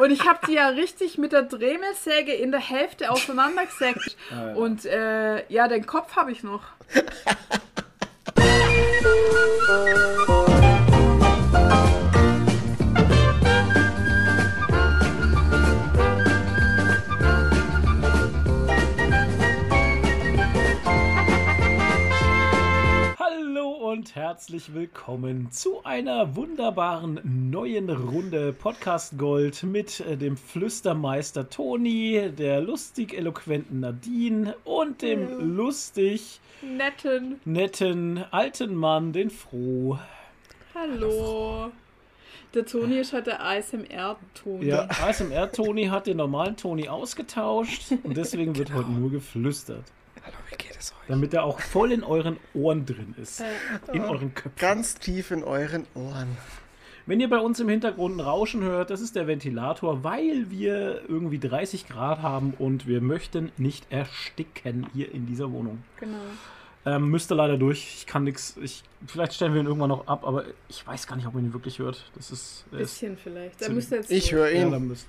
Und 0.00 0.10
ich 0.10 0.26
habe 0.26 0.46
die 0.46 0.54
ja 0.54 0.68
richtig 0.68 1.18
mit 1.18 1.32
der 1.32 1.42
Dremelsäge 1.42 2.32
in 2.32 2.50
der 2.50 2.60
Hälfte 2.60 3.10
auseinandergesägt. 3.10 4.16
Und 4.54 4.84
äh, 4.86 5.46
ja, 5.52 5.68
den 5.68 5.86
Kopf 5.86 6.16
habe 6.16 6.32
ich 6.32 6.42
noch. 6.42 6.62
Herzlich 24.30 24.72
willkommen 24.74 25.50
zu 25.50 25.82
einer 25.82 26.36
wunderbaren 26.36 27.20
neuen 27.50 27.90
Runde 27.90 28.52
Podcast 28.52 29.18
Gold 29.18 29.64
mit 29.64 29.98
äh, 29.98 30.16
dem 30.16 30.36
Flüstermeister 30.36 31.50
Toni, 31.50 32.30
der 32.38 32.60
lustig 32.60 33.12
eloquenten 33.12 33.80
Nadine 33.80 34.54
und 34.62 35.02
dem 35.02 35.56
lustig 35.56 36.38
Netten. 36.62 37.40
netten 37.44 38.24
alten 38.30 38.76
Mann, 38.76 39.12
den 39.12 39.30
Froh. 39.30 39.98
Hallo. 40.76 41.72
Der 42.54 42.64
Toni 42.64 43.00
ist 43.00 43.12
halt 43.12 43.26
der 43.26 43.44
ASMR-Toni. 43.44 44.64
Ja, 44.64 44.86
ASMR 45.02 45.50
Toni 45.50 45.86
hat 45.86 46.06
den 46.06 46.18
normalen 46.18 46.56
Toni 46.56 46.88
ausgetauscht 46.88 47.90
und 48.04 48.16
deswegen 48.16 48.56
wird 48.56 48.72
heute 48.72 48.92
nur 48.92 49.10
geflüstert. 49.10 49.86
Hallo, 50.32 50.44
wie 50.50 50.56
geht 50.56 50.76
es 50.78 50.92
euch? 50.92 51.08
Damit 51.08 51.34
er 51.34 51.44
auch 51.44 51.60
voll 51.60 51.92
in 51.92 52.02
euren 52.04 52.36
Ohren 52.54 52.86
drin 52.86 53.14
ist. 53.20 53.42
In 53.92 54.02
euren 54.02 54.34
Köpfen. 54.34 54.52
Ganz 54.58 54.94
tief 54.94 55.30
in 55.30 55.42
euren 55.44 55.86
Ohren. 55.94 56.36
Wenn 57.06 57.18
ihr 57.18 57.28
bei 57.30 57.38
uns 57.38 57.58
im 57.58 57.68
Hintergrund 57.68 58.16
ein 58.16 58.20
Rauschen 58.20 58.62
hört, 58.62 58.90
das 58.90 59.00
ist 59.00 59.16
der 59.16 59.26
Ventilator, 59.26 60.04
weil 60.04 60.50
wir 60.50 61.02
irgendwie 61.08 61.38
30 61.38 61.88
Grad 61.88 62.22
haben 62.22 62.54
und 62.58 62.86
wir 62.86 63.00
möchten 63.00 63.50
nicht 63.56 63.90
ersticken 63.90 64.86
hier 64.92 65.12
in 65.12 65.26
dieser 65.26 65.50
Wohnung. 65.52 65.82
genau. 65.98 66.16
Ähm, 66.86 67.10
müsste 67.10 67.34
leider 67.34 67.58
durch. 67.58 67.94
Ich 67.98 68.06
kann 68.06 68.24
nichts. 68.24 68.56
Ich, 68.62 68.82
vielleicht 69.06 69.34
stellen 69.34 69.52
wir 69.52 69.60
ihn 69.60 69.66
irgendwann 69.66 69.90
noch 69.90 70.06
ab, 70.06 70.26
aber 70.26 70.44
ich 70.68 70.86
weiß 70.86 71.06
gar 71.06 71.16
nicht, 71.16 71.26
ob 71.26 71.34
man 71.34 71.44
ihn 71.44 71.52
wirklich 71.52 71.78
hört. 71.78 72.10
Das 72.14 72.30
ist. 72.30 72.64
er 72.72 72.78
ist 72.78 72.92
Bisschen 72.92 73.18
vielleicht. 73.18 73.60
Da 73.60 73.68
müsste 73.68 73.96
jetzt 73.96 74.10
Ich 74.10 74.32
höre 74.32 74.48
ja, 74.48 74.66
ihn. 74.66 74.88
müsst, 74.88 75.06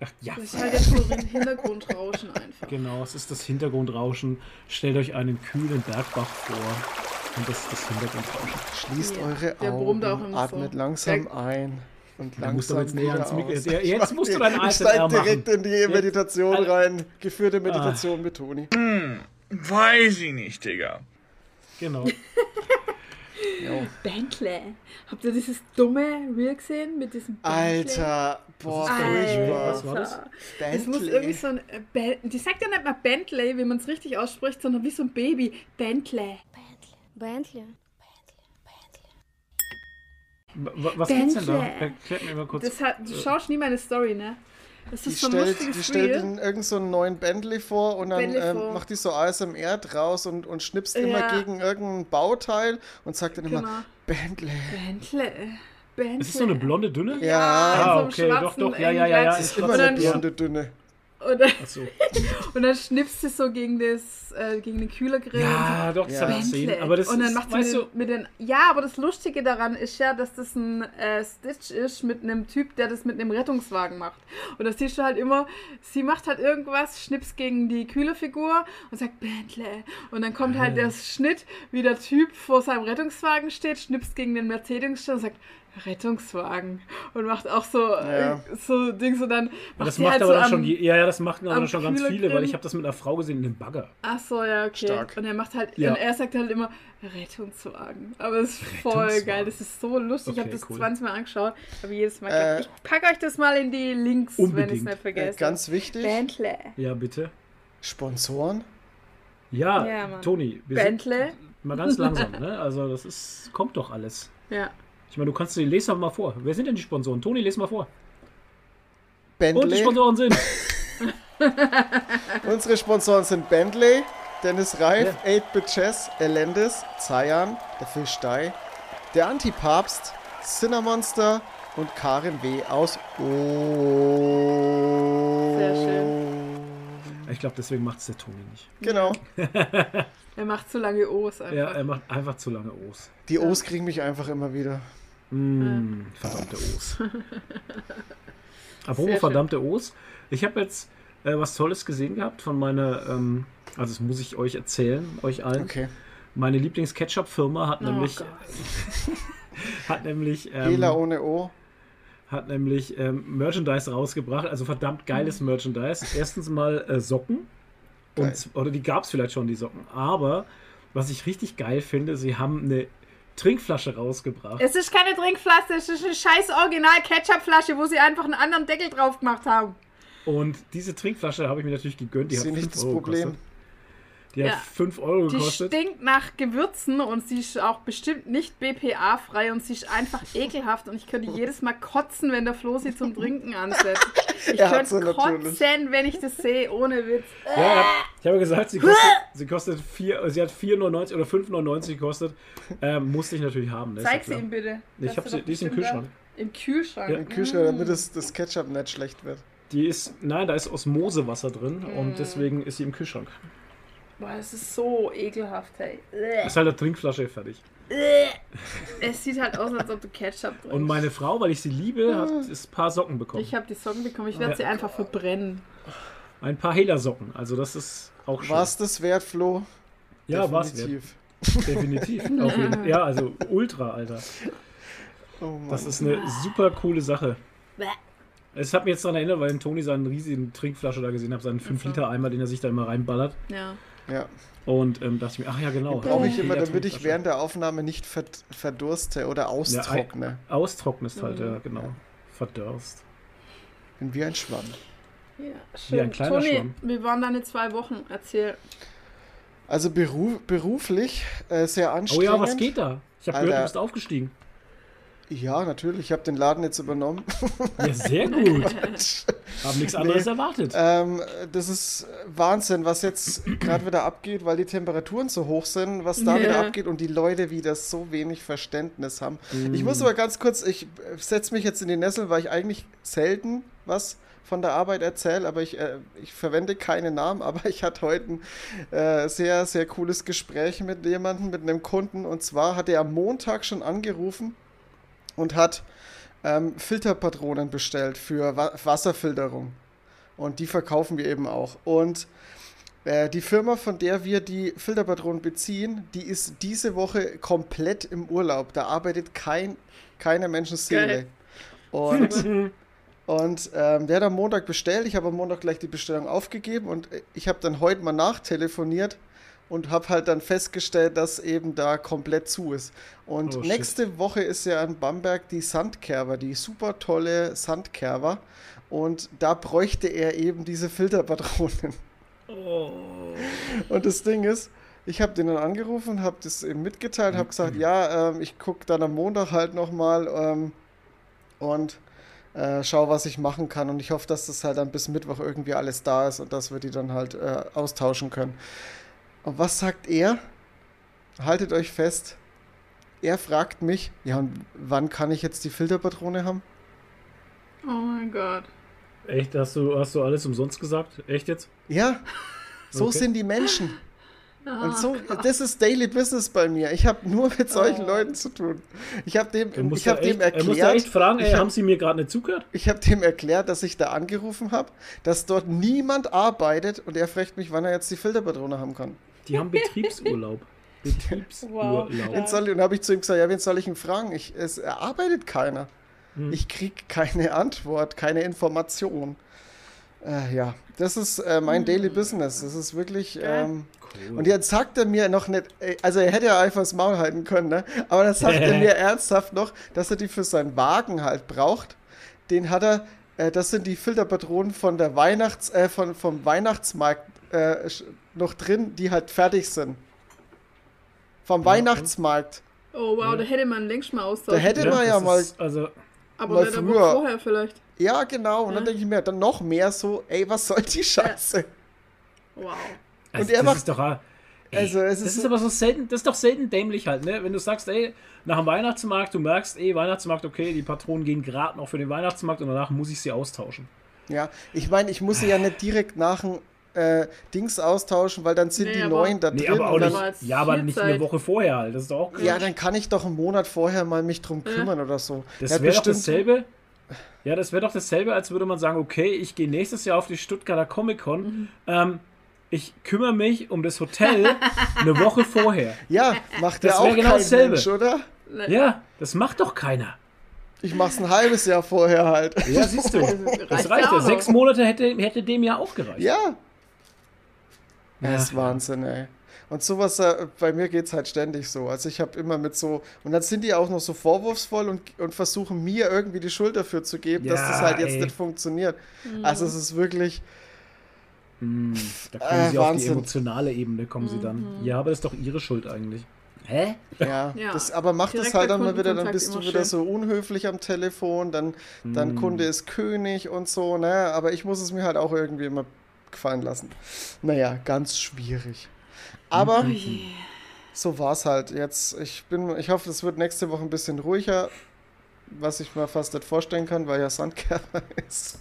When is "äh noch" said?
407.52-408.54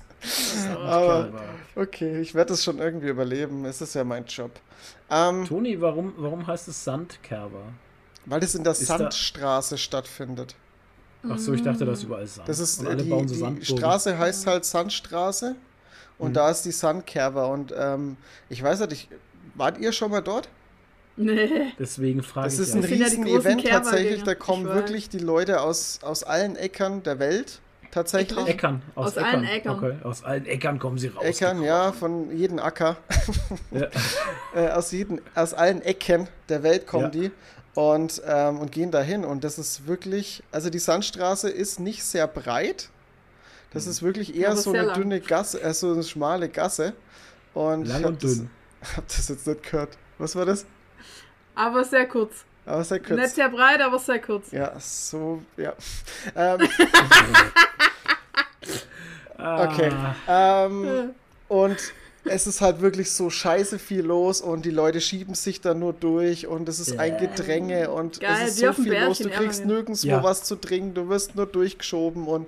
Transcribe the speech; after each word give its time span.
Aber 0.78 1.32
okay, 1.76 2.20
ich 2.20 2.34
werde 2.34 2.54
es 2.54 2.64
schon 2.64 2.80
irgendwie 2.80 3.08
überleben. 3.10 3.66
Es 3.66 3.82
ist 3.82 3.94
ja 3.96 4.04
mein 4.04 4.26
Job. 4.26 4.52
Ähm, 5.10 5.46
Toni, 5.46 5.80
warum, 5.80 6.14
warum 6.18 6.46
heißt 6.46 6.68
es 6.68 6.84
Sandkerber? 6.84 7.62
weil 8.28 8.44
es 8.44 8.56
in 8.56 8.64
der 8.64 8.74
Ist 8.74 8.90
da- 8.90 8.98
Sandstraße 8.98 9.78
stattfindet. 9.78 10.56
Ach 11.30 11.38
so, 11.38 11.54
ich 11.54 11.62
dachte, 11.64 11.86
das 11.86 12.00
ist 12.00 12.06
überall 12.06 12.26
Sand. 12.28 12.50
Das 12.50 12.60
ist 12.60 12.82
die, 12.82 13.28
so 13.28 13.50
die. 13.50 13.66
Straße 13.66 14.18
heißt 14.18 14.46
halt 14.48 14.66
Sandstraße 14.66 15.56
und 16.18 16.30
Mhm. 16.30 16.34
da 16.34 16.50
ist 16.50 16.64
die 16.64 16.72
Sandkerber 16.72 17.50
und 17.50 17.74
ähm, 17.78 18.18
ich 18.50 18.62
weiß 18.64 18.80
nicht, 18.82 18.92
ich, 18.92 19.10
wart 19.56 19.78
ihr 19.80 19.92
schon 19.92 20.12
mal 20.12 20.22
dort? 20.22 20.50
Nee. 21.18 21.72
Deswegen 21.80 22.24
frage 22.24 22.48
Das 22.48 22.56
ich 22.56 22.60
ist 22.62 22.70
ja. 22.70 22.76
ein 22.76 22.82
Das 22.82 22.90
ja 22.92 22.96
die 22.98 23.02
großen 23.04 23.24
Riesen-Event 23.24 23.62
Kerberdinger. 23.62 23.84
tatsächlich, 23.84 24.24
da 24.24 24.36
kommen 24.36 24.66
wirklich 24.66 25.08
die 25.10 25.20
Leute 25.20 25.62
aus, 25.62 26.00
aus 26.04 26.24
allen 26.24 26.56
Eckern 26.58 27.04
der 27.04 27.20
Welt 27.20 27.62
tatsächlich. 27.92 28.46
Äckern. 28.48 28.82
Aus, 28.96 29.08
Aus 29.08 29.18
Äckern. 29.18 29.26
allen 29.36 29.44
Äckern. 29.46 29.76
Okay. 29.78 29.96
Aus 30.04 30.24
allen 30.26 30.46
Äckern 30.46 30.78
kommen 30.80 30.98
sie 30.98 31.08
raus. 31.08 31.24
Äckern, 31.24 31.62
ja, 31.64 31.94
von 31.94 32.36
jedem 32.38 32.60
Acker. 32.60 32.98
Ja. 33.72 33.88
äh, 34.56 34.70
aus, 34.72 34.92
jeden, 34.92 35.22
aus 35.36 35.54
allen 35.54 35.82
Ecken 35.82 36.28
der 36.50 36.64
Welt 36.64 36.86
kommen 36.86 37.06
Ja. 37.06 37.10
die 37.10 37.32
und, 37.76 38.22
ähm, 38.28 38.60
und 38.60 38.74
gehen 38.74 38.92
dahin. 38.92 39.24
Und 39.24 39.46
das 39.46 39.58
ist 39.58 39.88
wirklich, 39.88 40.44
also 40.52 40.70
die 40.70 40.80
Sandstraße 40.80 41.50
ist 41.50 41.80
nicht 41.80 42.04
sehr 42.04 42.28
breit. 42.28 42.90
Das 43.76 43.88
ist 43.88 44.02
wirklich 44.02 44.36
eher 44.36 44.52
Aber 44.52 44.58
so 44.58 44.72
eine 44.72 44.84
lang. 44.84 44.96
dünne 44.96 45.20
Gasse, 45.20 45.62
äh, 45.62 45.74
so 45.74 45.92
eine 45.92 46.04
schmale 46.04 46.50
Gasse. 46.50 46.94
Und 47.54 47.86
Lang 47.86 48.00
ich 48.00 48.04
hab 48.04 48.12
und 48.12 48.24
das, 48.24 48.38
dünn. 48.38 48.50
hab 48.96 49.08
das 49.08 49.30
jetzt 49.30 49.46
nicht 49.46 49.64
gehört. 49.64 49.98
Was 50.18 50.36
war 50.36 50.46
das? 50.46 50.66
Aber 51.54 51.84
sehr 51.84 52.08
kurz. 52.08 52.34
Aber 52.66 52.84
sehr 52.84 53.00
kurz. 53.00 53.20
Nicht 53.20 53.36
sehr 53.36 53.50
breit, 53.50 53.82
aber 53.82 54.00
sehr 54.00 54.20
kurz. 54.20 54.52
Ja, 54.52 54.74
so, 54.80 55.44
ja. 55.58 55.74
ähm, 56.36 56.62
okay. 59.38 59.92
Ah, 60.28 60.66
Ähm, 60.66 61.12
und 61.48 61.78
es 62.24 62.48
ist 62.48 62.62
halt 62.62 62.82
wirklich 62.82 63.12
so 63.12 63.30
scheiße 63.30 63.78
viel 63.78 64.02
los 64.02 64.42
und 64.42 64.66
die 64.66 64.72
Leute 64.72 65.00
schieben 65.00 65.36
sich 65.36 65.62
da 65.62 65.76
nur 65.76 65.94
durch 65.94 66.48
und 66.48 66.68
es 66.68 66.80
ist 66.80 66.98
ein 66.98 67.18
Gedränge 67.20 67.92
und 67.92 68.20
Geil, 68.20 68.36
es 68.46 68.52
ist 68.52 68.60
so 68.60 68.74
viel 68.74 68.92
Berg 68.94 69.08
los. 69.10 69.20
Du 69.20 69.30
kriegst 69.30 69.66
nirgendwo 69.66 70.08
Ja. 70.08 70.24
was 70.24 70.44
zu 70.44 70.56
trinken, 70.56 70.96
du 70.96 71.08
wirst 71.10 71.36
nur 71.36 71.46
durchgeschoben 71.46 72.26
und 72.28 72.48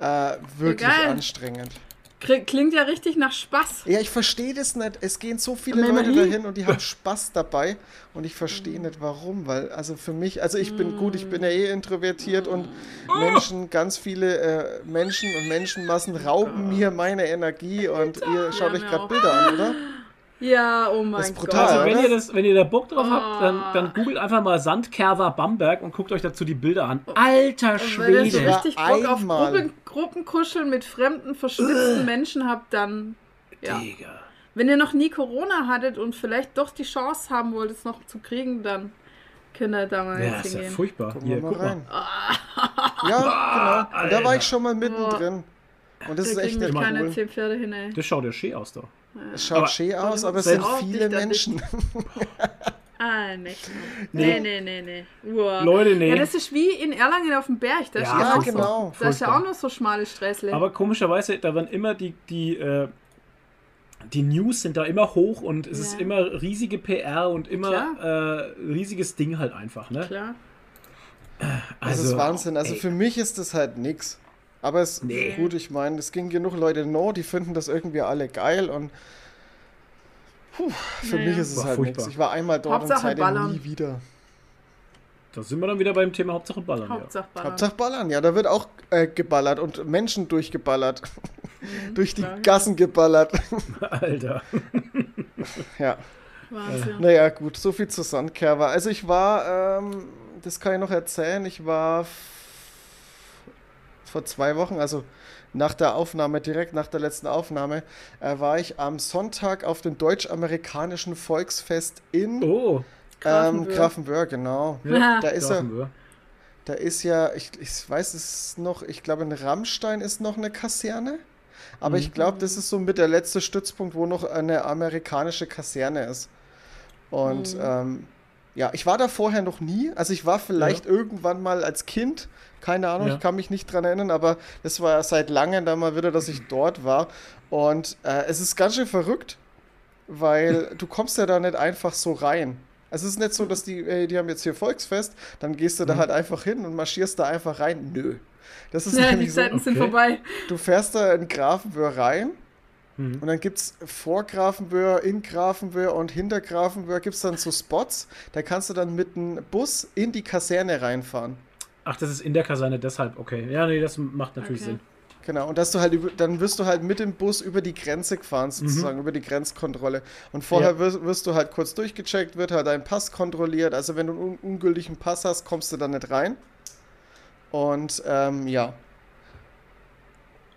äh, 0.00 0.32
wirklich 0.58 0.88
geil. 0.88 1.08
anstrengend. 1.08 1.70
Klingt 2.18 2.72
ja 2.72 2.82
richtig 2.82 3.16
nach 3.16 3.30
Spaß. 3.30 3.82
Ja, 3.84 4.00
ich 4.00 4.08
verstehe 4.08 4.54
das 4.54 4.74
nicht. 4.74 4.98
Es 5.02 5.18
gehen 5.18 5.38
so 5.38 5.54
viele 5.54 5.82
man 5.92 5.96
Leute 5.96 6.10
hin- 6.10 6.30
dahin 6.30 6.46
und 6.46 6.56
die 6.56 6.64
haben 6.66 6.80
Spaß 6.94 7.32
dabei 7.32 7.76
und 8.14 8.24
ich 8.24 8.34
verstehe 8.34 8.80
nicht 8.80 9.00
warum, 9.00 9.46
weil 9.46 9.70
also 9.70 9.96
für 9.96 10.14
mich, 10.14 10.42
also 10.42 10.56
ich 10.56 10.74
bin 10.76 10.96
gut, 10.96 11.14
ich 11.14 11.28
bin 11.28 11.42
ja 11.42 11.50
eh 11.50 11.70
introvertiert 11.70 12.48
und 12.48 12.68
Menschen, 13.20 13.68
ganz 13.68 13.98
viele 13.98 14.38
äh, 14.38 14.80
Menschen 14.84 15.28
und 15.36 15.48
Menschenmassen 15.48 16.16
rauben 16.16 16.68
mir 16.70 16.90
meine 16.90 17.26
Energie 17.28 17.86
und 17.86 18.16
ihr 18.16 18.50
schaut 18.52 18.72
euch 18.72 18.80
gerade 18.80 19.02
auch. 19.04 19.08
Bilder 19.08 19.32
an, 19.48 19.54
oder? 19.54 19.74
Ja, 20.38 20.90
oh 20.90 21.02
mein 21.02 21.22
ist 21.22 21.34
Gott. 21.34 21.46
brutal, 21.46 21.66
Also, 21.66 21.84
wenn 21.86 22.02
ihr, 22.02 22.10
das, 22.10 22.34
wenn 22.34 22.44
ihr 22.44 22.54
da 22.54 22.64
Bock 22.64 22.88
drauf 22.90 23.06
habt, 23.08 23.24
Ah. 23.24 23.40
dann, 23.40 23.62
dann 23.72 23.92
googelt 23.94 24.18
einfach 24.18 24.42
mal 24.42 24.58
Sandkerber 24.58 25.30
Bamberg 25.30 25.80
und 25.82 25.94
guckt 25.94 26.12
euch 26.12 26.20
dazu 26.20 26.44
die 26.44 26.54
Bilder 26.54 26.84
an. 26.88 27.00
Alter 27.14 27.72
Und 27.74 27.98
wenn 27.98 28.24
ihr 28.26 28.30
so 28.30 28.38
Schwede. 28.38 28.50
Ja, 28.50 28.54
richtig 28.56 28.76
Bock 28.76 29.04
auf. 29.06 29.20
Gruppen, 29.26 29.72
Gruppenkuscheln 29.86 30.68
mit 30.68 30.84
fremden, 30.84 31.34
verschwitzten 31.34 32.04
Menschen 32.04 32.46
habt, 32.48 32.74
dann 32.74 33.14
ja. 33.62 33.78
Digga. 33.78 34.08
Wenn 34.54 34.68
ihr 34.68 34.76
noch 34.76 34.92
nie 34.92 35.08
Corona 35.10 35.66
hattet 35.68 35.96
und 35.98 36.14
vielleicht 36.14 36.56
doch 36.58 36.70
die 36.70 36.82
Chance 36.84 37.30
haben 37.30 37.52
wollt, 37.54 37.70
es 37.70 37.84
noch 37.84 38.04
zu 38.06 38.18
kriegen, 38.18 38.62
dann 38.62 38.92
könnt 39.56 39.74
ihr 39.74 39.86
da 39.86 40.04
mal 40.04 40.22
Ja, 40.22 40.36
ist 40.40 40.44
ja 40.52 40.60
hingehen. 40.60 40.70
furchtbar. 40.72 41.12
Gucken 41.12 41.28
Hier, 41.28 41.40
mal 41.40 41.48
guck 41.48 41.58
mal. 41.58 41.66
rein. 41.68 41.86
Ja, 43.08 43.88
genau. 43.90 44.02
Und 44.04 44.12
da 44.12 44.24
war 44.24 44.36
ich 44.36 44.42
schon 44.42 44.62
mal 44.62 44.74
mittendrin. 44.74 45.44
Und 46.08 46.18
das 46.18 46.26
da 46.34 46.40
ist 46.40 46.46
echt 46.46 46.60
nicht 46.60 46.74
keine 46.74 47.04
cool. 47.04 47.12
zehn 47.12 47.28
Pferde 47.28 47.54
hin, 47.54 47.72
ey. 47.72 47.92
Das 47.92 48.04
schaut 48.06 48.24
ja 48.24 48.32
schön 48.32 48.54
aus 48.54 48.72
da. 48.72 48.82
Es 49.34 49.46
schaut 49.46 49.58
Aber- 49.58 49.68
schön 49.68 49.94
aus, 49.94 50.24
aber 50.24 50.38
es 50.38 50.44
sind 50.46 50.64
viele 50.80 51.08
Menschen. 51.08 51.60
Ah, 52.98 53.36
nee. 53.36 53.54
Nee, 54.12 54.40
nee, 54.40 54.60
nee, 54.62 54.80
nee. 54.80 55.04
Wow. 55.22 55.62
Leute, 55.64 55.94
nee. 55.96 56.08
Ja, 56.08 56.16
das 56.16 56.34
ist 56.34 56.50
wie 56.54 56.70
in 56.70 56.92
Erlangen 56.92 57.30
auf 57.34 57.44
dem 57.44 57.58
Berg. 57.58 57.92
Da 57.92 58.00
ist 58.00 58.06
Ja, 58.08 58.18
ja, 58.20 58.38
genau. 58.38 58.94
So, 58.98 59.04
da 59.04 59.10
ist 59.10 59.20
ja 59.20 59.36
auch 59.36 59.44
noch 59.44 59.52
so 59.52 59.68
schmale 59.68 60.06
Sträßle. 60.06 60.50
Aber 60.54 60.70
komischerweise, 60.70 61.36
da 61.36 61.54
waren 61.54 61.68
immer 61.68 61.92
die, 61.94 62.14
die, 62.30 62.56
äh, 62.56 62.88
die 64.14 64.22
News 64.22 64.62
sind 64.62 64.78
da 64.78 64.84
immer 64.84 65.14
hoch 65.14 65.42
und 65.42 65.66
es 65.66 65.78
Ja. 65.78 65.84
ist 65.84 66.00
immer 66.00 66.40
riesige 66.40 66.78
PR 66.78 67.28
und 67.28 67.48
immer 67.48 67.98
äh, 68.00 68.62
riesiges 68.72 69.14
Ding 69.14 69.38
halt 69.38 69.52
einfach, 69.52 69.90
ne? 69.90 70.06
Klar. 70.06 70.34
Das 71.82 71.98
ist 72.02 72.16
Wahnsinn. 72.16 72.56
Also 72.56 72.72
ey. 72.72 72.80
für 72.80 72.90
mich 72.90 73.18
ist 73.18 73.36
das 73.36 73.52
halt 73.52 73.76
nix. 73.76 74.18
Aber 74.66 74.80
es 74.82 75.02
Nee. 75.02 75.34
gut, 75.36 75.54
ich 75.54 75.70
meine, 75.70 75.96
es 75.98 76.10
ging 76.10 76.28
genug 76.28 76.56
Leute 76.56 76.84
no, 76.84 77.12
die 77.12 77.22
finden 77.22 77.54
das 77.54 77.68
irgendwie 77.68 78.00
alle 78.00 78.26
geil 78.28 78.68
und 78.68 78.90
puh, 80.56 80.70
für 81.02 81.14
Naja. 81.16 81.28
mich 81.28 81.38
ist 81.38 81.50
es 81.52 81.56
War 81.58 81.64
halt 81.66 81.76
furchtbar. 81.76 82.02
nichts. 82.02 82.12
Ich 82.12 82.18
war 82.18 82.30
einmal 82.32 82.58
dort 82.60 82.74
Hauptsache 82.80 82.96
und 82.98 83.02
seitdem 83.02 83.24
ballern. 83.24 83.52
nie 83.52 83.62
wieder. 83.62 84.00
Da 85.34 85.42
sind 85.42 85.60
wir 85.60 85.68
dann 85.68 85.78
wieder 85.78 85.92
beim 85.92 86.12
Thema 86.12 86.32
Hauptsache 86.32 86.60
Ballern. 86.62 86.88
Hauptsache 86.88 87.28
Ballern. 87.32 87.50
Hauptsache 87.50 87.74
ballern, 87.76 88.10
ja, 88.10 88.20
da 88.20 88.34
wird 88.34 88.46
auch 88.48 88.66
äh, 88.90 89.06
geballert 89.06 89.58
und 89.60 89.86
Menschen 89.86 90.26
durchgeballert. 90.28 91.02
Durch 91.94 92.14
die 92.14 92.22
klar. 92.22 92.40
Gassen 92.40 92.74
geballert. 92.74 93.32
Ja. 93.80 93.88
Alter. 93.90 94.42
ja. 95.78 95.96
Wahnsinn. 96.50 97.00
Naja, 97.00 97.28
gut, 97.28 97.56
so 97.56 97.70
viel 97.72 97.86
zu 97.88 98.02
Sandkerber. 98.02 98.68
Also 98.68 98.88
ich 98.90 99.06
war, 99.06 99.78
ähm, 99.78 100.04
das 100.42 100.58
kann 100.58 100.74
ich 100.74 100.80
noch 100.80 100.90
erzählen, 100.90 101.44
ich 101.44 101.64
war 101.66 102.06
vor 104.08 104.24
zwei 104.24 104.56
Wochen, 104.56 104.78
also 104.78 105.04
nach 105.52 105.74
der 105.74 105.94
Aufnahme, 105.94 106.40
direkt 106.40 106.72
nach 106.74 106.86
der 106.86 107.00
letzten 107.00 107.26
Aufnahme, 107.26 107.82
äh, 108.20 108.38
war 108.38 108.58
ich 108.58 108.78
am 108.78 108.98
Sonntag 108.98 109.64
auf 109.64 109.80
dem 109.80 109.96
deutsch-amerikanischen 109.98 111.16
Volksfest 111.16 112.02
in 112.12 112.42
Oh. 112.42 112.78
ähm, 113.24 113.64
Grafenwöhr. 113.64 113.74
Grafenwöhr, 113.76 114.26
genau. 114.26 114.80
Ja. 114.84 115.20
Da 115.20 115.28
ist 115.28 115.44
er, 115.50 115.56
Grafenwöhr. 115.56 115.90
da 116.66 116.72
ist 116.74 117.02
ja, 117.02 117.32
ich, 117.34 117.50
ich 117.60 117.88
weiß 117.88 118.14
es 118.14 118.58
noch, 118.58 118.82
ich 118.82 119.02
glaube 119.02 119.22
in 119.22 119.32
Rammstein 119.32 120.00
ist 120.00 120.20
noch 120.20 120.36
eine 120.36 120.50
Kaserne. 120.50 121.18
Aber 121.80 121.98
ich 121.98 122.12
glaube, 122.12 122.38
das 122.38 122.56
ist 122.56 122.68
so 122.68 122.78
mit 122.78 122.96
der 122.96 123.08
letzte 123.08 123.40
Stützpunkt, 123.40 123.94
wo 123.94 124.06
noch 124.06 124.24
eine 124.24 124.64
amerikanische 124.64 125.46
Kaserne 125.46 126.04
ist. 126.06 126.28
Und 127.10 127.56
ähm, 127.60 128.06
ja, 128.54 128.70
ich 128.72 128.86
war 128.86 128.98
da 128.98 129.08
vorher 129.08 129.42
noch 129.42 129.60
nie. 129.60 129.90
Also 129.94 130.12
ich 130.12 130.24
war 130.24 130.38
vielleicht 130.38 130.86
irgendwann 130.86 131.42
mal 131.42 131.64
als 131.64 131.84
Kind, 131.86 132.28
keine 132.66 132.88
Ahnung, 132.88 133.06
Ja. 133.08 133.14
ich 133.14 133.20
kann 133.20 133.36
mich 133.36 133.48
nicht 133.48 133.72
dran 133.72 133.84
erinnern, 133.84 134.10
aber 134.10 134.36
das 134.64 134.80
war 134.80 135.00
seit 135.04 135.30
langem 135.30 135.64
da 135.64 135.76
mal 135.76 135.94
wieder, 135.96 136.10
dass 136.10 136.26
ich 136.28 136.46
dort 136.48 136.84
war. 136.84 137.06
Und 137.48 137.96
äh, 138.02 138.24
es 138.26 138.40
ist 138.40 138.56
ganz 138.56 138.74
schön 138.74 138.86
verrückt, 138.88 139.38
weil 140.08 140.74
du 140.76 140.86
kommst 140.86 141.16
ja 141.18 141.26
da 141.26 141.38
nicht 141.40 141.54
einfach 141.56 141.92
so 141.94 142.12
rein. 142.12 142.56
Es 142.90 143.02
ist 143.02 143.18
nicht 143.18 143.34
so, 143.34 143.44
dass 143.46 143.64
die, 143.64 143.84
ey, 143.84 144.06
die 144.06 144.16
haben 144.18 144.28
jetzt 144.28 144.42
hier 144.42 144.54
Volksfest, 144.54 145.14
dann 145.40 145.56
gehst 145.56 145.78
du 145.80 145.84
da 145.84 145.96
halt 145.96 146.10
einfach 146.10 146.44
hin 146.44 146.64
und 146.64 146.74
marschierst 146.74 147.18
da 147.18 147.24
einfach 147.24 147.58
rein. 147.60 147.90
Nö. 147.92 148.16
Das 148.72 148.86
ist 148.86 148.94
Ja, 148.98 149.06
die 149.06 149.10
nämlich 149.12 149.32
so, 149.32 149.40
Zeiten 149.40 149.58
sind 149.58 149.72
okay. 149.76 149.90
vorbei. 149.90 150.18
du 150.48 150.56
fährst 150.56 150.94
da 150.94 151.12
in 151.14 151.28
Grafenwöhr 151.28 151.96
rein 151.96 152.30
Mhm. 152.98 153.18
und 153.20 153.26
dann 153.26 153.38
gibt 153.40 153.58
es 153.58 153.74
vor 153.84 154.24
Grafenwöhr, 154.24 155.02
in 155.02 155.20
Grafenwöhr 155.20 155.94
und 155.94 156.10
hinter 156.10 156.40
Grafenwöhr 156.40 157.00
gibt 157.00 157.14
es 157.14 157.20
dann 157.20 157.36
so 157.36 157.52
Spots, 157.52 158.08
da 158.32 158.40
kannst 158.40 158.70
du 158.70 158.72
dann 158.74 158.94
mit 158.94 159.16
dem 159.16 159.44
Bus 159.50 159.86
in 159.94 160.12
die 160.12 160.22
Kaserne 160.22 160.80
reinfahren. 160.80 161.36
Ach, 161.88 161.96
das 161.96 162.10
ist 162.10 162.20
in 162.20 162.34
der 162.34 162.42
Kaserne, 162.42 162.78
deshalb, 162.78 163.18
okay. 163.18 163.48
Ja, 163.50 163.66
nee, 163.66 163.80
das 163.80 163.96
macht 163.96 164.36
natürlich 164.36 164.60
Okay. 164.60 164.70
Sinn. 164.72 164.80
Genau, 165.24 165.48
und 165.48 165.56
dass 165.58 165.70
du 165.72 165.80
halt 165.80 165.92
über, 165.92 166.10
dann 166.16 166.38
wirst 166.38 166.58
du 166.60 166.66
halt 166.66 166.82
mit 166.84 166.98
dem 167.00 167.12
Bus 167.12 167.40
über 167.40 167.60
die 167.60 167.74
Grenze 167.74 168.16
gefahren, 168.16 168.50
sozusagen, 168.52 168.98
über 169.00 169.10
die 169.10 169.20
Grenzkontrolle. 169.20 170.02
Und 170.32 170.44
vorher 170.44 170.72
Ja. 170.72 170.78
wirst, 170.78 171.02
wirst 171.02 171.26
du 171.26 171.34
halt 171.34 171.50
kurz 171.50 171.74
durchgecheckt, 171.74 172.36
wird 172.36 172.52
halt 172.52 172.66
dein 172.68 172.84
Pass 172.84 173.10
kontrolliert. 173.10 173.74
Also 173.74 173.96
wenn 173.96 174.06
du 174.08 174.12
einen 174.12 174.22
un 174.22 174.38
ungültigen 174.42 174.96
Pass 174.96 175.24
hast, 175.24 175.44
kommst 175.44 175.72
du 175.72 175.76
da 175.78 175.88
nicht 175.88 176.10
rein. 176.10 176.36
Und 177.50 178.02
ähm, 178.06 178.46
ja. 178.46 178.72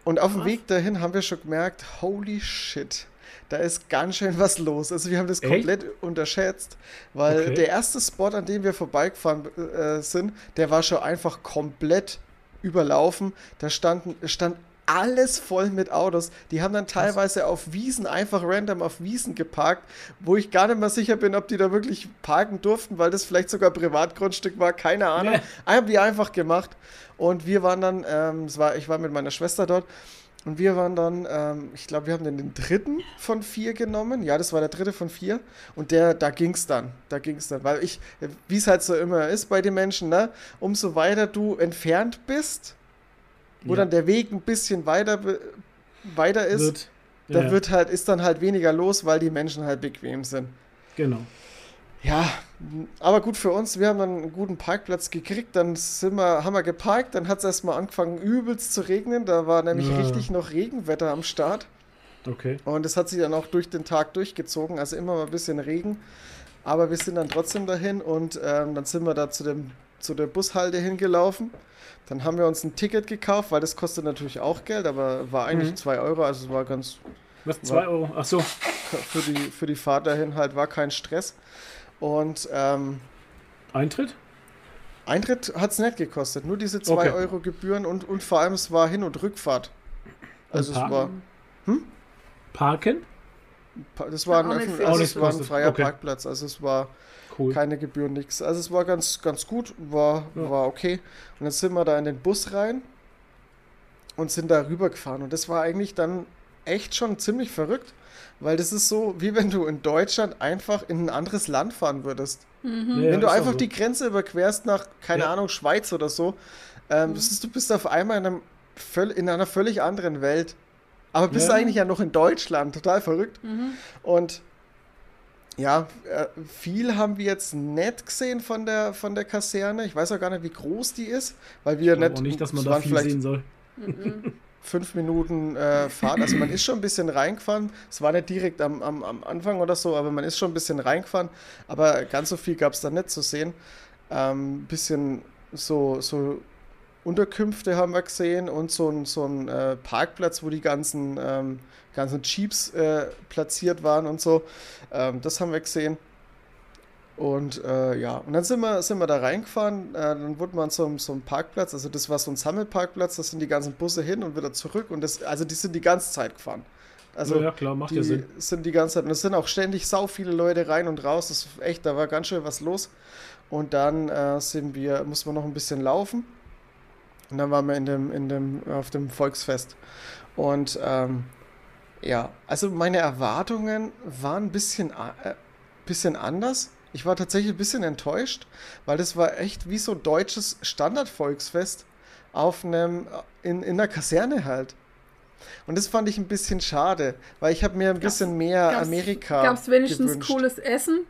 Und 0.03 0.19
auf 0.19 0.31
dem 0.33 0.41
Krass. 0.41 0.48
Weg 0.51 0.67
dahin 0.67 1.01
haben 1.01 1.13
wir 1.13 1.21
schon 1.21 1.41
gemerkt, 1.41 1.86
holy 2.01 2.39
shit, 2.39 3.07
da 3.50 3.58
ist 3.58 3.89
ganz 3.89 4.15
schön 4.18 4.38
was 4.39 4.58
los. 4.60 4.91
Also 4.91 5.10
wir 5.10 5.18
haben 5.20 5.27
das 5.27 5.41
Echt? 5.41 5.51
komplett 5.51 5.86
unterschätzt, 6.01 6.77
weil 7.13 7.41
Okay. 7.41 7.53
der 7.56 7.68
erste 7.70 8.00
Spot, 8.00 8.27
an 8.27 8.46
dem 8.46 8.63
wir 8.63 8.74
vorbeigefahren 8.74 9.48
äh, 9.58 10.01
sind, 10.01 10.34
der 10.58 10.70
war 10.70 10.84
schon 10.84 11.00
einfach 11.00 11.41
komplett 11.44 12.20
überlaufen. 12.62 13.34
Da 13.60 13.70
standen, 13.70 14.15
stand 14.27 14.56
alles 14.86 15.38
voll 15.38 15.70
mit 15.70 15.91
Autos. 15.91 16.32
Die 16.50 16.63
haben 16.63 16.74
dann 16.74 16.88
teilweise 16.88 17.46
auf 17.46 17.74
Wiesen, 17.74 18.08
einfach 18.08 18.41
random 18.44 18.82
auf 18.82 19.00
Wiesen 19.00 19.36
geparkt, 19.36 19.84
wo 20.20 20.36
ich 20.36 20.50
gar 20.50 20.68
nicht 20.68 20.79
mehr 20.79 20.89
sicher 20.89 21.15
bin, 21.15 21.36
ob 21.36 21.48
die 21.48 21.58
da 21.58 21.72
wirklich 21.72 22.08
parken 22.24 22.60
durften, 22.62 22.98
weil 22.98 23.12
das 23.12 23.24
vielleicht 23.24 23.51
sogar 23.51 23.70
Privatgrundstück 23.70 24.58
war, 24.58 24.74
keine 24.74 25.08
Ahnung. 25.10 25.36
Ja. 25.36 25.41
Haben 25.75 25.88
die 25.88 26.00
einfach 26.00 26.32
gemacht. 26.32 26.72
Und 27.18 27.46
wir 27.46 27.62
waren 27.62 27.82
dann, 27.82 28.06
ähm, 28.10 28.58
war, 28.58 28.75
ich 28.77 28.89
war 28.89 28.98
mit 28.98 29.12
meiner 29.12 29.29
Schwester 29.32 29.68
dort. 29.68 29.86
Und 30.50 30.58
wir 30.58 30.75
waren 30.75 30.96
dann, 30.96 31.27
ähm, 31.29 31.70
ich 31.75 31.86
glaube, 31.86 32.08
wir 32.08 32.13
haben 32.15 32.24
dann 32.24 32.38
den 32.38 32.56
dritten 32.56 33.01
von 33.20 33.44
vier 33.44 33.74
genommen. 33.75 34.24
Ja, 34.24 34.36
das 34.39 34.51
war 34.51 34.62
der 34.62 34.70
dritte 34.70 34.94
von 34.94 35.08
vier. 35.08 35.39
Und 35.75 35.91
der, 35.91 36.15
da 36.15 36.32
ging's 36.32 36.65
dann. 36.65 36.91
Da 37.08 37.20
ging's 37.20 37.50
dann. 37.50 37.63
Weil 37.63 37.84
ich, 37.84 38.00
wie 38.48 38.58
es 38.58 38.65
halt 38.65 38.82
so 38.82 38.96
immer 38.96 39.27
ist 39.29 39.46
bei 39.48 39.62
den 39.62 39.75
Menschen, 39.75 40.10
ne, 40.10 40.29
umso 40.60 40.96
weiter 40.96 41.27
du 41.27 41.56
entfernt 41.58 42.20
bist, 42.25 42.74
wo 43.62 43.74
Ja. 43.74 43.82
dann 43.82 43.91
der 43.91 44.08
Weg 44.08 44.32
ein 44.32 44.41
bisschen 44.41 44.88
weiter 44.88 45.20
weiter 46.15 46.48
ist, 46.48 46.62
Wird, 46.62 46.89
da 47.27 47.41
ja, 47.44 47.51
wird 47.51 47.70
halt, 47.70 47.91
ist 47.91 48.08
dann 48.10 48.24
halt 48.24 48.41
weniger 48.41 48.74
los, 48.74 49.06
weil 49.06 49.20
die 49.20 49.29
Menschen 49.29 49.65
halt 49.65 49.82
bequem 49.82 50.24
sind. 50.24 50.48
Genau. 50.96 51.20
Ja, 52.01 52.29
aber 53.00 53.20
gut 53.22 53.36
für 53.36 53.51
uns, 53.51 53.77
wir 53.79 53.88
haben 53.89 54.00
dann 54.00 54.18
einen 54.18 54.34
guten 54.34 54.58
Parkplatz 54.58 55.10
gekriegt, 55.10 55.56
dann 55.56 55.75
sind 55.75 56.15
wir, 56.15 56.44
haben 56.46 56.53
wir 56.53 56.63
geparkt, 56.63 57.13
dann 57.15 57.27
hat 57.27 57.39
es 57.39 57.44
erstmal 57.44 57.77
angefangen 57.77 58.18
übelst 58.20 58.74
zu 58.74 58.82
regnen, 58.88 59.25
da 59.25 59.48
war 59.48 59.63
nämlich 59.63 59.89
Ja. 59.89 59.96
richtig 59.96 60.29
noch 60.32 60.51
Regenwetter 60.51 61.12
am 61.12 61.24
Start 61.24 61.68
Okay. 62.25 62.58
und 62.63 62.86
es 62.86 62.96
hat 62.96 63.10
sich 63.10 63.20
dann 63.20 63.34
auch 63.34 63.48
durch 63.48 63.70
den 63.70 63.84
Tag 63.84 64.13
durchgezogen, 64.13 64.79
also 64.79 64.96
immer 64.96 65.15
mal 65.15 65.25
ein 65.25 65.32
bisschen 65.32 65.60
Regen, 65.60 66.00
aber 66.63 66.89
wir 66.89 66.98
sind 66.98 67.15
dann 67.15 67.27
trotzdem 67.27 67.65
dahin 67.65 68.01
und 68.01 68.39
ähm, 68.44 68.75
dann 68.75 68.86
sind 68.86 69.03
wir 69.06 69.13
da 69.13 69.29
zu, 69.29 69.44
dem, 69.44 69.72
zu 70.00 70.13
der 70.13 70.27
Bushalte 70.27 70.77
hingelaufen, 70.79 71.50
dann 72.08 72.24
haben 72.24 72.38
wir 72.38 72.48
uns 72.48 72.63
ein 72.63 72.75
Ticket 72.77 73.08
gekauft, 73.08 73.51
weil 73.51 73.60
das 73.62 73.75
kostet 73.75 74.06
natürlich 74.06 74.39
auch 74.39 74.63
Geld, 74.63 74.88
aber 74.88 75.29
war 75.34 75.48
eigentlich 75.48 75.72
Mhm. 75.72 75.75
2 75.77 76.00
Euro, 76.00 76.24
also 76.24 76.46
es 76.46 76.51
war 76.51 76.63
ganz, 76.63 76.98
Was? 77.44 77.62
2 77.62 77.88
Euro? 77.88 78.10
Ach 78.15 78.25
so. 78.25 78.39
für 79.12 79.20
die, 79.22 79.36
für 79.51 79.65
die 79.65 79.75
Fahrt 79.75 80.08
dahin 80.08 80.36
halt, 80.36 80.56
war 80.56 80.65
kein 80.68 80.91
Stress 80.91 81.36
und 82.00 82.48
ähm, 82.51 83.00
Eintritt? 83.74 84.15
Eintritt 85.06 85.53
hat 85.56 85.72
es 85.72 85.79
nicht 85.79 85.98
gekostet, 85.98 86.46
nur 86.46 86.58
diese 86.58 86.82
2 86.82 86.94
Okay. 86.94 87.10
Euro 87.12 87.39
Gebühren 87.39 87.86
und, 87.86 88.08
und 88.08 88.22
vor 88.24 88.39
allem 88.41 88.53
es 88.53 88.72
war 88.72 88.88
Hin- 88.88 89.03
und 89.03 89.22
Rückfahrt. 89.22 89.72
Also 90.51 90.72
es 90.72 90.77
Parken? 90.77 90.91
war, 91.65 91.77
Parken? 92.53 92.98
das 94.12 94.27
war 94.27 94.44
ein, 94.44 94.51
öffn- 94.51 94.84
also 94.84 95.03
es 95.03 95.15
war 95.20 95.32
ein 95.32 95.44
freier 95.44 95.70
Okay. 95.70 95.84
Parkplatz, 95.84 96.25
also 96.25 96.46
es 96.46 96.62
war 96.62 96.89
Cool. 97.38 97.53
keine 97.53 97.77
Gebühren, 97.77 98.13
nichts. 98.13 98.41
Also 98.41 98.60
es 98.60 98.72
war 98.72 98.84
ganz, 98.86 99.22
ganz 99.22 99.48
gut, 99.48 99.74
war, 99.77 100.25
Ja. 100.36 100.50
war 100.50 100.68
okay. 100.68 101.00
Und 101.39 101.46
dann 101.46 101.51
sind 101.51 101.74
wir 101.74 101.86
da 101.86 101.98
in 101.98 102.06
den 102.06 102.20
Bus 102.20 102.53
rein 102.53 102.82
und 104.15 104.29
sind 104.32 104.51
da 104.51 104.68
rübergefahren. 104.68 105.22
Und 105.22 105.32
das 105.32 105.48
war 105.48 105.62
eigentlich 105.62 105.96
dann 105.96 106.25
echt 106.65 106.96
schon 106.96 107.18
ziemlich 107.20 107.50
verrückt, 107.51 107.94
weil 108.39 108.58
das 108.58 108.72
ist 108.72 108.88
so, 108.89 109.15
wie 109.19 109.36
wenn 109.36 109.50
du 109.50 109.65
in 109.65 109.81
Deutschland 109.81 110.36
einfach 110.39 110.88
in 110.88 111.05
ein 111.05 111.10
anderes 111.10 111.48
Land 111.48 111.74
fahren 111.74 112.03
würdest. 112.03 112.41
Ja, 112.63 112.69
Wenn 112.72 113.22
du 113.22 113.27
einfach 113.27 113.53
so. 113.53 113.58
die 113.58 113.69
Grenze 113.69 114.08
überquerst 114.08 114.65
nach, 114.65 114.86
keine 115.01 115.24
Ja. 115.24 115.34
Ahnung, 115.34 115.48
Schweiz 115.48 115.93
oder 115.93 116.10
so, 116.10 116.36
ähm, 116.89 117.13
das 117.15 117.31
ist, 117.31 117.43
du 117.43 117.48
bist 117.50 117.72
auf 117.72 117.88
einmal 117.88 118.17
in, 118.17 118.25
einem, 118.25 118.41
in 119.15 119.29
einer 119.29 119.46
völlig 119.46 119.81
anderen 119.81 120.22
Welt. 120.22 120.55
Aber 121.13 121.27
bist 121.29 121.48
Ja. 121.50 121.55
eigentlich 121.55 121.75
ja 121.77 121.86
noch 121.86 122.00
in 122.01 122.12
Deutschland, 122.12 122.74
total 122.75 123.01
verrückt. 123.01 123.39
Und 124.03 124.41
ja, 125.58 125.88
äh, 126.10 126.25
viel 126.48 126.96
haben 126.96 127.17
wir 127.17 127.25
jetzt 127.25 127.53
nicht 127.53 128.05
gesehen 128.05 128.39
von 128.41 128.65
der, 128.65 128.93
von 128.93 129.15
der 129.15 129.25
Kaserne. 129.25 129.86
Ich 129.86 129.96
weiß 129.96 130.12
auch 130.13 130.19
gar 130.19 130.29
nicht, 130.29 130.43
wie 130.43 130.50
groß 130.50 130.93
die 130.93 131.05
ist, 131.05 131.36
weil 131.63 131.79
wir 131.79 131.93
Ich 131.93 132.00
glaube 132.00 132.10
nicht, 132.13 132.17
auch 132.19 132.24
nicht, 132.24 132.41
dass 132.41 132.53
man 132.53 132.63
da 132.63 132.79
viel 132.79 132.98
sehen 133.00 133.22
soll. 133.22 133.43
Fünf 134.61 134.95
Minuten 134.95 135.55
äh, 135.55 135.89
Fahrt. 135.89 136.19
Also 136.21 136.35
man 136.35 136.49
ist 136.49 136.63
schon 136.63 136.79
ein 136.79 136.81
bisschen 136.81 137.09
reingefahren. 137.09 137.71
Es 137.89 138.01
war 138.01 138.11
nicht 138.11 138.29
direkt 138.29 138.61
am, 138.61 138.81
am, 138.81 139.03
am 139.03 139.23
Anfang 139.23 139.59
oder 139.59 139.75
so, 139.75 139.95
aber 139.95 140.11
man 140.11 140.23
ist 140.23 140.37
schon 140.37 140.51
ein 140.51 140.53
bisschen 140.53 140.79
reingefahren. 140.79 141.29
Aber 141.67 142.05
ganz 142.05 142.29
so 142.29 142.37
viel 142.37 142.55
gab 142.55 142.73
es 142.73 142.81
da 142.81 142.89
nicht 142.89 143.09
zu 143.09 143.21
sehen. 143.21 143.53
Ein 144.09 144.31
ähm, 144.31 144.65
bisschen 144.67 145.21
so, 145.53 146.01
so 146.01 146.41
Unterkünfte 147.03 147.75
haben 147.75 147.93
wir 147.93 148.01
gesehen 148.01 148.49
und 148.49 148.71
so 148.71 148.89
ein, 148.89 149.05
so 149.05 149.25
ein 149.25 149.47
äh, 149.47 149.75
Parkplatz, 149.77 150.43
wo 150.43 150.49
die 150.49 150.61
ganzen, 150.61 151.17
ähm, 151.21 151.59
ganzen 151.95 152.21
Jeeps 152.23 152.69
äh, 152.71 153.07
platziert 153.29 153.83
waren 153.83 154.05
und 154.05 154.19
so. 154.19 154.43
Ähm, 154.91 155.21
das 155.21 155.39
haben 155.39 155.51
wir 155.51 155.59
gesehen. 155.59 155.97
Und 157.19 157.61
äh, 157.65 157.97
ja, 157.97 158.15
und 158.25 158.31
dann 158.31 158.45
sind 158.45 158.61
wir, 158.61 158.81
sind 158.81 158.97
wir 158.97 159.05
da 159.05 159.17
reingefahren. 159.17 159.93
Äh, 159.93 159.99
dann 159.99 160.39
wurde 160.39 160.55
man 160.55 160.69
so 160.69 160.85
einem 160.85 161.21
Parkplatz, 161.21 161.73
also 161.73 161.89
das 161.89 162.09
war 162.09 162.17
so 162.17 162.31
ein 162.31 162.38
Sammelparkplatz, 162.38 163.17
da 163.17 163.23
sind 163.23 163.39
die 163.41 163.47
ganzen 163.47 163.73
Busse 163.73 164.01
hin 164.01 164.23
und 164.23 164.38
wieder 164.38 164.53
zurück. 164.53 164.85
Und 164.89 165.01
das, 165.01 165.21
also 165.21 165.43
die 165.43 165.55
sind 165.55 165.75
die 165.75 165.81
ganze 165.81 166.13
Zeit 166.13 166.35
gefahren. 166.35 166.63
Also 167.17 167.35
ja, 167.35 167.41
ja, 167.41 167.51
klar, 167.51 167.75
macht 167.75 167.91
ja 167.91 168.03
Sinn. 168.03 168.25
sind 168.38 168.65
die 168.65 168.71
ganze 168.71 168.93
Zeit, 168.93 169.03
und 169.03 169.11
es 169.11 169.19
sind 169.19 169.33
auch 169.33 169.47
ständig 169.47 169.85
sau 169.85 170.07
viele 170.07 170.31
Leute 170.31 170.69
rein 170.69 170.88
und 170.88 171.03
raus. 171.03 171.27
Das 171.27 171.39
ist 171.39 171.61
echt, 171.61 171.85
da 171.85 171.97
war 171.97 172.07
ganz 172.07 172.27
schön 172.27 172.45
was 172.45 172.61
los. 172.61 172.89
Und 173.49 173.73
dann 173.73 174.07
äh, 174.07 174.39
sind 174.39 174.73
wir, 174.73 175.03
mussten 175.03 175.29
wir 175.29 175.33
noch 175.33 175.43
ein 175.43 175.53
bisschen 175.53 175.81
laufen. 175.81 176.23
Und 177.31 177.38
dann 177.38 177.51
waren 177.51 177.65
wir 177.65 177.75
in 177.75 177.85
dem, 177.85 178.13
in 178.13 178.29
dem, 178.29 178.63
auf 178.71 178.91
dem 178.91 179.09
Volksfest. 179.09 179.75
Und 180.38 180.79
ähm, 180.81 181.25
ja, 182.01 182.29
also 182.47 182.69
meine 182.69 182.99
Erwartungen 182.99 183.91
waren 184.05 184.45
ein 184.45 184.51
bisschen, 184.51 184.91
äh, 184.91 185.33
bisschen 185.85 186.15
anders. 186.15 186.70
Ich 186.93 187.05
war 187.05 187.15
tatsächlich 187.15 187.51
ein 187.53 187.57
bisschen 187.57 187.83
enttäuscht, 187.83 188.47
weil 188.85 188.97
das 188.97 189.15
war 189.15 189.37
echt 189.39 189.69
wie 189.69 189.77
so 189.77 189.93
deutsches 189.95 190.57
Standardvolksfest 190.61 191.85
auf 192.33 192.65
einem, 192.65 193.07
in, 193.43 193.63
in 193.63 193.77
der 193.77 193.87
Kaserne 193.87 194.45
halt. 194.45 194.75
Und 195.67 195.77
das 195.77 195.87
fand 195.87 196.09
ich 196.09 196.17
ein 196.17 196.27
bisschen 196.27 196.61
schade, 196.61 197.15
weil 197.39 197.53
ich 197.53 197.63
habe 197.63 197.77
mir 197.77 197.91
ein 197.91 197.99
bisschen 197.99 198.37
mehr 198.37 198.71
Gab's- 198.71 198.87
Amerika 198.87 199.43
Gab 199.43 199.55
es 199.57 199.69
wenigstens 199.69 200.11
gewünscht. 200.13 200.29
cooles 200.31 200.57
Essen? 200.57 201.01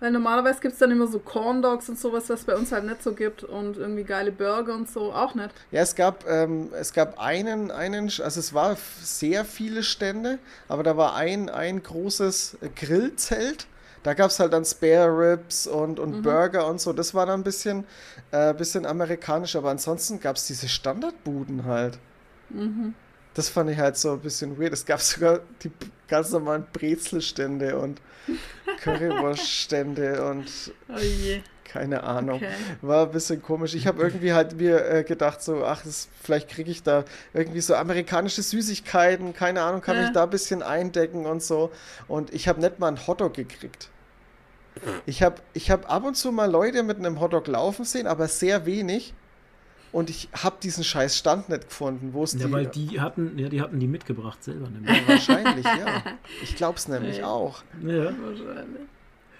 Weil 0.00 0.12
normalerweise 0.12 0.60
gibt 0.60 0.74
es 0.74 0.78
dann 0.78 0.92
immer 0.92 1.08
so 1.08 1.18
Corn 1.18 1.60
Dogs 1.60 1.88
und 1.88 1.98
sowas, 1.98 2.28
was 2.30 2.44
bei 2.44 2.54
uns 2.54 2.70
halt 2.70 2.84
nicht 2.84 3.02
so 3.02 3.12
gibt. 3.14 3.42
Und 3.42 3.76
irgendwie 3.76 4.04
geile 4.04 4.30
Burger 4.30 4.74
und 4.74 4.88
so 4.88 5.12
auch 5.12 5.34
nicht. 5.34 5.50
Ja, 5.72 5.82
es 5.82 5.96
gab, 5.96 6.24
ähm, 6.28 6.68
es 6.72 6.92
gab 6.92 7.18
einen, 7.18 7.72
einen, 7.72 8.04
also 8.22 8.38
es 8.38 8.54
war 8.54 8.76
sehr 9.02 9.44
viele 9.44 9.82
Stände, 9.82 10.38
aber 10.68 10.84
da 10.84 10.96
war 10.96 11.16
ein, 11.16 11.50
ein 11.50 11.82
großes 11.82 12.58
Grillzelt. 12.76 13.66
Da 14.02 14.14
gab 14.14 14.30
es 14.30 14.38
halt 14.40 14.52
dann 14.52 14.64
Spare 14.64 15.08
Ribs 15.08 15.66
und, 15.66 15.98
und 15.98 16.22
Burger 16.22 16.66
und 16.68 16.80
so. 16.80 16.92
Das 16.92 17.14
war 17.14 17.26
dann 17.26 17.40
ein 17.40 17.44
bisschen, 17.44 17.84
äh, 18.30 18.54
bisschen 18.54 18.86
amerikanisch, 18.86 19.56
aber 19.56 19.70
ansonsten 19.70 20.20
gab 20.20 20.36
es 20.36 20.46
diese 20.46 20.68
Standardbuden 20.68 21.64
halt. 21.64 21.98
Das 23.34 23.48
fand 23.48 23.70
ich 23.70 23.78
halt 23.78 23.96
so 23.96 24.12
ein 24.12 24.20
bisschen 24.20 24.58
weird. 24.58 24.72
Es 24.72 24.84
gab 24.86 25.00
sogar 25.00 25.40
die 25.62 25.70
ganz 26.08 26.30
normalen 26.30 26.66
Brezelstände 26.72 27.78
und 27.78 28.00
Currywurststände 28.82 30.24
und 30.28 30.72
Oh 30.88 30.98
je. 30.98 31.42
Keine 31.68 32.02
Ahnung. 32.02 32.36
Okay. 32.36 32.48
War 32.82 33.06
ein 33.06 33.12
bisschen 33.12 33.42
komisch. 33.42 33.74
Ich 33.74 33.86
habe 33.86 34.02
irgendwie 34.02 34.32
halt 34.32 34.56
mir 34.56 34.84
äh, 34.90 35.04
gedacht, 35.04 35.42
so, 35.42 35.64
ach, 35.64 35.82
das, 35.84 36.08
vielleicht 36.22 36.48
kriege 36.48 36.70
ich 36.70 36.82
da 36.82 37.04
irgendwie 37.34 37.60
so 37.60 37.74
amerikanische 37.74 38.42
Süßigkeiten, 38.42 39.34
keine 39.34 39.62
Ahnung, 39.62 39.80
kann 39.80 39.96
Ja. 39.96 40.02
mich 40.02 40.12
da 40.12 40.24
ein 40.24 40.30
bisschen 40.30 40.62
eindecken 40.62 41.26
und 41.26 41.42
so. 41.42 41.70
Und 42.08 42.32
ich 42.34 42.48
habe 42.48 42.60
nicht 42.60 42.78
mal 42.78 42.88
einen 42.88 43.06
Hotdog 43.06 43.34
gekriegt. 43.34 43.90
Ich 45.06 45.22
habe 45.24 45.36
ich 45.54 45.70
hab 45.72 45.90
ab 45.92 46.04
und 46.04 46.16
zu 46.16 46.30
mal 46.30 46.50
Leute 46.50 46.82
mit 46.84 46.98
einem 46.98 47.18
Hotdog 47.20 47.46
laufen 47.48 47.84
sehen, 47.84 48.06
aber 48.06 48.28
sehr 48.28 48.64
wenig. 48.64 49.12
Und 49.90 50.10
ich 50.10 50.28
habe 50.34 50.56
diesen 50.62 50.84
scheiß 50.84 51.16
Stand 51.16 51.48
nicht 51.48 51.68
gefunden, 51.68 52.12
wo 52.12 52.22
es 52.22 52.34
Ja, 52.34 52.46
die... 52.46 52.52
weil 52.52 52.66
die 52.66 53.00
hatten, 53.00 53.38
ja, 53.38 53.48
die 53.48 53.60
hatten 53.62 53.80
die 53.80 53.86
mitgebracht 53.88 54.44
selber. 54.44 54.68
Nämlich. 54.68 54.96
Ja, 55.00 55.08
wahrscheinlich, 55.08 55.64
ja. 55.64 56.02
Ich 56.42 56.54
glaube 56.56 56.76
es 56.78 56.86
nämlich 56.88 57.16
Nee. 57.18 57.22
auch. 57.24 57.62
Ja, 57.82 58.04
Wahrscheinlich. 58.04 58.82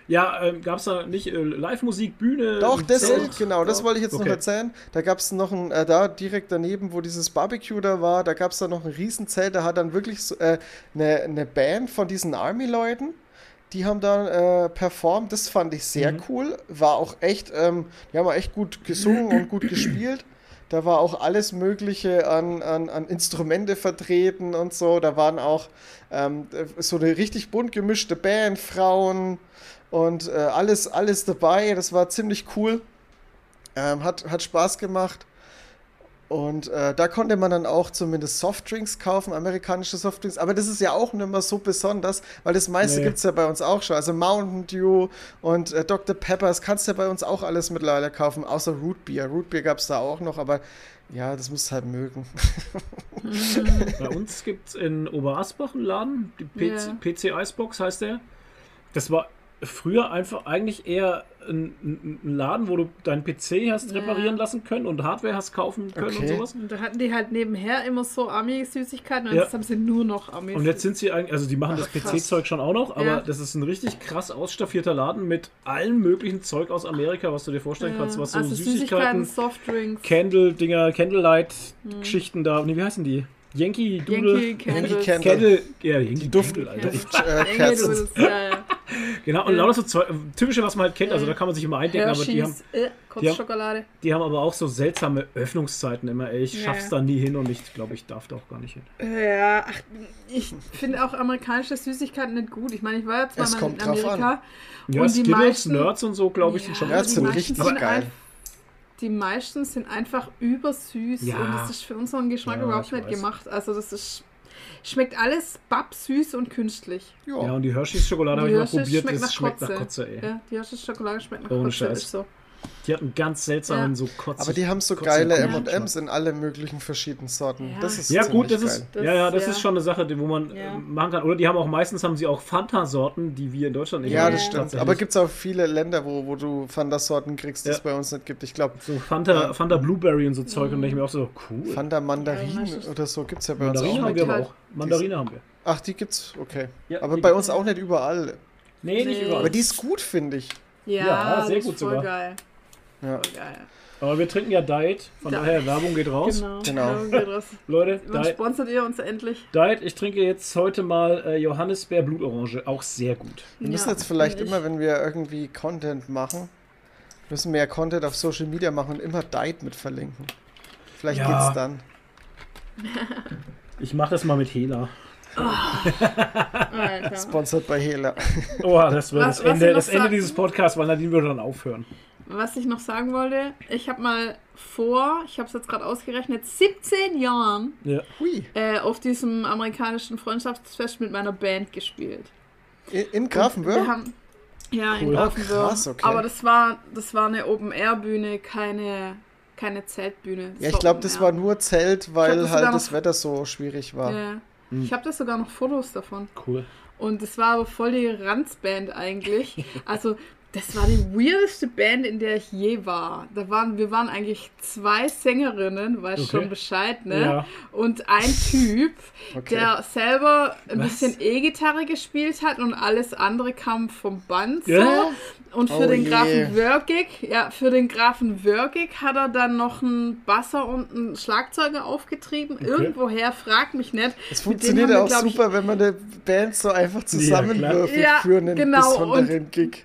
Ja 0.08 0.42
ähm, 0.42 0.62
gab 0.62 0.78
es 0.78 0.84
da 0.84 1.06
nicht 1.06 1.28
äh, 1.28 1.36
Live-Musik, 1.42 2.18
Bühne? 2.18 2.58
Doch, 2.58 2.82
das, 2.82 3.00
Zelt? 3.02 3.36
genau, 3.36 3.64
das 3.64 3.84
wollte 3.84 3.98
ich 3.98 4.04
jetzt 4.04 4.12
noch 4.14 4.20
Okay. 4.20 4.30
erzählen. 4.30 4.74
Da 4.92 5.02
gab 5.02 5.18
es 5.18 5.30
noch 5.32 5.52
ein, 5.52 5.70
äh, 5.70 5.86
da 5.86 6.08
direkt 6.08 6.50
daneben, 6.50 6.92
wo 6.92 7.00
dieses 7.00 7.30
Barbecue 7.30 7.80
da 7.80 8.00
war, 8.00 8.24
da 8.24 8.34
gab 8.34 8.52
es 8.52 8.58
da 8.58 8.66
noch 8.68 8.84
ein 8.84 8.90
Riesenzelt, 8.92 9.54
da 9.54 9.62
hat 9.64 9.76
dann 9.76 9.92
wirklich 9.92 10.22
so, 10.22 10.34
äh, 10.38 10.58
eine, 10.94 11.22
eine 11.22 11.46
Band 11.46 11.90
von 11.90 12.08
diesen 12.08 12.34
Army-Leuten, 12.34 13.14
die 13.74 13.84
haben 13.84 14.00
da 14.00 14.64
äh, 14.64 14.68
performt, 14.70 15.30
das 15.32 15.48
fand 15.48 15.74
ich 15.74 15.84
sehr 15.84 16.12
Mhm. 16.12 16.22
cool, 16.28 16.56
war 16.68 16.94
auch 16.96 17.16
echt, 17.20 17.52
ähm, 17.54 17.86
die 18.12 18.18
haben 18.18 18.26
auch 18.26 18.32
echt 18.34 18.54
gut 18.54 18.82
gesungen 18.84 19.30
und 19.32 19.48
gut 19.48 19.68
gespielt. 19.68 20.24
Da 20.70 20.84
war 20.84 21.00
auch 21.00 21.20
alles 21.22 21.52
Mögliche 21.52 22.28
an, 22.28 22.62
an, 22.62 22.90
an 22.90 23.06
Instrumente 23.08 23.74
vertreten 23.74 24.54
und 24.54 24.74
so. 24.74 25.00
Da 25.00 25.16
waren 25.16 25.38
auch 25.38 25.68
ähm, 26.10 26.46
so 26.76 26.96
eine 26.96 27.16
richtig 27.16 27.50
bunt 27.50 27.72
gemischte 27.72 28.16
Band, 28.16 28.58
Frauen 28.58 29.38
und 29.90 30.28
äh, 30.28 30.32
alles, 30.32 30.88
alles 30.88 31.24
dabei. 31.24 31.74
Das 31.74 31.92
war 31.92 32.08
ziemlich 32.08 32.44
cool. 32.56 32.80
Ähm, 33.76 34.02
hat, 34.04 34.28
hat 34.28 34.42
Spaß 34.42 34.78
gemacht. 34.78 35.24
Und 36.28 36.68
äh, 36.68 36.92
da 36.94 37.08
konnte 37.08 37.36
man 37.38 37.50
dann 37.50 37.64
auch 37.64 37.90
zumindest 37.90 38.38
Softdrinks 38.38 38.98
kaufen, 38.98 39.32
amerikanische 39.32 39.96
Softdrinks. 39.96 40.36
Aber 40.36 40.52
das 40.52 40.66
ist 40.68 40.78
ja 40.78 40.92
auch 40.92 41.14
nicht 41.14 41.26
mehr 41.26 41.40
so 41.40 41.56
besonders, 41.56 42.20
weil 42.44 42.52
das 42.52 42.68
meiste 42.68 42.98
Nee. 42.98 43.04
gibt 43.06 43.16
es 43.16 43.22
ja 43.22 43.30
bei 43.30 43.46
uns 43.46 43.62
auch 43.62 43.80
schon. 43.80 43.96
Also 43.96 44.12
Mountain 44.12 44.66
Dew 44.66 45.08
und 45.40 45.72
äh, 45.72 45.86
Dr. 45.86 46.14
Pepper, 46.14 46.48
das 46.48 46.60
kannst 46.60 46.86
du 46.86 46.92
ja 46.92 46.96
bei 46.98 47.08
uns 47.08 47.22
auch 47.22 47.42
alles 47.42 47.70
mittlerweile 47.70 48.10
kaufen, 48.10 48.44
außer 48.44 48.72
Root 48.72 49.02
Beer. 49.06 49.26
Root 49.28 49.48
Beer 49.48 49.62
gab 49.62 49.78
es 49.78 49.86
da 49.86 50.00
auch 50.00 50.20
noch, 50.20 50.36
aber 50.36 50.60
ja, 51.14 51.34
das 51.34 51.50
musst 51.50 51.70
du 51.70 51.76
halt 51.76 51.86
mögen. 51.86 52.26
Bei 53.98 54.08
uns 54.10 54.44
gibt 54.44 54.68
es 54.68 54.74
in 54.74 55.08
Oberasbach 55.08 55.74
einen 55.74 55.84
Laden, 55.84 56.32
die 56.38 56.44
PC, 56.44 56.88
Ja. 57.30 57.40
PC 57.40 57.42
Icebox 57.42 57.80
heißt 57.80 58.02
der. 58.02 58.20
Das 58.92 59.10
war 59.10 59.28
früher 59.62 60.10
einfach 60.12 60.46
eigentlich 60.46 60.86
eher 60.86 61.24
ein, 61.48 61.74
ein 61.82 62.36
Laden, 62.36 62.68
wo 62.68 62.76
du 62.76 62.90
deinen 63.04 63.24
PC 63.24 63.70
hast 63.72 63.90
Ja. 63.92 64.00
reparieren 64.00 64.36
lassen 64.36 64.64
können 64.64 64.86
und 64.86 65.02
Hardware 65.02 65.34
hast 65.34 65.52
kaufen 65.52 65.92
können 65.94 66.08
und 66.08 66.16
Okay. 66.18 66.36
sowas. 66.36 66.52
Und 66.54 66.70
da 66.70 66.78
hatten 66.78 66.98
die 66.98 67.12
halt 67.12 67.32
nebenher 67.32 67.84
immer 67.84 68.04
so 68.04 68.28
Ami-Süßigkeiten 68.28 69.28
und 69.28 69.34
Ja. 69.34 69.42
jetzt 69.44 69.54
haben 69.54 69.62
sie 69.62 69.74
nur 69.76 70.04
noch 70.04 70.32
Ami. 70.32 70.52
Und 70.54 70.64
jetzt 70.66 70.82
sind 70.82 70.96
sie 70.96 71.10
eigentlich, 71.10 71.32
also 71.32 71.48
die 71.48 71.56
machen 71.56 71.76
Ach, 71.80 71.88
das. 71.92 72.02
PC-Zeug 72.12 72.46
schon 72.46 72.60
auch 72.60 72.72
noch, 72.74 72.94
aber 72.96 73.04
Ja. 73.04 73.20
das 73.20 73.40
ist 73.40 73.54
ein 73.54 73.62
richtig 73.62 73.98
krass 73.98 74.30
ausstaffierter 74.30 74.92
Laden 74.94 75.26
mit 75.26 75.50
allem 75.64 75.98
möglichen 76.00 76.42
Zeug 76.42 76.70
aus 76.70 76.84
Amerika, 76.84 77.32
was 77.32 77.44
du 77.44 77.50
dir 77.52 77.60
vorstellen 77.60 77.94
kannst, 77.96 78.18
was 78.18 78.32
so 78.32 78.38
also 78.38 78.54
Süßigkeiten, 78.54 79.24
Softdrinks. 79.24 80.02
Candle-Dinger, 80.02 80.92
Candlelight-Geschichten 80.92 82.44
da, 82.44 82.62
nee, 82.64 82.76
wie 82.76 82.82
heißen 82.82 83.04
die? 83.04 83.24
Yankee 83.54 83.98
Doodle. 84.04 84.40
Yankee 84.40 84.54
Candles. 84.64 84.90
Yankee 84.90 85.04
Candle. 85.04 85.30
Candle. 85.30 85.62
Ja, 85.82 85.98
Yankee 86.00 86.14
Die 86.14 86.30
Duft- 86.30 86.58
Alter. 86.68 86.88
Duft- 86.90 87.24
äh, 87.26 87.44
Kerzen. 87.56 88.08
Ja, 88.16 88.22
ja. 88.50 88.64
Genau, 89.24 89.46
und 89.46 89.54
lauter 89.54 89.74
so 89.74 89.82
Zeug, 89.82 90.06
typische, 90.34 90.62
was 90.62 90.74
man 90.74 90.86
halt 90.86 90.94
kennt, 90.94 91.12
also 91.12 91.26
da 91.26 91.34
kann 91.34 91.46
man 91.46 91.54
sich 91.54 91.62
immer 91.62 91.76
eindecken, 91.76 92.08
aber 92.08 92.24
die 92.24 92.42
haben, 92.42 92.54
Hershey's, 92.72 92.86
äh, 92.86 92.90
Kotzschokolade. 93.10 93.84
die 94.02 94.14
haben 94.14 94.22
aber 94.22 94.40
auch 94.40 94.54
so 94.54 94.66
seltsame 94.66 95.26
Öffnungszeiten 95.34 96.08
immer, 96.08 96.30
ey. 96.30 96.44
Ich 96.44 96.54
Ja, 96.54 96.64
schaff's 96.72 96.84
ja. 96.84 96.96
da 96.96 97.02
nie 97.02 97.18
hin 97.18 97.36
und 97.36 97.50
ich 97.50 97.74
glaube, 97.74 97.92
ich 97.92 98.06
darf 98.06 98.26
da 98.28 98.36
auch 98.36 98.48
gar 98.48 98.58
nicht 98.60 98.74
hin. 98.74 98.82
Ja, 99.14 99.66
ach, 99.68 99.78
ich 100.28 100.54
finde 100.72 101.04
auch 101.04 101.12
amerikanische 101.12 101.76
Süßigkeiten 101.76 102.32
nicht 102.34 102.50
gut. 102.50 102.72
Ich 102.72 102.80
meine, 102.80 102.98
ich 102.98 103.06
war 103.06 103.18
ja 103.18 103.28
zweimal 103.28 103.72
in 103.74 103.80
Amerika. 103.82 104.42
Ja, 104.88 105.02
und 105.02 105.08
die 105.08 105.12
Skittles, 105.20 105.36
meisten, 105.36 105.72
Nerds 105.72 106.02
und 106.04 106.14
so, 106.14 106.30
glaube 106.30 106.56
ich, 106.56 106.64
sind 106.64 106.76
schon 106.78 106.88
Ja, 106.88 106.94
aber 106.94 107.02
das 107.02 107.12
die 107.12 107.14
sind 107.16 107.26
richtig 107.26 107.56
sind 107.58 107.78
geil. 107.78 108.06
Die 109.00 109.08
meisten 109.08 109.64
sind 109.64 109.88
einfach 109.88 110.28
übersüß 110.40 111.22
Ja. 111.22 111.36
und 111.38 111.52
das 111.54 111.70
ist 111.70 111.84
für 111.84 111.96
unseren 111.96 112.30
Geschmack 112.30 112.58
Ja, 112.58 112.64
überhaupt 112.64 112.86
ich 112.86 112.92
nicht 112.92 113.04
weiß. 113.06 113.14
gemacht. 113.14 113.48
Also 113.48 113.72
das 113.74 113.92
ist 113.92 114.24
schmeckt 114.82 115.16
alles 115.18 115.60
babsüß 115.68 116.34
und 116.34 116.50
künstlich. 116.50 117.14
Ja, 117.26 117.42
Ja. 117.44 117.52
und 117.52 117.62
die 117.62 117.72
Hershey's 117.74 118.06
Schokolade 118.08 118.40
habe 118.40 118.50
ich 118.50 118.56
mal 118.56 118.66
probiert, 118.66 118.88
schmeckt 119.02 119.14
das 119.14 119.20
nach 119.22 119.30
schmeckt 119.32 119.58
Kotze. 119.60 119.72
nach 119.72 119.78
Kotze, 119.80 120.08
ey. 120.08 120.20
Ja, 120.24 120.40
die 120.50 120.56
Hershey's 120.56 120.84
Schokolade 120.84 121.20
schmeckt 121.20 121.44
nach 121.44 121.50
Ohne 121.52 121.62
Kotze, 121.64 121.76
Scheiß. 121.76 121.98
ist 122.02 122.10
so. 122.10 122.26
Die 122.86 122.94
hatten 122.94 123.12
ganz 123.14 123.44
seltsamen 123.44 123.90
Ja. 123.90 123.96
so 123.96 124.08
Kotze. 124.16 124.40
Aber 124.40 124.54
die 124.54 124.66
haben 124.66 124.80
so 124.80 124.96
geile 124.96 125.34
M&M's 125.36 125.96
in 125.96 126.08
alle 126.08 126.32
möglichen 126.32 126.80
verschiedenen 126.80 127.28
Sorten. 127.28 127.72
Ja. 127.72 127.80
Das 127.82 127.98
ist 127.98 128.08
Ja, 128.10 128.24
gut, 128.24 128.50
das 128.50 128.60
geil. 128.62 128.66
ist, 128.70 128.86
Das- 128.92 129.04
ja, 129.04 129.14
ja, 129.14 129.30
das 129.30 129.44
ja. 129.44 129.50
ist 129.50 129.60
schon 129.60 129.72
eine 129.74 129.82
Sache, 129.82 130.06
die, 130.06 130.18
wo 130.18 130.26
man 130.26 130.48
Ja. 130.56 130.72
äh, 130.74 130.78
machen 130.78 131.10
kann. 131.10 131.22
Oder 131.24 131.36
die 131.36 131.46
haben 131.46 131.58
auch 131.58 131.66
meistens 131.66 132.02
haben 132.02 132.16
sie 132.16 132.26
auch 132.26 132.40
Fanta-Sorten, 132.40 133.34
die 133.34 133.52
wir 133.52 133.66
in 133.68 133.74
Deutschland 133.74 134.04
nicht 134.06 134.14
Ja, 134.14 134.22
haben. 134.24 134.32
das 134.32 134.40
Ja. 134.40 134.46
stimmt. 134.46 134.62
Tatsächlich. 134.62 134.80
Aber 134.80 134.94
gibt 134.94 135.10
es 135.10 135.16
auch 135.18 135.28
viele 135.28 135.66
Länder, 135.66 136.02
wo, 136.06 136.24
wo 136.24 136.34
du 136.34 136.66
Fanta-Sorten 136.66 137.36
kriegst, 137.36 137.66
die 137.66 137.70
es 137.70 137.80
bei 137.80 137.92
uns 137.94 138.10
nicht 138.10 138.24
gibt. 138.24 138.42
Ich 138.42 138.54
glaube, 138.54 138.76
so 138.80 138.98
Fanta, 138.98 139.32
Ja. 139.48 139.52
Fanta 139.52 139.76
Blueberry 139.76 140.26
und 140.26 140.32
so 140.34 140.44
Zeug 140.44 140.72
und 140.72 140.80
denke 140.80 140.88
ich 140.88 140.94
mir 140.94 141.04
auch 141.04 141.10
so, 141.10 141.28
cool. 141.50 141.66
Fanta 141.74 142.00
Mandarin 142.00 142.68
oder 142.90 143.04
so 143.06 143.24
gibt 143.24 143.42
es 143.42 143.48
ja 143.48 143.54
bei 143.54 143.66
uns 143.68 143.74
Mandarinen 143.82 144.00
auch 144.02 144.06
haben 144.08 144.14
nicht. 144.14 144.26
wir 144.26 144.34
aber 144.34 144.42
auch. 144.46 144.54
Mandarine 144.74 145.16
haben 145.18 145.30
wir. 145.30 145.40
Ach, 145.66 145.80
die 145.82 145.92
gibt's, 145.92 146.32
okay. 146.40 146.68
Ja, 146.88 147.02
aber 147.02 147.16
bei 147.16 147.28
gibt's. 147.28 147.36
uns 147.36 147.50
auch 147.50 147.64
nicht 147.64 147.76
überall. 147.76 148.32
Nee, 148.80 149.04
nicht 149.04 149.20
überall. 149.22 149.40
Aber 149.40 149.50
die 149.50 149.58
ist 149.58 149.76
gut, 149.76 150.00
finde 150.00 150.38
ich. 150.38 150.48
Ja, 150.88 151.06
Ja, 151.06 151.46
sehr 151.46 151.56
das 151.56 151.64
gut 151.64 151.74
ist 151.74 151.80
voll 151.80 151.90
sogar. 151.90 152.02
geil. 152.02 152.36
Ja. 153.02 153.08
Voll 153.22 153.32
geil. 153.34 153.56
Aber 154.00 154.16
wir 154.16 154.28
trinken 154.28 154.52
ja 154.52 154.60
Diet, 154.60 155.10
von 155.20 155.32
Diet. 155.32 155.40
daher 155.42 155.66
Werbung 155.66 155.92
geht 155.94 156.08
raus. 156.08 156.40
Genau. 156.40 156.62
Genau. 156.62 157.04
Ja, 157.10 157.18
geht 157.18 157.28
raus. 157.28 157.44
Leute, 157.66 158.00
Wann 158.06 158.22
Diet, 158.22 158.34
sponsert 158.34 158.68
ihr 158.68 158.84
uns 158.84 158.98
endlich? 159.00 159.44
Diet, 159.52 159.82
ich 159.82 159.94
trinke 159.96 160.22
jetzt 160.22 160.54
heute 160.54 160.84
mal 160.84 161.24
äh, 161.26 161.36
Johannisbeer 161.38 162.02
Blutorange, 162.02 162.62
auch 162.66 162.82
sehr 162.82 163.16
gut. 163.16 163.42
Wir 163.58 163.68
müssen 163.70 163.86
Ja, 163.88 163.92
jetzt 163.94 164.04
vielleicht 164.04 164.40
immer, 164.40 164.62
wenn 164.62 164.78
wir 164.78 165.02
irgendwie 165.02 165.48
Content 165.48 166.08
machen, 166.08 166.48
müssen 167.28 167.52
ja 167.56 167.66
Content 167.66 168.04
auf 168.04 168.14
Social 168.14 168.46
Media 168.46 168.70
machen 168.70 168.94
und 168.94 169.00
immer 169.00 169.22
Diet 169.24 169.64
mit 169.64 169.74
verlinken. 169.74 170.26
Vielleicht 170.96 171.18
Ja. 171.20 171.26
geht's 171.46 171.54
dann. 171.54 171.80
Ich 173.80 173.94
mache 173.94 174.10
das 174.10 174.22
mal 174.24 174.36
mit 174.36 174.48
Hela. 174.48 174.88
Alter. 175.40 177.16
Sponsored 177.16 177.66
bei 177.66 177.80
Hela. 177.80 178.14
Oh, 178.62 178.78
das 178.90 179.12
wird 179.12 179.26
Was- 179.26 179.38
das 179.38 179.46
Ende, 179.46 179.72
das 179.72 179.88
Ende 179.88 180.10
dieses 180.10 180.32
Podcasts, 180.32 180.76
weil 180.78 180.86
Nadine 180.86 181.10
würde 181.12 181.28
dann 181.28 181.40
aufhören. 181.40 181.84
Was 182.30 182.56
ich 182.56 182.66
noch 182.66 182.78
sagen 182.80 183.12
wollte, 183.14 183.54
ich 183.70 183.88
habe 183.88 184.02
mal 184.02 184.36
vor, 184.54 185.22
ich 185.24 185.38
habe 185.38 185.46
es 185.46 185.54
jetzt 185.54 185.66
gerade 185.66 185.86
ausgerechnet, 185.86 186.44
17 186.46 187.18
Jahren 187.18 187.72
Ja. 187.84 188.00
Hui. 188.20 188.44
äh, 188.52 188.78
auf 188.80 189.00
diesem 189.00 189.46
amerikanischen 189.46 190.18
Freundschaftsfest 190.18 191.00
mit 191.00 191.10
meiner 191.10 191.32
Band 191.32 191.72
gespielt. 191.72 192.26
In, 192.90 193.06
in 193.12 193.30
haben 193.34 194.12
ja 194.70 194.96
in 194.96 195.08
Cool. 195.08 195.14
Grafenwörth. 195.14 195.68
Krass, 195.70 195.88
okay. 195.88 196.04
Aber 196.04 196.22
das 196.22 196.44
war 196.44 196.78
das 196.94 197.14
war 197.14 197.28
eine 197.28 197.46
Open 197.46 197.72
Air 197.72 197.96
Bühne, 197.96 198.38
keine 198.38 199.16
keine 199.56 199.84
Zeltbühne. 199.86 200.52
Das 200.52 200.62
Ja, 200.62 200.68
ich 200.68 200.78
glaube, 200.78 201.00
das 201.00 201.20
war 201.20 201.32
nur 201.32 201.58
Zelt, 201.58 202.14
weil 202.14 202.32
hab 202.32 202.38
das 202.42 202.50
halt 202.52 202.74
das 202.74 202.92
Wetter 202.92 203.12
so 203.12 203.44
schwierig 203.44 203.96
war. 203.96 204.12
Ja. 204.12 204.40
Hm. 204.70 204.82
Ich 204.84 204.92
habe 204.92 205.04
das 205.04 205.18
sogar 205.18 205.38
noch 205.38 205.50
Fotos 205.50 205.92
davon. 205.92 206.28
Cool. 206.46 206.64
Und 206.98 207.22
das 207.22 207.38
war 207.38 207.54
aber 207.54 207.66
voll 207.66 207.92
die 207.92 208.06
Ranzband 208.06 208.90
eigentlich. 208.90 209.64
Also, 209.84 210.16
das 210.66 210.76
war 210.76 210.86
die 210.86 210.98
weirdeste 211.14 211.66
Band, 211.66 212.04
in 212.06 212.18
der 212.18 212.36
ich 212.36 212.50
je 212.52 212.84
war. 212.84 213.26
Da 213.34 213.48
waren, 213.48 213.78
wir 213.78 213.90
waren 213.90 214.08
eigentlich 214.08 214.50
zwei 214.60 215.08
Sängerinnen, 215.08 216.02
weißt 216.02 216.22
Okay. 216.22 216.30
schon 216.30 216.48
Bescheid, 216.48 217.06
ne? 217.06 217.20
Ja. 217.20 217.46
Und 217.72 218.08
ein 218.08 218.34
Typ, 218.50 218.92
Okay. 219.36 219.54
der 219.56 219.84
selber 219.92 220.56
ein 220.68 220.80
Was? 220.80 220.88
bisschen 220.88 221.16
E-Gitarre 221.20 221.84
gespielt 221.86 222.42
hat 222.42 222.58
und 222.58 222.74
alles 222.74 223.14
andere 223.14 223.52
kam 223.52 223.88
vom 223.88 224.22
Band. 224.26 224.64
So. 224.64 224.72
Ja? 224.72 225.10
Und 225.52 225.70
für 225.70 225.84
Oh 225.84 225.86
den. 225.86 226.04
Grafen 226.04 226.54
Wörgig, 226.54 227.06
ja, 227.22 227.50
für 227.50 227.70
den 227.70 227.88
Grafen 227.88 228.44
Wörgig 228.44 228.90
hat 229.00 229.16
er 229.16 229.28
dann 229.28 229.56
noch 229.56 229.82
einen 229.82 230.22
Basser 230.24 230.68
und 230.68 230.92
einen 230.92 231.16
Schlagzeuger 231.16 231.84
aufgetrieben. 231.86 232.58
Irgendwoher, 232.58 233.32
frag 233.32 233.72
mich 233.74 233.92
nicht. 233.92 234.10
Es 234.30 234.42
funktioniert 234.42 234.90
ja 234.90 234.98
auch 235.02 235.04
wir, 235.04 235.08
glaub 235.08 235.24
ich, 235.24 235.32
super, 235.32 235.52
wenn 235.52 235.64
man 235.66 235.80
eine 235.80 235.92
Band 236.24 236.54
so 236.54 236.70
einfach 236.70 237.02
zusammenwürfelt 237.04 237.98
Ja, 238.02 238.18
für 238.22 238.38
einen 238.38 238.56
genau, 238.56 238.90
besonderen 238.90 239.50
Gig. 239.50 239.84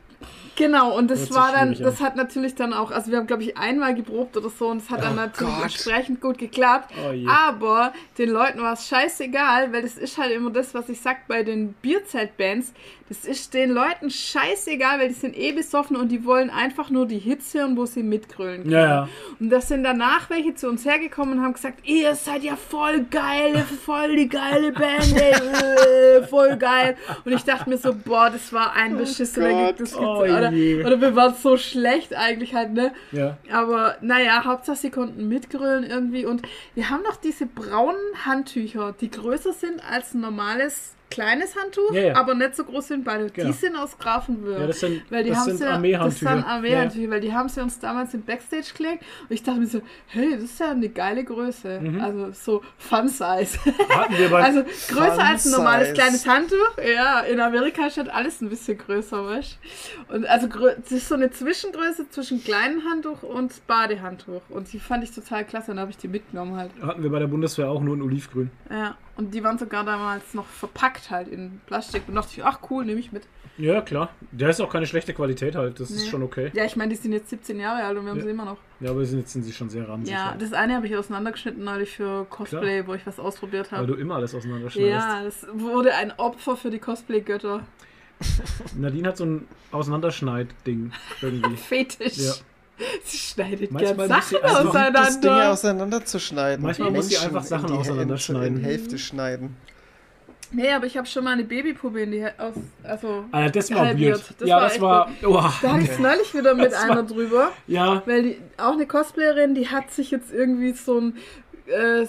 Genau, 0.56 0.96
und 0.96 1.10
das 1.10 1.34
war 1.34 1.52
dann, 1.52 1.74
das 1.74 2.00
hat 2.00 2.16
natürlich 2.16 2.54
dann 2.56 2.74
auch, 2.74 2.92
also 2.92 3.12
wir 3.12 3.18
haben, 3.18 3.28
glaube 3.28 3.44
ich, 3.44 3.58
einmal 3.58 3.96
geprobt 3.96 4.38
oder 4.38 4.50
so 4.50 4.68
und 4.68 4.78
es 4.78 4.90
hat 4.90 5.04
dann 5.04 5.14
Oh 5.14 5.16
natürlich 5.16 5.54
Gott. 5.56 5.64
entsprechend 5.64 6.22
gut 6.22 6.38
geklappt. 6.38 6.94
Oh. 6.96 7.14
Aber 7.28 7.94
den 8.18 8.30
Leuten 8.30 8.62
war 8.62 8.74
es 8.74 8.88
scheißegal, 8.88 9.74
weil 9.74 9.82
das 9.82 9.98
ist 9.98 10.18
halt 10.18 10.32
immer 10.32 10.52
das, 10.52 10.74
was 10.74 10.90
ich 10.90 11.02
sag 11.02 11.28
bei 11.28 11.44
den 11.44 11.74
Bierzeltbands. 11.74 12.74
Das 13.14 13.26
ist 13.26 13.54
den 13.54 13.70
Leuten 13.70 14.10
scheißegal, 14.10 15.00
weil 15.00 15.10
die 15.10 15.14
sind 15.14 15.38
eh 15.38 15.52
besoffen 15.52 15.96
und 15.96 16.10
die 16.10 16.26
wollen 16.26 16.50
einfach 16.50 16.90
nur 16.90 17.06
die 17.06 17.20
Hits 17.20 17.54
hören, 17.54 17.78
wo 17.78 17.86
sie 17.86 18.02
mitgrölen 18.02 18.64
können. 18.64 18.74
Ja, 18.74 18.86
ja. 18.86 19.10
Und 19.40 19.52
da 19.52 19.62
sind 19.62 19.84
danach 19.84 20.32
welche 20.32 20.56
zu 20.56 20.68
uns 20.68 20.84
hergekommen 20.84 21.38
und 21.38 21.44
haben 21.44 21.54
gesagt, 21.54 21.88
ihr 21.88 22.16
seid 22.16 22.44
ja 22.44 22.56
voll 22.56 23.04
geil, 23.12 23.64
voll 23.86 24.16
die 24.16 24.28
geile 24.28 24.72
Band, 24.72 25.16
ey, 25.16 26.24
voll 26.28 26.58
geil. 26.58 26.98
Und 27.24 27.34
ich 27.34 27.44
dachte 27.44 27.70
mir 27.70 27.78
so, 27.78 27.94
boah, 27.94 28.32
das 28.32 28.52
war 28.52 28.74
ein 28.74 28.98
beschissener 28.98 29.50
Gig, 29.50 29.78
Gott. 29.78 29.80
das 29.80 29.96
Oh 29.96 30.22
oder, 30.22 30.52
je. 30.52 30.84
oder 30.84 31.00
wir 31.00 31.16
waren 31.16 31.36
so 31.36 31.56
schlecht 31.56 32.16
eigentlich 32.16 32.56
halt, 32.56 32.74
ne? 32.74 32.94
Ja. 33.12 33.38
Aber 33.52 33.98
naja, 34.02 34.44
Hauptsache 34.44 34.78
sie 34.78 34.90
konnten 34.90 35.28
mitgrölen 35.28 35.84
irgendwie. 35.84 36.26
Und 36.26 36.42
wir 36.74 36.90
haben 36.90 37.04
noch 37.04 37.18
diese 37.18 37.46
braunen 37.46 38.26
Handtücher, 38.26 38.96
die 39.00 39.12
größer 39.12 39.54
sind 39.54 39.88
als 39.88 40.16
ein 40.16 40.22
normales 40.22 40.96
kleines 41.14 41.56
Handtuch, 41.56 41.92
Ja, 41.94 42.02
ja. 42.02 42.16
aber 42.16 42.36
nicht 42.36 42.56
so 42.56 42.64
groß 42.64 42.90
wie 42.90 42.94
ein 42.96 43.04
Ball. 43.04 43.30
Genau. 43.30 43.48
Die 43.48 43.54
sind 43.54 43.76
aus 43.76 43.98
Grafenwörth. 43.98 44.60
Ja, 44.62 44.68
das 44.68 44.80
sind, 44.80 45.02
Weil 45.12 45.24
die 45.24 45.30
das 45.30 45.40
haben 45.40 45.46
sind 45.46 45.58
sie, 45.58 45.64
das 45.64 45.74
Armeehandtücher. 45.74 46.36
sind 46.36 46.44
Armeehandtücher, 46.46 47.10
weil 47.12 47.22
die 47.22 47.34
haben 47.34 47.50
sie 47.50 47.62
uns 47.62 47.80
damals 47.80 48.14
im 48.14 48.24
Backstage 48.24 48.74
gelegt 48.78 49.04
und 49.24 49.32
ich 49.32 49.44
dachte 49.44 49.60
mir 49.60 49.68
so, 49.68 49.82
hey, 50.08 50.32
das 50.36 50.44
ist 50.44 50.60
ja 50.60 50.72
eine 50.72 50.90
geile 50.90 51.24
Größe. 51.24 51.80
Mhm. 51.80 52.02
Also 52.02 52.32
so 52.32 52.62
Fun 52.78 53.08
Size. 53.08 53.58
Ja. 53.66 53.96
Hatten 54.02 54.18
wir 54.18 54.30
bei, 54.30 54.44
also 54.44 54.64
größer 54.64 55.24
als 55.24 55.46
ein 55.46 55.52
normales 55.52 55.88
Size. 55.90 55.94
kleines 56.00 56.28
Handtuch. 56.28 56.78
Ja, 56.96 57.20
in 57.22 57.40
Amerika 57.40 57.88
ist 57.88 57.98
halt 57.98 58.10
alles 58.10 58.42
ein 58.42 58.50
bisschen 58.50 58.78
größer, 58.78 59.26
weißt? 59.26 59.58
Und 60.10 60.26
also 60.28 60.48
das 60.48 60.92
ist 60.92 61.08
so 61.08 61.16
eine 61.16 61.32
Zwischengröße 61.32 62.10
zwischen 62.10 62.44
kleinem 62.44 62.84
Handtuch 62.90 63.24
und 63.24 63.66
Badehandtuch. 63.68 64.42
Und 64.50 64.72
die 64.74 64.80
fand 64.80 65.04
ich 65.04 65.12
total 65.12 65.46
klasse 65.46 65.72
und 65.72 65.80
habe 65.80 65.92
ich 65.92 65.98
die 65.98 66.08
mitgenommen 66.08 66.56
halt. 66.58 66.72
hatten 66.82 67.04
wir 67.04 67.10
bei 67.10 67.20
der 67.20 67.28
Bundeswehr 67.28 67.70
auch 67.70 67.82
nur 67.82 67.96
in 67.96 68.02
Olivgrün. 68.02 68.52
Ja. 68.70 68.98
Und 69.16 69.34
die 69.34 69.44
waren 69.44 69.60
sogar 69.60 69.84
damals 69.84 70.34
noch 70.34 70.46
verpackt 70.48 71.03
halt 71.12 71.28
in 71.28 71.62
Plastik. 71.66 72.04
Und 72.08 72.16
dachte 72.16 72.30
ich, 72.36 72.44
ach 72.44 72.60
cool, 72.70 72.86
nehme 72.86 73.00
ich 73.00 73.12
mit. 73.12 73.24
Ja, 73.58 73.82
klar. 73.82 74.10
Der 74.32 74.50
ist 74.50 74.60
auch 74.62 74.70
keine 74.72 74.88
schlechte 74.88 75.14
Qualität 75.14 75.56
halt. 75.56 75.80
Das 75.80 75.92
ist 75.92 76.06
Nee. 76.06 76.10
schon 76.10 76.24
okay. 76.24 76.52
Ja, 76.56 76.66
ich 76.66 76.76
meine, 76.76 76.90
die 76.90 76.96
sind 76.96 77.14
jetzt 77.14 77.30
17 77.30 77.60
Jahre 77.60 77.84
alt 77.84 77.96
und 77.98 78.06
wir 78.06 78.10
haben 78.12 78.18
Ja. 78.18 78.24
sie 78.24 78.30
immer 78.32 78.46
noch. 78.46 78.58
Ja, 78.80 78.90
aber 78.90 79.04
jetzt 79.04 79.30
sind 79.32 79.44
sie 79.44 79.54
schon 79.54 79.70
sehr 79.70 79.88
ranzig. 79.88 80.12
Ja, 80.14 80.32
halt. 80.32 80.42
das 80.42 80.54
eine 80.54 80.76
habe 80.76 80.88
ich 80.88 80.96
auseinandergeschnitten 80.98 81.64
neulich 81.64 81.92
für 81.92 82.26
Cosplay, 82.26 82.88
wo 82.88 82.96
ich 82.96 83.06
was 83.06 83.20
ausprobiert 83.20 83.72
Weil 83.72 83.80
habe. 83.80 83.88
du 83.92 83.94
immer 83.96 84.16
alles 84.16 84.34
auseinanderschneidest. 84.34 84.92
Ja, 84.92 85.24
das 85.24 85.46
wurde 85.54 85.94
ein 85.94 86.12
Opfer 86.18 86.58
für 86.58 86.72
die 86.72 86.80
Cosplay-Götter. 86.80 87.62
Nadine 88.78 89.10
hat 89.10 89.18
so 89.18 89.26
ein 89.26 89.48
Auseinanderschneid-Ding 89.72 90.92
irgendwie. 91.22 91.56
Fetisch. 91.58 92.18
Ja. 92.18 92.34
Sie 93.04 93.18
schneidet 93.18 93.72
Manchmal 93.72 94.08
gern 94.08 94.18
muss 94.18 94.30
sie 94.30 94.36
Sachen 94.36 94.68
einfach- 94.68 94.92
Das 94.94 95.20
Dinge 95.20 95.34
auseinander. 95.34 95.52
auseinanderzuschneiden. 95.52 96.64
Manchmal 96.66 96.92
muss 96.92 97.10
sie 97.10 97.18
einfach 97.18 97.44
Sachen 97.44 97.68
in 97.68 97.74
die, 97.74 97.80
auseinanderschneiden. 97.80 98.58
In 98.58 98.64
Hälfte 98.64 98.98
schneiden. 98.98 99.56
Nee, 100.54 100.72
aber 100.72 100.86
ich 100.86 100.96
habe 100.98 101.08
schon 101.08 101.24
mal 101.24 101.32
eine 101.32 101.44
Babypuppe 101.44 102.02
in 102.02 102.12
die 102.12 102.24
aus. 102.26 102.54
Also. 102.84 103.26
Alter, 103.32 103.52
das 103.52 103.72
war 103.74 103.88
Halbiert. 103.88 104.18
weird. 104.18 104.34
Das 104.40 104.48
ja, 104.50 104.56
war 104.58 104.62
das 104.70 104.82
war. 104.82 105.12
Oh, 105.26 105.34
Da 105.62 105.72
hatte 105.74 105.84
ich 105.84 105.90
es 105.90 106.00
neulich 106.00 106.34
wieder 106.34 106.54
mit 106.56 106.72
Das 106.72 106.84
war- 106.88 106.92
einer 106.92 107.04
drüber. 107.04 107.52
ja, 107.68 108.02
Weil 108.06 108.24
die, 108.24 108.38
auch 108.58 108.74
eine 108.74 108.86
Cosplayerin, 108.86 109.56
die 109.56 109.68
hat 109.70 109.92
sich 109.92 110.12
jetzt 110.12 110.32
irgendwie 110.32 110.72
so 110.74 111.00
ein 111.00 111.18
äh, 111.68 112.06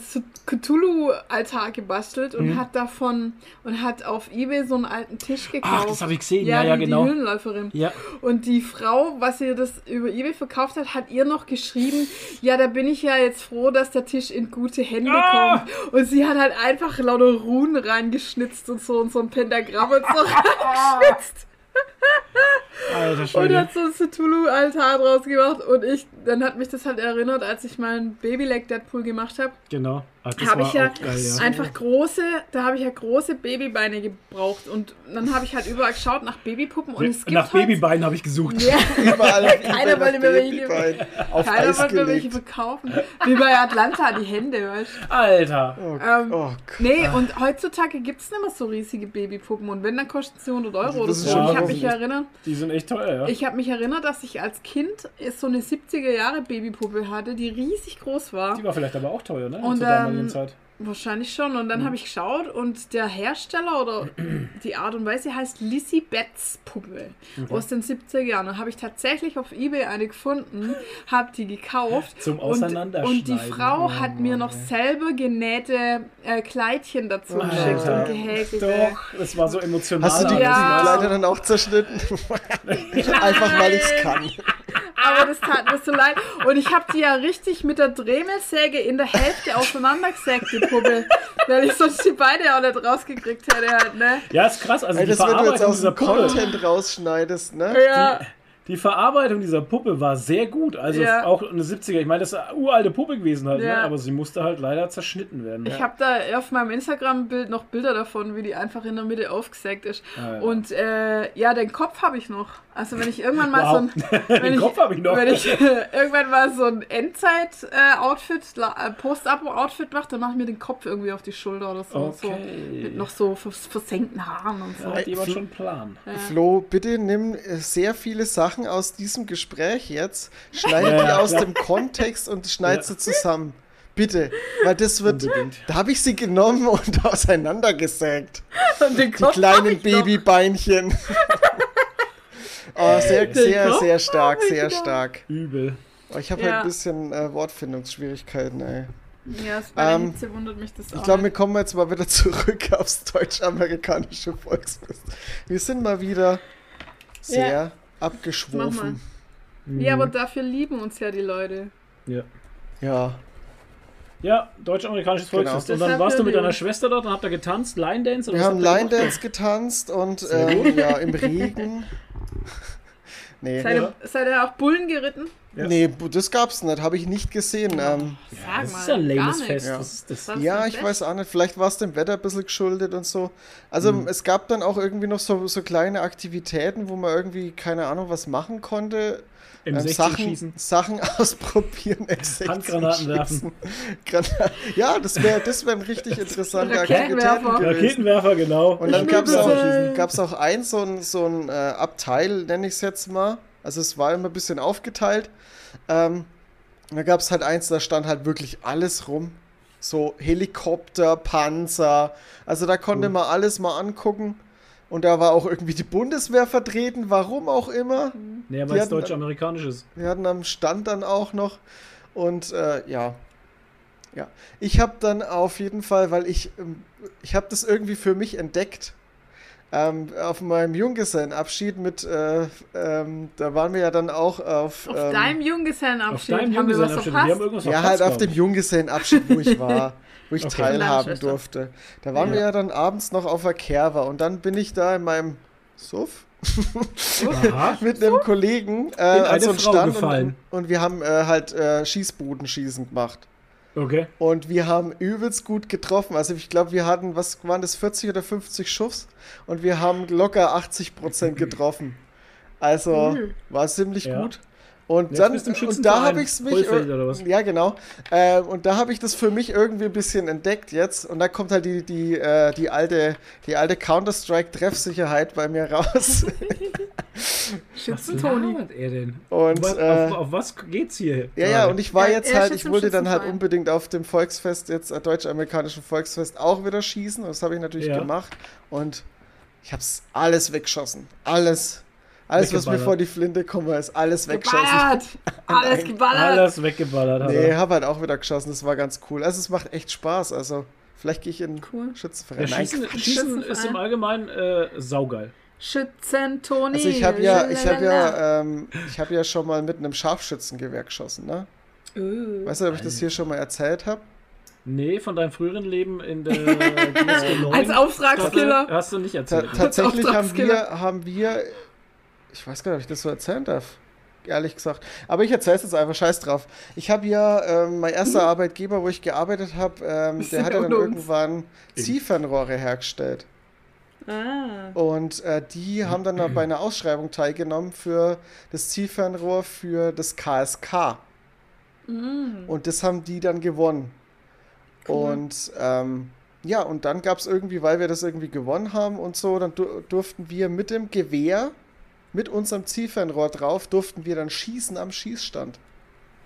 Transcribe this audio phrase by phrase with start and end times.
[0.46, 2.58] Cthulhu-Altar gebastelt und Mhm.
[2.58, 5.74] hat davon und hat auf Ebay so einen alten Tisch gekauft.
[5.76, 6.46] ach, das habe ich gesehen.
[6.46, 7.04] Ja, ja, ja, die, genau.
[7.04, 7.70] Die Höhlenläuferin.
[7.72, 12.06] Ja, Und die Frau, was ihr das über Ebay verkauft hat, hat ihr noch geschrieben,
[12.42, 15.58] ja, da bin ich ja jetzt froh, dass der Tisch in gute Hände Ah!
[15.66, 15.92] kommt.
[15.94, 20.02] Und sie hat halt einfach lauter Runen reingeschnitzt und so und so ein Pentagramm und
[20.04, 21.46] so reingeschnitzt.
[22.94, 25.60] Alter Und hat so ein Cthulhu-Altar draus gemacht.
[25.66, 29.52] Und ich, dann hat mich das halt erinnert, als ich meinen Babyleg Deadpool gemacht habe.
[29.70, 30.02] Genau.
[30.26, 31.42] Ach, das habe war ich ja, auch geil, ja.
[31.44, 35.92] einfach große, da habe ich ja große Babybeine gebraucht und dann habe ich halt überall
[35.92, 38.56] geschaut nach Babypuppen und es gibt Nach halt, Babybeinen habe ich gesucht.
[38.62, 40.66] Ja, Überall Keiner wollte mir welche-
[41.44, 42.90] keiner wollte mir welche verkaufen.
[43.26, 45.14] Wie bei Atlanta, die Hände, weißt du.
[45.14, 45.76] Alter.
[45.78, 46.56] Oh, Ähm, oh Gott.
[46.78, 50.50] Nee, und heutzutage gibt es nicht mehr so riesige Babypuppen und wenn, dann kosten sie
[50.52, 51.28] 100 Euro oder Das so.
[51.28, 51.93] ist Und schon ich habe mich hoffentlich.
[51.94, 53.28] Erinnert, Die sind echt teuer, ja.
[53.28, 57.48] ich habe mich erinnert, dass ich als Kind so eine 70er Jahre Babypuppe hatte, die
[57.48, 58.56] riesig groß war.
[58.56, 59.58] Die war vielleicht aber auch teuer, ne?
[59.58, 60.54] Und, ähm, Zeit.
[60.80, 61.56] Wahrscheinlich schon.
[61.56, 61.84] Und dann Mhm.
[61.86, 64.08] habe ich geschaut und der Hersteller oder
[64.64, 67.10] die Art und Weise heißt Lissy Betts Puppe
[67.48, 68.48] aus den 70er Jahren.
[68.48, 70.74] Und habe ich tatsächlich auf Ebay eine gefunden,
[71.06, 72.20] habe die gekauft.
[72.20, 73.18] Zum und, Auseinanderschneiden.
[73.18, 77.54] und die Frau Oh, hat mir noch selber genähte äh, Kleidchen dazu Alter.
[77.74, 78.88] geschickt und gehäkelte.
[78.90, 80.10] Doch, das war so emotional.
[80.10, 80.40] Hast du die.
[80.42, 80.78] Ja.
[80.78, 82.00] die Kleider dann auch zerschnitten?
[83.20, 84.28] Einfach weil ich es kann.
[84.96, 86.16] Aber das tat mir so leid.
[86.46, 91.06] Und ich habe die ja richtig mit der Dremelsäge in der Hälfte auseinandergesägt, die Puppe.
[91.46, 94.22] Weil ich sonst die Beine auch nicht rausgekriegt hätte halt, ne?
[94.32, 94.82] Ja, ist krass.
[94.82, 97.74] Also Ey, die das, wenn du jetzt aus dem Content rausschneidest, ne?
[97.86, 98.18] Ja.
[98.18, 98.26] die
[98.78, 100.74] Verarbeitung dieser Puppe war sehr gut.
[100.76, 101.24] Also Ja.
[101.24, 102.00] auch eine 70er.
[102.00, 103.66] Ich meine, das ist eine uralte Puppe gewesen halt, ne?
[103.66, 103.82] Ja.
[103.84, 105.66] aber sie musste halt leider zerschnitten werden.
[105.66, 109.30] Ich habe da auf meinem Instagram-Bild noch Bilder davon, wie die einfach in der Mitte
[109.30, 110.02] aufgesägt ist.
[110.16, 110.40] Ah, ja.
[110.40, 112.48] Und äh, ja, den Kopf habe ich noch.
[112.74, 113.70] Also wenn ich irgendwann mal Wow.
[113.70, 115.14] so ein, wenn Den ich, Kopf habe ich noch.
[115.16, 120.46] Wenn ich äh, irgendwann mal so ein Endzeit-Outfit, äh, Post-Abo-Outfit mache, dann mache ich mir
[120.46, 122.14] den Kopf irgendwie auf die Schulter oder so.
[122.20, 122.80] so Okay.
[122.84, 124.90] mit noch so vers versenkten Haaren und so.
[124.90, 125.96] Da hat jemand schon einen Plan.
[126.28, 131.18] Flo, bitte nimm äh, sehr viele Sachen aus diesem Gespräch jetzt, schneide Ja, die ja,
[131.18, 132.82] aus dem Kontext und schneide Ja.
[132.82, 133.52] sie zusammen.
[133.96, 134.30] Bitte,
[134.64, 135.56] weil das wird, Unbedingt.
[135.68, 138.42] da habe ich sie genommen und auseinandergesägt.
[138.80, 139.80] Und den Die Kopf hab kleinen.
[139.80, 140.96] Babybeinchen.
[142.74, 145.20] oh, sehr, sehr, Kopf sehr stark, sehr stark.
[145.28, 145.76] Übel.
[146.10, 146.48] Oh, ich habe Ja.
[146.52, 148.84] halt ein bisschen äh, Wortfindungsschwierigkeiten, ey.
[149.46, 150.96] Ja, es Ähm, Hitze wundert mich das auch.
[150.96, 155.00] Ich glaube, wir kommen jetzt mal wieder zurück aufs deutsch-amerikanische Volksfest.
[155.46, 156.38] Wir sind mal wieder
[157.22, 159.00] sehr abgeschwofen.
[159.66, 161.68] Ja, aber dafür lieben uns ja die Leute.
[162.06, 162.22] Ja.
[162.80, 163.14] Ja.
[164.22, 165.42] Ja, deutsch-amerikanisches Genau.
[165.50, 165.70] Volksfest.
[165.70, 166.52] Und dann warst du mit deiner.
[166.52, 168.30] Schwester dort und habt ihr getanzt, Line Dance?
[168.30, 168.88] oder Wir haben Line?
[168.88, 171.84] Dance getanzt und ähm, ja, im Regen.
[173.44, 175.26] Nee, Seid ihr, seid ihr auch Bullen geritten?
[175.56, 175.68] Ja.
[175.68, 177.72] nee, das gab's nicht, habe ich nicht gesehen.
[177.78, 179.66] Ähm, Ja, das Sag ist ja ein mal, lames gar Fest.
[179.66, 179.78] Ja.
[179.78, 180.04] Das?
[180.08, 180.42] Was?
[180.42, 180.82] ja, ich das?
[180.82, 183.30] weiß auch nicht, vielleicht war es dem Wetter ein bisschen geschuldet und so.
[183.70, 184.08] Also Mhm.
[184.08, 188.08] es gab dann auch irgendwie noch so, so kleine Aktivitäten, wo man irgendwie, keine Ahnung,
[188.08, 189.22] was machen konnte.
[189.64, 190.52] Im Ähm, 16 Sachen, schießen.
[190.56, 192.06] Sachen ausprobieren.
[192.06, 193.52] M16 Handgranaten werfen.
[194.76, 197.48] ja, das wäre das wär eine richtig interessante Raketenwerfer.
[197.66, 198.72] Raketenwerfer, genau.
[198.74, 202.66] Und dann gab es auch, gab's auch ein so ein, so ein äh, Abteil, nenne
[202.66, 203.38] ich es jetzt mal.
[203.62, 205.30] Also es war immer ein bisschen aufgeteilt.
[205.88, 206.26] Ähm,
[206.90, 209.32] da gab es halt eins, da stand halt wirklich alles rum.
[209.80, 212.14] So Helikopter, Panzer.
[212.46, 213.12] Also da konnte Cool.
[213.14, 214.38] man alles mal angucken.
[214.90, 218.12] Und da war auch irgendwie die Bundeswehr vertreten, warum auch immer.
[218.48, 219.86] Nee, aber Die es deutsch-amerikanisches.
[219.94, 221.58] Wir hatten am Stand dann auch noch.
[222.14, 223.14] Und äh, ja.
[224.14, 224.28] Ja.
[224.60, 226.82] Ich habe dann auf jeden Fall, weil ich, ähm,
[227.22, 228.92] ich habe das irgendwie für mich entdeckt.
[229.72, 234.86] Ähm, auf meinem Junggesellenabschied mit, äh, ähm, da waren wir ja dann auch auf.
[234.86, 237.12] Auf ähm, deinem Auf Junggesellenabschied deinem haben wir was Junggesellenabschied.
[237.12, 237.40] Wir haben verpasst.
[237.40, 238.30] irgendwas ja, halt auf dem.
[238.30, 239.94] Junggesellenabschied, wo ich war,
[240.34, 240.62] wo ich Okay.
[240.62, 241.68] teilhaben durfte.
[242.02, 242.34] Da waren Ja.
[242.34, 245.36] wir ja dann abends noch auf der Kerwa und dann bin ich da in meinem
[245.76, 246.24] Suff
[247.80, 250.36] mit einem Kollegen äh, an so einen Stand gefallen.
[250.50, 253.20] und, und wir haben äh, halt äh, Schießbudenschießen gemacht.
[253.76, 254.06] Okay.
[254.18, 256.16] Und wir haben übelst gut getroffen.
[256.16, 259.08] Also ich glaube, wir hatten, was waren das, 40 oder 50 Schuss?
[259.46, 261.96] Und wir haben locker 80 Prozent getroffen.
[262.60, 263.34] Also Mhm.
[263.50, 264.20] war ziemlich Ja.
[264.22, 264.40] gut.
[264.86, 267.22] Und Jetzt dann, und da habe ich es mich, Vollfeld oder was?
[267.22, 267.74] ja genau,
[268.10, 271.06] äh, und da habe ich das für mich irgendwie ein bisschen entdeckt jetzt.
[271.06, 273.16] Und da kommt halt die, die, äh, die alte,
[273.46, 276.26] die alte Counter-Strike-Treffsicherheit bei mir raus.
[277.76, 278.52] Schützen-Toni.
[278.54, 279.16] labert er denn?
[279.30, 281.28] Und, was, äh, auf, auf was geht's hier?
[281.36, 284.04] Ja, ja, und ich war Ja, jetzt halt, ich wollte dann halt unbedingt auf dem
[284.04, 287.22] Volksfest, jetzt äh, deutsch-amerikanischen Volksfest, auch wieder schießen.
[287.22, 287.98] Und das habe ich natürlich Ja.
[287.98, 288.36] gemacht.
[288.70, 289.02] Und
[289.62, 291.06] ich habe es alles weggeschossen.
[291.24, 291.83] Alles.
[292.34, 294.66] Alles, was mir vor die Flinte kommt, ist alles weggeschossen.
[294.66, 295.02] Geballert!
[295.46, 296.38] Alles geballert!
[296.38, 298.48] Alles weggeballert hat Nee, habe halt auch wieder geschossen.
[298.50, 299.22] Das war ganz cool.
[299.22, 300.32] Also es macht echt Spaß.
[300.32, 300.64] Also
[300.96, 301.88] vielleicht gehe ich in Cool.
[301.88, 302.48] Ja, Schützenverein.
[302.50, 303.00] Nein, Schießen, Quatsch.
[303.02, 305.30] Schießen ist im Allgemeinen äh, saugeil.
[305.60, 306.76] Schützen-Toni!
[306.76, 309.92] also ich habe ja, ich habe ja, ähm, ich habe ja schon mal mit einem
[309.92, 311.46] Scharfschützengewehr geschossen, ne?
[311.96, 312.44] Uh.
[312.44, 314.00] Weißt du, ob ich das hier schon mal erzählt habe?
[314.66, 318.66] Nee, von deinem früheren Leben in der GSG 9 Als Auftragskiller.
[318.70, 319.50] hast du nicht Ta erzählt.
[319.56, 321.44] tatsächlich haben wir, haben wir,
[322.34, 323.76] ich weiß gar nicht, ob ich das so erzählen darf.
[324.26, 324.84] ehrlich gesagt.
[325.06, 326.46] Aber ich erzähle es jetzt einfach, scheiß drauf.
[326.76, 330.60] Ich habe ja, ähm, mein erster Arbeitgeber, wo ich gearbeitet habe, ähm, der hat ja
[330.60, 330.82] dann Uns.
[330.82, 331.44] irgendwann
[331.76, 333.26] Ziefernrohre hergestellt.
[334.06, 334.70] Ah.
[334.74, 338.18] Und äh, die haben dann bei einer Ausschreibung teilgenommen für
[338.52, 340.98] das Zielfernrohr für das KSK.
[341.86, 342.48] Mm.
[342.48, 343.90] Und das haben die dann gewonnen.
[344.86, 345.12] Cool.
[345.12, 346.10] Und ähm,
[346.42, 349.54] ja, und dann gab es irgendwie, weil wir das irgendwie gewonnen haben und so, dann
[349.54, 351.50] du durften wir mit dem Gewehr,
[352.14, 355.58] mit unserem Zielfernrohr drauf, durften wir dann schießen am Schießstand.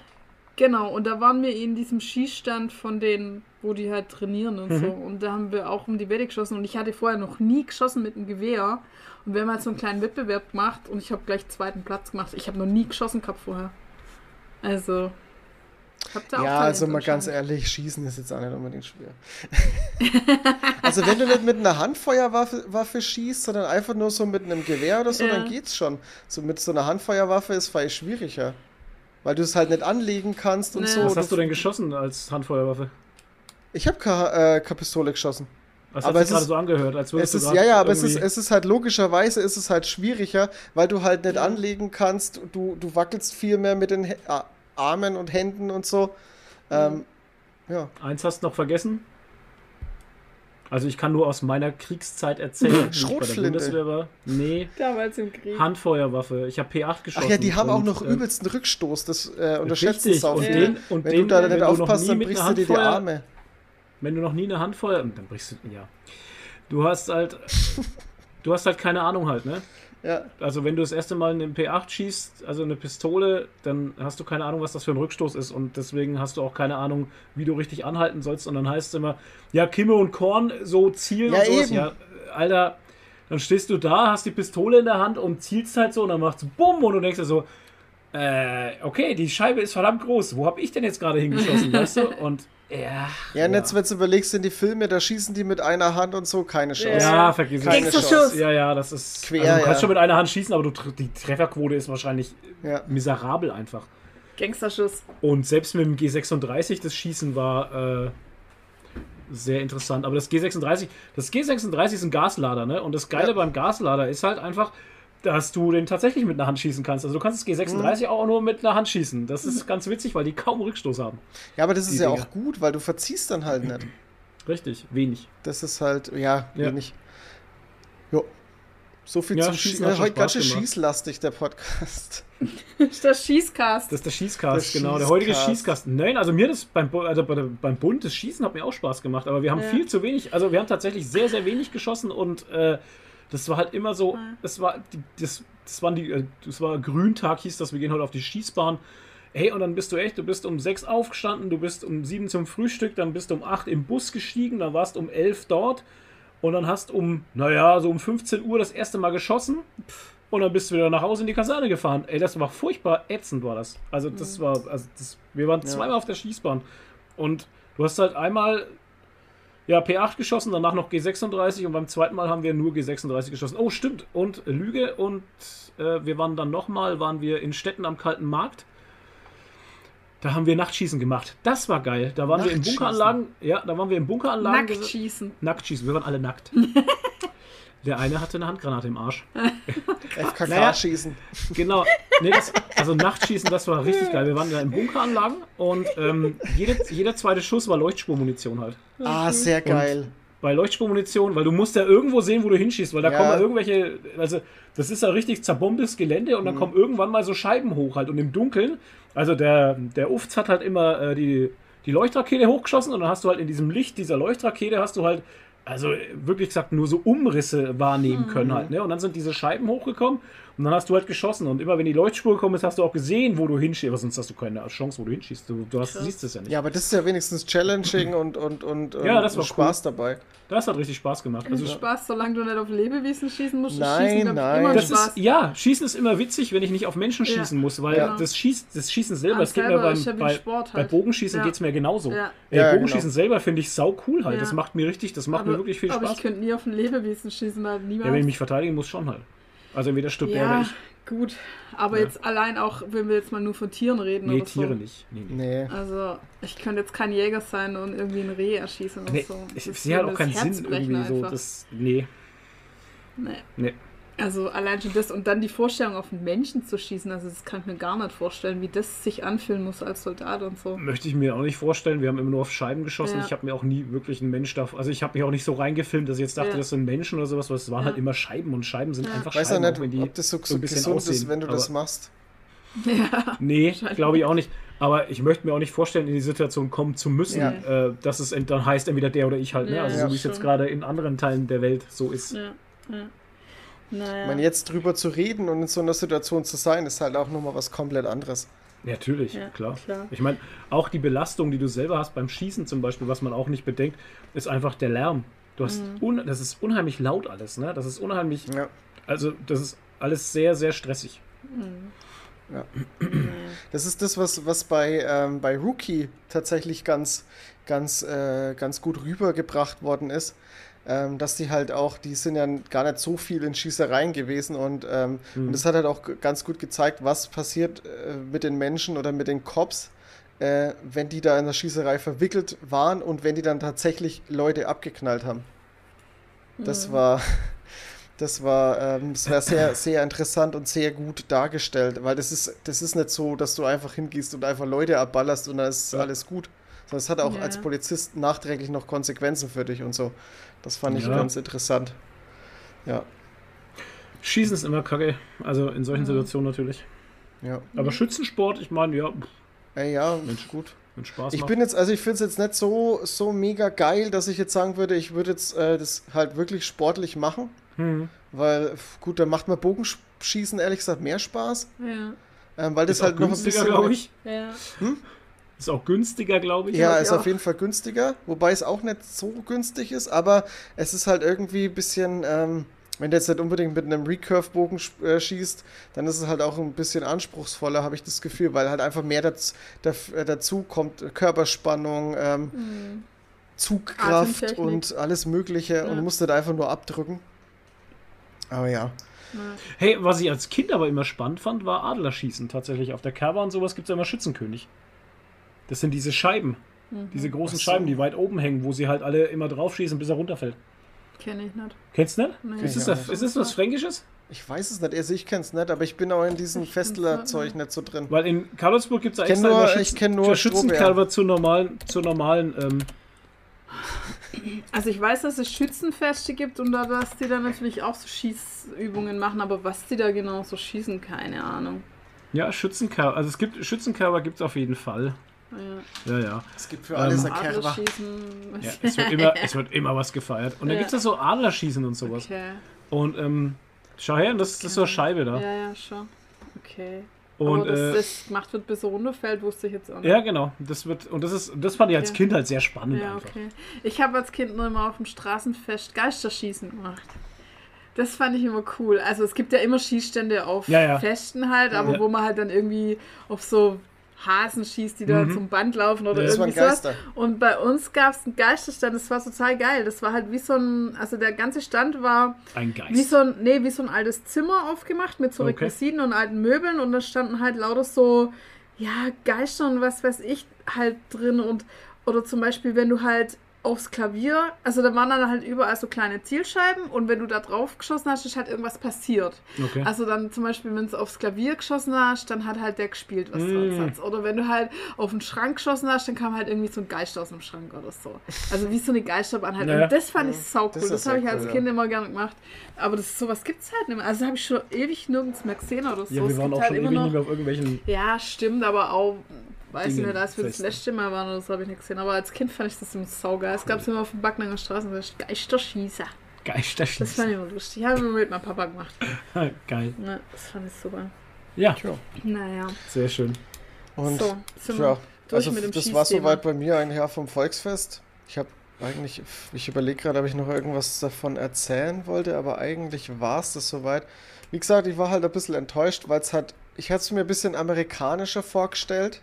[0.56, 4.70] Genau, und da waren wir in diesem Schießstand von denen, wo die halt trainieren und
[4.70, 4.80] Mhm.
[4.80, 4.86] so.
[4.86, 6.56] Und da haben wir auch um die Wette geschossen.
[6.56, 8.78] Und ich hatte vorher noch nie geschossen mit einem Gewehr.
[9.26, 12.12] Und wir haben halt so einen kleinen Wettbewerb gemacht und ich habe gleich zweiten Platz
[12.12, 12.32] gemacht.
[12.34, 13.70] Ich habe noch nie geschossen gehabt vorher.
[14.62, 15.10] Also,
[16.14, 19.08] ihr auch Ja, Talent also mal ganz ehrlich, schießen ist jetzt auch nicht unbedingt schwer.
[20.82, 24.64] also wenn du nicht mit einer Handfeuerwaffe Waffe schießt, sondern einfach nur so mit einem
[24.64, 25.34] Gewehr oder so, Ja.
[25.34, 25.98] dann geht's schon.
[26.28, 28.54] So mit so einer Handfeuerwaffe ist vielleicht schwieriger.
[29.26, 30.88] Weil du es halt nicht anlegen kannst und Nee.
[30.88, 31.04] so.
[31.04, 32.90] Was hast du denn geschossen als Handfeuerwaffe?
[33.72, 35.48] Ich habe keine, äh, keine Pistole geschossen.
[35.92, 37.64] Das Aber hat es sich gerade ist- so angehört, als würdest Es du ist, ja,
[37.64, 41.24] ja, aber es ist, es ist halt logischerweise ist es halt schwieriger, weil du halt
[41.24, 41.42] nicht Ja.
[41.42, 42.40] anlegen kannst.
[42.52, 44.44] Du, du wackelst viel mehr mit den A-
[44.76, 46.14] Armen und Händen und so.
[46.70, 47.04] Ähm,
[47.68, 47.88] ja.
[48.00, 49.04] Eins hast du noch vergessen.
[50.70, 52.92] Also ich kann nur aus meiner Kriegszeit erzählen.
[52.92, 54.08] Schrotflinte.
[54.24, 55.58] Nee, Damals im Krieg.
[55.58, 56.46] Handfeuerwaffe.
[56.48, 57.26] Ich habe P8 geschossen.
[57.26, 59.04] Ach ja, die haben auch noch äh, übelsten Rückstoß.
[59.04, 60.50] Das äh, unterschätzt es auch und Ja.
[60.50, 63.22] den, und Wenn den, du da nicht aufpasst, dann mit brichst du dir die Arme.
[64.00, 65.88] Wenn du noch nie eine Handfeuer, dann brichst du, ja.
[66.68, 67.38] Du hast halt,
[68.42, 69.62] du hast halt keine Ahnung halt, ne?
[70.06, 74.20] Ja, Also wenn du das erste Mal eine P8 schießt, also eine Pistole, dann hast
[74.20, 76.76] du keine Ahnung, was das für ein Rückstoß ist und deswegen hast du auch keine
[76.76, 79.16] Ahnung, wie du richtig anhalten sollst und dann heißt es immer,
[79.52, 81.64] ja, Kimme und Korn so zielen Ja, und sowas.
[81.66, 81.74] eben.
[81.74, 81.92] Ja,
[82.34, 82.76] Alter,
[83.28, 86.10] dann stehst du da, hast die Pistole in der Hand und zielst halt so und
[86.10, 87.44] dann macht's bumm und du denkst dir so,
[88.12, 90.36] äh, okay, die Scheibe ist verdammt groß.
[90.36, 92.08] Wo hab ich denn jetzt gerade hingeschossen, weißt du?
[92.16, 93.08] Und ja.
[93.34, 96.14] ja, und jetzt, wenn du überlegst, in die Filme, da schießen die mit einer Hand
[96.14, 97.06] und so, keine Chance.
[97.06, 97.68] Ja, vergiss es.
[97.68, 98.08] Keine Chance.
[98.08, 98.38] Schuss.
[98.38, 99.22] Ja, ja, das ist.
[99.26, 99.80] Quer, also du kannst ja.
[99.80, 102.82] schon mit einer Hand schießen, aber du, die Trefferquote ist wahrscheinlich Ja.
[102.88, 103.84] miserabel einfach.
[104.36, 105.02] Gangsterschuss.
[105.20, 108.10] Und selbst mit dem G36, das Schießen war äh,
[109.30, 110.04] sehr interessant.
[110.04, 112.82] Aber das G36, das G36 ist ein Gaslader, ne?
[112.82, 113.32] Und das Geile Ja.
[113.34, 114.72] beim Gaslader ist halt einfach,
[115.22, 117.04] dass du den tatsächlich mit einer Hand schießen kannst.
[117.04, 118.06] Also du kannst das G36 Mhm.
[118.06, 119.26] auch nur mit einer Hand schießen.
[119.26, 121.18] Das ist ganz witzig, weil die kaum Rückstoß haben.
[121.56, 122.22] ja, aber das ist ja Dinger.
[122.22, 123.86] auch gut, weil du verziehst dann halt nicht.
[124.48, 125.26] Richtig, wenig.
[125.42, 126.66] Das ist halt, ja, Ja.
[126.70, 126.94] wenig.
[128.12, 128.24] Jo.
[129.04, 132.24] So viel Ja, zum Schießen Ja, heute ganz schön schießlastig, der Podcast.
[132.78, 133.86] Das ist der Schießcast.
[133.90, 134.98] Das ist der Schießcast, Der genau.
[134.98, 135.48] Der heutige Schießcast.
[135.48, 135.86] Schießcast.
[135.86, 139.26] Nein, also mir das beim, also beim Bund, das Schießen hat mir auch Spaß gemacht,
[139.26, 139.68] aber wir haben Ja.
[139.70, 142.76] viel zu wenig, also wir haben tatsächlich sehr, sehr wenig geschossen und äh,
[143.30, 144.20] das war halt immer so, Ja.
[144.42, 147.92] das war, die, das, das waren die, äh, das war Grüntag, hieß das, wir gehen
[147.92, 148.78] heute auf die Schießbahn.
[149.32, 152.28] Hey, und dann bist du echt, du bist um sechs aufgestanden, du bist um sieben
[152.28, 155.84] zum Frühstück, dann bist du um acht im Bus gestiegen, dann warst um elf dort
[156.40, 159.58] und dann hast um, naja, so um 15 Uhr das erste Mal geschossen.
[160.28, 162.04] Und dann bist du wieder nach Hause in die Kaserne gefahren.
[162.08, 163.78] Ey, das war furchtbar ätzend, war das.
[163.92, 166.62] Also, das war, also das, wir waren zweimal auf der Schießbahn.
[167.16, 167.46] Und
[167.76, 168.66] du hast halt einmal,
[169.66, 173.56] ja, P8 geschossen, danach noch G36 und beim zweiten Mal haben wir nur G36 geschossen.
[173.56, 174.06] Oh, stimmt.
[174.12, 174.94] Und Lüge.
[174.94, 175.22] Und
[175.78, 178.64] äh, wir waren dann nochmal, waren wir in Städten am Kalten Markt.
[180.20, 181.36] Da haben wir Nachtschießen gemacht.
[181.42, 182.12] Das war geil.
[182.14, 182.62] Da waren wir in?
[182.62, 183.26] Bunkeranlagen.
[183.40, 184.66] Ja, da waren wir in Bunkeranlagen.
[184.66, 185.32] Nackt schießen.
[185.40, 185.86] Nackt schießen.
[185.86, 186.50] Wir waren alle nackt.
[187.86, 189.24] Der eine hatte eine Handgranate im Arsch.
[190.16, 190.74] FKK Naja.
[190.74, 191.14] schießen.
[191.54, 191.84] Genau.
[192.20, 194.26] Nee, das, also Nachtschießen, das war richtig geil.
[194.26, 198.76] Wir waren da in Bunkeranlagen und ähm, jede, jeder zweite Schuss war Leuchtspurmunition halt.
[198.98, 200.08] Ah, sehr geil.
[200.40, 203.16] Bei Leuchtspurmunition, weil du musst ja irgendwo sehen, wo du hinschießt, weil da Ja.
[203.18, 204.40] kommen ja irgendwelche, also
[204.74, 208.10] das ist ja richtig zerbombetes Gelände und dann kommen irgendwann mal so Scheiben hoch halt
[208.10, 208.78] und im Dunkeln,
[209.14, 211.50] also der, der Ufz hat halt immer äh, die,
[211.86, 215.04] die Leuchtrakete hochgeschossen und dann hast du halt in diesem Licht dieser Leuchtrakete hast du
[215.04, 215.22] halt,
[215.66, 218.82] also äh, wirklich gesagt, nur so Umrisse wahrnehmen können halt, ne?
[218.82, 220.20] Und dann sind diese Scheiben hochgekommen
[220.58, 222.82] und dann hast du halt geschossen und immer wenn die Leuchtspur gekommen ist, hast du
[222.84, 225.48] auch gesehen, wo du hinschießt, aber sonst hast du keine Chance, wo du hinschießt.
[225.48, 226.50] Du, du hast, siehst es ja nicht.
[226.50, 230.18] Ja, aber das ist ja wenigstens challenging und, und, und, Ja, das war Spaß dabei.
[230.48, 231.46] Das hat richtig Spaß gemacht.
[231.50, 233.80] Also Spaß, solange du nicht auf Lebewesen schießen musst.
[233.80, 234.60] Nein, schießen, nein.
[234.64, 235.08] Immer Das Spaß.
[235.08, 237.32] ist, ja, Schießen ist immer witzig, wenn ich nicht auf Menschen Ja.
[237.34, 238.16] schießen muss, weil Ja.
[238.16, 240.90] das, Schieß, das Schießen selber, es geht mir beim, ja bei, Sport bei halt.
[240.90, 241.44] Bogenschießen Ja.
[241.44, 242.12] geht es mir genauso.
[242.12, 242.30] Ja.
[242.50, 243.12] Ey, Ja, Bogenschießen genau.
[243.12, 244.34] selber finde ich sau cool halt.
[244.36, 244.40] Ja.
[244.40, 246.16] Das macht mir richtig, das macht mir wirklich viel aber Spaß.
[246.18, 248.12] ich könnte nie auf ein Lebewesen schießen, halt Ja, niemals.
[248.12, 249.22] wenn ich mich verteidigen muss, schon halt.
[249.76, 251.06] Also entweder stirbt er oder ja, ich.
[251.08, 251.36] gut.
[251.76, 252.04] Aber Ja.
[252.04, 254.60] jetzt allein auch, wenn wir jetzt mal nur von Tieren reden Nee, oder so.
[254.62, 255.06] Tiere nicht.
[255.12, 255.64] Nee, nee.
[255.64, 255.68] Nee.
[255.70, 259.46] Also, ich könnte jetzt kein Jäger sein und irgendwie ein Reh erschießen oder Nee, so.
[259.54, 261.14] ich sehe halt auch keinen Sinn irgendwie so.
[261.16, 261.30] einfach.
[261.30, 262.06] Das, nee,
[263.18, 263.36] Nee.
[263.56, 263.74] nee.
[264.18, 267.44] Also allein schon das und dann die Vorstellung, auf einen Menschen zu schießen, also das
[267.44, 270.78] kann ich mir gar nicht vorstellen, wie das sich anfühlen muss als Soldat und so.
[270.78, 272.00] Möchte ich mir auch nicht vorstellen.
[272.00, 273.18] Wir haben immer nur auf Scheiben geschossen.
[273.18, 273.24] Ja.
[273.26, 274.68] Ich habe mir auch nie wirklich einen Mensch da.
[274.76, 276.56] Also ich habe mich auch nicht so reingefilmt, dass ich jetzt dachte, Ja.
[276.56, 277.50] das sind Menschen oder sowas.
[277.50, 277.86] weil Es waren Ja.
[277.86, 279.12] halt immer Scheiben und Scheiben sind Ja.
[279.12, 279.66] einfach Weiß ja Scheiben.
[279.76, 281.14] auch wenn nicht, die ob das so, so ein bisschen gesund aussehen.
[281.14, 282.10] ist, wenn du das machst.
[282.84, 283.36] Ja.
[283.40, 284.50] Nee, glaube ich auch nicht.
[284.78, 287.86] Aber ich möchte mir auch nicht vorstellen, in die Situation kommen zu müssen, Ja.
[287.88, 289.70] äh, dass es dann heißt, entweder der oder ich halt.
[289.70, 289.76] Ne?
[289.76, 292.32] Ja, Also ja, so wie es jetzt gerade in anderen Teilen der Welt so ist.
[292.32, 292.52] Ja.
[293.90, 293.98] Ja.
[293.98, 294.22] Naja.
[294.22, 297.16] Ich meine, jetzt drüber zu reden und in so einer Situation zu sein, ist halt
[297.16, 298.48] auch nochmal was komplett anderes.
[298.84, 299.74] Natürlich, Ja, klar.
[299.84, 300.06] klar.
[300.10, 300.38] Ich meine,
[300.70, 303.64] auch die Belastung, die du selber hast beim Schießen zum Beispiel, was man auch nicht
[303.64, 303.98] bedenkt,
[304.34, 305.24] ist einfach der Lärm.
[305.56, 305.96] Du hast Mhm.
[306.02, 307.72] un das ist unheimlich laut alles, ne?
[307.74, 308.68] Das ist unheimlich, Ja.
[309.06, 311.20] also das ist alles sehr, sehr stressig.
[312.52, 312.64] Ja.
[313.72, 317.24] Das ist das, was, was bei, ähm, bei Rookie tatsächlich ganz,
[317.66, 320.36] ganz, äh, ganz gut rübergebracht worden ist.
[320.88, 324.54] Ähm, dass die halt auch, die sind ja gar nicht so viel in Schießereien gewesen
[324.54, 328.56] und, ähm, und das hat halt auch ganz gut gezeigt, was passiert äh, mit den
[328.56, 329.90] Menschen oder mit den Cops,
[330.38, 334.68] äh, wenn die da in der Schießerei verwickelt waren und wenn die dann tatsächlich Leute
[334.68, 335.42] abgeknallt haben.
[336.58, 337.20] Das war,
[338.18, 342.54] das war, ähm, das war sehr, sehr interessant und sehr gut dargestellt, weil das ist,
[342.64, 345.92] das ist nicht so, dass du einfach hingehst und einfach Leute abballerst und dann ist
[345.92, 346.00] Ja.
[346.00, 346.48] alles gut.
[346.88, 347.40] Sondern es hat auch Ja.
[347.42, 350.12] als Polizist nachträglich noch Konsequenzen für dich und so.
[350.66, 351.14] Das fand ich Ja.
[351.16, 351.94] ganz interessant.
[352.86, 353.02] Ja,
[354.22, 355.14] Schießen ist immer kacke,
[355.44, 356.84] also in solchen Situationen natürlich.
[357.42, 357.60] ja.
[357.76, 359.12] Aber Schützensport, ich meine, ja,
[359.76, 360.74] Ey, ja, gut.
[360.96, 364.10] wenn Spaß Ich bin jetzt, also ich finde es jetzt nicht so, so mega geil,
[364.10, 367.50] dass ich jetzt sagen würde, ich würde jetzt äh, das halt wirklich sportlich machen.
[367.76, 368.08] Hm.
[368.32, 371.68] Weil, gut, da macht mir Bogenschießen ehrlich gesagt mehr Spaß.
[371.78, 372.12] Ja.
[372.58, 373.66] Ähm, weil das Ist halt auch noch ein bisschen.
[373.66, 374.10] glaube ich.
[374.24, 374.50] Ja.
[375.58, 376.76] Ist auch günstiger, glaube ich.
[376.76, 380.44] Ja, ist ich auf jeden Fall günstiger, wobei es auch nicht so günstig ist, aber
[380.76, 382.66] es ist halt irgendwie ein bisschen, ähm,
[382.98, 386.42] wenn du jetzt nicht unbedingt mit einem Recurve-Bogen sch- äh, schießt, dann ist es halt
[386.42, 390.62] auch ein bisschen anspruchsvoller, habe ich das Gefühl, weil halt einfach mehr daz äh, dazu
[390.62, 393.02] kommt, Körperspannung, ähm, Mhm.
[393.56, 395.94] Zugkraft und alles Mögliche und Ja.
[395.96, 397.20] du musst halt einfach nur abdrücken.
[398.50, 398.90] Aber ja.
[399.32, 399.40] Ja.
[399.78, 402.48] Hey, was ich als Kind aber immer spannend fand, war Adlerschießen.
[402.48, 404.68] Tatsächlich auf der Kerwa und sowas gibt es ja immer Schützenkönig.
[405.68, 406.56] Das sind diese Scheiben.
[406.90, 407.10] Mhm.
[407.12, 407.62] Diese großen so.
[407.62, 410.54] Scheiben, die weit oben hängen, wo sie halt alle immer draufschießen, bis er runterfällt.
[411.18, 411.74] Kenne ich nicht.
[411.94, 412.44] Kennst du nicht?
[412.44, 412.62] Nee.
[412.62, 414.04] Ist, das, ist das was Fränkisches?
[414.28, 416.66] Ich weiß es nicht, also ich kenne es nicht, aber ich bin auch in diesem
[416.66, 418.06] Festler-Zeug nicht, nicht so drin.
[418.10, 422.02] Weil in Karlsburg gibt es extra nur- immer ich kenn nur Schützenkalver zur normalen, zur
[422.02, 422.78] normalen ähm,
[424.72, 428.06] Also ich weiß, dass es Schützenfeste gibt und da, dass die da natürlich auch so
[428.08, 431.82] Schießübungen machen, aber was die da genau so schießen, keine Ahnung.
[432.32, 433.16] ja, Schützenkalver.
[433.16, 435.14] Also es gibt Schützenkalver gibt es auf jeden Fall.
[435.52, 436.12] Ja.
[436.12, 436.44] Ja, ja.
[436.56, 437.76] Es gibt für alles Ähm, eine Kerwa.
[438.60, 440.54] Ja es, wird immer, es wird immer was gefeiert.
[440.60, 440.82] Und dann Ja.
[440.82, 442.24] gibt es ja so Adlerschießen und sowas.
[442.24, 442.50] Okay.
[442.90, 443.54] Und ähm,
[443.96, 445.40] schau her, das, das ist so eine Scheibe da.
[445.40, 446.08] Ja, ja, schon.
[446.64, 447.04] Okay.
[447.38, 450.08] Und aber dass äh, das gemacht wird, bis runterfällt, wusste ich jetzt auch nicht.
[450.08, 450.52] ja, genau.
[450.58, 452.16] Das wird und das ist das fand ich als Okay.
[452.16, 453.28] Kind halt sehr spannend Ja, einfach.
[453.28, 453.48] okay.
[453.82, 457.02] Ich habe als Kind nur immer auf dem Straßenfest Geisterschießen gemacht.
[457.94, 459.00] Das fand ich immer cool.
[459.00, 460.98] Also es gibt ja immer Schießstände auf Ja, ja.
[460.98, 461.98] Festen halt, aber Ja.
[462.00, 463.78] wo man halt dann irgendwie auf so
[464.24, 465.30] Hasen schießt, die da Mhm.
[465.32, 466.30] zum Band laufen oder Ja.
[466.30, 466.82] Irgendwie sowas.
[467.14, 469.84] Und bei uns gab es einen Geisterstand, das war total geil.
[469.84, 472.92] Das war halt wie so ein, also der ganze Stand war Ein Geist.
[472.94, 475.52] wie so ein, nee, wie so ein altes Zimmer aufgemacht mit so Okay.
[475.64, 478.32] Requisiten und alten Möbeln und da standen halt lauter so,
[478.78, 478.90] ja,
[479.24, 481.64] Geister und was weiß ich halt drin und,
[482.06, 483.36] oder zum Beispiel, wenn du halt
[483.66, 487.40] aufs Klavier, also da waren dann halt überall so kleine Zielscheiben und wenn du da
[487.40, 489.34] drauf geschossen hast, ist halt irgendwas passiert.
[489.62, 489.82] okay.
[489.84, 493.28] Also dann zum Beispiel, wenn du aufs Klavier geschossen hast, dann hat halt der gespielt,
[493.32, 493.80] was du Mm.
[493.90, 494.00] hast.
[494.00, 496.88] Oder wenn du halt auf den Schrank geschossen hast, dann kam halt irgendwie so ein
[496.88, 498.20] Geist aus dem Schrank oder so.
[498.52, 499.68] Also wie so eine Geisterbahn halt.
[499.68, 499.84] Ja, ja.
[499.84, 500.82] Und das fand ich sau Das cool.
[500.84, 502.36] ist Das, sehr habe ich als cool, Kind immer gerne gemacht.
[502.76, 504.06] Aber das sowas gibt es halt nicht mehr.
[504.06, 506.14] Also habe ich schon ewig nirgends mehr gesehen oder so.
[506.14, 507.80] ja, wir waren auch halt schon immer ewig noch- nicht mehr auf irgendwelchen.
[507.86, 509.16] Ja, stimmt, aber auch,
[509.76, 511.80] weiß Dinge ich nicht, als wir das letzte Mal waren oder so, habe ich nicht
[511.80, 511.98] gesehen.
[511.98, 513.54] Aber als Kind fand ich das immer saugeil.
[513.54, 516.06] Es gab es immer auf dem Backnanger Straße, das Geisterschießer.
[516.44, 517.84] Das fand ich immer lustig.
[517.84, 518.94] Haben wir mit meinem Papa gemacht.
[519.66, 519.94] Geil.
[520.02, 521.10] Ja, das fand ich super.
[521.56, 521.98] Ja, Tja.
[522.22, 522.68] Naja.
[522.88, 523.32] sehr schön.
[523.96, 524.98] Und so, sind ja, wir
[525.28, 528.02] durch also mit dem das war soweit bei mir ein Jahr vom Volksfest.
[528.28, 528.48] Ich habe
[528.80, 529.22] eigentlich,
[529.52, 533.68] ich überlege gerade, ob ich noch irgendwas davon erzählen wollte, aber eigentlich war es das
[533.68, 534.06] soweit.
[534.50, 537.20] Wie gesagt, ich war halt ein bisschen enttäuscht, weil es halt, ich hatte es mir
[537.20, 539.22] ein bisschen amerikanischer vorgestellt.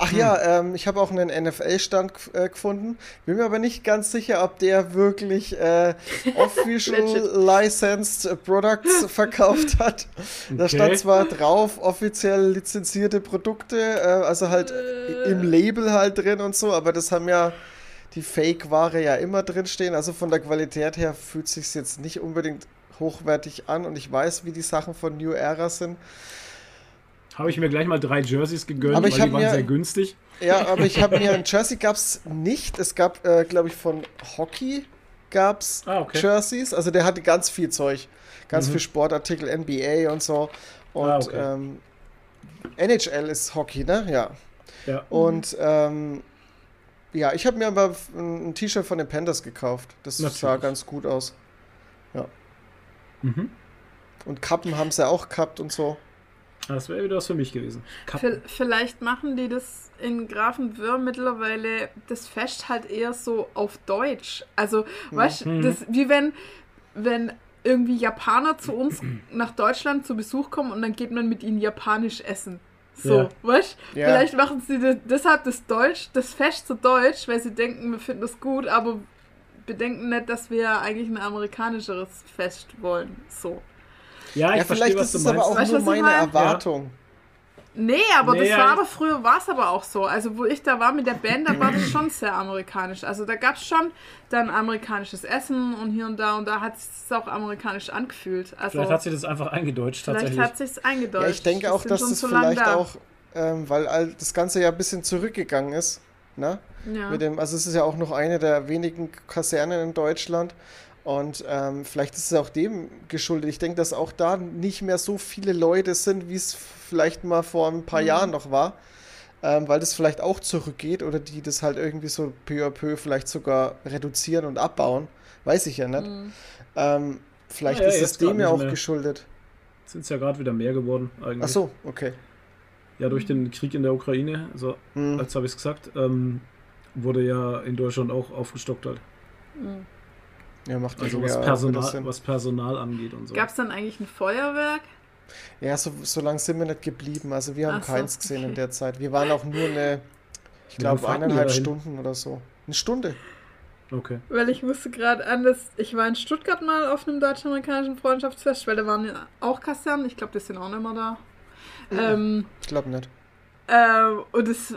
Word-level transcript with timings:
Ach 0.00 0.12
ja, 0.12 0.60
ähm, 0.60 0.74
ich 0.76 0.86
habe 0.86 1.00
auch 1.00 1.10
einen 1.10 1.28
NFL-Stand 1.44 2.12
äh, 2.32 2.48
gefunden. 2.48 2.96
Bin 3.26 3.36
mir 3.36 3.44
aber 3.44 3.58
nicht 3.58 3.82
ganz 3.82 4.12
sicher, 4.12 4.44
ob 4.44 4.58
der 4.60 4.94
wirklich 4.94 5.58
äh, 5.58 5.94
Official. 6.36 7.02
Licensed 7.34 8.44
Products 8.44 9.06
verkauft 9.08 9.78
hat. 9.80 10.06
Da 10.50 10.64
Okay. 10.64 10.76
stand 10.76 10.98
zwar 10.98 11.24
drauf, 11.24 11.78
offiziell 11.82 12.50
lizenzierte 12.52 13.20
Produkte, 13.20 13.76
äh, 13.78 14.02
also 14.06 14.48
halt 14.50 14.72
im 15.26 15.42
Label 15.42 15.92
halt 15.92 16.18
drin 16.18 16.40
und 16.40 16.54
so, 16.54 16.72
aber 16.72 16.92
das 16.92 17.10
haben 17.10 17.28
ja 17.28 17.52
die 18.14 18.22
Fake-Ware 18.22 19.02
ja 19.02 19.16
immer 19.16 19.42
drin 19.42 19.66
stehen. 19.66 19.94
Also 19.94 20.12
von 20.12 20.30
der 20.30 20.40
Qualität 20.40 20.96
her 20.96 21.12
fühlt 21.14 21.48
sich 21.48 21.74
jetzt 21.74 22.00
nicht 22.00 22.20
unbedingt 22.20 22.66
hochwertig 23.00 23.64
an 23.68 23.84
und 23.84 23.96
ich 23.98 24.10
weiß, 24.10 24.44
wie 24.44 24.52
die 24.52 24.62
Sachen 24.62 24.94
von 24.94 25.16
New 25.16 25.32
Era 25.32 25.68
sind. 25.68 25.96
Habe 27.38 27.50
ich 27.50 27.56
mir 27.58 27.68
gleich 27.68 27.86
mal 27.86 28.00
drei 28.00 28.20
Jerseys 28.20 28.66
gegönnt, 28.66 28.96
Aber 28.96 29.06
ich 29.08 29.18
weil 29.18 29.28
die 29.28 29.32
waren 29.32 29.42
mir- 29.42 29.50
sehr 29.50 29.62
günstig. 29.62 30.16
Ja, 30.40 30.66
aber 30.68 30.84
ich 30.84 31.00
habe 31.00 31.18
mir 31.18 31.32
ein 31.32 31.44
Jersey 31.46 31.76
gab 31.76 31.94
es 31.96 32.20
nicht. 32.24 32.78
Es 32.78 32.94
gab, 32.94 33.24
äh, 33.26 33.44
glaube 33.44 33.68
ich, 33.68 33.74
von 33.76 34.02
Hockey 34.36 34.84
gab 35.30 35.60
es 35.60 35.82
Ah, 35.86 36.00
okay. 36.00 36.18
Jerseys. 36.20 36.74
Also 36.74 36.90
der 36.90 37.04
hatte 37.04 37.22
ganz 37.22 37.48
viel 37.48 37.68
Zeug. 37.70 38.08
Ganz 38.48 38.66
Mhm. 38.68 38.72
viel 38.72 38.80
Sportartikel, 38.80 39.48
NBA 39.48 40.10
und 40.10 40.22
so. 40.22 40.48
Und 40.92 41.08
Ah, 41.10 41.16
okay. 41.18 41.36
ähm, 41.54 41.78
NHL 42.76 43.28
ist 43.28 43.54
Hockey, 43.54 43.84
ne? 43.84 44.06
Ja. 44.10 44.30
Ja. 44.86 45.04
Und 45.10 45.56
ähm, 45.60 46.22
ja, 47.12 47.32
ich 47.34 47.46
habe 47.46 47.56
mir 47.58 47.66
aber 47.68 47.94
ein 48.16 48.48
ein 48.48 48.54
T-Shirt 48.54 48.86
von 48.86 48.98
den 48.98 49.08
Panthers 49.08 49.42
gekauft. 49.42 49.94
Das 50.02 50.18
sah 50.18 50.28
Natürlich. 50.28 50.60
ganz 50.62 50.86
gut 50.86 51.06
aus. 51.06 51.34
Mhm. 53.22 53.50
Und 54.26 54.40
Kappen 54.42 54.76
haben 54.78 54.90
sie 54.92 55.04
auch 55.06 55.28
gehabt 55.28 55.58
und 55.60 55.72
so. 55.72 55.96
Das 56.68 56.88
wäre 56.88 57.02
wieder 57.04 57.16
was 57.16 57.26
für 57.26 57.34
mich 57.34 57.52
gewesen. 57.52 57.82
V- 58.06 58.40
Vielleicht 58.46 59.00
machen 59.02 59.36
die 59.36 59.48
das 59.48 59.90
in 60.00 60.28
Grafenwöhr 60.28 60.98
mittlerweile 60.98 61.88
das 62.08 62.28
Fest 62.28 62.68
halt 62.68 62.88
eher 62.90 63.12
so 63.12 63.48
auf 63.54 63.78
Deutsch. 63.86 64.44
Also, 64.54 64.84
weißt 65.10 65.44
du, 65.46 65.48
Mhm. 65.48 65.62
das 65.62 65.84
wie 65.88 66.08
wenn, 66.08 66.32
wenn 66.94 67.32
irgendwie 67.64 67.96
Japaner 67.96 68.58
zu 68.58 68.72
uns 68.74 69.00
nach 69.32 69.50
Deutschland 69.52 70.06
zu 70.06 70.14
Besuch 70.16 70.50
kommen 70.50 70.70
und 70.72 70.82
dann 70.82 70.94
geht 70.94 71.10
man 71.10 71.28
mit 71.28 71.42
ihnen 71.42 71.58
japanisch 71.60 72.20
essen. 72.20 72.60
So, 72.94 73.14
Ja. 73.22 73.28
weißt 73.42 73.76
Ja. 73.94 74.06
Vielleicht 74.08 74.36
machen 74.36 74.60
sie 74.60 74.78
das, 74.80 74.96
deshalb 75.04 75.44
das 75.44 75.64
Deutsch, 75.66 76.08
das 76.12 76.34
Fest 76.34 76.66
so 76.66 76.74
deutsch, 76.74 77.28
weil 77.28 77.40
sie 77.40 77.52
denken, 77.52 77.92
wir 77.92 77.98
finden 77.98 78.22
das 78.22 78.38
gut, 78.40 78.66
aber 78.66 78.98
bedenken 79.66 80.08
nicht, 80.08 80.28
dass 80.28 80.50
wir 80.50 80.80
eigentlich 80.80 81.08
ein 81.08 81.18
amerikanischeres 81.18 82.08
Fest 82.36 82.68
wollen. 82.80 83.16
So. 83.28 83.62
Ja, 84.34 84.50
ich 84.50 84.58
ja, 84.58 84.64
verstehe, 84.64 84.86
vielleicht 84.88 84.98
was 84.98 85.14
ist 85.14 85.14
du 85.14 85.18
es 85.18 85.26
aber 85.26 85.36
meinst. 85.38 85.50
auch 85.50 85.56
Weißt 85.56 85.72
nur 85.72 85.80
meine? 85.82 86.10
Erwartung. 86.12 86.90
Nee, 87.80 88.00
aber 88.18 88.32
Nee, 88.32 88.40
das 88.40 88.48
ja, 88.48 88.58
war 88.58 88.68
aber 88.70 88.84
früher 88.84 89.22
war 89.22 89.38
es 89.38 89.48
aber 89.48 89.70
auch 89.70 89.84
so. 89.84 90.04
Also 90.04 90.36
wo 90.36 90.44
ich 90.44 90.62
da 90.62 90.80
war 90.80 90.92
mit 90.92 91.06
der 91.06 91.14
Band, 91.14 91.48
da 91.48 91.58
war 91.60 91.70
das 91.70 91.88
schon 91.88 92.10
sehr 92.10 92.34
amerikanisch. 92.34 93.04
Also 93.04 93.24
da 93.24 93.36
gab 93.36 93.54
es 93.54 93.64
schon 93.64 93.92
dann 94.30 94.50
amerikanisches 94.50 95.22
Essen 95.22 95.74
und 95.74 95.92
hier 95.92 96.06
und 96.06 96.16
da 96.18 96.36
und 96.36 96.48
da 96.48 96.60
hat 96.60 96.74
es 96.76 97.12
auch 97.12 97.28
amerikanisch 97.28 97.88
angefühlt. 97.90 98.52
Also 98.58 98.72
Vielleicht 98.72 98.90
hat 98.90 99.02
sie 99.02 99.10
das 99.10 99.24
einfach 99.24 99.46
eingedeutscht, 99.48 100.04
vielleicht 100.04 100.20
tatsächlich. 100.22 100.44
hat 100.44 100.58
sich's 100.58 100.78
eingedeutscht. 100.78 101.22
Ja, 101.24 101.30
ich 101.30 101.42
denke 101.42 101.72
auch, 101.72 101.84
dass 101.84 102.00
das 102.00 102.20
vielleicht 102.20 102.60
da. 102.60 102.74
auch, 102.74 102.96
ähm, 103.36 103.68
weil 103.68 103.86
all 103.86 104.12
das 104.18 104.34
Ganze 104.34 104.60
ja 104.60 104.70
ein 104.70 104.76
bisschen 104.76 105.04
zurückgegangen 105.04 105.72
ist. 105.72 106.00
Ne? 106.34 106.58
Ja. 106.92 107.10
Mit 107.10 107.20
dem, 107.20 107.38
also 107.38 107.56
es 107.56 107.66
ist 107.66 107.74
ja 107.74 107.84
auch 107.84 107.96
noch 107.96 108.10
eine 108.10 108.40
der 108.40 108.68
wenigen 108.68 109.10
Kasernen 109.28 109.80
in 109.88 109.94
Deutschland. 109.94 110.52
Und 111.04 111.44
ähm, 111.48 111.84
vielleicht 111.84 112.14
ist 112.14 112.30
es 112.30 112.38
auch 112.38 112.50
dem 112.50 112.90
geschuldet. 113.08 113.48
Ich 113.48 113.58
denke, 113.58 113.76
dass 113.76 113.92
auch 113.92 114.12
da 114.12 114.36
nicht 114.36 114.82
mehr 114.82 114.98
so 114.98 115.16
viele 115.16 115.52
Leute 115.52 115.94
sind, 115.94 116.28
wie 116.28 116.34
es 116.34 116.54
vielleicht 116.54 117.24
mal 117.24 117.42
vor 117.42 117.68
ein 117.70 117.84
paar 117.84 118.00
Mhm. 118.02 118.06
Jahren 118.06 118.30
noch 118.30 118.50
war. 118.50 118.74
Ähm, 119.40 119.68
weil 119.68 119.78
das 119.78 119.94
vielleicht 119.94 120.20
auch 120.20 120.40
zurückgeht 120.40 121.02
oder 121.04 121.20
die 121.20 121.40
das 121.42 121.62
halt 121.62 121.76
irgendwie 121.78 122.08
so 122.08 122.32
peu 122.44 122.66
à 122.66 122.70
peu 122.70 122.96
vielleicht 122.96 123.28
sogar 123.28 123.76
reduzieren 123.86 124.44
und 124.44 124.58
abbauen. 124.58 125.06
Weiß 125.44 125.66
ich 125.68 125.76
ja 125.76 125.86
nicht. 125.86 126.06
Mhm. 126.06 126.32
Ähm, 126.74 127.20
vielleicht 127.48 127.80
ja, 127.80 127.86
ist 127.86 128.02
es 128.02 128.18
dem 128.18 128.40
ja 128.40 128.48
auch 128.48 128.58
mehr. 128.58 128.68
geschuldet. 128.68 129.24
Sind 129.86 130.00
es 130.02 130.08
ja 130.08 130.16
gerade 130.16 130.40
wieder 130.40 130.52
mehr 130.52 130.72
geworden, 130.72 131.10
eigentlich. 131.22 131.44
Ach 131.44 131.48
so, 131.48 131.70
okay. 131.84 132.12
Ja, 132.98 133.08
durch 133.08 133.26
den 133.26 133.52
Krieg 133.52 133.74
in 133.74 133.84
der 133.84 133.94
Ukraine, 133.94 134.48
also 134.52 134.76
Hm. 134.94 135.20
als 135.20 135.34
habe 135.36 135.46
ich 135.46 135.52
es 135.52 135.56
gesagt, 135.56 135.92
ähm, 135.94 136.40
wurde 136.96 137.22
ja 137.22 137.60
in 137.60 137.76
Deutschland 137.76 138.10
auch 138.10 138.32
aufgestockt 138.32 138.86
halt. 138.86 139.00
Mhm. 139.54 139.86
Ja, 140.68 140.78
macht 140.78 141.00
Also 141.00 141.18
ja 141.18 141.24
was 141.24 141.40
Personal, 141.40 142.04
was 142.04 142.20
Personal 142.20 142.76
angeht 142.78 143.14
und 143.14 143.26
so. 143.26 143.34
Gab 143.34 143.48
es 143.48 143.54
dann 143.54 143.70
eigentlich 143.70 143.98
ein 144.00 144.06
Feuerwerk? 144.06 144.82
Ja, 145.60 145.76
so, 145.76 145.92
so 146.02 146.20
lange 146.20 146.38
sind 146.38 146.58
wir 146.58 146.66
nicht 146.66 146.82
geblieben. 146.82 147.32
Also 147.32 147.56
wir 147.56 147.68
haben 147.68 147.78
Ach 147.80 147.84
so, 147.84 147.92
keins 147.92 148.18
gesehen 148.18 148.44
in 148.44 148.54
der 148.54 148.70
Zeit. 148.70 149.00
Wir 149.00 149.10
waren 149.12 149.30
auch 149.30 149.44
nur 149.44 149.64
eine, 149.64 150.00
ich 150.68 150.76
glaube, 150.76 151.08
eineinhalb? 151.08 151.50
Stunden 151.50 151.98
oder 151.98 152.14
so. 152.14 152.40
Eine 152.66 152.74
Stunde. 152.74 153.14
Okay. 153.90 154.20
Weil 154.28 154.50
ich 154.50 154.62
musste 154.62 154.90
gerade 154.90 155.26
an 155.26 155.42
das, 155.44 155.58
ich 155.78 155.96
war 155.96 156.06
in 156.06 156.14
Stuttgart 156.14 156.60
mal 156.60 156.90
auf 156.92 157.08
einem 157.08 157.20
deutsch-amerikanischen 157.20 157.96
Freundschaftsfest, 157.96 158.66
weil 158.66 158.76
da 158.76 158.86
waren 158.86 159.06
ja 159.06 159.26
auch 159.40 159.60
Kasernen, 159.60 160.06
ich 160.06 160.16
glaube, 160.16 160.34
die 160.34 160.40
sind 160.40 160.58
auch 160.58 160.68
nicht 160.68 160.82
mehr 160.82 160.94
da. 160.94 161.16
Ähm, 161.90 162.44
Ich 162.60 162.68
glaube 162.68 162.90
nicht. 162.90 163.08
Ähm, 163.68 164.24
und 164.32 164.48
das, 164.48 164.74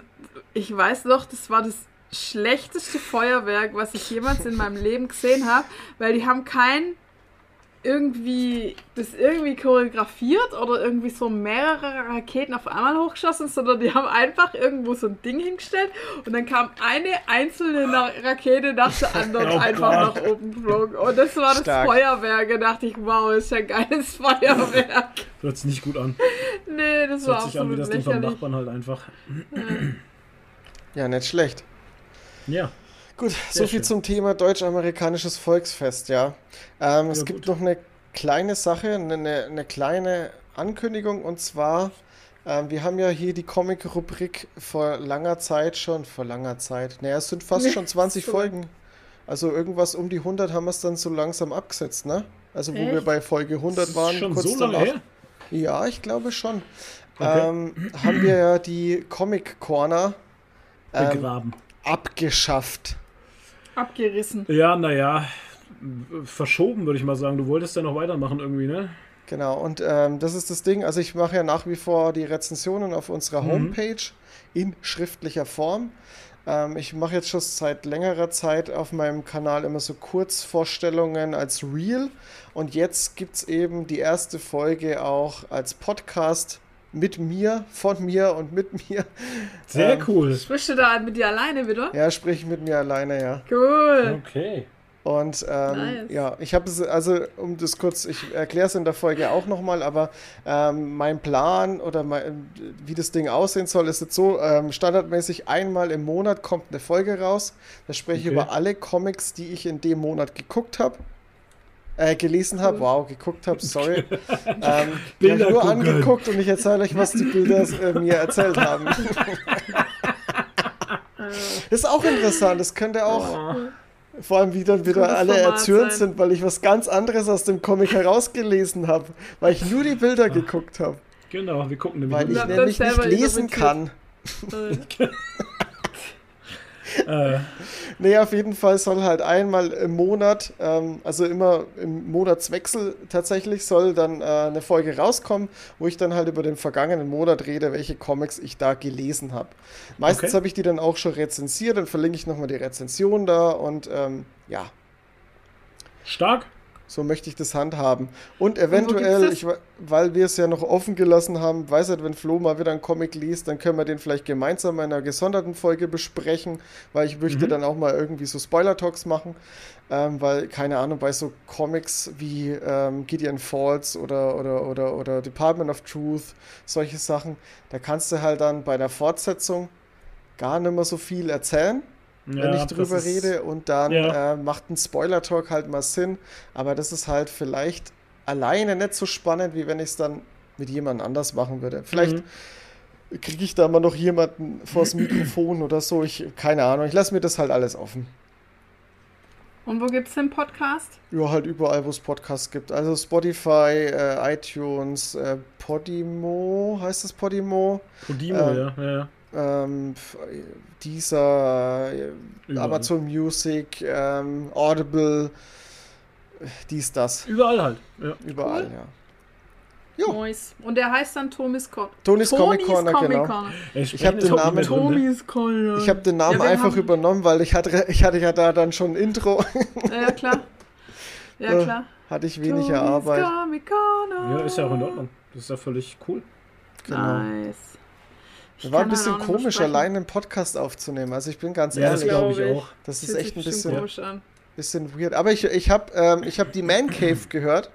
ich 0.54 0.76
weiß 0.76 1.06
noch, 1.06 1.26
das 1.26 1.50
war 1.50 1.62
das 1.62 1.76
schlechteste 2.14 3.00
Feuerwerk, 3.00 3.74
was 3.74 3.94
ich 3.94 4.10
jemals 4.10 4.46
in 4.46 4.56
meinem 4.56 4.82
Leben 4.82 5.08
gesehen 5.08 5.46
habe, 5.46 5.66
weil 6.00 6.14
die 6.14 6.26
haben 6.26 6.44
kein 6.46 6.96
irgendwie 7.84 8.76
das 8.94 9.16
irgendwie 9.16 9.56
choreografiert 9.56 10.54
oder 10.62 10.84
irgendwie 10.84 11.10
so 11.10 11.30
mehrere 11.30 12.14
Raketen 12.14 12.54
auf 12.54 12.68
einmal 12.68 12.96
hochgeschossen, 12.96 13.48
sondern 13.48 13.80
die 13.80 13.92
haben 13.92 14.08
einfach 14.08 14.54
irgendwo 14.54 14.94
so 14.94 15.08
ein 15.08 15.20
Ding 15.24 15.40
hingestellt 15.40 15.90
und 16.24 16.32
dann 16.32 16.46
kam 16.46 16.70
eine 16.80 17.10
einzelne 17.26 17.88
Na 17.88 18.12
Rakete 18.24 18.74
nach 18.74 18.96
der 19.00 19.16
anderen 19.16 19.52
Oh 19.54 19.58
einfach 19.58 20.14
Gott. 20.14 20.24
nach 20.24 20.30
oben 20.32 20.54
geflogen. 20.54 20.96
Und 20.96 21.18
das 21.18 21.36
war 21.38 21.54
das 21.56 21.62
Stark. 21.62 21.88
Feuerwerk. 21.88 22.50
Da 22.50 22.58
dachte 22.58 22.86
ich, 22.86 22.94
wow, 23.00 23.32
ist 23.32 23.50
ja 23.50 23.58
ein 23.58 23.66
geiles 23.68 24.16
Feuerwerk. 24.18 25.10
Hört 25.42 25.58
sich 25.58 25.66
nicht 25.66 25.82
gut 25.82 25.98
an. 25.98 26.16
Nee, 26.68 27.08
das 27.08 27.22
Das 27.22 27.28
war 27.30 27.40
hört 27.42 27.52
sich 27.52 27.60
an 27.60 27.68
wie 27.70 27.74
absolut 27.74 27.80
das 27.80 27.90
Ding 27.90 28.04
vom 28.04 28.14
lächerlich. 28.14 28.32
Nachbarn 28.32 28.56
halt 28.56 28.68
einfach. 28.68 29.02
Ja, 30.94 31.08
nicht 31.08 31.26
schlecht. 31.26 31.64
Ja. 32.52 32.72
Gut, 33.18 33.32
so 33.32 33.38
Sehr 33.52 33.68
viel 33.68 33.80
schön. 33.80 33.84
zum 33.84 34.04
Thema 34.04 34.34
deutsch-amerikanisches 34.34 35.38
Volksfest, 35.38 36.10
ja. 36.10 36.34
Ähm, 36.80 37.10
es 37.12 37.20
Ja, 37.20 37.26
gibt 37.26 37.46
gut. 37.46 37.48
noch 37.56 37.62
eine 37.62 37.78
kleine 38.14 38.56
Sache, 38.56 38.96
eine, 38.96 39.14
eine, 39.14 39.46
eine 39.46 39.66
kleine 39.66 40.32
Ankündigung 40.56 41.24
und 41.24 41.40
zwar, 41.40 41.92
ähm, 42.46 42.70
wir 42.70 42.84
haben 42.84 42.98
ja 43.00 43.10
hier 43.10 43.34
die 43.34 43.44
Comic-Rubrik 43.44 44.48
vor 44.58 44.98
langer 44.98 45.38
Zeit 45.40 45.78
schon, 45.78 46.04
vor 46.06 46.26
langer 46.26 46.58
Zeit, 46.58 46.98
naja, 47.02 47.18
es 47.18 47.30
sind 47.30 47.44
fast 47.44 47.72
schon 47.72 47.86
20 47.88 48.26
So. 48.26 48.32
Folgen. 48.32 48.68
Also 49.28 49.52
irgendwas 49.52 49.94
um 49.96 50.10
die 50.10 50.18
100 50.18 50.52
haben 50.52 50.66
wir 50.66 50.72
es 50.72 50.82
dann 50.82 50.96
so 50.98 51.10
langsam 51.10 51.54
abgesetzt, 51.54 52.06
ne? 52.06 52.26
Also 52.54 52.74
wo 52.74 52.80
Echt? 52.80 52.92
wir 52.92 53.02
bei 53.02 53.22
Folge 53.22 53.56
100 53.56 53.96
waren. 53.96 54.18
Schon 54.18 54.34
kurz 54.34 54.52
so 54.52 54.60
lange 54.66 54.74
danach. 54.74 54.86
her? 54.88 55.02
Ja, 55.52 55.86
ich 55.86 56.02
glaube 56.02 56.32
schon. 56.32 56.62
Okay. 57.20 57.48
Ähm, 57.50 57.92
haben 58.04 58.22
wir 58.24 58.36
ja 58.36 58.60
die 58.60 59.06
Comic 59.08 59.60
Corner 59.60 60.14
ähm, 60.94 61.10
Begraben. 61.10 61.54
Abgeschafft. 61.84 62.96
Abgerissen. 63.76 64.46
Ja, 64.50 64.76
naja, 64.76 65.26
verschoben 66.26 66.86
würde 66.86 67.00
ich 67.00 67.06
mal 67.06 67.16
sagen. 67.16 67.38
Du 67.38 67.48
wolltest 67.48 67.76
ja 67.76 67.82
noch 67.82 67.96
weitermachen 67.96 68.40
irgendwie, 68.40 68.68
ne? 68.68 68.90
Genau, 69.28 69.58
und 69.58 69.82
ähm, 69.86 70.20
das 70.20 70.34
ist 70.34 70.50
das 70.50 70.62
Ding. 70.64 70.84
Also 70.84 71.00
ich 71.00 71.16
mache 71.16 71.38
ja 71.38 71.44
nach 71.44 71.66
wie 71.66 71.78
vor 71.78 72.12
die 72.12 72.26
Rezensionen 72.26 72.94
auf 72.94 73.10
unserer 73.10 73.42
Mhm. 73.42 73.52
Homepage 73.52 74.12
in 74.54 74.76
schriftlicher 74.82 75.46
Form. 75.46 75.92
Ähm, 76.46 76.76
ich 76.76 76.94
mache 76.94 77.16
jetzt 77.16 77.30
schon 77.30 77.40
seit 77.40 77.86
längerer 77.86 78.30
Zeit 78.30 78.70
auf 78.70 78.92
meinem 78.92 79.24
Kanal 79.24 79.64
immer 79.64 79.80
so 79.80 79.94
Kurzvorstellungen 79.94 81.34
als 81.34 81.64
Reel. 81.64 82.10
Und 82.54 82.76
jetzt 82.76 83.16
gibt 83.16 83.36
es 83.36 83.44
eben 83.46 83.88
die 83.88 84.00
erste 84.00 84.38
Folge 84.38 85.02
auch 85.02 85.46
als 85.50 85.74
Podcast 85.74 86.60
mit 86.94 87.18
mir, 87.20 87.64
von 87.72 88.04
mir 88.04 88.36
und 88.36 88.52
mit 88.54 88.90
mir. 88.90 89.06
Sehr 89.68 89.94
Ähm, 89.94 90.04
cool. 90.08 90.36
Sprichst 90.36 90.70
du 90.70 90.76
da 90.76 91.00
mit 91.00 91.16
dir 91.18 91.28
alleine 91.30 91.68
wieder? 91.68 91.90
Ja, 91.94 92.12
sprich 92.12 92.46
mit 92.46 92.62
mir 92.64 92.78
alleine, 92.80 93.22
ja. 93.22 93.42
Cool. 93.50 94.22
Okay. 94.26 94.66
Und 95.04 95.44
ähm, 95.50 95.78
Nice. 95.78 96.12
ja, 96.12 96.36
ich 96.38 96.54
habe 96.54 96.70
es, 96.70 96.80
also 96.80 97.22
um 97.38 97.58
das 97.58 97.80
kurz, 97.80 98.06
ich 98.06 98.36
erkläre 98.36 98.68
es 98.68 98.76
in 98.76 98.84
der 98.86 98.94
Folge 98.94 99.32
auch 99.32 99.48
nochmal, 99.48 99.82
aber 99.82 100.12
ähm, 100.46 100.96
mein 100.96 101.18
Plan 101.20 101.82
oder 101.82 102.04
mein, 102.04 102.48
wie 102.86 102.94
das 102.94 103.10
Ding 103.10 103.28
aussehen 103.28 103.66
soll, 103.66 103.88
ist 103.88 104.02
jetzt 104.02 104.14
so, 104.14 104.40
ähm, 104.40 104.72
standardmäßig 104.72 105.48
einmal 105.48 105.90
im 105.90 106.06
Monat 106.06 106.44
kommt 106.44 106.66
eine 106.70 106.80
Folge 106.80 107.20
raus. 107.20 107.54
Da 107.88 107.94
spreche 107.94 108.20
ich 108.20 108.26
Okay. 108.28 108.34
über 108.36 108.52
alle 108.52 108.76
Comics, 108.76 109.34
die 109.34 109.48
ich 109.48 109.66
in 109.66 109.82
dem 109.82 109.98
Monat 109.98 110.36
geguckt 110.36 110.78
habe. 110.78 110.98
Äh, 111.98 112.16
gelesen 112.16 112.62
habe, 112.62 112.80
wow, 112.80 113.08
geguckt 113.08 113.46
habe, 113.48 113.60
sorry. 113.60 114.04
ähm, 114.62 114.94
Bilder 115.20 115.36
ich 115.36 115.42
hab 115.44 115.52
nur 115.52 115.62
gucken. 115.62 115.70
angeguckt 115.70 116.28
und 116.30 116.40
ich 116.40 116.48
erzähle 116.48 116.84
euch, 116.84 116.96
was 116.96 117.12
die 117.12 117.26
Bilder 117.26 117.64
äh, 117.84 117.94
mir 118.00 118.16
erzählt 118.16 118.58
haben. 118.58 118.86
Das 118.86 118.98
ist 121.70 121.86
auch 121.88 122.04
interessant, 122.04 122.60
das 122.60 122.74
könnte 122.74 123.06
auch 123.06 123.56
vor 124.22 124.40
allem 124.40 124.54
wie 124.54 124.64
dann 124.64 124.86
wieder 124.86 125.18
alle 125.18 125.34
Format 125.34 125.52
erzürnt 125.54 125.92
sein. 125.92 126.10
sind, 126.10 126.18
weil 126.20 126.32
ich 126.32 126.42
was 126.44 126.62
ganz 126.62 126.88
anderes 126.88 127.30
aus 127.30 127.44
dem 127.44 127.62
Comic 127.62 127.94
herausgelesen 127.94 128.88
habe, 128.88 129.06
weil 129.40 129.54
ich 129.54 129.66
nur 129.66 129.84
die 129.84 129.96
Bilder 129.96 130.30
geguckt 130.30 130.80
habe, 130.80 130.98
Genau, 131.30 131.70
wir 131.70 131.78
gucken 131.78 132.02
nämlich. 132.02 132.18
weil 132.18 132.32
ich 132.32 132.46
nämlich 132.46 132.80
nicht 132.80 133.06
lesen 133.06 133.50
kann. 133.50 133.90
Äh, 137.08 137.40
Nee, 138.00 138.18
auf 138.18 138.34
jeden 138.34 138.54
Fall 138.54 138.78
soll 138.78 139.02
halt 139.04 139.22
einmal 139.22 139.72
im 139.74 139.96
Monat, 139.96 140.54
ähm, 140.60 141.02
also 141.04 141.26
immer 141.26 141.66
im 141.78 142.12
Monatswechsel 142.12 142.96
tatsächlich, 143.10 143.66
soll 143.66 143.94
dann 143.94 144.22
äh, 144.22 144.26
eine 144.26 144.62
Folge 144.62 144.98
rauskommen, 144.98 145.50
wo 145.80 145.88
ich 145.88 145.98
dann 145.98 146.14
halt 146.14 146.28
über 146.28 146.44
den 146.44 146.56
vergangenen 146.56 147.10
Monat 147.10 147.46
rede, 147.46 147.72
welche 147.74 147.96
Comics 147.96 148.40
ich 148.40 148.58
da 148.58 148.74
gelesen 148.74 149.34
habe. 149.34 149.50
Meistens 149.98 150.30
Okay. 150.30 150.38
habe 150.38 150.48
ich 150.48 150.54
die 150.54 150.64
dann 150.64 150.80
auch 150.80 150.98
schon 150.98 151.14
rezensiert, 151.14 151.78
dann 151.78 151.88
verlinke 151.88 152.16
ich 152.16 152.28
nochmal 152.28 152.48
die 152.48 152.56
Rezension 152.56 153.26
da 153.26 153.50
und 153.52 153.90
ähm, 153.94 154.26
ja, 154.48 154.72
stark. 156.04 156.46
So 156.92 157.04
möchte 157.06 157.30
ich 157.30 157.36
das 157.38 157.56
handhaben. 157.56 158.10
Und 158.38 158.58
eventuell, 158.60 159.22
gibt's 159.22 159.36
ich, 159.38 159.48
we- 159.48 159.58
weil 159.80 160.14
wir 160.14 160.26
es 160.26 160.36
ja 160.36 160.46
noch 160.48 160.62
offen 160.62 160.96
gelassen 160.96 161.40
haben, 161.40 161.70
weiß 161.70 161.88
nicht, 161.88 162.04
wenn 162.04 162.14
Flo 162.14 162.38
mal 162.38 162.60
wieder 162.60 162.72
einen 162.72 162.82
Comic 162.82 163.16
liest, 163.16 163.48
dann 163.48 163.60
können 163.60 163.78
wir 163.78 163.86
den 163.86 163.98
vielleicht 163.98 164.26
gemeinsam 164.26 164.76
in 164.80 164.86
einer 164.92 165.02
gesonderten 165.02 165.56
Folge 165.56 165.88
besprechen, 165.88 166.60
weil 166.92 167.08
ich 167.08 167.18
möchte 167.22 167.46
Mhm. 167.46 167.50
dann 167.50 167.64
auch 167.64 167.78
mal 167.78 167.94
irgendwie 167.94 168.26
so 168.26 168.38
Spoiler-Talks 168.40 169.06
machen, 169.06 169.36
ähm, 169.90 170.20
weil, 170.20 170.48
keine 170.50 170.80
Ahnung, 170.80 171.00
bei 171.00 171.14
so 171.14 171.32
Comics 171.48 172.12
wie 172.18 172.50
ähm, 172.50 173.08
Gideon 173.08 173.38
Falls 173.40 173.96
oder, 173.96 174.36
oder, 174.38 174.68
oder, 174.68 174.94
oder 174.98 175.22
Department 175.22 175.70
of 175.70 175.82
Truth, 175.82 176.36
solche 176.66 176.98
Sachen, 176.98 177.38
da 177.70 177.80
kannst 177.80 178.12
du 178.12 178.22
halt 178.22 178.42
dann 178.42 178.64
bei 178.66 178.78
der 178.78 178.90
Fortsetzung 178.90 179.70
gar 180.38 180.60
nicht 180.60 180.74
mehr 180.74 180.84
so 180.84 180.98
viel 180.98 181.30
erzählen 181.30 181.82
wenn 182.26 182.54
ich 182.54 182.66
drüber 182.66 182.98
ist- 182.98 183.06
rede 183.06 183.44
und 183.44 183.68
dann 183.70 183.92
Ja. 183.92 184.34
äh, 184.34 184.36
macht 184.38 184.70
ein 184.70 184.78
Spoiler-Talk 184.78 185.50
halt 185.50 185.68
mal 185.70 185.82
Sinn, 185.82 186.18
aber 186.54 186.76
das 186.76 186.92
ist 186.92 187.08
halt 187.08 187.30
vielleicht 187.30 187.92
alleine 188.26 188.76
nicht 188.76 188.94
so 188.94 189.06
spannend, 189.06 189.56
wie 189.56 189.68
wenn 189.68 189.80
ich 189.80 189.86
es 189.90 189.96
dann 189.96 190.22
mit 190.58 190.70
jemand 190.70 191.02
anders 191.02 191.34
machen 191.34 191.62
würde. 191.62 191.82
Vielleicht 191.84 192.18
Mhm. 192.18 193.22
kriege 193.22 193.44
ich 193.44 193.56
da 193.56 193.68
mal 193.68 193.80
noch 193.80 193.96
jemanden 193.96 194.62
vors 194.66 194.94
Mikrofon 194.94 195.62
oder 195.64 195.82
so, 195.82 196.04
ich, 196.04 196.26
keine 196.36 196.64
Ahnung, 196.66 196.86
ich 196.86 196.94
lasse 196.94 197.14
mir 197.14 197.20
das 197.22 197.40
halt 197.40 197.50
alles 197.52 197.76
offen. 197.76 198.06
Und 199.66 199.80
wo 199.80 199.86
gibt's 199.86 200.16
den 200.16 200.30
Podcast? 200.32 201.00
Ja, 201.12 201.30
halt 201.30 201.46
überall, 201.46 201.86
wo 201.86 201.90
es 201.90 202.00
Podcasts 202.00 202.50
gibt. 202.50 202.72
Also 202.72 202.96
Spotify, 202.96 203.90
äh, 203.92 204.34
iTunes, 204.34 205.14
äh, 205.16 205.38
Podimo, 205.60 206.80
heißt 206.82 207.04
das 207.04 207.14
Podimo? 207.14 207.80
Podimo, 208.08 208.40
Ähm, 208.50 208.58
ja. 208.58 208.74
ja, 208.78 208.92
ja. 208.98 209.08
Ähm, 209.34 209.96
dieser 210.84 211.94
äh. 211.94 212.58
Amazon 212.58 213.06
Music, 213.06 213.82
ähm, 213.82 214.50
Audible, 214.54 215.30
dies, 216.70 216.92
das. 216.92 217.26
Überall 217.28 217.62
halt. 217.62 217.78
Ja. 218.00 218.14
Überall, 218.26 218.64
Cool. 218.66 218.72
ja. 218.74 218.86
Jo. 219.98 220.14
Nice. 220.24 220.56
Und 220.64 220.76
der 220.76 220.92
heißt 220.92 221.16
dann 221.16 221.30
Tomis 221.30 221.70
Co 221.70 221.90
Tonys 222.04 222.32
Comic 222.32 222.66
Corner, 222.66 222.92
Comic 222.94 223.12
genau. 223.12 223.26
Corner. 223.26 223.52
Ich 223.76 224.06
hab 224.06 224.20
den 224.20 224.34
Namen- 224.34 224.56
ne? 224.56 224.62
Tomis 224.64 225.28
Corner. 225.28 225.78
Ich 225.78 225.90
habe 225.90 226.00
den 226.02 226.18
Namen 226.18 226.40
Ja, 226.40 226.46
einfach 226.46 226.72
haben- 226.72 226.78
übernommen, 226.80 227.24
weil 227.24 227.42
ich 227.42 227.54
hatte, 227.54 227.86
ich 227.88 228.04
hatte 228.04 228.18
ja 228.18 228.32
da 228.32 228.52
dann 228.54 228.72
schon 228.72 228.92
ein 228.92 228.96
Intro, 228.96 229.44
Ja, 229.92 230.12
klar. 230.12 230.40
Ja, 231.40 231.60
Äh, 231.60 231.64
klar. 231.64 231.84
hatte 232.10 232.28
ich 232.28 232.40
weniger 232.42 232.80
Tomis 232.80 232.90
Arbeit. 232.92 233.24
Comic 233.24 233.64
Corner. 233.70 234.40
Ja, 234.40 234.46
ist 234.46 234.58
ja 234.58 234.66
auch 234.68 234.74
in 234.74 234.84
Ordnung. 234.84 235.10
Das 235.34 235.44
ist 235.44 235.50
ja 235.50 235.58
völlig 235.58 235.98
cool. 236.08 236.22
Genau. 236.86 237.20
Nice. 237.20 237.56
Ich 238.64 238.72
War 238.72 238.82
ein 238.82 238.90
bisschen 238.90 239.18
komisch, 239.20 239.60
allein 239.60 239.96
einen 239.96 240.06
Podcast 240.06 240.58
aufzunehmen. 240.58 241.14
Also 241.14 241.30
ich 241.32 241.40
bin 241.40 241.54
ganz 241.54 241.76
Ja, 241.76 241.90
das 241.92 242.02
ehrlich, 242.04 242.10
glaube 242.10 242.32
ich 242.34 242.58
auch. 242.58 242.68
das 242.86 243.02
ist 243.04 243.16
echt 243.16 243.36
ein 243.36 243.44
bisschen, 243.44 243.76
komisch 243.76 243.98
an. 244.00 244.22
bisschen 244.56 245.00
weird. 245.00 245.14
Aber 245.14 245.32
ich, 245.32 245.44
ich 245.46 245.70
habe 245.70 245.92
ähm, 245.96 246.24
ich 246.24 246.40
hab 246.40 246.52
die 246.52 246.62
Man 246.62 246.90
Cave 246.90 247.18
gehört 247.30 247.72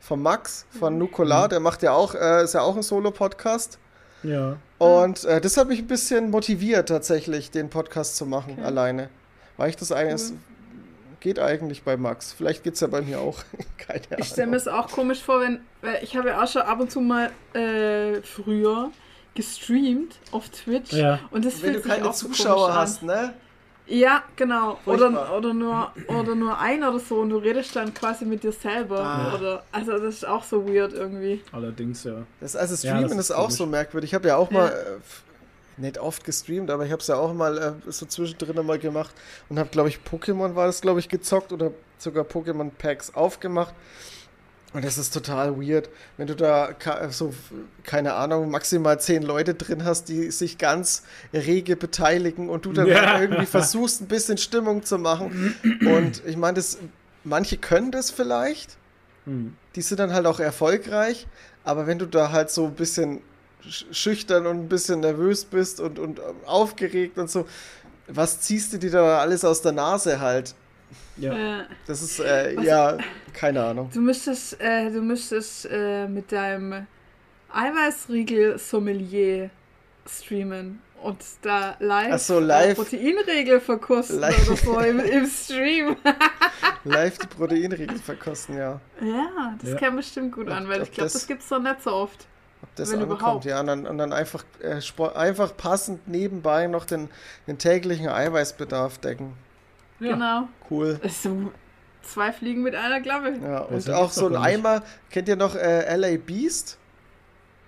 von 0.00 0.22
Max, 0.22 0.64
von 0.78 0.96
Nukola. 0.96 1.48
Der 1.48 1.58
macht 1.60 1.82
ja 1.82 1.92
auch, 1.92 2.14
äh, 2.14 2.44
ist 2.44 2.54
ja 2.54 2.60
auch 2.62 2.76
ein 2.76 2.82
Solo-Podcast. 2.82 3.78
Ja. 4.22 4.56
Und 4.78 5.24
äh, 5.24 5.40
das 5.40 5.56
hat 5.56 5.66
mich 5.68 5.80
ein 5.80 5.86
bisschen 5.88 6.30
motiviert, 6.30 6.88
tatsächlich 6.88 7.50
den 7.50 7.68
Podcast 7.68 8.16
zu 8.16 8.24
machen, 8.26 8.52
Okay. 8.58 8.64
alleine. 8.64 9.08
Weil 9.56 9.70
ich 9.70 9.76
das 9.76 9.90
eigentlich, 9.90 10.30
Cool. 10.30 10.36
geht 11.18 11.38
eigentlich 11.40 11.82
bei 11.82 11.96
Max. 11.96 12.32
Vielleicht 12.32 12.62
geht 12.62 12.74
es 12.74 12.80
ja 12.80 12.86
bei 12.86 13.00
mir 13.02 13.18
auch. 13.20 13.38
Keine 13.78 14.02
Ahnung. 14.06 14.18
Ich 14.20 14.28
stelle 14.28 14.46
mir 14.46 14.56
es 14.56 14.68
auch 14.68 14.88
komisch 14.88 15.20
vor, 15.20 15.40
wenn, 15.40 15.60
weil 15.82 15.98
ich 16.02 16.16
habe 16.16 16.28
ja 16.28 16.42
auch 16.42 16.46
schon 16.48 16.62
ab 16.62 16.78
und 16.78 16.92
zu 16.92 17.00
mal 17.00 17.30
äh, 17.54 18.22
früher 18.22 18.90
gestreamt 19.38 20.16
auf 20.32 20.48
Twitch. 20.50 20.92
Ja. 20.92 21.20
Und 21.30 21.44
das 21.44 21.54
Wenn 21.62 21.72
fühlt 21.72 21.76
du 21.76 21.82
sich 21.88 21.92
keine 21.92 22.08
auch 22.08 22.12
so 22.14 22.26
Zuschauer 22.28 22.66
komisch 22.66 22.74
hast, 22.76 23.00
An. 23.02 23.06
ne? 23.06 23.34
Ja, 23.86 24.22
genau. 24.36 24.78
Furchtbar. 24.84 25.08
Oder, 25.10 25.36
oder, 25.38 25.54
nur, 25.54 25.92
oder 26.08 26.34
nur 26.34 26.58
ein 26.58 26.84
oder 26.84 26.98
so 26.98 27.20
und 27.20 27.30
du 27.30 27.38
redest 27.38 27.74
dann 27.74 27.94
quasi 27.94 28.26
mit 28.26 28.42
dir 28.42 28.52
selber. 28.52 29.00
Ah. 29.00 29.34
Oder, 29.34 29.62
also 29.72 29.92
das 29.92 30.16
ist 30.16 30.26
auch 30.26 30.44
so 30.44 30.68
weird 30.68 30.92
irgendwie. 30.92 31.40
Allerdings, 31.52 32.04
ja. 32.04 32.24
Das, 32.40 32.54
also 32.54 32.74
Ja, 32.74 32.78
Streamen 32.96 33.02
das 33.04 33.12
ist, 33.12 33.18
ist 33.30 33.30
auch 33.32 33.44
komisch. 33.44 33.54
so 33.56 33.66
merkwürdig. 33.66 34.10
Ich 34.10 34.14
habe 34.14 34.28
ja 34.28 34.36
auch 34.36 34.50
Ja. 34.50 34.58
mal, 34.58 34.68
äh, 34.68 35.80
nicht 35.80 35.96
oft 35.98 36.24
gestreamt, 36.24 36.70
aber 36.70 36.84
ich 36.84 36.90
habe 36.92 37.00
es 37.00 37.06
ja 37.06 37.14
auch 37.16 37.32
mal 37.32 37.56
äh, 37.86 37.90
so 37.90 38.04
zwischendrin 38.04 38.66
mal 38.66 38.78
gemacht 38.80 39.14
und 39.48 39.58
habe, 39.60 39.70
glaube 39.70 39.88
ich, 39.88 40.00
Pokémon 40.00 40.54
war 40.56 40.66
das, 40.66 40.80
glaube 40.82 40.98
ich, 41.00 41.08
gezockt 41.08 41.52
oder 41.52 41.70
sogar 41.98 42.24
Pokémon 42.24 42.70
Packs 42.76 43.14
aufgemacht. 43.14 43.72
Und 44.74 44.84
das 44.84 44.98
ist 44.98 45.14
total 45.14 45.56
weird, 45.58 45.88
wenn 46.18 46.26
du 46.26 46.36
da 46.36 46.68
so, 47.10 47.32
keine 47.84 48.12
Ahnung, 48.14 48.50
maximal 48.50 49.00
zehn 49.00 49.22
Leute 49.22 49.54
drin 49.54 49.82
hast, 49.84 50.10
die 50.10 50.30
sich 50.30 50.58
ganz 50.58 51.04
rege 51.32 51.74
beteiligen 51.74 52.50
und 52.50 52.66
du 52.66 52.72
dann 52.74 52.86
Ja. 52.86 53.12
halt 53.14 53.22
irgendwie 53.22 53.46
versuchst, 53.46 54.02
ein 54.02 54.08
bisschen 54.08 54.36
Stimmung 54.36 54.82
zu 54.84 54.98
machen. 54.98 55.54
Und 55.86 56.22
ich 56.26 56.36
meine, 56.36 56.54
das, 56.56 56.78
manche 57.24 57.56
können 57.56 57.90
das 57.92 58.10
vielleicht, 58.10 58.76
Hm. 59.24 59.56
die 59.74 59.80
sind 59.82 60.00
dann 60.00 60.12
halt 60.12 60.26
auch 60.26 60.38
erfolgreich, 60.38 61.26
aber 61.64 61.86
wenn 61.86 61.98
du 61.98 62.04
da 62.06 62.30
halt 62.30 62.50
so 62.50 62.66
ein 62.66 62.74
bisschen 62.74 63.20
sch- 63.66 63.86
schüchtern 63.92 64.46
und 64.46 64.58
ein 64.60 64.68
bisschen 64.68 65.00
nervös 65.00 65.46
bist 65.46 65.80
und, 65.80 65.98
und 65.98 66.18
ähm, 66.18 66.24
aufgeregt 66.46 67.18
und 67.18 67.30
so, 67.30 67.46
was 68.06 68.40
ziehst 68.40 68.72
du 68.74 68.78
dir 68.78 68.90
da 68.90 69.18
alles 69.18 69.44
aus 69.46 69.60
der 69.62 69.72
Nase 69.72 70.20
halt? 70.20 70.54
Ja. 71.18 71.60
Äh, 71.60 71.64
Das 71.86 72.02
ist, 72.02 72.20
äh, 72.20 72.54
Was- 72.56 72.64
ja, 72.64 72.98
keine 73.32 73.64
Ahnung. 73.64 73.90
du 73.92 74.00
müsstest, 74.00 74.60
äh, 74.60 74.90
du 74.90 75.00
müsstest 75.02 75.66
äh, 75.70 76.06
mit 76.06 76.30
deinem 76.32 76.86
Eiweißriegel-Sommelier 77.52 79.50
streamen 80.08 80.80
und 81.02 81.18
da 81.42 81.76
live, 81.78 82.12
Ach 82.14 82.18
so, 82.18 82.40
live. 82.40 82.70
Äh, 82.70 82.74
Proteinregel 82.74 83.60
verkosten 83.60 84.18
Live. 84.20 84.48
oder 84.48 84.56
so 84.56 84.78
im, 84.80 85.00
im 85.00 85.26
Stream. 85.26 85.96
Live 86.84 87.18
die 87.18 87.26
Proteinriegel 87.26 87.98
verkosten, 87.98 88.56
ja. 88.56 88.80
Ja, 89.00 89.54
das 89.60 89.70
Ja. 89.70 89.76
käme 89.76 89.96
bestimmt 89.98 90.32
gut 90.34 90.46
Ob- 90.48 90.54
an, 90.54 90.68
weil 90.68 90.82
ich 90.82 90.90
glaube, 90.92 91.04
das- 91.04 91.12
das, 91.14 91.26
gibt's 91.26 91.48
doch 91.48 91.60
nicht 91.60 91.82
so 91.82 91.92
oft. 91.92 92.26
Ob 92.62 92.74
das 92.74 92.90
Wenn 92.90 93.00
ankommt, 93.02 93.20
überhaupt. 93.20 93.44
ja. 93.44 93.60
Und 93.60 93.66
dann, 93.68 93.86
und 93.86 93.98
dann 93.98 94.12
einfach, 94.12 94.44
äh, 94.60 94.80
Sport, 94.80 95.14
einfach 95.16 95.56
passend 95.56 96.08
nebenbei 96.08 96.66
noch 96.66 96.84
den, 96.84 97.08
den 97.46 97.58
täglichen 97.58 98.08
Eiweißbedarf 98.08 98.98
decken. 98.98 99.34
Ja. 100.00 100.12
Genau. 100.12 100.48
Cool. 100.70 101.00
So, 101.08 101.52
zwei 102.02 102.32
Fliegen 102.32 102.62
mit 102.62 102.74
einer 102.74 103.00
Klappe. 103.00 103.38
Ja, 103.42 103.60
und 103.60 103.74
Besser 103.74 103.98
auch 103.98 104.10
so 104.10 104.28
ein. 104.28 104.36
Eimer, 104.36 104.82
kennt 105.10 105.28
ihr 105.28 105.36
noch 105.36 105.54
äh, 105.54 105.94
LA 105.96 106.16
Beast? 106.18 106.78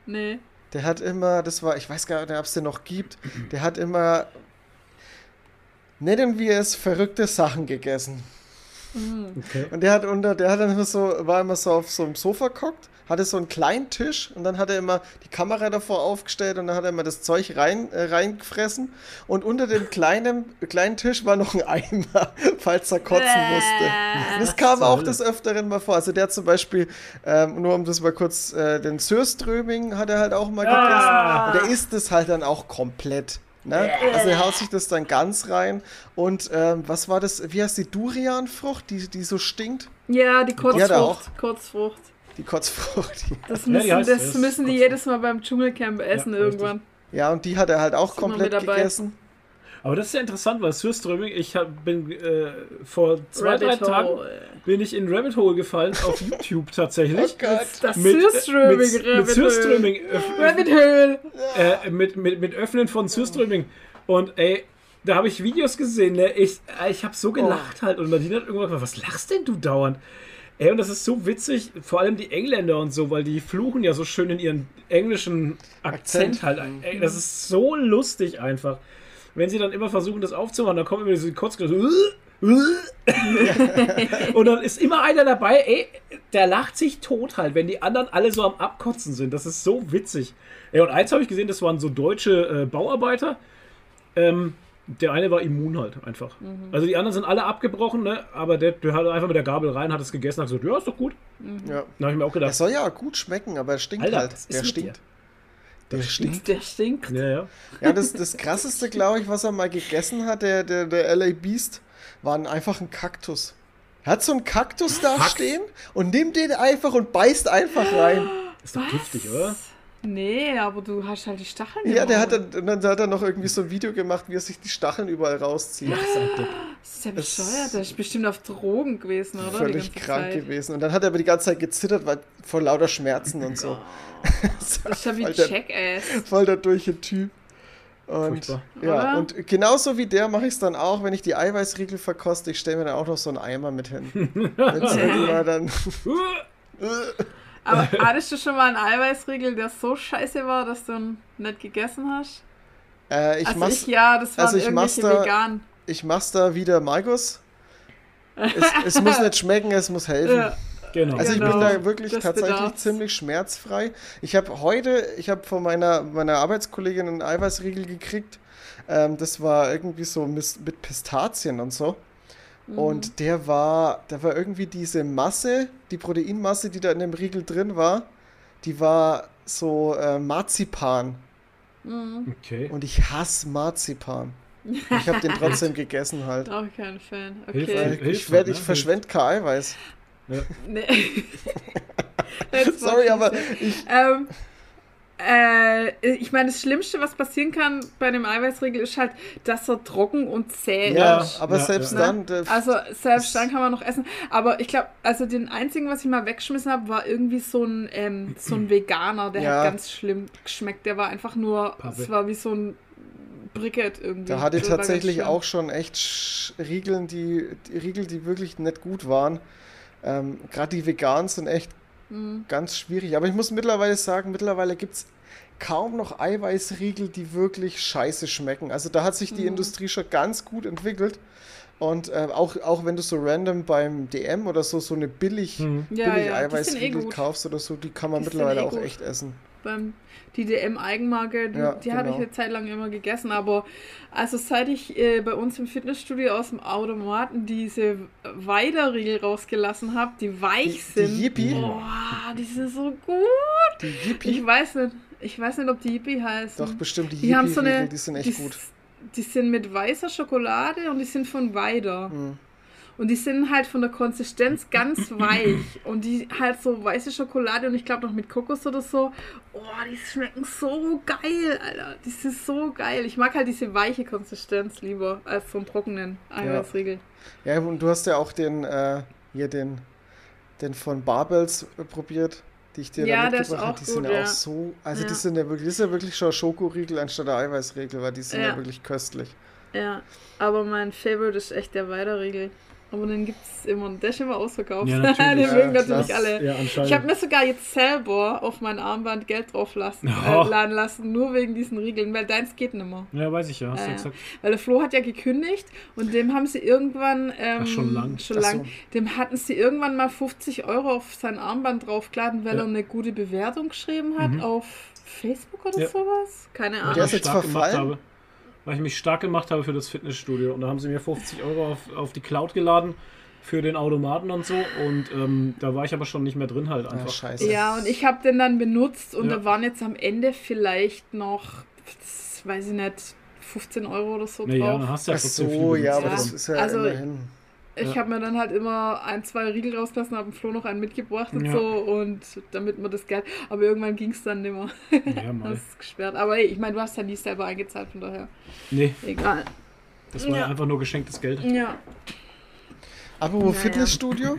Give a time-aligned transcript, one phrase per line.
[0.07, 0.39] Nee.
[0.72, 3.18] Der hat immer, das war, ich weiß gar nicht, ob es den noch gibt,
[3.51, 4.26] der hat immer,
[5.99, 8.22] nennen wir es, verrückte Sachen gegessen.
[9.39, 9.66] Okay.
[9.70, 12.14] Und der hat unter, der hat dann immer so, war immer so auf so einem
[12.14, 16.00] Sofa gehockt, hatte so einen kleinen Tisch und dann hat er immer die Kamera davor
[16.02, 18.92] aufgestellt und dann hat er immer das Zeug rein, äh, reingefressen
[19.26, 23.84] und unter dem kleinen, kleinen Tisch war noch ein Eimer, falls er kotzen musste.
[24.40, 25.96] Das kam auch des Öfteren mal vor.
[25.96, 26.88] Also der hat zum Beispiel,
[27.26, 31.50] ähm, nur um das mal kurz, äh, den Sürströming hat er halt auch mal Ah.
[31.50, 31.62] gegessen.
[31.62, 33.40] Und der isst es halt dann auch komplett.
[33.64, 33.90] Ne?
[34.14, 35.82] Also er haut sich das dann ganz rein.
[36.14, 39.88] Und ähm, was war das, wie heißt die Durianfrucht, die, die so stinkt?
[40.08, 41.20] Ja, die Die er auch.
[41.38, 42.00] Kurzfrucht.
[42.37, 43.24] Die Kotzfrucht.
[43.31, 46.39] Die, Das Ja, die müssen, das das müssen die jedes Mal beim Dschungelcamp essen Ja,
[46.39, 46.81] irgendwann.
[47.12, 48.76] ja, und die hat er halt auch komplett mit dabei.
[48.76, 49.16] gegessen.
[49.83, 52.49] Aber das ist ja interessant, weil Surströming, ich hab, bin äh,
[52.85, 54.43] vor zwei, drei Rabbit Tagen Hole.
[54.66, 57.37] bin ich in Rabbit Hole gefallen, auf YouTube tatsächlich.
[57.43, 57.66] Oh Gott.
[57.81, 60.18] Das Mit, äh, Surströming, mit, mit Rabbit Surströming, Hole.
[60.18, 61.18] öff- Rabbit Hole.
[61.57, 63.64] äh, mit, mit, mit Öffnen von Surströming.
[64.07, 64.64] Und ey,
[65.05, 66.31] da habe ich Videos gesehen, ne?
[66.35, 67.99] Ich, äh, ich habe so gelacht halt.
[67.99, 69.97] Und Nadine hat irgendwann gesagt, was lachst denn du dauernd?
[70.61, 73.82] Ey, und das ist so witzig, vor allem die Engländer und so, weil die fluchen
[73.82, 76.42] ja so schön in ihren englischen Akzent, Akzent.
[76.42, 76.61] halt.
[76.82, 78.76] Ey, das ist so lustig einfach.
[79.34, 81.88] Wenn sie dann immer versuchen, das aufzumachen, dann kommen immer diese Kotzgeräusche.
[84.34, 85.86] und dann ist immer einer dabei, ey,
[86.34, 89.32] der lacht sich tot halt, wenn die anderen alle so am Abkotzen sind.
[89.32, 90.34] Das ist so witzig.
[90.72, 93.38] Ey, und eins habe ich gesehen, das waren so deutsche äh, Bauarbeiter.
[94.14, 94.52] Ähm,
[95.01, 96.34] der eine war immun halt einfach.
[96.72, 98.24] Also die anderen sind alle abgebrochen, ne?
[98.32, 100.76] aber der, der hat einfach mit der Gabel rein, hat es gegessen, hat gesagt, ja,
[100.78, 101.14] ist doch gut.
[101.68, 101.84] Ja.
[101.99, 104.18] Da habe ich mir auch Der gedacht, soll ja gut schmecken, aber er stinkt Alter,
[104.18, 104.34] halt.
[104.53, 105.01] Der stinkt.
[105.91, 106.49] Der stinkt.
[106.49, 107.11] Der stinkt.
[107.11, 107.49] ja, ja.
[107.80, 111.32] Ja, das, das krasseste, glaube ich, was er mal gegessen hat, der, der, der LA
[111.32, 111.80] Beast,
[112.22, 113.55] war ein- einfach ein Kaktus.
[114.05, 115.30] Er hat so einen Kaktus da Was?
[115.32, 115.61] stehen
[115.95, 118.28] und nimmt den einfach und beißt einfach rein.
[118.64, 118.91] Ist doch Was?
[118.93, 119.55] giftig, oder?
[120.03, 121.86] Nee, aber du hast halt die Stacheln.
[121.92, 124.34] Ja, der hat dann, und dann hat er noch irgendwie so ein Video gemacht, wie
[124.34, 125.92] er sich die Stacheln überall rauszieht.
[125.92, 127.74] Das ist ja Das- bescheuert.
[127.74, 129.51] Der ist bestimmt auf Drogen gewesen, oder?
[129.51, 130.34] Die Völlig ganze krank Zeit.
[130.42, 130.74] gewesen.
[130.74, 133.76] Und dann hat er aber die ganze Zeit gezittert, weil vor lauter Schmerzen und so.
[134.62, 136.05] Das ist ja wie Jackass.
[136.26, 137.30] Voll der durche Typ.
[138.07, 138.62] Und, Furchtbar.
[138.82, 139.18] ja, Oder?
[139.18, 142.51] und genauso wie der mache ich es dann auch, wenn ich die Eiweißriegel verkoste.
[142.51, 144.11] Ich stelle mir dann auch noch so einen Eimer mit hin.
[144.59, 145.70] Irgendwann dann,
[147.64, 151.61] Aber hattest du schon mal einen Eiweißriegel, der so scheiße war, dass du ihn nicht
[151.61, 152.42] gegessen hast?
[153.11, 155.61] äh, ich, also mach's, ich ja, das waren also ich irgendwelche da- vegan.
[155.86, 157.40] ich mach's da wieder Markus.
[158.36, 158.64] Es,
[158.96, 160.36] es muss nicht schmecken, es muss helfen.
[160.36, 160.56] Ja,
[160.92, 161.18] Genau.
[161.18, 162.82] Also ich Genau, bin da wirklich das tatsächlich bedarf's.
[162.82, 163.92] ziemlich schmerzfrei.
[164.22, 168.38] Ich habe heute, ich habe von meiner, meiner Arbeitskollegin einen Eiweißriegel gekriegt.
[168.88, 171.96] Ähm, das war irgendwie so mit, mit Pistazien und so.
[172.70, 172.78] Mhm.
[172.78, 177.44] Und der war, da war irgendwie diese Masse, die Proteinmasse, die da in dem Riegel
[177.44, 178.04] drin war,
[178.64, 181.16] die war so äh, Marzipan.
[181.82, 182.34] Mhm.
[182.38, 182.68] okay.
[182.70, 184.32] Und ich hasse Marzipan.
[184.64, 186.50] Ich habe den trotzdem gegessen halt.
[186.50, 187.42] Auch kein Fan.
[187.46, 187.66] Okay.
[187.66, 188.52] Weil Hilfe, ich werd, ne?
[188.52, 189.76] ich verschwende kein Eiweiß.
[190.68, 190.84] Nee.
[192.52, 193.40] Jetzt war Sorry, aber ja.
[193.58, 194.28] ich, Ähm,
[195.28, 199.12] äh, ich meine, das Schlimmste, was passieren kann bei dem Eiweißriegel, ist halt,
[199.44, 201.40] dass er trocken und zäh ja, ist.
[201.40, 201.98] aber ja, selbst ja.
[201.98, 204.06] dann, der, Also selbst dann kann man noch essen.
[204.30, 207.88] Aber ich glaube, also den einzigen, was ich mal weggeschmissen habe, war irgendwie so ein,
[207.92, 209.56] ähm, so ein Veganer, der Ja.
[209.58, 210.86] hat ganz schlimm geschmeckt.
[210.86, 212.02] Der war einfach nur, Pappe.
[212.02, 212.76] es war wie so ein
[213.54, 214.32] Bricket irgendwie.
[214.32, 219.08] Da hatte ich tatsächlich auch schon echt Riegeln, die, die Riegel, die wirklich nicht gut
[219.08, 219.40] waren.
[220.02, 221.70] Ähm, Gerade die veganen sind echt
[222.11, 222.44] Mhm.
[222.48, 223.16] ganz schwierig.
[223.16, 225.06] Aber ich muss mittlerweile sagen, mittlerweile gibt es
[225.58, 228.70] kaum noch Eiweißriegel, die wirklich scheiße schmecken.
[228.72, 229.48] Also da hat sich die Mhm.
[229.48, 231.18] Industrie schon ganz gut entwickelt.
[231.78, 235.58] Und äh, auch, auch wenn du so random beim DM oder so so eine billig,
[235.58, 235.86] Hm.
[235.90, 237.12] Ja, billig ja, sind eh Eiweißriegel gut.
[237.14, 238.82] kaufst oder so, die kann man Die mittlerweile eh auch gut.
[238.82, 239.32] echt essen.
[239.62, 239.94] Beim
[240.36, 242.16] die DM-Eigenmarke, die, Ja, die habe ich genau.
[242.26, 243.64] eine Zeit lang immer gegessen, aber
[244.11, 247.96] also seit ich äh, bei uns im Fitnessstudio aus dem Automaten diese
[248.34, 251.18] Weiderriegel rausgelassen habe, die weich Die, die sind.
[251.20, 251.80] Yippie, oh,
[252.36, 253.16] die sind so gut.
[253.82, 256.64] die Ich Yippie, weiß nicht, ich weiß nicht, ob die Yippie heißen.
[256.64, 258.56] doch bestimmt die die haben so eine, die sind echt die, gut.
[259.16, 262.08] Die sind mit weißer Schokolade und die sind von Weider.
[262.11, 262.38] Mhm.
[263.01, 265.80] Und die sind halt von der Konsistenz ganz weich.
[265.84, 269.11] Und die halt so weiße Schokolade und ich glaube noch mit Kokos oder so.
[269.55, 271.96] Oh, die schmecken so geil, Alter.
[272.05, 273.07] Die sind so geil.
[273.07, 276.98] Ich mag halt diese weiche Konsistenz lieber als vom trockenen Eiweißriegel.
[277.46, 279.80] Ja, und du hast ja auch den, äh, hier den,
[280.61, 282.42] den von Barbells äh, probiert,
[282.76, 283.78] die ich dir Ja, da mitgebracht habe.
[283.78, 284.22] Die sind gut, ja ja.
[284.24, 285.14] auch so, also die Ja.
[285.14, 288.42] sind ja wirklich, das ist ja wirklich schon Schokoriegel anstatt der Eiweißriegel, weil die sind
[288.42, 288.57] ja, Ja.
[288.57, 289.34] wirklich köstlich.
[289.72, 290.03] Ja.
[290.38, 292.51] Aber mein Favorite ist echt der Weiderriegel.
[292.93, 293.88] Aber den gibt es immer.
[293.91, 294.88] Der ist immer ausverkauft.
[294.88, 295.28] Ja, natürlich.
[295.28, 295.86] den Ja, mögen klar.
[295.86, 296.45] natürlich alle.
[296.45, 296.57] Ja.
[296.84, 300.43] Ich habe mir sogar jetzt selber auf mein Armband Geld drauf lassen, Oh.
[300.45, 303.07] äh, laden lassen, nur wegen diesen Riegeln, weil deins geht nicht mehr.
[303.12, 303.97] ja, weiß ich ja, hast Ja, du ja.
[303.97, 304.14] gesagt.
[304.43, 307.32] Weil der Flo hat ja gekündigt und dem haben sie irgendwann.
[307.38, 308.18] Ähm, Ach, schon lang.
[308.18, 308.59] Schon lang.
[308.59, 308.64] so.
[308.95, 312.62] Dem hatten sie irgendwann mal 50 Euro auf sein Armband draufgeladen, weil Ja.
[312.62, 314.41] er eine gute Bewertung geschrieben hat Mhm.
[314.41, 314.64] auf
[315.05, 315.86] Facebook oder Ja.
[315.88, 316.49] sowas.
[316.55, 316.95] Keine Ahnung.
[316.95, 317.99] Der ich ist jetzt verfallen?
[318.64, 320.52] Weil ich mich stark gemacht habe für das Fitnessstudio.
[320.54, 322.94] Und da haben sie mir 50 Euro auf, auf die Cloud geladen
[323.42, 324.54] für den Automaten und so.
[324.86, 327.11] Und ähm, da war ich aber schon nicht mehr drin halt einfach.
[327.11, 327.50] scheiße.
[327.50, 329.36] Ja, und ich habe den dann benutzt und Ja.
[329.36, 331.64] da waren jetzt am Ende vielleicht noch,
[332.44, 334.80] weiß ich nicht, 15 Euro oder so Nee, ja, drauf.
[334.80, 337.18] dann hast du ja Ach so, viel ja, aber das ist ja Also, immerhin.
[337.76, 338.00] Ich Ja.
[338.00, 341.32] habe mir dann halt immer ein, zwei Riegel rausgelassen, habe dem Flo noch einen mitgebracht
[341.32, 341.52] und Ja.
[341.52, 343.24] so und damit man das Geld.
[343.48, 344.68] Aber irgendwann ging es dann nicht mehr.
[345.24, 345.50] Ja, mal.
[345.50, 346.16] Das ist gesperrt.
[346.16, 348.28] Aber hey, ich meine, du hast ja nie selber eingezahlt, von daher.
[348.70, 349.44] Nee, Egal.
[350.12, 350.46] das war Ja.
[350.46, 351.40] einfach nur geschenktes Geld.
[351.44, 351.76] Ja,
[353.20, 353.60] Apropos Naja.
[353.60, 354.38] Fitnessstudio,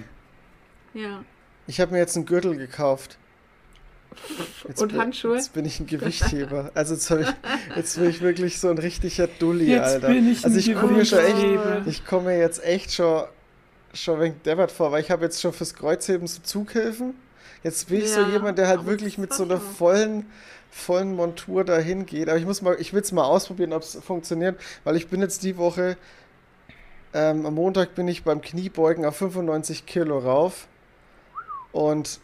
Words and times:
ja. 0.96 1.24
ich 1.68 1.80
habe 1.80 1.92
mir 1.94 2.00
jetzt 2.00 2.16
einen 2.18 2.26
Gürtel 2.26 2.58
gekauft. 2.58 3.18
Jetzt 4.68 4.82
Und 4.82 4.90
bin, 4.92 5.02
Handschuhe? 5.02 5.36
Jetzt 5.36 5.54
bin 5.54 5.66
ich 5.66 5.80
ein 5.80 5.88
Gewichtheber. 5.88 6.72
Also 6.74 6.94
jetzt, 6.96 7.10
ich, 7.12 7.28
jetzt 7.76 7.98
bin 7.98 8.10
ich 8.10 8.22
wirklich 8.22 8.60
so 8.60 8.70
ein 8.70 8.78
richtiger 8.78 9.28
Dulli, 9.28 9.72
Jetzt 9.72 9.96
Alter. 9.96 10.08
bin 10.10 10.32
ich 10.32 10.44
also 10.44 10.56
ein 10.56 10.60
ich 10.60 10.76
komme 10.76 10.94
mir 10.98 11.06
schon 11.06 11.20
echt, 11.20 11.36
Gewichtheber. 11.36 11.82
ich 11.86 12.06
komme 12.06 12.24
mir 12.26 12.40
jetzt 12.40 12.64
echt 12.64 12.94
schon, 12.94 13.24
schon 13.94 14.20
wegen 14.20 14.42
deppert 14.44 14.72
vor, 14.72 14.92
weil 14.92 15.02
ich 15.02 15.12
habe 15.12 15.24
jetzt 15.24 15.42
schon 15.42 15.54
fürs 15.54 15.74
Kreuzheben 15.74 16.28
so 16.28 16.42
Zughilfen. 16.42 17.16
Jetzt 17.64 17.90
bin 17.90 18.00
ich 18.02 18.12
so 18.12 18.22
Ja, 18.22 18.30
jemand, 18.30 18.58
der 18.58 18.68
halt 18.68 18.86
wirklich 18.86 19.18
mit 19.18 19.34
so 19.34 19.44
einer 19.44 19.60
vollen, 19.60 20.26
vollen 20.72 21.16
Montur 21.16 21.64
dahin 21.64 22.06
geht. 22.06 22.28
Aber 22.28 22.38
ich 22.38 22.46
muss 22.46 22.62
mal, 22.62 22.76
ich 22.80 22.92
will 22.94 23.02
es 23.02 23.12
mal 23.12 23.24
ausprobieren, 23.24 23.72
ob 23.74 23.84
es 23.84 23.96
funktioniert, 23.96 24.60
weil 24.84 24.96
ich 24.96 25.08
bin 25.08 25.22
jetzt 25.22 25.44
die 25.44 25.58
Woche, 25.58 25.96
ähm, 27.14 27.46
am 27.46 27.54
Montag 27.56 27.94
bin 27.96 28.08
ich 28.08 28.24
beim 28.24 28.42
Kniebeugen 28.42 29.06
auf 29.06 29.18
95 29.18 29.86
Kilo 29.86 30.18
rauf 30.20 30.68
und 31.72 32.20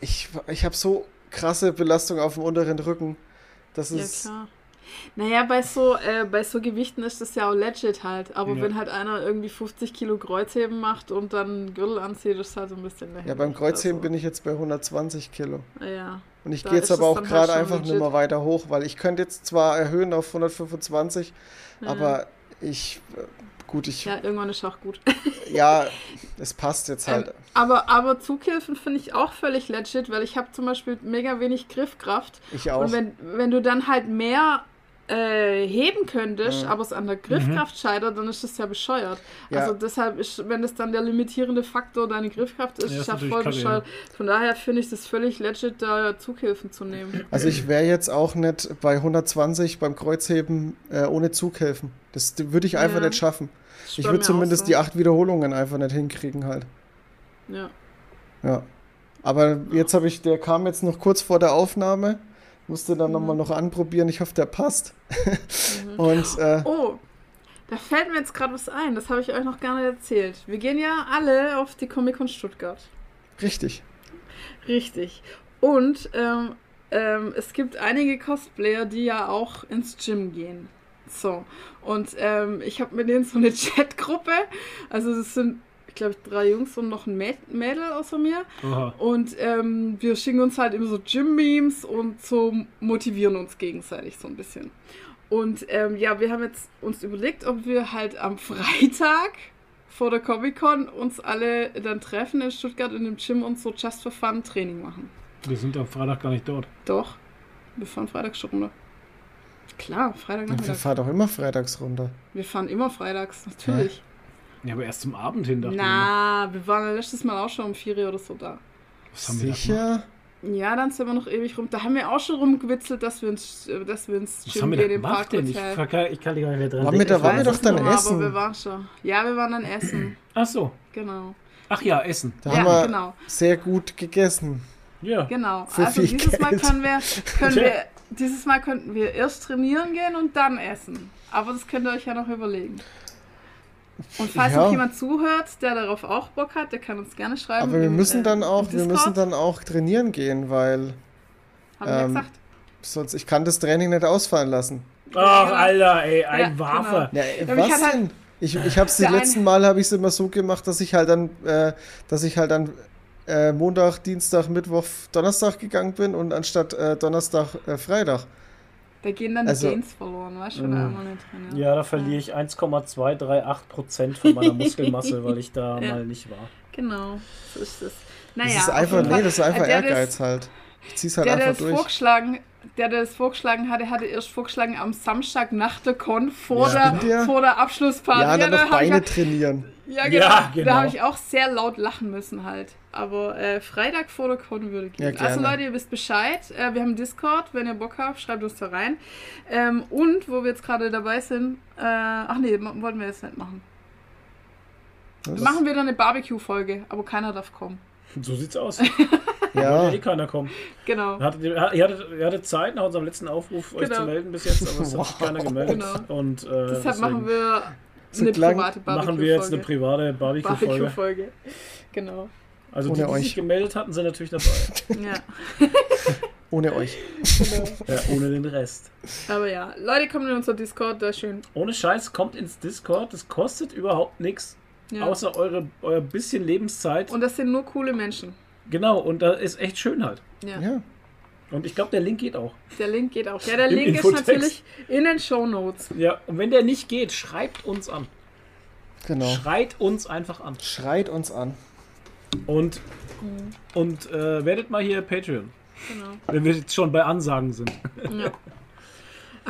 ich, 0.00 0.28
ich 0.46 0.64
habe 0.64 0.74
so 0.74 1.06
krasse 1.30 1.72
Belastung 1.72 2.18
auf 2.18 2.34
dem 2.34 2.42
unteren 2.44 2.78
Rücken. 2.78 3.16
Das 3.74 3.90
Ja, 3.90 3.96
ist, 4.02 4.22
klar. 4.22 4.48
Naja, 5.16 5.44
bei 5.44 5.60
so, 5.62 5.96
äh, 5.96 6.24
bei 6.24 6.42
so 6.42 6.60
Gewichten 6.62 7.02
ist 7.02 7.20
das 7.20 7.34
ja 7.34 7.50
auch 7.50 7.54
legit 7.54 8.04
halt. 8.04 8.34
Aber 8.34 8.54
Ja. 8.54 8.62
wenn 8.62 8.74
halt 8.74 8.88
einer 8.88 9.20
irgendwie 9.22 9.50
50 9.50 9.92
Kilo 9.92 10.16
Kreuzheben 10.16 10.80
macht 10.80 11.10
und 11.10 11.34
dann 11.34 11.74
Gürtel 11.74 11.98
anzieht, 11.98 12.38
ist 12.38 12.56
halt 12.56 12.70
so 12.70 12.76
ein 12.76 12.82
bisschen 12.82 13.10
ja, 13.26 13.34
beim 13.34 13.52
Kreuzheben 13.54 14.00
bin 14.00 14.14
ich 14.14 14.22
jetzt 14.22 14.44
bei 14.44 14.52
120 14.52 15.30
Kilo. 15.30 15.60
Ja. 15.80 16.22
Und 16.44 16.52
ich 16.52 16.64
gehe 16.64 16.72
jetzt 16.74 16.90
aber 16.90 17.06
auch 17.06 17.16
halt 17.16 17.26
gerade 17.28 17.52
schon 17.52 17.60
einfach 17.60 17.76
legit. 17.80 17.92
nicht 17.92 18.00
mehr 18.00 18.12
weiter 18.14 18.40
hoch, 18.40 18.64
weil 18.68 18.82
ich 18.84 18.96
könnte 18.96 19.22
jetzt 19.22 19.44
zwar 19.44 19.78
erhöhen 19.78 20.14
auf 20.14 20.28
125, 20.28 21.34
Ja. 21.82 21.88
aber 21.88 22.26
ich, 22.62 23.02
äh, 23.16 23.20
gut, 23.66 23.88
ich, 23.88 24.06
ja, 24.06 24.16
Ja, 24.16 24.24
irgendwann 24.24 24.48
ist 24.48 24.64
auch 24.64 24.80
gut. 24.80 25.00
es 26.38 26.54
passt 26.54 26.88
jetzt 26.88 27.08
halt. 27.08 27.28
Ähm, 27.28 27.34
aber, 27.58 27.88
aber 27.88 28.20
Zughilfen 28.20 28.76
finde 28.76 28.98
ich 29.00 29.14
auch 29.14 29.32
völlig 29.32 29.68
legit, 29.68 30.10
weil 30.10 30.22
ich 30.22 30.36
habe 30.36 30.48
zum 30.52 30.64
Beispiel 30.66 30.98
mega 31.02 31.40
wenig 31.40 31.68
Griffkraft. 31.68 32.40
ich 32.52 32.70
auch. 32.70 32.80
Und 32.82 32.92
wenn, 32.92 33.12
wenn 33.20 33.50
du 33.50 33.60
dann 33.60 33.86
halt 33.88 34.08
mehr 34.08 34.62
äh, 35.10 35.66
heben 35.66 36.04
könntest, 36.06 36.64
Ja. 36.64 36.68
aber 36.68 36.82
es 36.82 36.92
an 36.92 37.06
der 37.06 37.16
Griffkraft 37.16 37.78
scheitert, 37.78 38.18
dann 38.18 38.28
ist 38.28 38.44
das 38.44 38.58
ja 38.58 38.66
bescheuert. 38.66 39.18
Ja. 39.48 39.60
Also 39.60 39.72
deshalb 39.72 40.18
ist, 40.20 40.46
wenn 40.50 40.60
das 40.60 40.74
dann 40.74 40.92
der 40.92 41.00
limitierende 41.00 41.62
Faktor 41.62 42.06
deine 42.08 42.28
Griffkraft 42.28 42.82
ist, 42.82 42.92
Ja, 42.92 43.00
ist 43.00 43.06
ja 43.08 43.16
voll 43.16 43.42
bescheuert. 43.42 43.86
Von 44.14 44.26
daher 44.26 44.54
finde 44.54 44.80
ich 44.80 44.90
das 44.90 45.06
völlig 45.06 45.38
legit, 45.38 45.80
da 45.80 46.18
Zughilfen 46.18 46.72
zu 46.72 46.84
nehmen. 46.84 47.24
Also 47.30 47.48
ich 47.48 47.66
wäre 47.68 47.84
jetzt 47.84 48.10
auch 48.10 48.34
nicht 48.34 48.68
bei 48.82 48.96
120 48.96 49.78
beim 49.78 49.96
Kreuzheben 49.96 50.76
äh, 50.90 51.04
ohne 51.06 51.30
Zughelfen. 51.30 51.90
Das 52.12 52.34
würde 52.38 52.66
ich 52.66 52.76
einfach 52.76 53.00
Ja. 53.00 53.06
nicht 53.08 53.16
schaffen. 53.18 53.48
Ich 53.96 54.04
würde 54.04 54.20
zumindest 54.20 54.64
auch 54.64 54.66
die 54.66 54.72
so. 54.74 54.78
acht 54.80 54.98
Wiederholungen 54.98 55.54
einfach 55.54 55.78
nicht 55.78 55.92
hinkriegen 55.92 56.44
halt. 56.44 56.66
Ja. 57.48 57.70
Ja. 58.42 58.62
Aber 59.22 59.58
jetzt 59.72 59.94
habe 59.94 60.06
ich, 60.06 60.22
der 60.22 60.38
kam 60.38 60.66
jetzt 60.66 60.82
noch 60.82 60.98
kurz 60.98 61.20
vor 61.22 61.38
der 61.38 61.52
Aufnahme. 61.52 62.18
Musste 62.68 62.96
dann 62.96 63.12
nochmal 63.12 63.34
noch 63.36 63.50
anprobieren. 63.50 64.08
Ich 64.08 64.20
hoffe, 64.20 64.34
der 64.34 64.46
passt. 64.46 64.94
Und 65.96 66.38
äh, 66.38 66.62
Oh, 66.64 66.98
da 67.68 67.76
fällt 67.76 68.10
mir 68.10 68.18
jetzt 68.18 68.34
gerade 68.34 68.52
was 68.54 68.68
ein. 68.68 68.94
Das 68.94 69.08
habe 69.08 69.20
ich 69.20 69.32
euch 69.32 69.44
noch 69.44 69.58
gar 69.60 69.76
nicht 69.76 69.84
erzählt. 69.86 70.36
Wir 70.46 70.58
gehen 70.58 70.78
ja 70.78 71.06
alle 71.10 71.58
auf 71.58 71.74
die 71.74 71.86
Comic-Con 71.88 72.28
Stuttgart. 72.28 72.78
richtig. 73.42 73.82
Richtig. 74.66 75.22
Und 75.60 76.10
ähm, 76.12 76.54
ähm, 76.90 77.34
es 77.36 77.52
gibt 77.52 77.76
einige 77.76 78.18
Cosplayer, 78.18 78.84
die 78.84 79.04
ja 79.04 79.28
auch 79.28 79.64
ins 79.64 79.96
Gym 79.96 80.32
gehen. 80.32 80.68
So. 81.08 81.44
Und 81.82 82.10
ähm, 82.18 82.60
ich 82.62 82.80
habe 82.80 82.94
mit 82.94 83.08
denen 83.08 83.24
so 83.24 83.38
eine 83.38 83.50
Chatgruppe. 83.52 84.30
Also 84.90 85.14
das 85.14 85.34
sind, 85.34 85.60
ich 85.98 86.00
glaube, 86.00 86.14
drei 86.30 86.50
Jungs 86.50 86.78
und 86.78 86.88
noch 86.88 87.08
ein 87.08 87.20
Mä- 87.20 87.34
Mädel 87.48 87.82
außer 87.92 88.18
mir. 88.18 88.44
Oha. 88.62 88.94
Und 88.98 89.34
ähm, 89.40 89.96
wir 89.98 90.14
schicken 90.14 90.38
uns 90.40 90.56
halt 90.56 90.72
immer 90.74 90.86
so 90.86 91.00
Gym-Memes 91.04 91.84
und 91.84 92.22
so 92.24 92.54
motivieren 92.78 93.34
uns 93.34 93.58
gegenseitig 93.58 94.16
so 94.16 94.28
ein 94.28 94.36
bisschen. 94.36 94.70
Und 95.28 95.66
ähm, 95.68 95.96
ja, 95.96 96.20
wir 96.20 96.30
haben 96.30 96.44
jetzt 96.44 96.70
uns 96.80 97.02
überlegt, 97.02 97.44
ob 97.44 97.66
wir 97.66 97.92
halt 97.92 98.16
am 98.16 98.38
Freitag 98.38 99.32
vor 99.88 100.10
der 100.12 100.20
Comic-Con 100.20 100.88
uns 100.88 101.18
alle 101.18 101.70
dann 101.70 102.00
treffen 102.00 102.42
in 102.42 102.52
Stuttgart 102.52 102.92
in 102.92 103.02
dem 103.04 103.16
Gym 103.16 103.42
und 103.42 103.58
so 103.58 103.74
Just 103.76 104.04
for 104.04 104.12
Fun 104.12 104.44
Training 104.44 104.80
machen. 104.80 105.10
Wir 105.48 105.56
sind 105.56 105.76
am 105.76 105.86
Freitag 105.88 106.22
gar 106.22 106.30
nicht 106.30 106.48
dort. 106.48 106.68
Doch. 106.84 107.16
Wir 107.74 107.86
fahren 107.86 108.06
freitags 108.06 108.38
schon 108.38 108.50
runter. 108.50 108.70
Klar, 109.78 110.14
Wir 110.14 110.18
Freitagnachmittag. 110.20 110.76
fahren 110.76 110.96
doch 110.96 111.08
immer 111.08 111.26
freitags 111.26 111.80
runter. 111.80 112.10
Wir 112.34 112.44
fahren 112.44 112.68
immer 112.68 112.88
freitags, 112.88 113.46
natürlich. 113.46 113.96
Ja, 113.96 114.02
aber 114.72 114.84
erst 114.84 115.02
zum 115.02 115.14
Abend 115.14 115.46
hin 115.46 115.62
dachte 115.62 115.74
ich. 115.76 115.80
Na, 115.80 116.48
wir 116.52 116.66
waren 116.66 116.94
letztes 116.94 117.24
Mal 117.24 117.44
auch 117.44 117.48
schon 117.48 117.66
um 117.66 117.74
4 117.74 117.96
Uhr 117.98 118.08
oder 118.08 118.18
so 118.18 118.34
da. 118.34 118.58
Was 119.12 119.28
haben 119.28 119.42
wir? 119.42 119.54
Sicher? 119.54 120.02
Ja, 120.42 120.76
dann 120.76 120.90
sind 120.92 121.06
wir 121.06 121.14
noch 121.14 121.26
ewig 121.26 121.58
rum. 121.58 121.66
Da 121.70 121.82
haben 121.82 121.94
wir 121.96 122.08
auch 122.10 122.20
schon 122.20 122.36
rumgewitzelt, 122.36 123.02
dass 123.02 123.22
wir 123.22 123.28
ins, 123.30 123.66
äh, 123.66 123.84
dass 123.84 124.06
wir 124.06 124.16
ins 124.18 124.46
Was 124.46 124.52
Gym 124.52 124.62
haben 124.62 124.70
wir 124.70 124.78
gehen 124.78 124.90
im 124.90 125.02
gemacht 125.02 125.32
denn? 125.32 125.46
Ich, 125.48 125.56
Parkhotel. 125.56 125.86
kann- 125.88 126.12
ich 126.12 126.20
kann 126.20 126.34
nicht 126.36 126.46
mehr 126.46 126.68
dran 126.68 126.92
wir 126.92 127.04
da- 127.04 127.16
Ich 127.16 127.22
waren 127.22 127.36
wir 127.38 127.44
doch 127.44 127.56
dann. 127.56 127.76
Genau, 127.76 127.90
essen? 127.90 128.12
Aber 128.14 128.20
wir 128.22 128.34
waren 128.34 128.54
schon. 128.54 128.88
Ja, 129.02 129.24
wir 129.24 129.36
waren 129.36 129.50
dann 129.52 129.64
essen. 129.64 130.16
Ach 130.34 130.46
so. 130.46 130.70
Genau. 130.92 131.34
Ach 131.70 131.82
ja, 131.82 132.00
Essen. 132.00 132.32
Da 132.42 132.50
Ja, 132.50 132.56
haben 132.58 132.64
wir 132.66 132.86
genau. 132.86 133.14
sehr 133.26 133.56
gut 133.56 133.96
gegessen. 133.96 134.62
Ja. 135.02 135.24
Genau. 135.24 135.66
Für 135.66 135.86
also 135.86 136.00
dieses 136.02 136.38
Mal 136.38 136.50
Geld. 136.50 136.62
können 136.62 136.82
wir, 136.82 136.98
können 137.38 137.52
Tja. 137.52 137.62
wir, 137.62 137.72
dieses 138.10 138.46
Mal 138.46 138.60
könnten 138.60 138.94
wir 138.94 139.12
erst 139.12 139.42
trainieren 139.42 139.92
gehen 139.92 140.16
und 140.16 140.34
dann 140.34 140.56
essen. 140.58 141.10
Aber 141.30 141.52
das 141.52 141.66
könnt 141.66 141.84
ihr 141.86 141.92
euch 141.92 142.06
ja 142.06 142.14
noch 142.14 142.26
überlegen. 142.28 142.76
Und 144.18 144.30
falls 144.30 144.54
Ja. 144.54 144.60
noch 144.64 144.70
jemand 144.70 144.94
zuhört, 144.96 145.46
der 145.60 145.74
darauf 145.74 146.04
auch 146.04 146.28
Bock 146.28 146.54
hat, 146.54 146.72
der 146.72 146.78
kann 146.78 146.98
uns 146.98 147.16
gerne 147.16 147.36
schreiben. 147.36 147.64
Aber 147.70 147.80
wir 147.80 147.86
im, 147.88 147.96
müssen 147.96 148.20
äh, 148.20 148.24
dann 148.24 148.42
auch, 148.42 148.70
wir 148.72 148.84
müssen 148.84 149.14
dann 149.14 149.34
auch 149.34 149.62
trainieren 149.62 150.12
gehen, 150.12 150.50
weil 150.50 150.94
Haben 151.80 151.86
wir 151.90 151.98
ähm, 152.00 152.08
gesagt. 152.14 152.30
sonst 152.82 153.14
ich 153.14 153.26
kann 153.26 153.44
das 153.44 153.58
Training 153.58 153.90
nicht 153.90 154.04
ausfallen 154.04 154.48
lassen. 154.50 154.82
Ach, 155.14 155.44
genau. 155.46 155.56
Alter, 155.56 156.04
ey, 156.04 156.24
ein 156.24 156.40
Ja, 156.52 156.58
Wafer. 156.58 157.10
Äh, 157.12 157.44
Ja, 157.44 157.54
mich 157.54 157.64
was 157.64 157.72
hat 157.72 157.82
halt- 157.82 157.94
denn? 157.94 158.10
Ich, 158.40 158.54
ich 158.54 158.78
habe 158.78 158.88
es 158.88 158.96
die 158.98 159.04
letzten 159.04 159.42
Mal 159.42 159.66
habe 159.66 159.80
ich 159.80 159.86
es 159.86 159.92
immer 159.92 160.10
so 160.12 160.28
gemacht, 160.28 160.64
dass 160.68 160.80
ich 160.80 160.94
halt 160.94 161.08
dann, 161.08 161.28
äh, 161.44 161.72
dass 162.06 162.22
ich 162.22 162.38
halt 162.38 162.52
dann 162.52 162.70
äh, 163.26 163.52
Montag, 163.52 163.98
Dienstag, 164.04 164.48
Mittwoch, 164.48 164.84
Donnerstag 165.10 165.58
gegangen 165.58 165.92
bin 165.92 166.14
und 166.14 166.32
anstatt 166.32 166.72
äh, 166.72 166.96
Donnerstag, 166.96 167.48
äh, 167.66 167.76
Freitag. 167.76 168.26
Da 169.02 169.10
gehen 169.12 169.34
dann 169.36 169.46
also- 169.48 169.68
die 169.68 169.74
Gains 169.74 169.92
verloren, 169.92 170.38
weißt 170.40 170.58
du, 170.58 170.62
wenn 170.64 170.74
einmal 170.74 171.04
nicht 171.04 171.22
trainiert. 171.30 171.54
Ja, 171.56 171.74
da 171.76 171.82
verliere 171.84 172.18
ich 172.18 172.34
1,238% 172.34 174.18
von 174.18 174.34
meiner 174.34 174.52
Muskelmasse, 174.52 175.24
weil 175.24 175.38
ich 175.38 175.52
da 175.52 175.78
Ja. 175.82 175.94
mal 175.94 176.04
nicht 176.04 176.28
war. 176.30 176.38
Genau, 176.72 177.18
so 177.54 177.60
ist 177.60 177.82
es. 177.82 177.92
Naja, 178.34 178.54
das 178.54 178.62
ist 178.64 178.70
einfach, 178.70 179.02
nee, 179.02 179.22
das 179.22 179.34
ist 179.34 179.40
einfach 179.40 179.66
Der, 179.66 179.82
der 179.82 179.90
Ehrgeiz 179.90 180.20
halt. 180.20 180.48
Ich 180.86 180.96
zieh's 180.96 181.16
halt 181.16 181.26
der, 181.28 181.36
der 181.36 181.46
einfach 181.46 181.58
das 181.58 181.66
durch. 181.66 181.76
vorgeschlagen, 181.76 182.38
der, 182.76 182.88
der 182.88 183.00
das 183.00 183.14
vorgeschlagen 183.14 183.70
hatte, 183.70 183.90
hatte 183.90 184.04
erst 184.04 184.28
vorgeschlagen 184.30 184.76
am 184.76 184.92
Samstag 184.92 185.52
nach 185.52 185.80
der 185.80 185.94
Con 185.94 186.30
vor, 186.30 186.72
Ja. 186.72 186.90
der, 186.92 187.08
ja. 187.08 187.24
vor 187.24 187.40
der 187.40 187.58
Abschlussparty. 187.58 188.20
Ja, 188.22 188.36
dann 188.36 188.50
da 188.52 188.64
noch 188.64 188.70
Beine 188.70 189.02
trainieren. 189.02 189.64
Ja, 189.88 190.06
genau. 190.08 190.26
Ja, 190.26 190.50
genau. 190.54 190.66
Da 190.66 190.74
habe 190.76 190.88
ich 190.88 191.00
auch 191.00 191.16
sehr 191.16 191.50
laut 191.50 191.78
lachen 191.78 192.10
müssen 192.10 192.44
halt. 192.44 192.72
Aber 192.92 193.38
äh, 193.38 193.60
Freitag 193.60 194.10
vor 194.10 194.28
der 194.28 194.36
Con 194.36 194.70
würde 194.70 194.90
gehen. 194.90 195.02
Ja, 195.06 195.10
gerne. 195.12 195.26
also 195.28 195.40
Leute, 195.40 195.62
ihr 195.62 195.72
wisst 195.72 195.88
Bescheid. 195.88 196.50
Äh, 196.50 196.74
wir 196.74 196.82
haben 196.82 196.94
Discord. 196.94 197.46
Wenn 197.52 197.66
ihr 197.66 197.74
Bock 197.74 197.96
habt, 197.96 198.20
schreibt 198.20 198.42
uns 198.42 198.56
da 198.56 198.68
rein. 198.68 198.98
Ähm, 199.50 199.84
und, 199.88 200.28
wo 200.28 200.42
wir 200.42 200.50
jetzt 200.50 200.62
gerade 200.62 200.90
dabei 200.90 201.20
sind, 201.20 201.54
äh, 201.78 201.82
ach 201.82 202.38
nee, 202.38 202.58
wollten 202.60 203.00
wir 203.00 203.06
jetzt 203.06 203.22
nicht 203.22 203.38
machen. 203.38 203.62
Wir 205.24 205.42
machen 205.42 205.66
wieder 205.66 205.80
eine 205.80 205.94
Barbecue-Folge, 205.94 206.84
aber 206.88 207.04
keiner 207.04 207.32
darf 207.32 207.52
kommen. 207.52 207.78
So 208.20 208.34
sieht's 208.34 208.56
aus. 208.56 208.80
Ja, 209.54 209.90
eh 209.90 209.98
keiner 209.98 210.26
kommen. 210.26 210.50
Genau. 210.84 211.18
Ihr 211.18 211.24
hattet, 211.24 211.42
ihr 211.42 211.60
hattet, 211.60 212.06
ihr 212.18 212.26
hattet 212.26 212.46
Zeit 212.46 212.74
nach 212.74 212.84
unserem 212.84 213.06
letzten 213.06 213.28
Aufruf, 213.28 213.74
euch 213.74 213.88
Genau. 213.88 213.96
zu 213.96 214.02
melden 214.04 214.30
bis 214.30 214.44
jetzt, 214.44 214.62
aber 214.62 214.82
es 214.82 214.96
hat 214.96 215.06
sich 215.06 215.18
keiner 215.26 215.40
gemeldet. 215.42 215.80
Genau. 215.80 216.18
Und 216.18 216.44
äh, 216.44 216.46
Deshalb 216.46 216.82
deswegen 216.84 217.00
machen 217.00 217.26
wir 217.26 217.62
eine 218.20 218.32
klang- 218.32 218.54
private 218.56 218.80
machen 218.84 219.18
wir 219.18 219.34
jetzt 219.34 219.52
eine 219.52 219.62
private 219.62 220.12
Barbecue-Folge. 220.12 220.66
Barbecue-Folge. 220.66 221.28
Genau. 221.92 222.28
Also 222.72 222.90
Ohne 222.90 222.98
die, 222.98 223.04
die 223.04 223.10
euch. 223.10 223.22
sich 223.24 223.34
gemeldet 223.34 223.74
hatten, 223.76 223.92
sind 223.92 224.04
natürlich 224.04 224.30
dabei. 224.30 225.02
Ja. 225.02 225.14
ohne 226.50 226.74
euch. 226.74 226.96
Genau. 227.38 227.64
ja, 227.86 228.00
ohne 228.14 228.30
den 228.30 228.44
Rest. 228.44 228.90
Aber 229.28 229.48
ja, 229.50 229.74
Leute, 229.78 230.08
kommen 230.08 230.28
in 230.28 230.36
unser 230.36 230.54
Discord, 230.54 231.00
da 231.02 231.08
ist 231.08 231.20
schön. 231.20 231.40
Ohne 231.54 231.72
Scheiß, 231.72 232.12
kommt 232.12 232.34
ins 232.34 232.58
Discord, 232.58 233.12
das 233.12 233.26
kostet 233.28 233.72
überhaupt 233.72 234.20
nichts. 234.20 234.56
Ja. 234.90 235.06
Außer 235.06 235.36
eure, 235.36 235.66
euer 235.82 236.00
bisschen 236.00 236.46
Lebenszeit. 236.46 237.10
Und 237.10 237.20
das 237.20 237.36
sind 237.36 237.52
nur 237.52 237.64
coole 237.64 237.92
Menschen. 237.92 238.34
genau, 238.70 238.98
und 238.98 239.20
da 239.20 239.32
ist 239.32 239.60
echt 239.60 239.78
schön 239.78 240.04
halt. 240.04 240.20
Ja. 240.44 240.60
Ja. 240.60 240.82
Und 241.50 241.64
ich 241.64 241.74
glaube, 241.74 241.90
der 241.90 242.00
Link 242.00 242.20
geht 242.20 242.36
auch. 242.36 242.52
Der 242.78 242.88
Link 242.88 243.12
geht 243.12 243.26
auch. 243.28 243.40
Ja, 243.42 243.56
der 243.56 243.68
Im 243.68 243.76
Link 243.76 243.88
ist 243.88 244.04
Infotext. 244.04 244.28
natürlich 244.28 244.62
in 244.88 245.04
den 245.04 245.18
Show 245.18 245.46
Notes. 245.46 245.88
Ja, 245.96 246.20
und 246.26 246.38
wenn 246.38 246.50
der 246.50 246.62
nicht 246.62 246.88
geht, 246.88 247.12
schreibt 247.12 247.64
uns 247.64 247.88
an. 247.88 248.06
Genau. 249.06 249.26
Schreit 249.26 249.76
uns 249.78 250.06
einfach 250.06 250.40
an. 250.40 250.56
Schreit 250.60 251.08
uns 251.08 251.30
an. 251.30 251.54
Und, 252.46 252.80
und 253.74 254.10
äh, 254.10 254.44
werdet 254.44 254.68
mal 254.70 254.82
hier 254.82 255.00
Patreon. 255.00 255.50
Genau. 255.88 256.10
Wenn 256.26 256.44
wir 256.44 256.52
jetzt 256.52 256.74
schon 256.74 256.92
bei 256.92 257.02
Ansagen 257.02 257.52
sind. 257.52 257.72
Ja. 258.10 258.32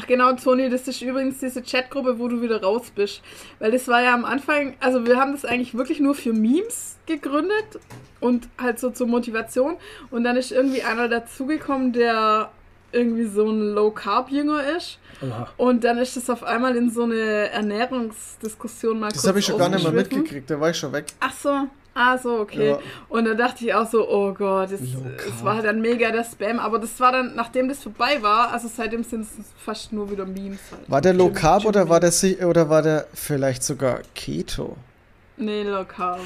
Ach 0.01 0.07
genau, 0.07 0.32
Toni, 0.34 0.70
das 0.70 0.86
ist 0.86 1.03
übrigens 1.03 1.40
diese 1.40 1.61
Chatgruppe, 1.61 2.20
wo 2.20 2.28
du 2.28 2.40
wieder 2.40 2.62
raus 2.62 2.92
bist. 2.94 3.20
Weil 3.59 3.72
das 3.72 3.88
war 3.88 4.01
ja 4.01 4.14
am 4.14 4.24
Anfang, 4.24 4.76
also 4.78 5.05
wir 5.05 5.16
haben 5.16 5.32
das 5.32 5.44
eigentlich 5.44 5.76
wirklich 5.76 5.99
nur 5.99 6.14
für 6.14 6.32
Memes 6.32 6.99
gegründet 7.07 7.80
und 8.20 8.49
halt 8.59 8.78
so 8.78 8.90
zur 8.90 9.09
Motivation. 9.09 9.76
Und 10.12 10.22
dann 10.22 10.36
ist 10.36 10.53
irgendwie 10.53 10.82
einer 10.82 11.09
dazugekommen, 11.09 11.92
der 11.92 12.51
irgendwie 12.92 13.24
so 13.24 13.51
ein 13.51 13.74
Low-Carb-Jünger 13.74 14.76
ist. 14.76 15.01
Oha. 15.20 15.49
Und 15.57 15.82
dann 15.82 15.99
ist 15.99 16.16
es 16.16 16.30
auf 16.30 16.44
einmal 16.44 16.76
in 16.76 16.90
so 16.90 17.03
eine 17.03 17.51
Ernährungsdiskussion 17.51 19.01
mal 19.01 19.11
Das 19.11 19.26
habe 19.26 19.40
ich 19.40 19.46
schon 19.46 19.59
gar 19.59 19.68
nicht 19.68 19.82
mehr 19.82 19.92
mitgekriegt, 19.92 20.49
da 20.49 20.61
war 20.61 20.70
ich 20.70 20.76
schon 20.76 20.92
weg. 20.92 21.07
Ach 21.18 21.32
so, 21.32 21.66
ah 21.99 22.16
so, 22.18 22.38
okay. 22.40 22.70
Ja. 22.70 22.78
Und 23.09 23.24
dann 23.24 23.36
dachte 23.36 23.64
ich 23.64 23.74
auch 23.74 23.88
so, 23.90 24.09
oh 24.09 24.32
Gott, 24.32 24.70
es, 24.70 24.80
Low 24.80 25.03
es 25.16 25.44
war 25.44 25.57
halt 25.57 25.64
dann 25.64 25.80
mega 25.80 26.11
der 26.11 26.24
Spam. 26.24 26.59
Aber 26.59 26.78
das 26.78 26.99
war 27.01 27.12
dann, 27.12 27.34
nachdem 27.34 27.68
das 27.68 27.82
vorbei 27.82 28.22
war, 28.22 28.53
also 28.53 28.68
seitdem 28.74 29.03
sind 29.05 29.22
es 29.22 29.28
fast 29.64 29.92
nur 29.92 30.11
wieder 30.11 30.24
Memes 30.24 30.61
halt. 30.70 30.88
War 30.88 31.01
der 31.01 31.14
Low 31.14 31.30
Carb 31.30 31.64
oder 31.64 31.88
war 31.88 32.01
der 32.01 32.12
oder 32.46 32.68
war 32.68 32.82
der 32.82 33.07
vielleicht 33.12 33.62
sogar 33.62 34.01
Keto? 34.14 34.76
Nee, 35.36 35.62
Low 35.64 35.84
Carb. 35.84 36.20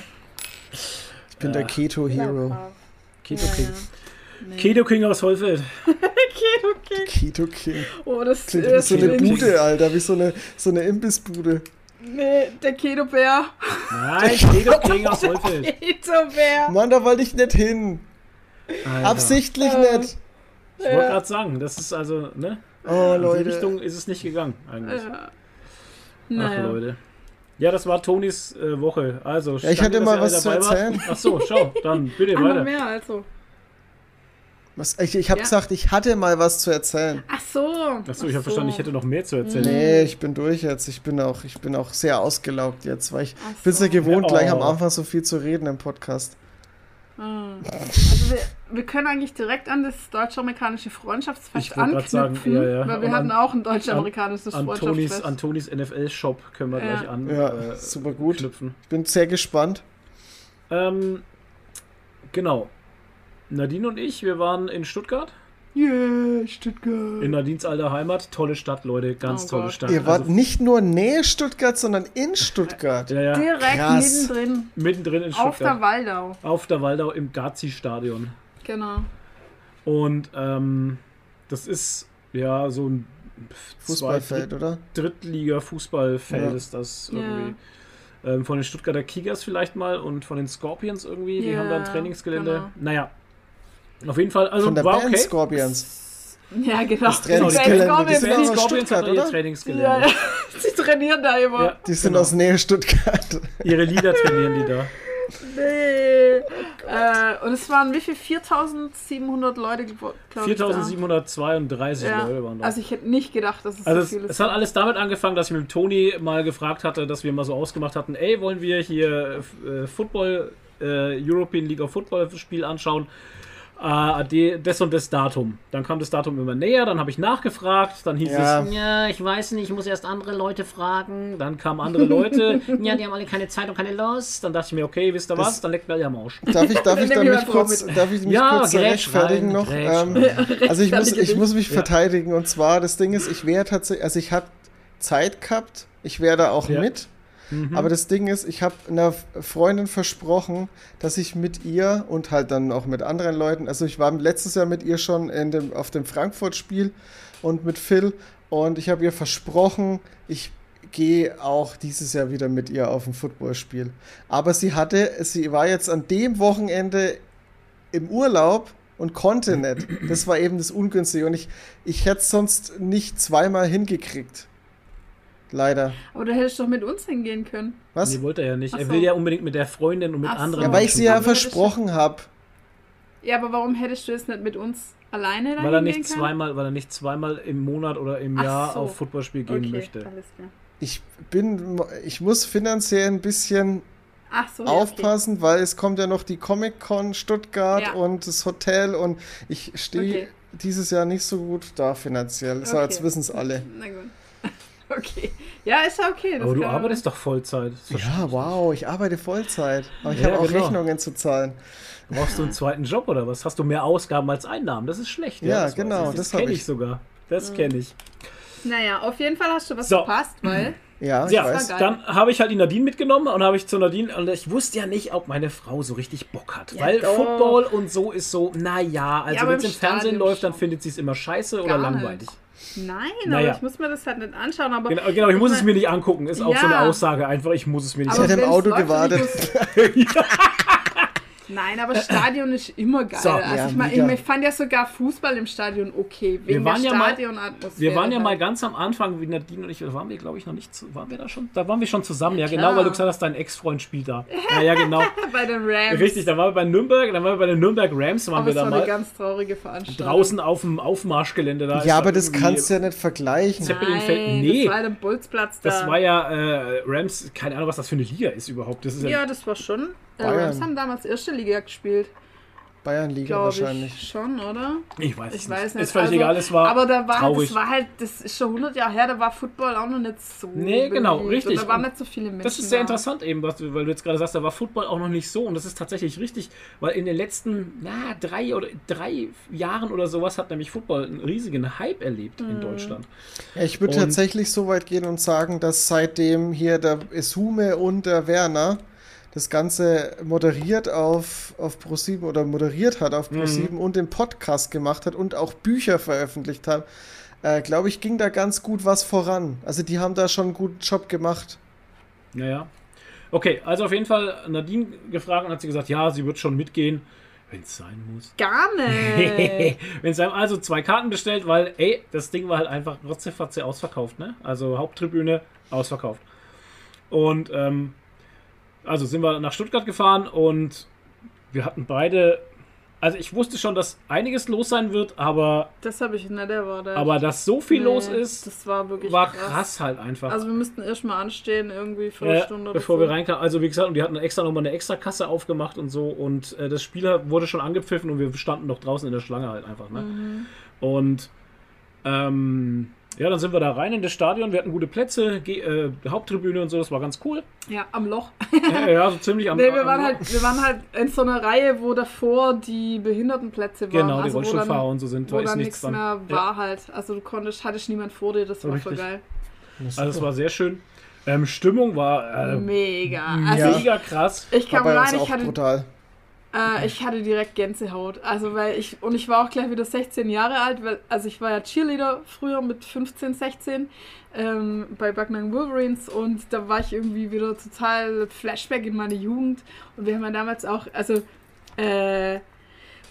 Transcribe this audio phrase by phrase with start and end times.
[0.72, 1.52] Ich bin Ja.
[1.54, 2.56] der Keto Hero.
[3.24, 3.64] Keto King.
[3.66, 3.70] ja.
[4.48, 4.56] Nee.
[4.56, 5.62] Keto King aus Holfeld.
[5.84, 7.06] Keto King.
[7.06, 7.84] Keto King.
[8.04, 11.60] Oh, das Klingt wie so eine Bude, Alter, wie so eine, so eine Imbissbude.
[12.04, 13.44] Nee, der Keto Bär.
[13.90, 15.80] Nein, Keto King aus Holfeld.
[15.80, 16.70] Keto Bär.
[16.70, 18.00] Mann, da wollte ich nicht hin.
[18.84, 19.08] Alter.
[19.08, 20.16] Absichtlich Äh, nicht.
[20.78, 22.58] Ich wollte gerade sagen, das ist also, ne?
[22.84, 23.46] Oh, In die Leute.
[23.46, 25.02] Richtung ist es nicht gegangen, eigentlich.
[25.02, 25.10] Ja.
[25.28, 25.30] Ach,
[26.28, 26.66] Naja.
[26.66, 26.96] Leute.
[27.58, 29.20] Ja, das war Tonis äh, Woche.
[29.22, 31.00] Also, Ja, ich hatte mal was zu erzählen.
[31.08, 32.64] Ach so, schau, dann bitte weiter.
[32.64, 33.24] mehr, also.
[34.74, 35.44] Was, ich ich habe Ja.
[35.44, 37.22] gesagt, ich hatte mal was zu erzählen.
[37.28, 38.00] Ach so.
[38.08, 39.64] Ach so, ich habe verstanden, ich hätte noch mehr zu erzählen.
[39.66, 40.88] Nee, ich bin durch jetzt.
[40.88, 43.84] Ich bin auch, ich bin auch sehr ausgelaugt jetzt, weil ich Ach bin es so.
[43.84, 44.56] ja gewohnt, Ja, gleich oh.
[44.56, 46.36] am Anfang so viel zu reden im Podcast.
[47.18, 47.56] Ah.
[47.70, 48.38] Also wir,
[48.70, 52.88] wir können eigentlich direkt an das deutsch-amerikanische Freundschaftsfest Ich wollte grad sagen, anknüpfen, ja, ja.
[52.88, 55.24] weil wir Und hatten an- auch ein deutsch-amerikanisches An Freundschaftsfest.
[55.26, 56.96] an Tonis NFL-Shop können wir Ja.
[56.96, 58.38] gleich an Ja, äh, super gut.
[58.38, 58.74] knüpfen.
[58.84, 59.82] Ich bin sehr gespannt.
[60.70, 61.22] Ähm,
[62.32, 62.70] genau.
[63.52, 65.32] Nadine und ich, wir waren in Stuttgart,
[65.74, 67.22] Yeah, Stuttgart.
[67.22, 68.30] in Nadines alter Heimat.
[68.30, 69.72] Tolle Stadt, Leute, ganz Oh tolle Gott.
[69.72, 69.90] Stadt.
[69.90, 73.10] Ihr wart Also, nicht nur Nähe Stuttgart, sondern in Stuttgart.
[73.10, 74.28] ja, ja, Direkt krass.
[74.28, 74.64] mittendrin.
[74.76, 75.80] mittendrin in Auf der Stuttgart.
[75.80, 76.36] Waldau.
[76.42, 78.28] Auf der Waldau im Gazi-Stadion.
[78.64, 78.96] Genau.
[79.86, 80.98] Und ähm,
[81.48, 83.06] das ist ja so ein
[83.80, 84.78] Fußballfeld, oder?
[84.94, 86.56] Drittliga-Fußballfeld Ja.
[86.56, 87.18] ist das Ja.
[87.20, 87.54] irgendwie.
[88.24, 91.40] Ähm, von den Stuttgarter Kickers vielleicht mal und von den Scorpions irgendwie.
[91.40, 92.50] Die Ja, haben da ein Trainingsgelände.
[92.52, 92.70] genau.
[92.76, 93.10] Naja.
[94.06, 95.18] Auf jeden Fall, also Von der war Band okay.
[95.18, 95.98] Scorpions.
[96.62, 97.06] Ja, genau.
[97.06, 99.30] Das Genau, die Trainingsgelände, Scorpions, die sind aus Stuttgart, oder?
[99.30, 99.84] Trainingsgelände.
[99.84, 100.06] ja, ja.
[100.58, 101.64] Sie trainieren da immer.
[101.64, 102.20] Ja, Die sind genau.
[102.20, 103.40] aus Nähe Stuttgart.
[103.64, 104.84] Ihre Lieder trainieren die da.
[105.56, 106.42] Nee.
[106.86, 108.14] Äh, und es waren wie viel?
[108.14, 110.42] 4700 Leute, glaube ich.
[110.42, 112.22] 4732 da.
[112.22, 112.44] Leute Ja.
[112.44, 112.64] waren da.
[112.66, 114.96] Also ich hätte nicht gedacht, dass es Also so es, viele es hat alles damit
[114.96, 118.14] angefangen, dass ich mit dem Toni mal gefragt hatte, dass wir mal so ausgemacht hatten,
[118.14, 123.06] ey, wollen wir hier äh, Football, äh, European League of Football Spiel anschauen?
[123.84, 125.58] Äh, die, das und das Datum.
[125.72, 128.62] Dann kam das Datum immer näher, dann habe ich nachgefragt, dann hieß Ja.
[128.62, 131.36] es, ja, ich weiß nicht, ich muss erst andere Leute fragen.
[131.38, 134.44] Dann kamen andere Leute, ja, die haben alle keine Zeit und keine Lust.
[134.44, 136.40] Dann dachte ich mir, okay, wisst ihr Das- was, dann leckt mir ja am Arsch.
[136.44, 137.96] Darf ich, darf ich da mich kurz, mit.
[137.96, 139.70] darf ich mich Ja, kurz rechtfertigen rein, noch?
[139.72, 140.24] Ähm,
[140.68, 141.74] also ich muss, ich muss mich Ja.
[141.74, 144.46] verteidigen und zwar das Ding ist, ich wäre tatsächlich, also ich habe
[145.00, 146.80] Zeit gehabt, ich wäre da auch Ja.
[146.80, 147.08] mit,
[147.52, 147.76] Mhm.
[147.76, 152.50] aber das Ding ist, ich habe einer Freundin versprochen, dass ich mit ihr und halt
[152.50, 155.90] dann auch mit anderen Leuten, also ich war letztes Jahr mit ihr schon dem, auf
[155.90, 156.92] dem Frankfurt-Spiel
[157.42, 158.14] und mit Phil
[158.48, 160.50] und ich habe ihr versprochen, ich
[160.92, 163.90] gehe auch dieses Jahr wieder mit ihr auf ein Footballspiel.
[164.28, 167.16] Aber sie hatte, sie war jetzt an dem Wochenende
[167.92, 169.86] im Urlaub und konnte nicht.
[170.08, 171.48] Das war eben das Ungünstige und ich,
[171.84, 174.46] ich hätte sonst nicht zweimal hingekriegt.
[175.52, 175.92] Leider.
[176.14, 177.74] Aber du hättest doch mit uns hingehen können.
[177.94, 178.10] Was?
[178.14, 178.74] Nee, wollte er ja nicht.
[178.74, 178.92] Ach Er so.
[178.92, 180.42] will ja unbedingt mit der Freundin und mit Ach so.
[180.44, 182.16] anderen Ja, weil ich sie ja versprochen habe.
[183.22, 186.04] Ja, aber warum hättest du jetzt nicht mit uns alleine dahin Weil er nicht können?
[186.06, 188.80] zweimal, weil er nicht zweimal im Monat oder im Ach Jahr so.
[188.80, 189.98] auf Footballspiel gehen okay, möchte.
[190.00, 190.48] Alles klar.
[190.80, 191.00] Ich
[191.30, 193.82] bin, ich muss finanziell ein bisschen
[194.32, 197.92] Ach so, ja, aufpassen, weil es kommt ja noch die Comic-Con Stuttgart Ja.
[197.92, 200.28] und das Hotel und ich stehe Okay.
[200.52, 202.64] dieses Jahr nicht so gut da finanziell.
[202.66, 202.84] So, Okay.
[202.84, 203.56] jetzt wissen es alle.
[203.56, 203.64] Okay.
[203.78, 204.10] Na gut.
[204.96, 205.30] Okay.
[205.64, 206.32] Ja, ist ja okay.
[206.38, 207.72] das Aber du arbeitest doch Vollzeit.
[207.90, 209.84] Das Ja, wow, ich arbeite Vollzeit.
[210.02, 210.58] Aber ich Ja, habe auch genau.
[210.60, 211.52] Rechnungen zu zahlen.
[212.10, 213.44] Brauchst du einen zweiten Job oder was?
[213.44, 214.86] Hast du mehr Ausgaben als Einnahmen?
[214.86, 215.42] Das ist schlecht.
[215.42, 216.64] Ja, das weiß genau, das Das kenne ich ich.
[216.64, 217.00] sogar.
[217.30, 217.94] Das kenne ich.
[218.64, 219.98] Naja, auf jeden Fall hast du was So.
[219.98, 220.74] verpasst, weil.
[221.00, 221.66] Ja, ich Ja, weiß.
[221.78, 224.78] dann habe ich halt die Nadine mitgenommen und habe ich zu Nadine und ich wusste
[224.78, 227.16] ja nicht, ob meine Frau so richtig Bock hat, Ja, weil doch.
[227.16, 230.80] Football und so ist so, naja, also aber wenn es im Fernsehen läuft, dann findet
[230.82, 232.28] sie es immer scheiße oder langweilig.
[232.76, 233.48] Nein, Naja.
[233.48, 234.72] aber ich muss mir das halt nicht anschauen.
[234.72, 236.88] Aber Genau, genau, ich muss es mein- mir nicht angucken, ist auch so eine Ja.
[236.88, 239.20] Aussage einfach, ich muss es mir nicht Sie hat im wenn's Auto gewartet.
[239.94, 240.24] ich muss-
[241.54, 243.20] Nein, aber Stadion ist immer geil.
[243.22, 243.30] So.
[243.30, 246.92] also Ja, ich, mein, ich fand ja sogar Fußball im Stadion okay, wegen waren der
[246.92, 247.80] ja mal- Stadionatmosphäre.
[247.80, 250.38] Wir waren ja mal ganz am Anfang, wie Nadine und ich, da waren wir, glaube
[250.38, 251.50] ich, noch nicht, zu, waren wir da schon?
[251.54, 254.08] Da waren wir schon zusammen, ja, Ja, genau, weil du gesagt hast, dein Ex-Freund spielt
[254.08, 254.24] da.
[254.54, 255.02] Ja, ja, genau.
[255.32, 256.00] bei den Rams.
[256.00, 258.46] Richtig, da waren wir bei Nürnberg, da waren wir bei den Nürnberg Rams, waren aber
[258.46, 260.06] wir da war eine mal ganz traurige Veranstaltung.
[260.06, 261.78] draußen auf dem Aufmarschgelände da.
[261.78, 263.66] ist Ja, da aber das kannst du ja nicht vergleichen.
[263.66, 264.64] Zeppelinfeld- nee.
[264.64, 265.68] das war der Bolzplatz da.
[265.70, 268.84] Das war ja äh, Rams, keine Ahnung, was das für eine Liga ist überhaupt.
[268.84, 269.88] Das ist ja, ja, das war schon.
[270.22, 270.44] Äh, Bayern.
[270.46, 272.08] Rams haben damals erste Liga gespielt,
[272.84, 273.94] Bayernliga wahrscheinlich.
[273.94, 274.78] ich schon, oder?
[274.98, 275.74] ich weiß Ich es weiß nicht.
[275.76, 275.82] nicht.
[275.84, 277.48] Ist völlig Also, egal, es war aber da war, traurig.
[277.48, 280.20] das war halt, das ist schon 100 Jahre her, da war Football auch noch nicht
[280.20, 280.50] so.
[280.52, 281.58] Nee, genau, richtig.
[281.60, 282.42] Und da waren Und nicht so viele Menschen.
[282.42, 282.80] Das ist sehr da.
[282.80, 285.44] interessant eben, was weil du jetzt gerade sagst, da war Football auch noch nicht so
[285.44, 286.50] und das ist tatsächlich richtig,
[286.80, 291.20] weil in den letzten na, drei oder drei Jahren oder sowas hat nämlich Football einen
[291.20, 292.50] riesigen Hype erlebt Mhm.
[292.50, 293.06] in Deutschland.
[293.54, 298.06] Ja, ich würde tatsächlich so weit gehen und sagen, dass seitdem hier der Isume und
[298.06, 298.78] der Werner
[299.34, 305.06] das Ganze moderiert auf, auf Pro7 oder moderiert hat auf Pro7 und den Podcast gemacht
[305.06, 306.86] hat und auch Bücher veröffentlicht hat,
[307.42, 309.56] äh, glaube ich, ging da ganz gut was voran.
[309.64, 311.58] Also die haben da schon einen guten Job gemacht.
[312.34, 312.66] Naja.
[313.30, 316.54] Okay, also auf jeden Fall Nadine gefragt und hat sie gesagt, ja, sie wird schon
[316.54, 317.00] mitgehen,
[317.50, 318.34] wenn es sein muss.
[318.36, 319.78] Gar nicht.
[320.02, 323.64] wenn es sein also zwei Karten bestellt, weil, ey, das Ding war halt einfach rotzefatze
[323.64, 324.34] ausverkauft, ne?
[324.42, 326.20] Also Haupttribüne ausverkauft.
[327.08, 327.94] Und ähm,
[328.84, 330.86] also sind wir nach Stuttgart gefahren und
[331.52, 332.40] wir hatten beide,
[333.00, 336.96] also ich wusste schon, dass einiges los sein wird, aber, das habe ich nicht erwartet.
[336.96, 340.30] aber dass so viel Nee, los ist, Das war wirklich war krass halt einfach.
[340.32, 343.00] Also wir müssten erstmal anstehen, irgendwie für Äh, eine Stunde oder bevor so.
[343.02, 343.40] wir reinkamen.
[343.42, 346.06] Also wie gesagt, und die hatten extra nochmal eine extra Kasse aufgemacht und so.
[346.08, 349.48] Und äh, das Spiel wurde schon angepfiffen und wir standen noch draußen in der Schlange
[349.48, 349.90] halt einfach.
[349.90, 350.00] Ne?
[350.02, 350.46] Mhm.
[350.80, 351.28] Und
[352.04, 354.52] ähm, ja, dann sind wir da rein in das Stadion.
[354.52, 356.78] Wir hatten gute Plätze, Ge äh, Haupttribüne und so.
[356.78, 357.42] Das war ganz cool.
[357.68, 358.30] Ja, am Loch.
[358.72, 361.22] ja, ja, so ziemlich am Nee, wir am- waren halt, wir waren halt in so
[361.22, 364.00] einer Reihe, wo davor die Behindertenplätze waren.
[364.06, 365.30] Genau, die also wo Rollstuhlfahrer dann, und so sind.
[365.30, 366.18] Wo Da ist dann nichts nichts dran.
[366.28, 366.80] mehr war halt.
[366.92, 368.98] Also du konntest, hattest niemand vor dir, das war voll Richtig.
[368.98, 369.20] geil.
[369.96, 370.80] Also es war sehr schön.
[371.26, 373.24] Ähm, Stimmung war äh, Mega.
[373.48, 373.78] Also Ja.
[373.78, 374.48] mega krass.
[374.50, 375.84] ich, kam rein, auch ich hatte, brutal.
[376.54, 378.22] Äh, ich hatte direkt Gänsehaut.
[378.22, 381.40] Also weil ich, und ich war auch gleich wieder 16 Jahre alt, weil, also ich
[381.40, 383.88] war ja Cheerleader früher mit 15, 16
[384.34, 389.60] ähm, bei Backnang Wolverines und da war ich irgendwie wieder total Flashback in meine Jugend.
[389.96, 391.22] Und wir haben ja damals auch, also
[391.76, 392.40] äh,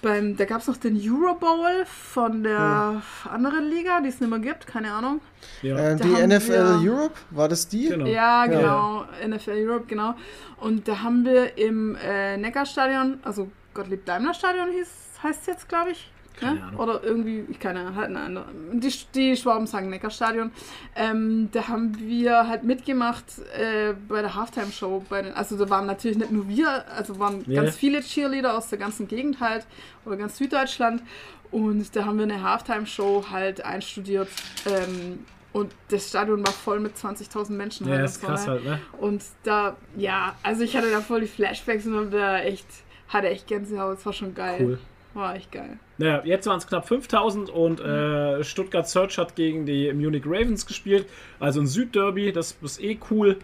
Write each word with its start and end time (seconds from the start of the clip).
beim, 0.01 0.35
da 0.37 0.45
gab 0.45 0.61
es 0.61 0.67
noch 0.67 0.77
den 0.77 0.95
Euro 0.97 1.35
Bowl 1.35 1.85
von 1.85 2.43
der 2.43 3.01
anderen 3.29 3.69
Liga, 3.69 4.01
die 4.01 4.09
es 4.09 4.19
nicht 4.19 4.29
mehr 4.29 4.39
gibt, 4.39 4.67
keine 4.67 4.91
Ahnung. 4.93 5.21
Ja. 5.61 5.77
Äh, 5.77 5.95
die 5.95 6.09
NFL 6.27 6.81
wir- 6.83 6.91
Europe, 6.91 7.15
war 7.29 7.47
das 7.49 7.67
die? 7.67 7.87
Genau. 7.89 8.05
Ja, 8.05 8.45
genau, 8.45 9.05
NFL 9.25 9.51
Europe, 9.67 9.85
genau. 9.87 10.15
Und 10.59 10.87
da 10.87 11.01
haben 11.01 11.25
wir 11.25 11.57
im 11.57 11.95
äh, 11.95 12.37
Neckarstadion, 12.37 13.19
also 13.23 13.49
Gottlieb 13.73 14.05
Daimler 14.05 14.33
Stadion 14.33 14.69
hieß, 14.71 14.89
heißt 15.23 15.41
es 15.41 15.47
jetzt, 15.47 15.69
glaube 15.69 15.91
ich. 15.91 16.11
Keine 16.41 16.55
ne? 16.55 16.63
Ahnung. 16.63 16.79
Oder 16.79 17.03
irgendwie, 17.03 17.45
ich 17.49 17.59
keine 17.59 17.81
Ahnung, 17.81 17.95
halt 17.95 18.09
eine 18.09 18.19
andere. 18.19 18.45
Die, 18.73 18.93
die 19.15 19.37
Schwaben 19.37 19.67
sagen 19.67 19.89
Neckarstadion. 19.89 20.51
Ähm, 20.95 21.49
da 21.51 21.67
haben 21.67 21.97
wir 21.99 22.47
halt 22.47 22.63
mitgemacht 22.63 23.25
äh, 23.57 23.93
bei 24.07 24.21
der 24.21 24.35
Halftime-Show. 24.35 25.03
Also 25.35 25.57
da 25.57 25.69
waren 25.69 25.85
natürlich 25.85 26.17
nicht 26.17 26.31
nur 26.31 26.47
wir, 26.47 26.85
also 26.95 27.19
waren 27.19 27.43
Ja. 27.47 27.63
ganz 27.63 27.75
viele 27.75 28.01
Cheerleader 28.01 28.57
aus 28.57 28.69
der 28.69 28.79
ganzen 28.79 29.07
Gegend 29.07 29.39
halt, 29.39 29.65
oder 30.05 30.17
ganz 30.17 30.37
Süddeutschland. 30.37 31.03
Und 31.51 31.95
da 31.95 32.05
haben 32.05 32.17
wir 32.17 32.23
eine 32.23 32.41
Halftime-Show 32.41 33.25
halt 33.29 33.63
einstudiert. 33.63 34.29
Ähm, 34.65 35.25
und 35.53 35.73
das 35.89 36.07
Stadion 36.07 36.45
war 36.45 36.53
voll 36.53 36.79
mit 36.79 36.95
20.000 36.95 37.51
Menschen. 37.51 37.87
Ja, 37.87 37.95
halt 37.95 38.05
ist 38.05 38.21
krass 38.21 38.45
ne? 38.45 38.51
halt, 38.53 38.63
ne? 38.63 38.79
Und 38.99 39.21
da, 39.43 39.75
ja, 39.97 40.35
also 40.43 40.63
ich 40.63 40.77
hatte 40.77 40.89
da 40.89 41.01
voll 41.01 41.21
die 41.21 41.27
Flashbacks 41.27 41.85
und 41.85 42.11
da 42.11 42.39
echt, 42.39 42.65
hatte 43.09 43.27
echt 43.27 43.47
Gänsehaut. 43.47 43.97
Es 43.97 44.05
war 44.05 44.13
schon 44.13 44.33
geil. 44.33 44.59
Cool. 44.61 44.79
War 45.13 45.35
echt 45.35 45.51
geil. 45.51 45.77
Naja, 45.97 46.21
jetzt 46.23 46.47
waren 46.47 46.57
es 46.57 46.67
knapp 46.67 46.87
5000 46.87 47.49
und 47.49 47.79
äh, 47.81 48.43
Stuttgart 48.43 48.87
Search 48.87 49.17
hat 49.17 49.35
gegen 49.35 49.65
die 49.65 49.91
Munich 49.93 50.23
Ravens 50.25 50.65
gespielt. 50.65 51.05
Also 51.39 51.59
ein 51.59 51.67
Südderby, 51.67 52.31
das 52.31 52.57
ist 52.61 52.81
eh 52.81 52.97
cool, 53.09 53.37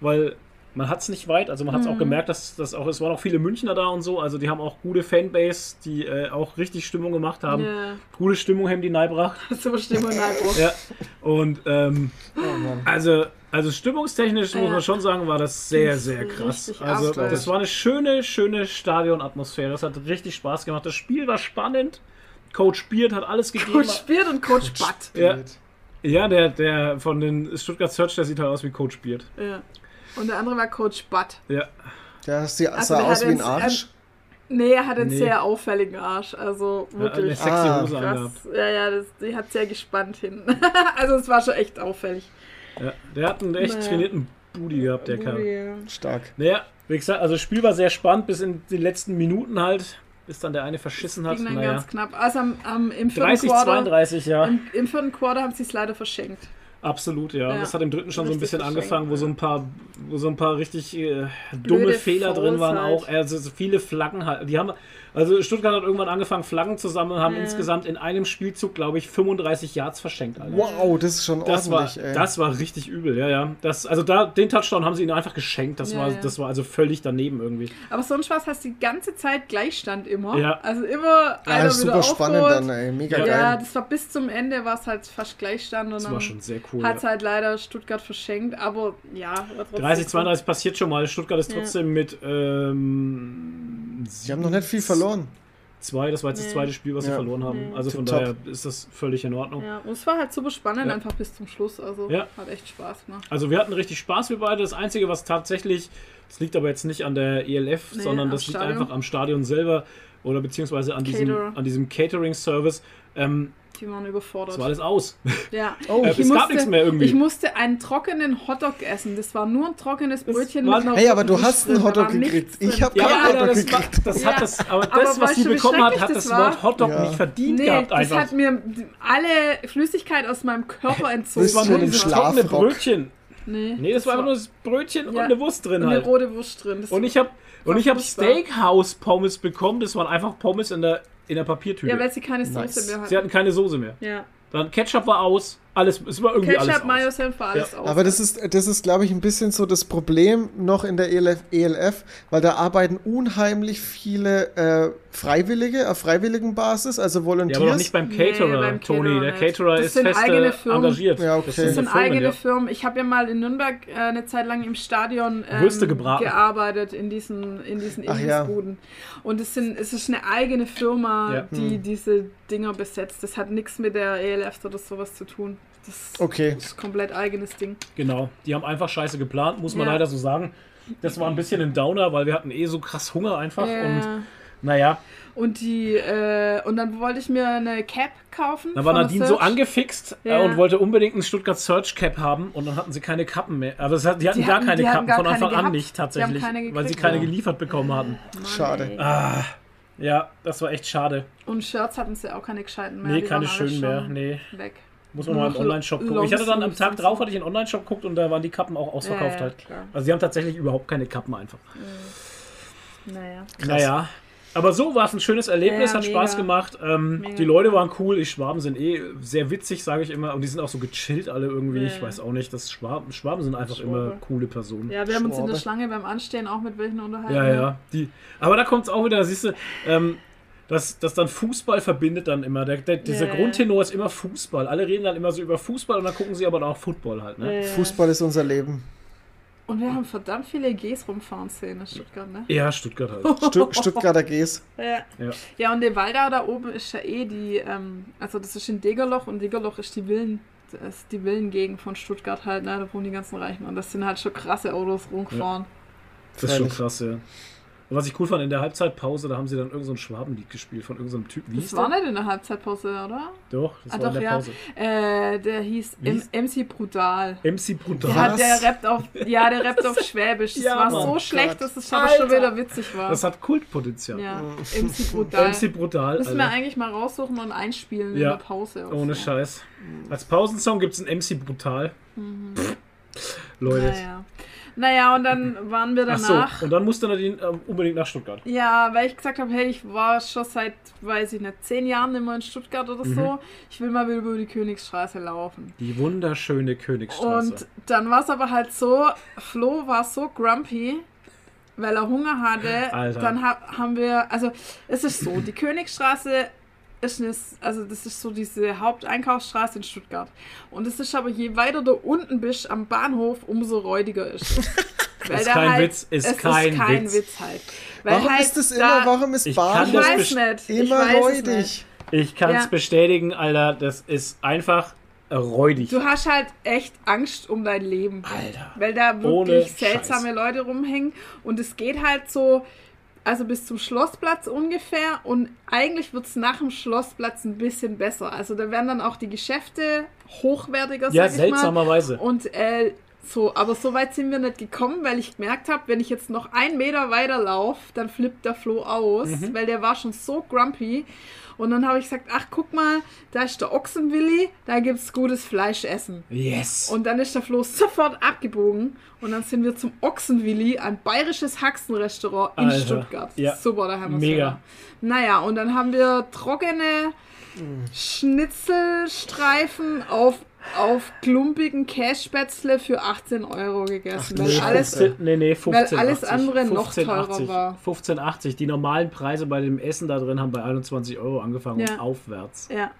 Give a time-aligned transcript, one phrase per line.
[0.00, 0.36] weil
[0.74, 1.50] man hat es nicht weit.
[1.50, 3.86] Also man hat es auch gemerkt, dass das auch, es waren auch viele Münchner da
[3.86, 4.20] und so.
[4.20, 7.64] Also die haben auch gute Fanbase, die äh, auch richtig Stimmung gemacht haben.
[7.64, 9.38] Ja, Gute Stimmung haben die neibracht.
[9.50, 10.60] so Stimmung in Alpro.
[10.60, 10.72] Ja.
[11.20, 12.40] Und ähm, Oh
[12.84, 14.70] also, also stimmungstechnisch muss Ja.
[14.70, 16.74] man schon sagen, war das sehr, sehr krass.
[16.80, 17.30] Also abgeil.
[17.30, 19.70] das war eine schöne, schöne Stadionatmosphäre.
[19.70, 20.84] Das hat richtig Spaß gemacht.
[20.86, 22.00] Das Spiel war spannend.
[22.52, 23.72] Coach Beard hat alles gegeben.
[23.72, 25.20] Coach Spiert und Coach Butt.
[25.20, 25.38] Ja,
[26.02, 29.24] ja der, der von den Stuttgart Search, der sieht halt aus wie Coach Beard.
[29.36, 29.60] Ja.
[30.16, 31.38] Und der andere war Coach Butt.
[31.48, 31.64] Ja.
[32.26, 33.86] Der sah Also sah der aus wie ein Arsch.
[34.48, 35.16] Nee, er hat einen Nee.
[35.18, 36.34] sehr auffälligen Arsch.
[36.34, 37.38] Also Er hat eine wirklich.
[37.38, 38.18] sexy Ah, Hose angehabt.
[38.18, 38.48] krass.
[38.54, 40.42] Ja, ja, das, die hat sehr gespannt hin.
[40.96, 42.28] also es war schon echt auffällig.
[42.80, 43.86] Ja, der hat einen echt Naja.
[43.88, 45.34] trainierten Booty gehabt, der Kerl.
[45.76, 45.90] Booty.
[45.90, 46.22] Stark.
[46.36, 49.98] Naja, wie gesagt, also das Spiel war sehr spannend bis in die letzten Minuten halt,
[50.26, 51.36] bis dann der eine verschissen hat.
[51.36, 51.72] Ging dann Naja.
[51.72, 52.10] ganz knapp.
[52.18, 54.44] Also am, am, im vierten 30, Quarter, 32, ja.
[54.44, 56.48] im, im vierten Quarter haben sie es leider verschenkt.
[56.84, 57.48] Absolut, ja.
[57.48, 57.60] Ja.
[57.60, 59.66] Das hat im dritten schon so ein Richtig bisschen angefangen, wo so ein paar,
[60.10, 62.94] wo so ein paar richtig äh, dumme Fehler drin Fouls waren halt.
[62.94, 63.08] auch.
[63.08, 64.50] Also so viele Flaggen halt.
[64.50, 64.72] Die haben,
[65.14, 67.42] also Stuttgart hat irgendwann angefangen, Flaggen zu sammeln und haben Ja.
[67.42, 70.40] insgesamt in einem Spielzug, glaube ich, 35 Yards verschenkt.
[70.40, 70.56] Alter.
[70.56, 72.14] Wow, das ist schon Das war, ordentlich, ey.
[72.14, 73.50] das war richtig übel, ja, ja.
[73.62, 75.78] Das, also da, den Touchdown haben sie ihnen einfach geschenkt.
[75.80, 76.18] Das, Ja, war, ja.
[76.20, 77.70] das war also völlig daneben irgendwie.
[77.90, 80.36] Aber sonst was hast du die ganze Zeit Gleichstand immer.
[80.36, 80.58] Ja.
[80.62, 82.68] Also immer ja, einer das ist wieder super spannend aufgeholt.
[82.68, 82.92] dann, ey.
[82.92, 83.26] Mega Ja.
[83.26, 83.58] Ja, geil.
[83.60, 86.58] das war bis zum Ende war es halt fast Gleichstand und Das war schon sehr
[86.72, 86.82] cool.
[86.84, 87.10] hat es Ja.
[87.10, 91.06] halt leider Stuttgart verschenkt, aber ja, war trotzdem 30, 32 passiert schon mal.
[91.06, 91.58] Stuttgart ist Ja.
[91.60, 95.28] trotzdem mit ähm, Die haben noch nicht viel verloren.
[95.80, 96.52] Zwei, das war jetzt das Nee.
[96.54, 97.16] zweite Spiel, was sie Ja.
[97.16, 97.68] verloren haben.
[97.70, 97.76] Nee.
[97.76, 98.36] Also von Tipptopp.
[98.38, 99.62] daher ist das völlig in Ordnung.
[99.62, 100.94] Ja, und es war halt super spannend, Ja.
[100.94, 101.78] einfach bis zum Schluss.
[101.78, 102.26] Also Ja.
[102.38, 103.26] hat echt Spaß gemacht.
[103.28, 104.62] Also wir hatten richtig Spaß, wir beide.
[104.62, 105.90] Das Einzige, was tatsächlich,
[106.28, 108.80] das liegt aber jetzt nicht an der ELF, Nee, sondern das liegt Stadion.
[108.80, 109.84] einfach am Stadion selber
[110.22, 111.52] oder beziehungsweise an diesem, Caterer.
[111.54, 112.82] an diesem Catering-Service.
[113.14, 114.50] Ähm, Die waren überfordert.
[114.54, 115.16] das war alles aus.
[115.50, 115.76] ja.
[115.88, 117.04] Oh, Äh, Ich es gab musste- nichts mehr irgendwie.
[117.06, 119.16] Ich musste einen trockenen Hotdog essen.
[119.16, 122.06] Das war nur ein trockenes Brötchen war- mit einer Hey, aber du hast einen Hotdog
[122.06, 122.56] war gekriegt.
[122.60, 124.06] Ich hab Ja, keinen Alter, Hotdog das, war, gekriegt.
[124.06, 124.32] das Ja.
[124.32, 126.38] hat das, aber Aber das, was weißt sie bekommen hat, hat das das war?
[126.50, 127.00] Wort Hotdog Ja.
[127.02, 128.16] nicht verdient Nee, gehabt das einfach.
[128.20, 128.62] hat mir
[129.00, 131.46] alle Flüssigkeit aus meinem Körper entzogen.
[131.46, 132.44] Das war nur dieses trockene?
[132.44, 133.10] Brötchen.
[133.46, 135.24] Nee, Nee, das war einfach nur das Brötchen und Ja.
[135.24, 136.06] eine Wurst drin und eine halt.
[136.06, 136.78] rote Wurst drin.
[136.80, 137.28] Das Und ich habe
[137.64, 138.24] und war ich habe furchtbar.
[138.24, 139.80] Steakhouse Pommes bekommen.
[139.80, 141.92] Das waren einfach Pommes in der in der Papiertüte.
[141.92, 142.86] ja, weil sie keine Soße Nice.
[142.86, 143.06] mehr hatten.
[143.08, 143.96] Sie hatten keine Soße mehr.
[144.00, 144.24] ja.
[144.50, 146.86] Dann Ketchup war aus, alles, es war irgendwie alles Ketchup, aus.
[146.86, 147.88] Mayo, Senf war alles aus.
[147.88, 151.10] Aber das ist, das ist glaube ich, ein bisschen so das Problem noch in der
[151.12, 157.60] ELF, ELF weil da arbeiten unheimlich viele äh, Freiwillige auf freiwilligen Basis, also Ja, Volunteers.
[157.60, 159.08] aber noch nicht beim Nee, Caterer, beim Toni.
[159.08, 159.32] Caterer Der.
[159.32, 160.84] Caterer Das ist sind fest eigene äh, Firmen.
[160.84, 161.18] engagiert.
[161.20, 161.44] Ja, okay.
[161.46, 162.32] Das Das sind sind so Firmen, eigene ja.
[162.32, 162.68] Firmen.
[162.68, 165.68] Ich habe ja mal in Nürnberg äh, eine Zeit lang im Stadion ähm,
[166.20, 168.40] gearbeitet, in diesen, in diesen Ach ja.
[168.42, 168.78] Imbissbuden.
[169.22, 171.48] Und es, sind, es ist eine eigene Firma, Ja.
[171.50, 173.22] die diese Dinger besetzt.
[173.22, 175.56] Das hat nichts mit der ELF oder sowas zu tun.
[175.86, 176.54] Das Okay.
[176.56, 177.76] ist komplett eigenes Ding.
[177.96, 179.92] Genau, die haben einfach scheiße geplant, muss man Ja.
[179.92, 180.52] leider so sagen.
[181.02, 183.66] Das war ein bisschen ein Downer, weil wir hatten eh so krass Hunger einfach.
[183.66, 183.82] Ja.
[183.84, 184.24] Und
[184.62, 184.98] naja,
[185.34, 188.70] Und die, äh, und dann wollte ich mir eine Cap kaufen.
[188.74, 190.40] da war Nadine so angefixt Ja.
[190.40, 193.58] äh, und wollte unbedingt einen Stuttgart Search Cap haben und dann hatten sie keine Kappen
[193.58, 193.74] mehr.
[193.78, 195.96] Aber das hat, die hatten Die gar hatten- keine Kappen gar von Anfang an nicht
[195.96, 197.00] tatsächlich, keine weil sie gekriegt.
[197.02, 197.22] keine Ja.
[197.22, 198.18] geliefert bekommen hatten.
[198.34, 198.90] Mann, Schade.
[198.98, 199.42] Ah,
[199.98, 201.24] ja, das war echt schade.
[201.46, 203.12] Und Shirts hatten sie auch keine gescheiten mehr.
[203.12, 204.00] Nee, die keine schönen mehr.
[204.02, 204.74] Nee, Weg.
[205.14, 206.24] Muss man mal im Online-Shop gucken.
[206.24, 208.50] Ich hatte dann am Tag drauf, hatte ich einen Online-Shop geguckt und da waren die
[208.50, 209.58] Kappen auch ausverkauft Ja, halt.
[209.58, 209.84] klar.
[209.92, 211.58] Also sie haben tatsächlich überhaupt keine Kappen einfach.
[213.06, 213.44] Naja.
[213.66, 214.08] Naja.
[214.56, 216.20] Aber so war es ein schönes Erlebnis, Ja, hat mega.
[216.20, 216.78] Spaß gemacht.
[216.80, 220.32] Ähm, die Leute waren cool, die Schwaben sind eh sehr witzig, sage ich immer.
[220.32, 221.80] Und die sind auch so gechillt alle irgendwie.
[221.80, 221.86] Ja.
[221.88, 223.88] Ich weiß auch nicht, das Schwaben, Schwaben sind einfach Schwabe.
[223.88, 224.92] immer coole Personen.
[224.92, 225.60] Ja, wir haben uns in der Schwabe.
[225.60, 227.34] Schlange beim Anstehen auch mit welchen unterhalten.
[227.34, 227.78] Ja, ja.
[227.92, 228.08] Die,
[228.38, 229.54] aber da kommt es auch wieder, siehst du,
[229.88, 230.18] ähm,
[230.68, 232.64] dass, dass dann Fußball verbindet dann immer.
[232.64, 233.38] Der, der, dieser Ja, ja.
[233.38, 234.66] Grundtenor ist immer Fußball.
[234.66, 237.22] Alle reden dann immer so über Fußball und dann gucken sie aber dann auch Football
[237.22, 237.38] halt.
[237.38, 237.54] Ne?
[237.54, 237.68] Ja, ja.
[237.68, 238.82] Fußball ist unser Leben.
[239.66, 242.44] Und wir haben verdammt viele Gs rumfahren sehen in Stuttgart, ne?
[242.48, 243.44] Ja, Stuttgart halt.
[243.44, 244.62] Stu Stuttgarter Gs.
[244.76, 244.84] Ja.
[245.18, 245.30] Ja.
[245.56, 248.80] Ja, und der Waldau da oben ist ja eh die, ähm, also das ist in
[248.82, 252.78] Degerloch und Degerloch ist die Villen, das ist die Villengegend von Stuttgart halt, ne?
[252.78, 255.64] Da wohnen die ganzen Reichen und das sind halt schon krasse Autos rumgefahren.
[256.34, 257.16] Das ist schon krass, ja.
[257.90, 259.96] Und was ich cool fand, in der Halbzeitpause, da haben sie dann irgendein so ein
[259.98, 261.44] Schwabenlied gespielt von irgendeinem Typ.
[261.48, 261.98] Wie Das war der?
[261.98, 263.30] nicht in der Halbzeitpause, oder?
[263.50, 264.30] Doch, das Ah, war doch, in der ja.
[264.36, 264.50] Pause.
[264.74, 265.96] Äh, der hieß
[266.32, 267.38] MC Brutal.
[267.42, 268.12] MC Brutal.
[268.12, 270.54] Der, hat, der rappt auf, ja, der rappt auf Schwäbisch.
[270.54, 271.02] Das Ja, war Mann.
[271.02, 271.60] so Oh schlecht, Gott.
[271.60, 273.10] dass es aber schon wieder witzig war.
[273.10, 274.18] Das hat Kultpotenzial.
[274.18, 275.48] ja, MC Brutal.
[275.50, 276.18] MC Brutal.
[276.18, 278.32] Müssen wir eigentlich mal raussuchen und einspielen Ja.
[278.32, 278.88] in der Pause.
[278.92, 279.24] Ohne so.
[279.24, 279.62] Scheiß.
[280.08, 281.92] Als Pausensong gibt es einen MC Brutal.
[282.56, 282.76] Pff.
[283.60, 283.86] Leute.
[283.88, 284.24] Naja.
[284.76, 286.58] Naja, und dann waren wir Ach danach.
[286.58, 288.40] so, und dann musste Nadine äh, unbedingt nach Stuttgart.
[288.44, 292.14] Ja, weil ich gesagt habe, hey, ich war schon seit, weiß ich nicht, zehn Jahren
[292.14, 293.14] immer in Stuttgart oder Mhm.
[293.14, 293.38] so.
[293.70, 295.72] Ich will mal wieder über die Königsstraße laufen.
[295.78, 297.52] Die wunderschöne Königsstraße.
[297.52, 299.06] Und dann war es aber halt so,
[299.38, 300.96] Flo war so grumpy,
[301.76, 302.92] weil er Hunger hatte.
[302.92, 303.20] Alter.
[303.20, 304.52] Dann ha haben wir, also
[304.88, 306.46] es ist so, die Königsstraße
[307.04, 310.28] ist eine, also das ist so diese Haupteinkaufsstraße in Stuttgart.
[310.70, 314.70] Und es ist aber, je weiter du unten bist am Bahnhof, umso räudiger ist es.
[315.28, 317.14] Weil Ist da kein halt, Witz, ist es kein ist kein Witz.
[317.14, 317.60] Witz halt.
[318.02, 321.46] Weil Warum halt ist das da- immer, warum ist Bahnhof immer räudig?
[321.46, 321.86] nicht.
[322.10, 322.68] Ich kann es Ja.
[322.70, 324.92] bestätigen, Alter, das ist einfach
[325.32, 325.88] räudig.
[325.88, 328.22] Du hast halt echt Angst um dein Leben.
[328.24, 328.72] Alter.
[328.76, 329.78] Weil da wirklich Scheiß.
[329.78, 331.14] seltsame Leute rumhängen.
[331.42, 332.66] Und es geht halt so,
[333.24, 335.20] also bis zum Schlossplatz ungefähr.
[335.24, 338.32] Und eigentlich wird es nach dem Schlossplatz ein bisschen besser.
[338.32, 340.04] Also da werden dann auch die Geschäfte
[340.42, 342.18] hochwertiger, Ja, sag seltsamerweise.
[342.18, 342.92] Und äh,
[343.26, 346.28] So, aber so weit sind wir nicht gekommen, weil ich gemerkt habe, wenn ich jetzt
[346.28, 349.54] noch einen Meter weiter laufe, dann flippt der Flo aus, Mhm.
[349.54, 351.06] weil der war schon so grumpy.
[351.56, 353.00] Und dann habe ich gesagt, ach guck mal,
[353.32, 356.24] da ist der Ochsenwilli, da gibt es gutes Fleischessen.
[356.30, 356.90] Yes.
[356.90, 361.60] Und dann ist der Flo sofort abgebogen und dann sind wir zum Ochsenwilli, ein bayerisches
[361.62, 363.30] Haxenrestaurant in Alter, Stuttgart.
[363.36, 363.56] ja.
[363.56, 364.60] Super, da haben wir Mega.
[365.00, 367.12] Naja, und dann haben wir trockene
[367.92, 370.38] Schnitzelstreifen auf,
[370.78, 374.36] auf klumpigen Kässpätzle für 18 Euro gegessen.
[374.38, 377.78] Ach, weil nee, alles, 15, nee, nee, 15, alles andere noch 15, teurer 80, war.
[377.84, 378.56] 15,80.
[378.56, 381.94] Die normalen Preise bei dem Essen da drin haben bei 21 Euro angefangen Ja.
[381.94, 382.68] und aufwärts.
[382.72, 382.90] ja.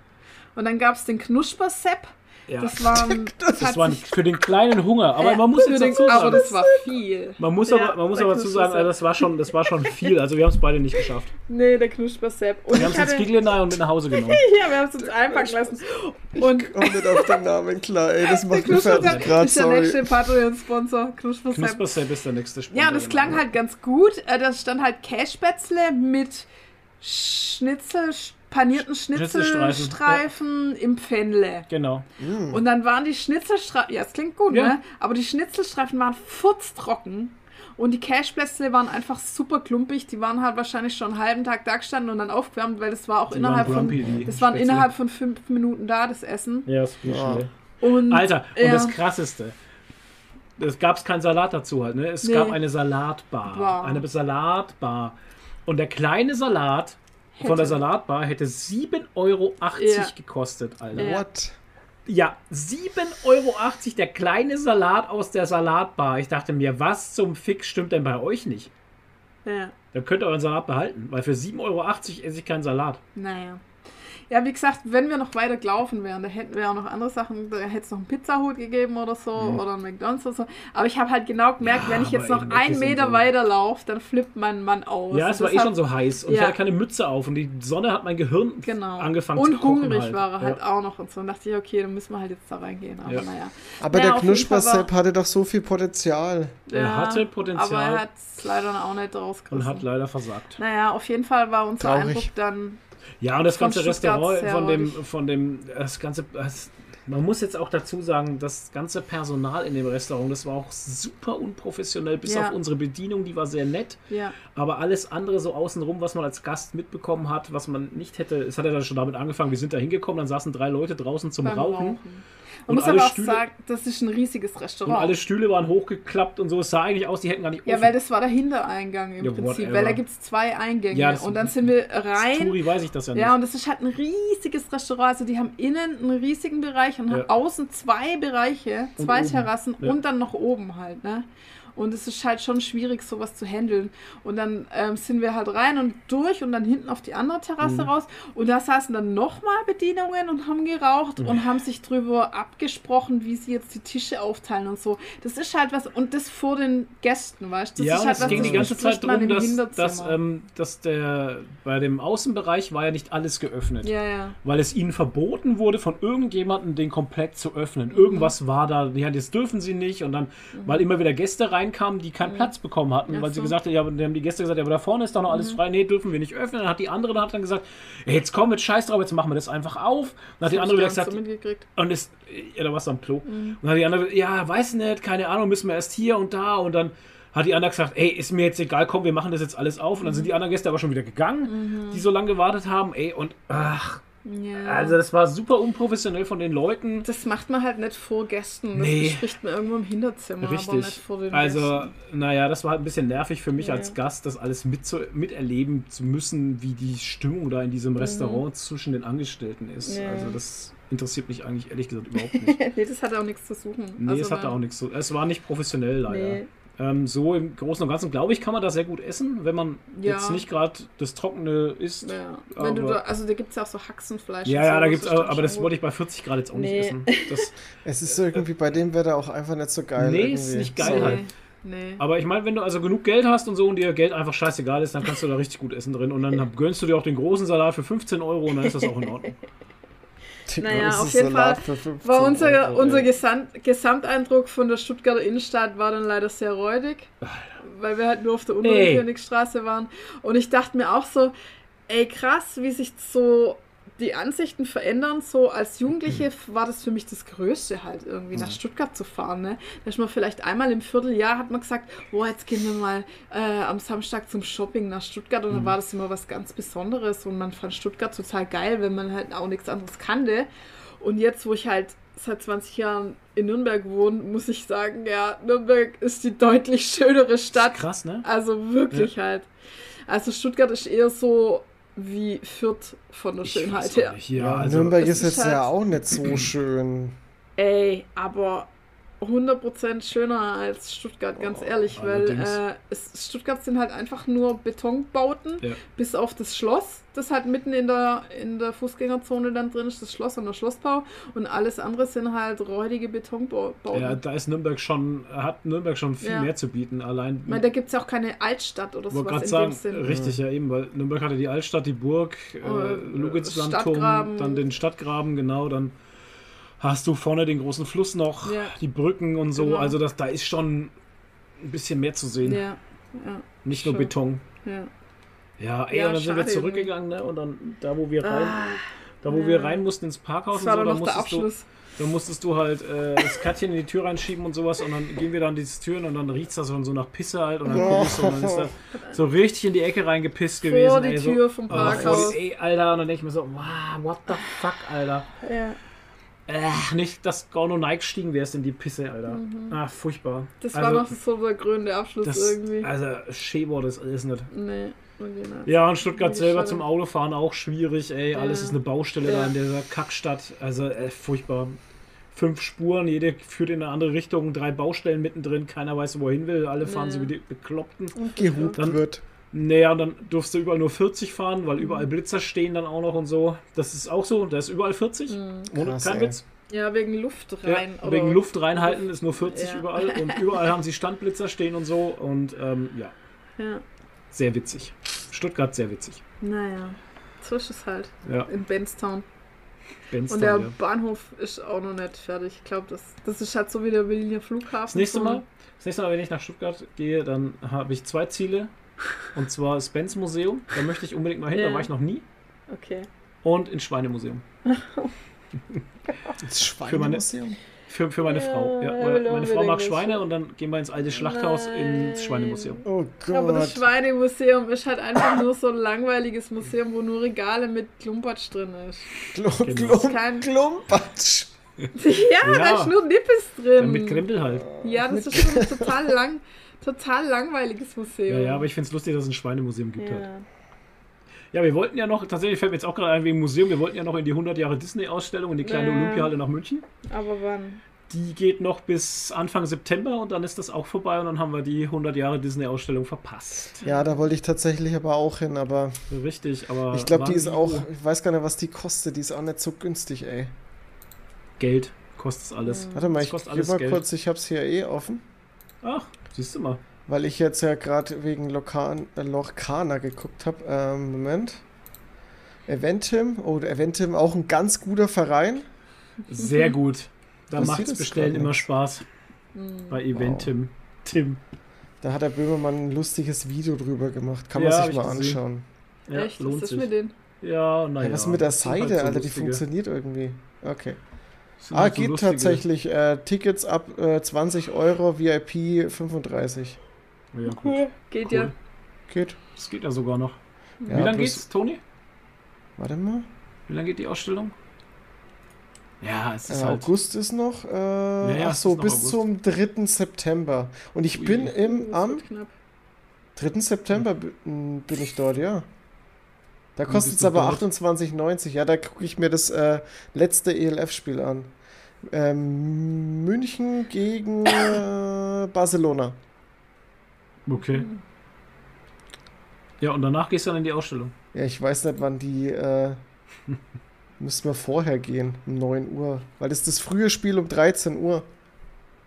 [0.56, 2.06] Und dann gab es den Knuspersepp.
[2.46, 2.60] Ja.
[2.60, 3.08] Das war,
[3.38, 5.14] das Das hat war sich, für den kleinen Hunger.
[5.16, 7.34] Aber man muss jetzt den- dazu Aber sagen, das war viel.
[7.38, 9.82] man muss Ja, aber, man muss aber dazu sagen, das war schon, das war schon
[9.84, 10.18] viel.
[10.20, 11.26] Also wir haben es beide nicht geschafft.
[11.48, 12.58] Nee, der Knuspersepp.
[12.64, 14.34] Und Wir haben ich es ins Giglionai und mit nach Hause genommen.
[14.60, 15.78] ja, wir haben es uns einpacken lassen.
[16.40, 19.66] Und Komm nicht auf den Namen klar, ey, das macht mich fertig gerade, ist der
[19.66, 21.12] nächste Patreon-Sponsor.
[21.16, 21.54] Knuspersepp.
[21.64, 22.82] Knuspersepp ist der nächste Sponsor.
[22.82, 23.40] Ja, und das klang genau.
[23.42, 24.18] halt ganz gut.
[24.26, 26.46] Äh, Da stand halt Kässpätzle mit
[27.00, 28.10] Schnitzel,
[28.54, 31.64] panierten Schnitzelstreifen, Schnitzelstreifen im Pfännle.
[31.68, 32.04] Genau.
[32.52, 34.62] Und dann waren die Schnitzelstreifen, ja, das klingt gut, Ja.
[34.68, 34.78] ne?
[35.00, 37.30] Aber die Schnitzelstreifen waren furztrocken.
[37.76, 40.06] Und die Cashplätzle waren einfach super klumpig.
[40.06, 43.08] Die waren halt wahrscheinlich schon einen halben Tag da gestanden und dann aufgewärmt, weil das
[43.08, 44.18] war auch Die innerhalb waren grumpy, von.
[44.20, 44.72] die Das waren Spätzle.
[44.72, 46.62] innerhalb von fünf Minuten da, das Essen.
[46.66, 47.32] Ja, das ging Ja.
[47.32, 47.48] schnell.
[47.80, 48.72] Und, Alter, und ja.
[48.72, 49.52] das krasseste.
[50.60, 52.06] Es gab keinen Salat dazu halt, ne?
[52.10, 52.34] Es Nee.
[52.34, 53.56] gab eine Salatbar.
[53.58, 53.84] Bar.
[53.86, 55.14] Eine Salatbar.
[55.66, 56.96] Und der kleine Salat
[57.40, 57.66] von der.
[57.66, 60.06] Salatbar hätte 7,80 Euro Ja.
[60.14, 61.02] gekostet, Alter.
[61.02, 61.18] Ja.
[61.20, 61.52] What?
[62.06, 63.54] Ja, 7,80 Euro
[63.96, 66.18] der kleine Salat aus der Salatbar.
[66.18, 68.70] Ich dachte mir, was zum Fick stimmt denn bei euch nicht?
[69.46, 69.70] Ja.
[69.94, 72.98] Dann könnt ihr euren Salat behalten, weil für 7,80 Euro esse ich keinen Salat.
[73.14, 73.58] Naja.
[74.30, 77.10] Ja, wie gesagt, wenn wir noch weiter gelaufen wären, da hätten wir auch noch andere
[77.10, 80.46] Sachen, da hätte es noch einen Pizzahut gegeben oder so oder einen McDonalds oder so.
[80.72, 81.90] Aber ich habe halt genau gemerkt, Mhm.
[81.90, 83.12] Ja, wenn ich jetzt noch einen und Meter so.
[83.12, 85.16] weiter laufe, dann flippt mein Mann aus.
[85.16, 86.40] Ja, es war eh schon so heiß und Ja.
[86.40, 88.98] ich hatte keine Mütze auf und die Sonne hat mein Gehirn Genau.
[88.98, 89.82] angefangen und zu kochen.
[89.82, 90.12] hungrig halt.
[90.14, 90.66] war er halt ja.
[90.72, 91.20] auch noch und so.
[91.20, 92.98] Und dachte ich, okay, dann müssen wir halt jetzt da reingehen.
[93.00, 93.22] Aber Ja.
[93.22, 93.50] naja.
[93.82, 96.48] Aber Ja, der Knuspersepp hatte doch so viel Potenzial.
[96.72, 97.66] Er hatte Potenzial.
[97.82, 99.58] Aber er hat es leider auch nicht rausgerissen.
[99.58, 100.58] und hat leider versagt.
[100.58, 102.04] naja, auf jeden Fall war unser Traurig.
[102.16, 102.78] Eindruck dann.
[103.20, 106.70] Ja, und das ganze Stuttgart Restaurant von dem, von dem, das ganze, das,
[107.06, 110.72] man muss jetzt auch dazu sagen, das ganze Personal in dem Restaurant, das war auch
[110.72, 112.48] super unprofessionell, bis Ja.
[112.48, 116.24] auf unsere Bedienung, die war sehr nett, Ja, aber alles andere so außenrum, was man
[116.24, 119.50] als Gast mitbekommen hat, was man nicht hätte, es hat ja dann schon damit angefangen,
[119.50, 121.98] wir sind da hingekommen, dann saßen drei Leute draußen zum beim Rauchen.
[122.66, 124.98] Man Und muss alle aber auch Stühle- sagen, das ist ein riesiges Und Restaurant.
[125.00, 126.60] alle Stühle waren hochgeklappt und so.
[126.60, 127.84] Es sah eigentlich aus, die hätten gar nicht Ja, offen.
[127.84, 129.72] weil das war der Hintereingang im Ja, Prinzip, whatever.
[129.74, 130.98] weil da gibt es zwei Eingänge.
[130.98, 132.38] Ja, und dann sind wir rein.
[132.38, 133.20] Turi weiß ich das ja nicht.
[133.22, 135.08] Ja, und das ist halt ein riesiges Restaurant.
[135.10, 137.18] Also die haben innen einen riesigen Bereich und Ja.
[137.18, 139.28] haben außen zwei Bereiche, Und zwei oben.
[139.30, 139.90] Terrassen Ja.
[139.90, 141.24] und dann noch oben halt, ne?
[141.76, 143.90] Und es ist halt schon schwierig, sowas zu handeln.
[144.22, 147.40] Und dann ähm, sind wir halt rein und durch und dann hinten auf die andere
[147.40, 147.88] Terrasse Mhm.
[147.88, 148.04] raus.
[148.34, 151.26] Und da saßen dann nochmal Bedienungen und haben geraucht Mhm.
[151.28, 154.98] und haben sich drüber abgesprochen, wie sie jetzt die Tische aufteilen und so.
[155.22, 157.82] Das ist halt was, und das vor den Gästen, weißt du?
[157.82, 160.04] Das ja, ist halt es was, ging das die ganze Zeit darum, im dass, dass,
[160.08, 163.88] ähm, dass der bei dem Außenbereich war ja nicht alles geöffnet.
[163.88, 164.30] ja, ja.
[164.44, 167.90] Weil es ihnen verboten wurde, von irgendjemandem den komplett zu öffnen.
[167.90, 170.02] Irgendwas war da, ja, das dürfen sie nicht.
[170.04, 170.28] Und dann,
[170.66, 173.42] weil immer wieder Gäste reinkamen, die keinen Platz bekommen hatten, Ach weil sie so.
[173.42, 175.32] gesagt haben, ja, dann haben die Gäste gesagt, ja, aber da vorne ist doch noch
[175.32, 176.62] alles frei, nee, dürfen wir nicht öffnen.
[176.62, 177.64] Dann hat die andere dann, hat dann gesagt,
[178.06, 180.14] ja, jetzt komm, jetzt scheiß drauf, jetzt machen wir das einfach auf.
[180.38, 181.18] Dann hat die andere wieder gesagt, so
[181.76, 182.10] und ist,
[182.54, 183.22] ja, da warst du am Klo.
[183.26, 186.34] Und dann hat die andere, ja, weiß nicht, keine Ahnung, müssen wir erst hier und
[186.34, 186.56] da.
[186.56, 186.90] Und dann
[187.32, 189.78] hat die andere gesagt, ey, ist mir jetzt egal, komm, wir machen das jetzt alles
[189.78, 189.98] auf.
[190.00, 192.94] Und dann sind die anderen Gäste aber schon wieder gegangen, die so lange gewartet haben,
[192.94, 194.72] ey, und ach, Ja.
[194.72, 197.02] also das war super unprofessionell von den Leuten.
[197.02, 198.78] Das macht man halt nicht vor Gästen.
[198.78, 199.02] Das Nee.
[199.10, 200.98] bespricht man irgendwo im Hinterzimmer, aber nicht Richtig.
[201.00, 202.18] vor den Also, Gästen.
[202.18, 203.74] naja, das war halt ein bisschen nervig für mich Ja.
[203.74, 207.96] als Gast, das alles mit zu, miterleben zu müssen, wie die Stimmung da in diesem
[207.96, 209.96] Restaurant zwischen den Angestellten ist.
[209.98, 210.02] Mhm.
[210.04, 210.10] Ja.
[210.12, 212.76] Also, das interessiert mich eigentlich ehrlich gesagt überhaupt nicht.
[212.76, 213.84] nee, das hat auch nichts zu suchen.
[213.98, 214.90] Nee, also, es hatte auch nichts so.
[214.90, 216.24] Es war nicht professionell leider.
[216.34, 216.46] Nee.
[216.78, 219.54] Ähm, so im Großen und Ganzen, glaube ich, kann man da sehr gut essen, wenn
[219.54, 220.14] man Ja.
[220.14, 222.10] jetzt nicht gerade das Trockene isst.
[222.10, 222.38] Ja.
[222.56, 224.48] Wenn du Aber- da, also da gibt es ja auch so Haxenfleisch.
[224.48, 225.62] Ja, und ja, so, da das gibt's aber schon das gut.
[225.62, 226.78] wollte ich bei 40 Grad jetzt auch Nee.
[226.78, 227.04] nicht essen.
[227.30, 227.40] Das,
[227.84, 230.10] Es ist irgendwie bei dem Wetter auch einfach nicht so geil.
[230.10, 230.32] Nee, irgendwie.
[230.34, 231.00] ist nicht geil Sorry.
[231.00, 231.20] halt.
[231.66, 231.94] Nee.
[231.96, 234.34] aber ich meine, wenn du also genug Geld hast und so und dir Geld einfach
[234.34, 236.12] scheißegal ist, dann kannst du da richtig gut essen drin.
[236.12, 238.74] Und dann gönnst du dir auch den großen Salat für 15 Euro und dann ist
[238.74, 239.34] das auch in Ordnung.
[240.54, 243.02] Die Naja, auf jeden Salat Fall für 15 War unser, Euro, unser.
[243.02, 247.08] Gesamt, Gesamteindruck von der Stuttgarter Innenstadt war dann leider sehr räudig,
[247.80, 248.96] weil wir halt nur auf der unteren Ey.
[248.96, 249.88] Königstraße waren.
[250.22, 251.32] Und ich dachte mir auch so,
[251.88, 253.56] ey krass, wie sich so
[254.00, 255.20] die Ansichten verändern.
[255.20, 259.42] So als Jugendliche war das für mich das Größte halt irgendwie nach Stuttgart zu fahren.
[259.42, 259.58] Ne?
[259.84, 263.04] Da ist man vielleicht einmal im Vierteljahr hat man gesagt, boah, jetzt gehen wir mal
[263.30, 267.24] äh, am Samstag zum Shopping nach Stuttgart und dann war das immer was ganz Besonderes
[267.26, 270.46] und man fand Stuttgart total geil, wenn man halt auch nichts anderes kannte.
[271.00, 275.38] Und jetzt, wo ich halt seit 20 Jahren in Nürnberg wohne, muss ich sagen, ja,
[275.44, 277.74] Nürnberg ist die deutlich schönere Stadt.
[277.74, 278.22] Krass, ne?
[278.24, 279.42] Also wirklich halt.
[280.06, 281.62] Also Stuttgart ist eher so
[281.96, 284.12] wie Fürth von der Ich Schönheit her.
[284.12, 284.28] nicht.
[284.30, 287.12] Ja, Ja, also, Nürnberg ist jetzt halt- ja auch nicht so schön.
[287.56, 288.66] Ey, aber
[289.28, 294.58] 100% schöner als Stuttgart, ganz Oh, ehrlich, weil äh, es, Stuttgart sind halt einfach nur
[294.58, 295.72] Betonbauten, Ja.
[295.96, 300.02] bis auf das Schloss, das halt mitten in der, in der Fußgängerzone dann drin ist,
[300.02, 304.00] das Schloss und der Schlossbau und alles andere sind halt räudige Betonbauten.
[304.00, 306.40] ja, da ist Nürnberg schon, hat Nürnberg schon viel Ja.
[306.42, 307.02] mehr zu bieten.
[307.02, 309.70] Allein, Ich meine, da gibt es ja auch keine Altstadt oder sowas gerade in sagen,
[309.70, 309.96] dem Sinn.
[310.06, 314.70] richtig, ja eben, weil Nürnberg hatte die Altstadt, die Burg, äh, Äh, Lugitzlandturm, dann den
[314.72, 315.92] Stadtgraben, genau, dann
[316.90, 318.62] hast du vorne den großen Fluss noch, Ja.
[318.80, 319.76] die Brücken und so, Genau.
[319.78, 320.90] also das, da ist schon
[321.62, 322.60] ein bisschen mehr zu sehen, Ja,
[323.24, 323.98] ja, nicht nur schon.
[323.98, 324.40] Beton.
[324.66, 324.84] ja.
[325.60, 327.22] Ja, ey, Ja, und dann sind wir zurückgegangen, ne?
[327.22, 328.66] Und dann, da wo wir rein, Ah,
[329.22, 329.46] da wo ja.
[329.46, 331.50] wir rein mussten ins Parkhaus das war und so, da musstest du.
[331.96, 335.14] Da musstest du halt äh, das Kärtchen in die Tür reinschieben und sowas und dann
[335.16, 337.60] gehen wir dann diese Türen und dann riecht es da schon so nach Pisse halt
[337.62, 337.98] und dann Oh.
[338.00, 338.68] guckst du und dann ist da
[339.12, 341.02] so richtig in die Ecke reingepisst Vor gewesen.
[341.04, 342.30] die ey, so, Tür vom oh, vor Parkhaus.
[342.32, 345.24] die, ey, Alter, und dann denke ich mir so, wow, what the fuck, Alter.
[345.48, 345.72] Ja.
[346.46, 349.38] Äh, nicht, dass Gorno Nike gestiegen wärst in die Pisse, Alter.
[349.70, 350.40] Ah, furchtbar.
[350.42, 350.46] Mhm.
[350.60, 352.84] Das also, war noch so der grüne Abschluss das, irgendwie.
[352.84, 354.42] Also, Schäber, das ist nicht.
[354.54, 354.88] nee,
[355.18, 355.62] okay, nein.
[355.64, 356.68] Ja, und Stuttgart selber schade.
[356.68, 358.34] zum Autofahren auch schwierig, ey.
[358.34, 358.64] Alles Ja.
[358.64, 359.46] ist eine Baustelle da Ja.
[359.46, 360.52] in dieser Kackstadt.
[360.60, 361.68] Also, äh, furchtbar.
[362.34, 366.32] Fünf Spuren, jede führt in eine andere Richtung, drei Baustellen mittendrin, keiner weiß, wo er
[366.34, 367.12] hin will, alle fahren Ja.
[367.12, 368.06] so wie die Bekloppten.
[368.16, 369.22] Und gehupt Dann- wird.
[369.56, 373.00] Naja, und dann durfst du überall nur 40 fahren, weil überall Blitzer stehen dann auch
[373.00, 373.56] noch und so.
[373.76, 375.30] Das ist auch so, da ist überall 40.
[375.30, 375.62] Mhm.
[375.76, 376.20] Ohne, Krass, kein ey.
[376.22, 376.44] Witz.
[376.72, 377.98] Ja, wegen Luft Ja, rein.
[378.02, 379.78] oder- wegen Luft reinhalten ist nur 40 Ja.
[379.78, 383.12] überall und überall haben sie Standblitzer stehen und so und ähm, ja,
[383.58, 383.80] Ja,
[384.30, 384.92] sehr witzig.
[385.30, 386.20] Stuttgart sehr witzig.
[386.40, 386.90] naja.
[387.42, 388.08] So ist es halt.
[388.28, 389.22] Ja, In Benstown.
[390.10, 390.72] Benstown, Und der ja.
[390.78, 392.54] Bahnhof ist auch noch nicht fertig.
[392.56, 394.80] Ich glaube, das, das ist halt so wie der Berliner Flughafen.
[394.86, 395.24] Das nächste so.
[395.24, 395.42] Mal,
[395.76, 398.66] das nächste Mal, wenn ich nach Stuttgart gehe, dann habe ich zwei Ziele.
[399.36, 401.68] Und zwar das Benz Museum, da möchte ich unbedingt mal hin, Ja.
[401.68, 402.22] da war ich noch nie.
[402.72, 403.02] Okay.
[403.42, 404.40] Und ins Schweinemuseum.
[406.40, 407.56] Das Für meine- Schweinemuseum.
[407.88, 408.82] Für, für meine Ja, Frau.
[408.82, 408.92] Ja,
[409.32, 410.22] meine Frau mag Schweine Schwein.
[410.22, 412.16] und dann gehen wir ins alte Schlachthaus ins Nein.
[412.16, 412.76] Schweinemuseum.
[412.84, 413.84] Oh Aber das Gott.
[413.84, 418.70] Schweinemuseum ist halt einfach nur so ein langweiliges Museum, wo nur Regale mit Klumpatsch drin
[418.90, 418.98] ist.
[419.34, 419.98] Klump, Genau.
[419.98, 421.46] Klump, Kein- Klumpatsch.
[421.76, 421.86] Ja,
[422.52, 422.58] Ja.
[422.58, 423.92] da ist nur Nippes Ja, drin.
[423.92, 424.62] mit Krempel halt.
[424.82, 426.40] Ja, das ist schon total lang,
[426.84, 428.38] total langweiliges Museum.
[428.38, 430.22] Ja, ja, aber ich finde es lustig, dass es ein Schweinemuseum gibt halt.
[430.22, 430.40] ja.
[431.52, 433.78] Ja, wir wollten ja noch, tatsächlich fällt mir jetzt auch gerade ein wegen Museum, wir
[433.78, 435.94] wollten ja noch in die 100 Jahre Disney-Ausstellung in die kleine Ja.
[435.96, 436.82] Olympiahalle nach München.
[437.10, 437.80] Aber wann?
[438.12, 441.52] Die geht noch bis Anfang September und dann ist das auch vorbei und dann haben
[441.52, 443.82] wir die 100 Jahre Disney-Ausstellung verpasst.
[443.86, 445.92] Ja, da wollte ich tatsächlich aber auch hin, aber
[446.24, 446.94] Richtig, aber.
[446.96, 449.40] ich glaube, die ist auch, ich weiß gar nicht, was die kostet, die ist auch
[449.42, 450.48] nicht so günstig, ey.
[451.60, 452.88] Geld kostet es alles.
[452.94, 453.92] Warte mal, Das ich alles mal Geld.
[453.92, 455.20] kurz, ich hab's hier eh offen,
[455.82, 456.04] Ach,
[456.34, 456.78] siehst du mal.
[457.06, 460.58] weil ich jetzt ja gerade wegen Lokan, äh, Lorcaner geguckt habe.
[460.68, 461.54] Ähm, Moment.
[462.66, 465.60] Eventim, oh, Eventim auch ein ganz guter Verein.
[466.30, 467.08] Sehr gut.
[467.50, 468.54] Da macht bestellen immer.
[468.54, 469.04] Spaß
[469.54, 469.76] Hm.
[469.90, 470.68] bei Eventim.
[471.04, 471.36] Tim.
[472.00, 474.48] Da hat der Böhmermann ein lustiges Video drüber gemacht.
[474.50, 475.62] Kann man Ja, hab sich ich mal anschauen.
[476.08, 476.40] Ja, Echt?
[476.40, 476.78] Was lohnt ist sich.
[476.78, 477.12] mit denen?
[477.42, 478.08] Ja, naja.
[478.08, 479.20] Ja, was ist mit der Seite, halt so Alter?
[479.20, 480.30] Die funktioniert irgendwie.
[480.62, 480.94] Okay.
[481.64, 482.86] Das sind Ah, so geht lustige- tatsächlich.
[482.92, 486.78] Äh, Tickets ab äh, 20 Euro, VIP 35.
[487.34, 487.58] Ja, gut.
[487.64, 487.86] Cool.
[488.10, 488.32] Geht Cool.
[488.38, 488.52] ja.
[489.12, 489.36] Geht.
[489.54, 490.32] Das geht ja sogar noch.
[490.80, 491.78] Ja, Wie lange geht's, Toni?
[492.76, 493.22] Warte mal.
[493.68, 494.50] Wie lange geht die Ausstellung?
[496.02, 496.82] Ja, es ist Äh, halt.
[496.84, 497.64] August ist noch.
[497.64, 499.08] Äh, ja, ach so, bis August.
[499.08, 499.86] zum 3.
[499.86, 500.68] September.
[500.92, 501.24] Und ich Ui.
[501.26, 502.48] bin im am knapp.
[503.36, 503.60] 3.
[503.60, 505.62] September bin ich dort, ja.
[506.76, 507.62] Da kostet es aber dort?
[507.62, 508.50] 28,90.
[508.50, 509.80] Ja, da gucke ich mir das äh,
[510.14, 511.44] letzte ELF-Spiel an.
[512.12, 516.12] Ähm, München gegen äh, Barcelona.
[517.48, 517.84] Okay.
[519.80, 521.12] Ja, und danach gehst du dann in die Ausstellung.
[521.34, 522.48] Ja, ich weiß nicht, wann die.
[522.48, 522.94] Äh,
[524.18, 526.20] müssen wir vorher gehen, um 9 Uhr.
[526.38, 528.22] Weil das ist das frühe Spiel um 13 Uhr.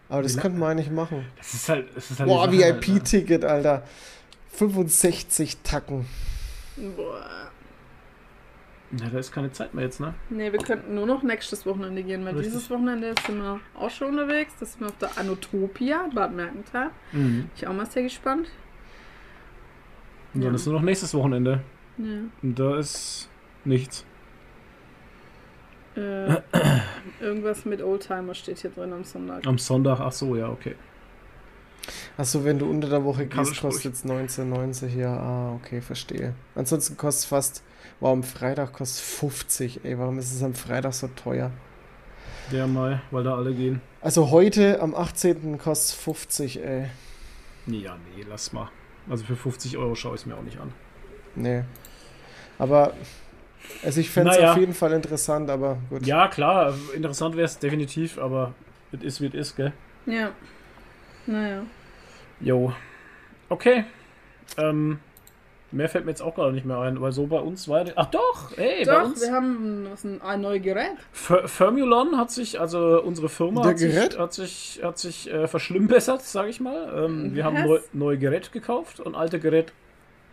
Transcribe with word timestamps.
Aber 0.10 0.22
das 0.22 0.38
könnten 0.38 0.60
wir 0.60 0.68
eigentlich 0.68 0.90
machen. 0.90 1.26
Das 1.38 1.54
ist 1.54 1.68
halt. 1.68 1.88
Das 1.96 2.10
ist 2.10 2.20
halt 2.20 2.30
Boah, 2.30 2.44
Alter. 2.44 2.82
VIP-Ticket, 2.82 3.44
Alter. 3.44 3.84
65 4.54 5.58
Tacken. 5.64 6.06
Boah. 6.96 7.26
Ja, 8.92 9.10
da 9.10 9.20
ist 9.20 9.34
keine 9.34 9.52
Zeit 9.52 9.74
mehr 9.74 9.84
jetzt, 9.84 10.00
ne? 10.00 10.14
Nee, 10.30 10.52
wir 10.52 10.60
könnten 10.60 10.96
nur 10.96 11.06
noch 11.06 11.22
nächstes 11.22 11.66
Wochenende 11.66 12.04
gehen, 12.04 12.24
weil 12.24 12.36
Richtig. 12.36 12.54
dieses 12.54 12.70
Wochenende 12.70 13.14
sind 13.26 13.38
wir 13.42 13.60
auch 13.78 13.90
schon 13.90 14.10
unterwegs. 14.10 14.54
Das 14.60 14.74
sind 14.74 14.82
wir 14.82 14.88
auf 14.88 14.98
der 14.98 15.18
Anotopia, 15.18 16.08
Bad 16.16 16.34
Mergenthal. 16.34 16.92
Mhm. 17.12 17.20
Bin 17.42 17.50
ich 17.56 17.68
auch 17.68 17.74
mal 17.74 17.86
sehr 17.86 18.04
gespannt. 18.04 18.50
Und 20.34 20.42
dann 20.44 20.52
Ja. 20.52 20.56
ist 20.56 20.66
nur 20.66 20.76
noch 20.76 20.82
nächstes 20.84 21.14
Wochenende. 21.14 21.62
Ja. 21.98 22.06
Und 22.42 22.60
da 22.60 22.78
ist 22.78 23.30
nichts. 23.66 24.06
Äh, 25.96 26.42
irgendwas 27.20 27.66
mit 27.66 27.82
Oldtimer 27.82 28.36
steht 28.36 28.60
hier 28.60 28.70
drin 28.70 28.94
am 28.94 29.04
Sonntag. 29.04 29.46
Am 29.48 29.58
Sonntag, 29.58 30.00
ach 30.00 30.12
so, 30.12 30.36
ja, 30.36 30.48
okay. 30.50 30.76
Achso, 32.18 32.44
wenn 32.44 32.60
du 32.60 32.70
unter 32.70 32.90
der 32.90 33.04
Woche 33.04 33.26
gehst, 33.26 33.60
kostet 33.62 33.94
es 33.94 34.06
19,90. 34.06 34.96
Ja, 34.96 35.16
ah, 35.18 35.54
okay, 35.54 35.82
verstehe. 35.82 36.34
Ansonsten 36.56 36.98
kostet 36.98 37.24
es 37.24 37.26
fast, 37.26 37.64
wow, 38.00 38.12
am 38.14 38.24
Freitag 38.24 38.74
kostet 38.74 39.04
es 39.04 39.10
50. 39.20 39.86
Ey, 39.86 39.98
warum 39.98 40.20
ist 40.20 40.34
es 40.34 40.44
am 40.44 40.54
Freitag 40.54 40.94
so 40.94 41.08
teuer? 41.08 41.52
Der 42.52 42.68
Mai, 42.68 43.00
weil 43.12 43.24
da 43.24 43.36
alle 43.36 43.54
gehen. 43.54 43.82
Also 44.02 44.32
heute, 44.32 44.80
am 44.82 44.96
18. 44.96 45.58
kostet 45.58 45.98
es 45.98 46.04
50, 46.04 46.64
ey. 46.64 46.86
Ja, 47.68 47.98
nee, 48.16 48.24
lass 48.28 48.54
mal. 48.54 48.70
Also 49.10 49.26
für 49.26 49.36
50 49.36 49.78
Euro 49.78 49.96
schaue 49.96 50.16
ich 50.16 50.22
es 50.22 50.26
mir 50.26 50.36
auch 50.36 50.44
nicht 50.44 50.60
an. 50.60 50.74
Nee. 51.36 51.64
Aber, 52.58 52.94
also 53.84 54.00
ich 54.00 54.10
fände 54.10 54.32
es 54.32 54.38
Naja. 54.38 54.52
auf 54.54 54.58
jeden 54.58 54.74
Fall 54.74 54.94
interessant, 54.94 55.50
aber 55.50 55.78
gut. 55.90 56.06
Ja, 56.06 56.28
klar, 56.28 56.74
interessant 56.96 57.36
wäre 57.36 57.46
es 57.46 57.60
definitiv, 57.60 58.18
aber 58.18 58.54
es 58.92 59.02
ist, 59.04 59.22
wie 59.22 59.28
es 59.28 59.34
ist, 59.34 59.56
gell? 59.56 59.74
Ja. 60.06 60.32
Naja. 61.26 61.64
Jo. 62.40 62.74
Okay. 63.50 63.84
Ähm, 64.58 65.00
mehr 65.72 65.90
fällt 65.90 66.06
mir 66.06 66.12
jetzt 66.12 66.22
auch 66.22 66.36
gerade 66.36 66.54
nicht 66.54 66.66
mehr 66.66 66.80
ein, 66.80 67.02
weil 67.02 67.12
so 67.12 67.28
bei 67.28 67.40
uns 67.40 67.68
war. 67.68 67.86
Ach 67.96 68.06
doch, 68.06 68.58
ey, 68.58 68.86
bei 68.86 68.94
Doch, 68.94 69.06
uns. 69.06 69.22
wir 69.22 69.32
haben 69.32 69.88
was, 69.92 70.04
ein, 70.04 70.22
ein 70.22 70.42
neues 70.42 70.64
Gerät. 70.64 70.94
F 71.14 71.42
Firmulon 71.46 72.18
hat 72.18 72.32
sich, 72.32 72.60
also 72.60 73.02
unsere 73.02 73.30
Firma 73.30 73.62
Der 73.62 73.72
hat 73.72 73.78
sich, 73.80 74.18
hat 74.18 74.34
sich, 74.34 74.82
hat 74.84 74.98
sich 74.98 75.32
äh, 75.32 75.48
verschlimmbessert, 75.48 76.22
sage 76.22 76.50
ich 76.50 76.60
mal. 76.60 77.06
Ähm, 77.06 77.36
wir 77.36 77.44
haben 77.44 77.64
neu, 77.66 77.80
neue 77.94 78.18
Gerät 78.18 78.52
gekauft 78.52 79.00
und 79.00 79.16
alte 79.16 79.40
Gerät 79.40 79.74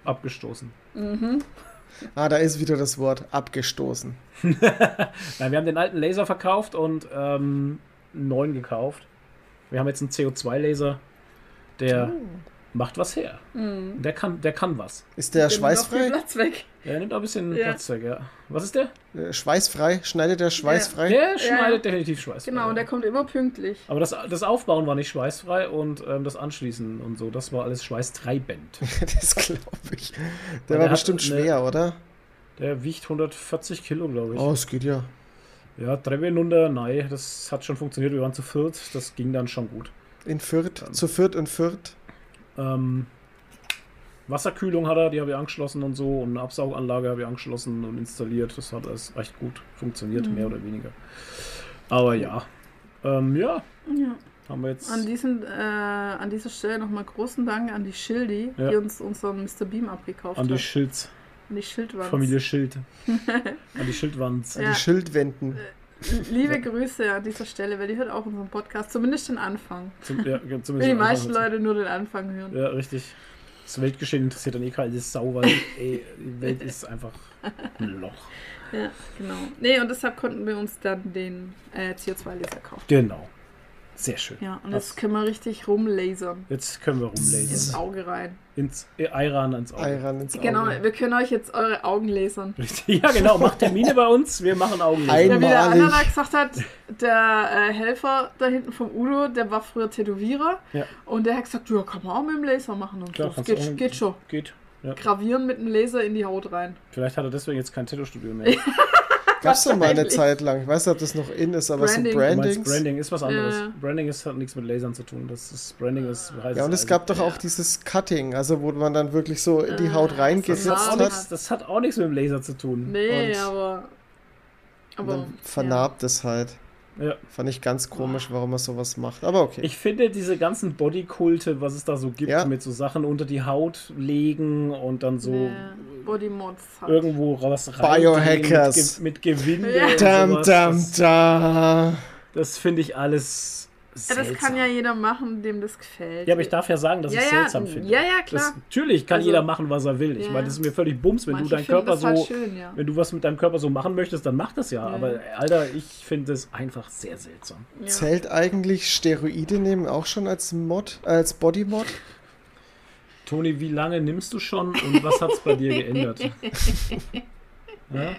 abgestoßen. 0.04 0.70
Mhm. 0.94 1.38
Ah, 2.16 2.28
da 2.28 2.38
ist 2.38 2.58
wieder 2.58 2.76
das 2.76 2.98
Wort 2.98 3.24
abgestoßen. 3.30 4.16
Nein, 4.42 4.56
wir 5.52 5.58
haben 5.58 5.64
den 5.64 5.78
alten 5.78 5.96
Laser 5.96 6.26
verkauft 6.26 6.74
und 6.74 7.06
ähm, 7.14 7.78
einen 8.12 8.28
neuen 8.28 8.52
gekauft. 8.52 9.06
Wir 9.70 9.78
haben 9.78 9.86
jetzt 9.86 10.02
einen 10.02 10.10
CO2-Laser, 10.10 10.98
der 11.78 12.10
macht 12.74 12.98
was 12.98 13.16
her. 13.16 13.38
Mhm. 13.54 14.02
Der 14.02 14.12
kann, 14.12 14.40
der 14.40 14.52
kann 14.52 14.76
was. 14.76 15.04
Ist 15.16 15.34
der 15.34 15.42
Nimmt 15.44 15.52
viel 15.52 15.58
schweißfrei? 15.60 16.10
Platz 16.10 16.36
weg. 16.36 16.64
Der 16.84 16.98
nimmt 17.00 17.12
auch 17.12 17.16
ein 17.18 17.22
bisschen 17.22 17.54
Ja. 17.56 17.68
Platz 17.68 17.88
weg, 17.88 18.02
ja. 18.04 18.20
Was 18.50 18.64
ist 18.64 18.74
der? 18.74 18.90
Äh, 19.14 19.32
Schweißfrei? 19.32 20.00
Schneidet 20.02 20.40
der 20.40 20.50
schweißfrei? 20.50 21.08
Der 21.08 21.38
schneidet 21.38 21.84
definitiv 21.84 22.20
schweißfrei. 22.20 22.50
Genau, 22.50 22.68
und 22.68 22.74
der 22.74 22.84
kommt 22.84 23.04
immer 23.06 23.24
pünktlich. 23.24 23.78
Aber 23.88 24.00
das, 24.00 24.14
das 24.28 24.42
Aufbauen 24.42 24.86
war 24.86 24.94
nicht 24.94 25.08
schweißfrei 25.08 25.68
und 25.68 26.02
ähm, 26.06 26.24
das 26.24 26.36
Anschließen 26.36 27.00
und 27.00 27.16
so, 27.18 27.30
das 27.30 27.52
war 27.52 27.64
alles 27.64 27.82
schweißtreibend. 27.84 28.80
das 29.00 29.34
glaube 29.34 29.60
ich. 29.96 30.12
Der 30.12 30.76
der 30.76 30.80
war 30.80 30.88
bestimmt 30.90 31.20
eine- 31.22 31.40
schwer, 31.42 31.64
oder? 31.64 31.94
Der 32.58 32.84
wiegt 32.84 33.04
140 33.04 33.82
Kilo, 33.82 34.08
glaube 34.08 34.34
ich. 34.34 34.40
Oh, 34.40 34.52
es 34.52 34.66
geht 34.66 34.84
ja. 34.84 35.04
Ja, 35.76 35.96
Treppe 35.96 36.26
hinunter, 36.26 36.68
nein, 36.68 37.06
das 37.10 37.50
hat 37.50 37.64
schon 37.64 37.76
funktioniert. 37.76 38.12
Wir 38.12 38.20
waren 38.20 38.32
zu 38.32 38.42
viert, 38.42 38.78
das 38.92 39.14
ging 39.16 39.32
dann 39.32 39.48
schon 39.48 39.68
gut. 39.70 39.90
In 40.24 40.38
Fürth, 40.38 40.84
zu 40.92 41.08
Fürth 41.08 41.34
und 41.34 41.48
Fürth. 41.48 41.96
Ähm, 42.58 43.06
Wasserkühlung 44.26 44.88
hat 44.88 44.96
er, 44.96 45.10
die 45.10 45.20
habe 45.20 45.30
ich 45.32 45.36
angeschlossen 45.36 45.82
und 45.82 45.94
so. 45.94 46.20
Und 46.22 46.30
eine 46.30 46.40
Absauganlage 46.40 47.10
habe 47.10 47.20
ich 47.22 47.26
angeschlossen 47.26 47.84
und 47.84 47.98
installiert. 47.98 48.56
Das 48.56 48.72
hat 48.72 48.86
alles 48.86 49.14
recht 49.16 49.38
gut 49.38 49.60
funktioniert, 49.76 50.26
Mhm. 50.28 50.34
mehr 50.34 50.46
oder 50.46 50.62
weniger. 50.62 50.90
Aber 51.90 52.14
ja. 52.14 52.42
Ähm, 53.04 53.36
ja, 53.36 53.62
Ja. 53.94 54.14
haben 54.48 54.62
wir 54.62 54.70
jetzt. 54.70 54.90
An, 54.90 55.04
diesen, 55.04 55.42
äh, 55.42 55.46
an 55.46 56.30
dieser 56.30 56.48
Stelle 56.48 56.78
nochmal 56.78 57.04
großen 57.04 57.44
Dank 57.44 57.70
an 57.70 57.84
die 57.84 57.92
Schildi, 57.92 58.52
Ja. 58.56 58.70
die 58.70 58.76
uns 58.76 59.00
unseren 59.02 59.42
Mr. 59.44 59.66
Beam 59.66 59.90
abgekauft 59.90 60.38
An 60.38 60.48
die 60.48 60.54
hat. 60.54 60.60
Schilds, 60.60 61.10
An 61.50 61.56
die 61.56 61.62
Schildwand. 61.62 62.08
Familie 62.08 62.40
Schild. 62.40 62.78
an 63.06 63.86
die 63.86 63.92
Schildwands. 63.92 64.56
An 64.56 64.62
Ja. 64.62 64.68
die 64.70 64.76
Schildwänden. 64.76 65.58
Liebe 66.30 66.60
Grüße 66.60 67.12
an 67.12 67.22
dieser 67.22 67.44
Stelle, 67.46 67.78
weil 67.78 67.88
die 67.88 67.96
hört 67.96 68.10
auch 68.10 68.26
unseren 68.26 68.48
Podcast, 68.48 68.90
zumindest 68.92 69.28
den 69.28 69.38
Anfang. 69.38 69.90
Zum, 70.02 70.18
ja, 70.24 70.40
Weil 70.44 70.62
zumindest 70.62 70.90
die 70.90 70.94
meisten. 70.94 71.32
Leute 71.32 71.60
nur 71.60 71.74
den 71.74 71.86
Anfang 71.86 72.30
hören. 72.32 72.54
Ja, 72.54 72.68
richtig. 72.68 73.04
Das 73.64 73.80
Weltgeschehen 73.80 74.24
interessiert 74.24 74.54
dann 74.54 74.62
eh 74.62 74.70
keine 74.70 74.98
Sau, 75.00 75.34
weil 75.34 75.50
ey, 75.78 76.04
die 76.18 76.40
Welt 76.40 76.62
ist 76.62 76.86
einfach 76.86 77.12
ein 77.78 78.00
Loch. 78.00 78.12
Ja, 78.72 78.90
genau. 79.18 79.34
Nee, 79.60 79.80
und 79.80 79.88
deshalb 79.88 80.16
konnten 80.16 80.46
wir 80.46 80.58
uns 80.58 80.78
dann 80.80 81.12
den 81.12 81.54
äh, 81.72 81.92
CO2-Laser 81.92 82.60
kaufen. 82.62 82.82
Genau. 82.88 83.28
Sehr 83.96 84.16
schön. 84.16 84.36
Ja, 84.40 84.60
und 84.64 84.72
Das- 84.72 84.88
jetzt 84.88 84.96
können 84.96 85.12
wir 85.14 85.22
richtig 85.24 85.68
rumlasern. 85.68 86.44
Jetzt 86.48 86.82
können 86.82 87.00
wir 87.00 87.10
Ins 87.10 87.32
rumlasern. 87.32 87.74
Auge 87.80 88.06
rein. 88.06 88.38
Ins 88.56 88.86
äh, 88.98 89.08
Eiran 89.08 89.52
ins 89.54 89.72
Auge. 89.72 89.82
Eiran 89.82 90.20
ins 90.20 90.34
Auge. 90.36 90.46
Genau, 90.46 90.66
wir 90.66 90.92
können 90.92 91.12
euch 91.14 91.30
jetzt 91.30 91.52
eure 91.54 91.82
Augen 91.84 92.06
lasern. 92.08 92.54
Richtig. 92.58 93.02
Ja, 93.02 93.10
genau. 93.10 93.36
Macht 93.38 93.58
Termine 93.58 93.94
bei 93.94 94.06
uns. 94.06 94.42
Wir 94.42 94.54
machen 94.54 94.80
Augen. 94.80 95.06
Ja, 95.06 95.14
wie 95.18 95.28
der 95.40 95.62
Einmalig. 95.64 95.82
Anna 95.82 96.02
gesagt 96.04 96.34
hat, 96.34 96.50
der 97.00 97.48
äh, 97.70 97.72
Helfer 97.72 98.30
da 98.38 98.46
hinten 98.46 98.70
vom 98.72 98.90
Udo, 98.94 99.26
der 99.28 99.50
war 99.50 99.60
früher 99.62 99.90
Tätowierer. 99.90 100.60
Ja. 100.72 100.84
Und 101.04 101.26
der 101.26 101.36
hat 101.36 101.44
gesagt, 101.44 101.68
ja, 101.70 101.82
kann 101.82 102.02
man 102.04 102.16
auch 102.16 102.22
mit 102.22 102.36
dem 102.36 102.44
Laser 102.44 102.76
machen 102.76 103.02
und 103.02 103.12
Klar, 103.12 103.32
so. 103.34 103.42
Geht, 103.42 103.58
auch- 103.58 103.76
geht 103.76 103.94
schon. 103.96 104.14
Geht. 104.28 104.54
Ja. 104.84 104.92
Gravieren 104.94 105.46
mit 105.46 105.58
dem 105.58 105.66
Laser 105.68 106.04
in 106.04 106.14
die 106.14 106.24
Haut 106.26 106.52
rein. 106.52 106.76
Vielleicht 106.90 107.16
hat 107.16 107.24
er 107.24 107.30
deswegen 107.30 107.56
jetzt 107.56 107.72
kein 107.72 107.86
Tattoo-Studio 107.86 108.34
mehr. 108.34 108.54
Gab's 109.44 109.64
doch 109.64 109.76
mal 109.76 109.90
eine. 109.90 110.08
Zeit 110.08 110.40
lang. 110.40 110.62
Ich 110.62 110.66
weiß 110.66 110.86
nicht, 110.86 110.92
ob 110.92 110.98
das 110.98 111.14
noch 111.14 111.30
in 111.30 111.54
ist, 111.54 111.70
aber 111.70 111.86
Branding. 111.86 112.12
so 112.12 112.18
Brandings. 112.18 112.68
Branding 112.70 112.98
ist 112.98 113.12
was 113.12 113.22
anderes. 113.22 113.54
Ja. 113.54 113.72
Branding 113.80 114.08
ist, 114.08 114.26
hat 114.26 114.36
nichts 114.36 114.56
mit 114.56 114.64
Lasern 114.66 114.94
zu 114.94 115.02
tun. 115.04 115.26
Das 115.28 115.52
ist, 115.52 115.78
Branding 115.78 116.08
ist 116.10 116.32
heißt 116.42 116.56
Ja, 116.56 116.64
und 116.64 116.72
es 116.72 116.80
also- 116.80 116.88
gab 116.88 117.06
doch 117.06 117.20
auch 117.20 117.36
dieses 117.36 117.84
Cutting, 117.84 118.34
also 118.34 118.60
wo 118.60 118.72
man 118.72 118.92
dann 118.94 119.12
wirklich 119.12 119.42
so 119.42 119.60
in 119.62 119.76
die 119.76 119.86
Äh, 119.86 119.92
Haut 119.92 120.18
das 120.18 120.64
das 120.64 120.90
hat, 120.90 120.98
nichts, 120.98 121.28
das 121.28 121.50
hat 121.50 121.68
auch 121.68 121.80
nichts 121.80 121.96
mit 121.96 122.06
dem 122.06 122.12
Laser 122.14 122.42
zu 122.42 122.56
tun. 122.56 122.90
Nee, 122.92 123.30
Und- 123.32 123.38
aber. 123.38 123.84
Und 124.96 125.04
Aber. 125.04 125.12
dann 125.18 125.34
vernarbt 125.42 126.02
es 126.04 126.22
halt. 126.24 126.48
Ja. 127.00 127.14
Fand 127.28 127.48
ich 127.48 127.60
ganz 127.60 127.90
komisch, 127.90 128.28
warum 128.30 128.52
er 128.52 128.58
sowas 128.58 128.96
macht. 128.96 129.24
Aber 129.24 129.42
okay. 129.42 129.62
Ich 129.62 129.76
finde 129.76 130.10
diese 130.10 130.36
ganzen 130.36 130.74
Bodykulte, 130.74 131.60
was 131.60 131.74
es 131.74 131.84
da 131.84 131.96
so 131.96 132.10
gibt, 132.10 132.30
Ja. 132.30 132.44
mit 132.44 132.62
so 132.62 132.70
Sachen 132.70 133.04
unter 133.04 133.24
die 133.24 133.42
Haut 133.42 133.92
legen 133.98 134.70
und 134.70 135.02
dann 135.02 135.18
so 135.18 135.30
Nee, 135.30 135.50
Bodymods 136.04 136.62
halt. 136.80 136.90
irgendwo 136.92 137.36
was 137.42 137.80
rein 137.80 138.00
Biohackers. 138.02 139.00
mit, 139.00 139.22
Ge 139.22 139.32
mit 139.34 139.40
Gewinde 139.40 139.76
Ja. 139.76 139.86
und 139.88 140.00
Dam, 140.00 140.30
sowas. 140.30 140.46
dam, 140.46 140.72
Das, 140.76 140.92
da. 140.92 141.92
das 142.32 142.58
finde 142.58 142.80
ich 142.82 142.96
alles 142.96 143.68
seltsam. 143.94 144.32
das 144.34 144.42
kann 144.42 144.56
ja 144.56 144.66
jeder 144.66 144.94
machen, 144.94 145.42
dem 145.42 145.60
das 145.60 145.78
gefällt. 145.78 146.28
Ja, 146.28 146.34
aber 146.34 146.42
ich 146.42 146.48
darf 146.48 146.68
ja 146.68 146.76
sagen, 146.76 147.02
dass 147.02 147.12
ja, 147.14 147.20
ich 147.20 147.26
ja, 147.32 147.38
seltsam 147.40 147.66
finde. 147.66 147.88
Ja, 147.88 148.00
ja, 148.00 148.08
Das, 148.20 148.28
klar. 148.30 148.54
natürlich 148.56 149.06
kann 149.06 149.16
Also, 149.16 149.28
jeder 149.28 149.42
machen, 149.42 149.70
was 149.70 149.84
er 149.84 149.98
will. 149.98 150.16
Ich 150.16 150.26
ja. 150.26 150.32
meine, 150.32 150.44
das 150.44 150.54
ist 150.54 150.64
mir 150.64 150.72
völlig 150.72 151.00
bums, 151.00 151.26
wenn 151.26 151.34
Manche 151.34 151.48
du 151.50 151.56
deinen 151.56 151.66
Körper 151.66 151.92
das 151.92 152.00
so, 152.00 152.06
halt 152.08 152.18
schön, 152.26 152.56
ja. 152.56 152.72
wenn 152.74 152.86
du 152.86 152.96
was 152.96 153.12
mit 153.12 153.24
deinem 153.24 153.36
Körper 153.36 153.58
so 153.58 153.70
machen 153.70 153.94
möchtest, 153.94 154.26
dann 154.26 154.36
mach 154.36 154.52
das 154.52 154.70
ja. 154.70 154.88
Ja. 154.88 154.94
Aber 154.94 155.20
Alter, 155.36 155.66
ich 155.74 155.84
finde 155.84 156.32
es 156.32 156.48
einfach 156.52 156.88
sehr 156.90 157.16
seltsam. 157.16 157.58
ja. 157.80 157.86
Zählt 157.86 158.30
eigentlich 158.30 158.92
Steroide 158.92 159.58
nehmen 159.58 159.86
auch 159.86 160.06
schon 160.06 160.26
als 160.26 160.52
Mod, 160.52 160.98
als 161.04 161.34
Bodymod? 161.34 161.86
Toni, 163.26 163.58
wie 163.58 163.68
lange 163.68 164.00
nimmst 164.00 164.32
du 164.34 164.38
schon 164.38 164.68
und 164.68 165.02
was 165.02 165.20
hat 165.20 165.32
es 165.32 165.40
bei 165.40 165.54
dir 165.54 165.70
geändert? 165.70 166.20
ja? 167.92 168.10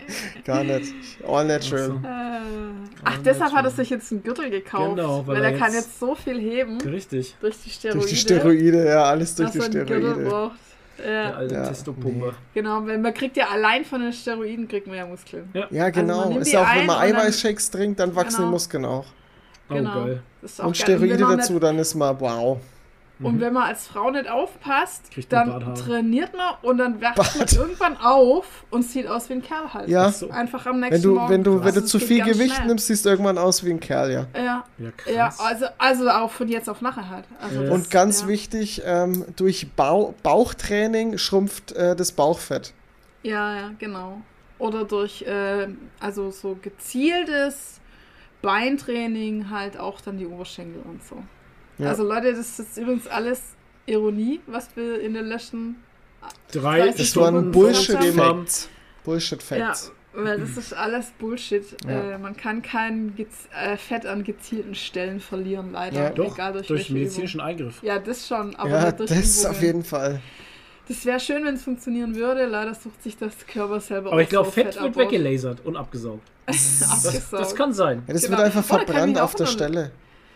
Gar 0.45 0.63
nicht. 0.63 0.93
All 1.27 1.45
natural. 1.45 1.91
Ach 1.97 2.01
so. 2.01 2.07
Äh, 2.07 2.99
Ach, 3.03 3.17
deshalb 3.23 3.51
hat 3.53 3.65
er 3.65 3.71
sich 3.71 3.89
jetzt 3.89 4.11
einen 4.11 4.23
Gürtel 4.23 4.49
gekauft. 4.49 4.95
Genau, 4.95 5.25
weil 5.27 5.37
weil, 5.37 5.53
er 5.53 5.57
kann 5.57 5.73
jetzt- 5.73 5.99
so 5.99 6.15
viel 6.15 6.39
heben 6.39 6.79
Richtig. 6.81 7.35
durch 7.41 7.55
die 7.63 7.69
Steroide. 7.69 7.99
Durch 7.99 8.09
die 8.11 8.15
Steroide, 8.17 8.85
ja, 8.85 9.03
alles 9.03 9.35
durch 9.35 9.51
dass 9.51 9.69
die 9.69 9.77
er 9.77 9.85
Steroide. 9.85 10.23
braucht. 10.29 10.55
Der 10.97 11.11
Ja, 11.11 11.31
alte 11.33 11.55
Ja, 11.55 11.67
Testopumper. 11.67 12.33
genau, 12.53 12.87
weil 12.87 12.97
man 12.97 13.13
kriegt 13.13 13.35
ja 13.35 13.47
allein 13.49 13.83
von 13.83 13.99
den 14.01 14.13
Steroiden 14.13 14.65
kriegt 14.67 14.87
man 14.87 14.95
ja 14.95 15.05
Muskeln. 15.05 15.49
Ja, 15.53 15.67
man 15.71 15.91
genau. 15.91 16.29
nimmt 16.29 16.41
ist 16.43 16.53
ja 16.53 16.63
auch, 16.63 16.73
wenn 16.75 16.85
man 16.85 16.97
Eiweißshakes 16.99 17.69
trinkt, 17.69 17.99
dann 17.99 18.15
wachsen 18.15 18.37
Genau. 18.37 18.47
die 18.47 18.51
Muskeln 18.51 18.85
auch. 18.85 19.05
Oh, 19.69 19.73
Genau. 19.73 20.05
geil. 20.05 20.23
Das 20.41 20.51
ist 20.53 20.61
auch 20.61 20.67
Und 20.67 20.77
geil. 20.77 20.97
Steroide 20.97 21.17
dazu, 21.17 21.59
dann 21.59 21.77
ist 21.79 21.95
man 21.95 22.17
wow. 22.19 22.59
Mhm. 23.17 23.25
Und 23.25 23.39
wenn 23.39 23.53
man 23.53 23.63
als 23.63 23.87
Frau 23.87 24.11
nicht 24.11 24.29
aufpasst, 24.29 25.03
dann 25.29 25.73
trainiert 25.75 26.35
man 26.35 26.55
und 26.63 26.77
dann 26.77 27.01
wacht 27.01 27.15
Bart. 27.15 27.37
man 27.37 27.47
irgendwann 27.47 27.97
auf 27.97 28.65
und 28.71 28.83
sieht 28.83 29.07
aus 29.07 29.29
wie 29.29 29.33
ein 29.35 29.41
Kerl 29.41 29.73
halt. 29.73 29.87
Ja. 29.87 30.11
So. 30.11 30.29
Einfach 30.29 30.65
am 30.65 30.81
Wenn 30.81 30.89
nächsten 30.89 31.01
du, 31.03 31.15
Morgen. 31.15 31.29
wenn 31.29 31.43
du, 31.43 31.59
wenn 31.59 31.63
Also 31.67 31.79
du 31.81 31.85
zu 31.87 31.99
viel 31.99 32.21
Gewicht 32.23 32.55
schnell. 32.55 32.67
nimmst, 32.67 32.87
siehst 32.87 33.05
du 33.05 33.09
irgendwann 33.09 33.37
aus 33.37 33.63
wie 33.63 33.69
ein 33.71 33.79
Kerl, 33.79 34.11
ja. 34.11 34.27
Ja, 34.35 34.65
Ja, 34.77 34.91
krass. 34.97 35.13
ja 35.13 35.33
also, 35.45 35.65
also 35.77 36.09
auch 36.09 36.31
von 36.31 36.47
jetzt 36.49 36.69
auf 36.69 36.81
nachher 36.81 37.09
halt. 37.09 37.23
Also 37.41 37.55
Ja. 37.55 37.61
das- 37.63 37.71
Und 37.71 37.89
ganz 37.91 38.21
ja. 38.23 38.27
wichtig, 38.27 38.81
ähm, 38.85 39.23
durch 39.37 39.67
Bau 39.77 40.13
Bauchtraining 40.21 41.17
schrumpft 41.17 41.71
äh, 41.71 41.95
das 41.95 42.11
Bauchfett. 42.11 42.73
Ja, 43.23 43.55
ja, 43.55 43.71
genau. 43.79 44.21
Oder 44.59 44.83
durch, 44.83 45.21
äh, 45.23 45.67
also 45.99 46.31
so 46.31 46.57
gezieltes 46.61 47.79
Beintraining 48.41 49.49
halt 49.49 49.79
auch 49.79 50.01
dann 50.01 50.17
die 50.17 50.27
Oberschenkel 50.27 50.81
und 50.83 51.03
so. 51.03 51.17
Ja. 51.77 51.89
Also 51.89 52.03
Leute, 52.03 52.33
das 52.33 52.59
ist 52.59 52.77
übrigens 52.77 53.07
alles 53.07 53.41
Ironie, 53.85 54.39
was 54.47 54.75
wir 54.75 54.99
in 55.01 55.13
den 55.13 55.25
letzten 55.25 55.75
Drei 56.51 56.87
Das 56.87 56.95
Das 56.95 57.07
Stunden 57.09 57.53
waren 57.53 57.75
Stunden 57.75 58.01
Bullshit-Facts. 58.15 58.69
Bullshit-Facts. 59.03 59.91
Ja, 60.15 60.23
weil 60.23 60.39
das 60.39 60.57
ist 60.57 60.73
alles 60.73 61.11
Bullshit. 61.19 61.63
Ja. 61.85 62.13
Äh, 62.13 62.17
man 62.17 62.35
kann 62.35 62.61
kein 62.61 63.13
gez- 63.15 63.49
äh, 63.53 63.77
Fett 63.77 64.05
an 64.05 64.23
gezielten 64.23 64.73
Stellen 64.73 65.19
verlieren, 65.19 65.73
leider. 65.73 66.03
Ja. 66.05 66.09
Doch, 66.09 66.33
Egal 66.33 66.53
durch, 66.53 66.67
durch 66.67 66.89
medizinischen 66.89 67.41
Eingriff. 67.41 67.77
Übung. 67.79 67.87
Ja, 67.89 67.99
das 67.99 68.27
schon, 68.27 68.55
aber 68.55 68.69
Ja, 68.69 68.91
das 68.91 69.11
Übungen. 69.11 69.55
auf 69.55 69.61
jeden 69.61 69.83
Fall. 69.83 70.21
Das 70.87 71.05
wäre 71.05 71.19
schön, 71.19 71.43
wenn 71.45 71.55
es 71.55 71.63
funktionieren 71.63 72.15
würde. 72.15 72.45
Leider 72.45 72.73
sucht 72.73 73.03
sich 73.03 73.17
das 73.17 73.33
Körper 73.47 73.79
selber 73.79 74.11
Aber 74.11 74.21
ich 74.21 74.29
glaube, 74.29 74.45
so 74.47 74.51
Fett 74.53 74.65
wird 74.67 74.77
abbaut. 74.77 74.97
weggelasert 74.97 75.65
und 75.65 75.75
abgesaugt. 75.75 76.21
Das, 76.47 77.05
Abgesaugt. 77.05 77.41
das 77.43 77.55
kann 77.55 77.73
sein. 77.73 78.03
Ja, 78.07 78.13
das 78.13 78.21
Genau. 78.23 78.37
wird 78.37 78.45
einfach 78.47 78.63
verbrannt 78.63 79.19
auf 79.19 79.33
der 79.35 79.47
Stelle. 79.47 79.91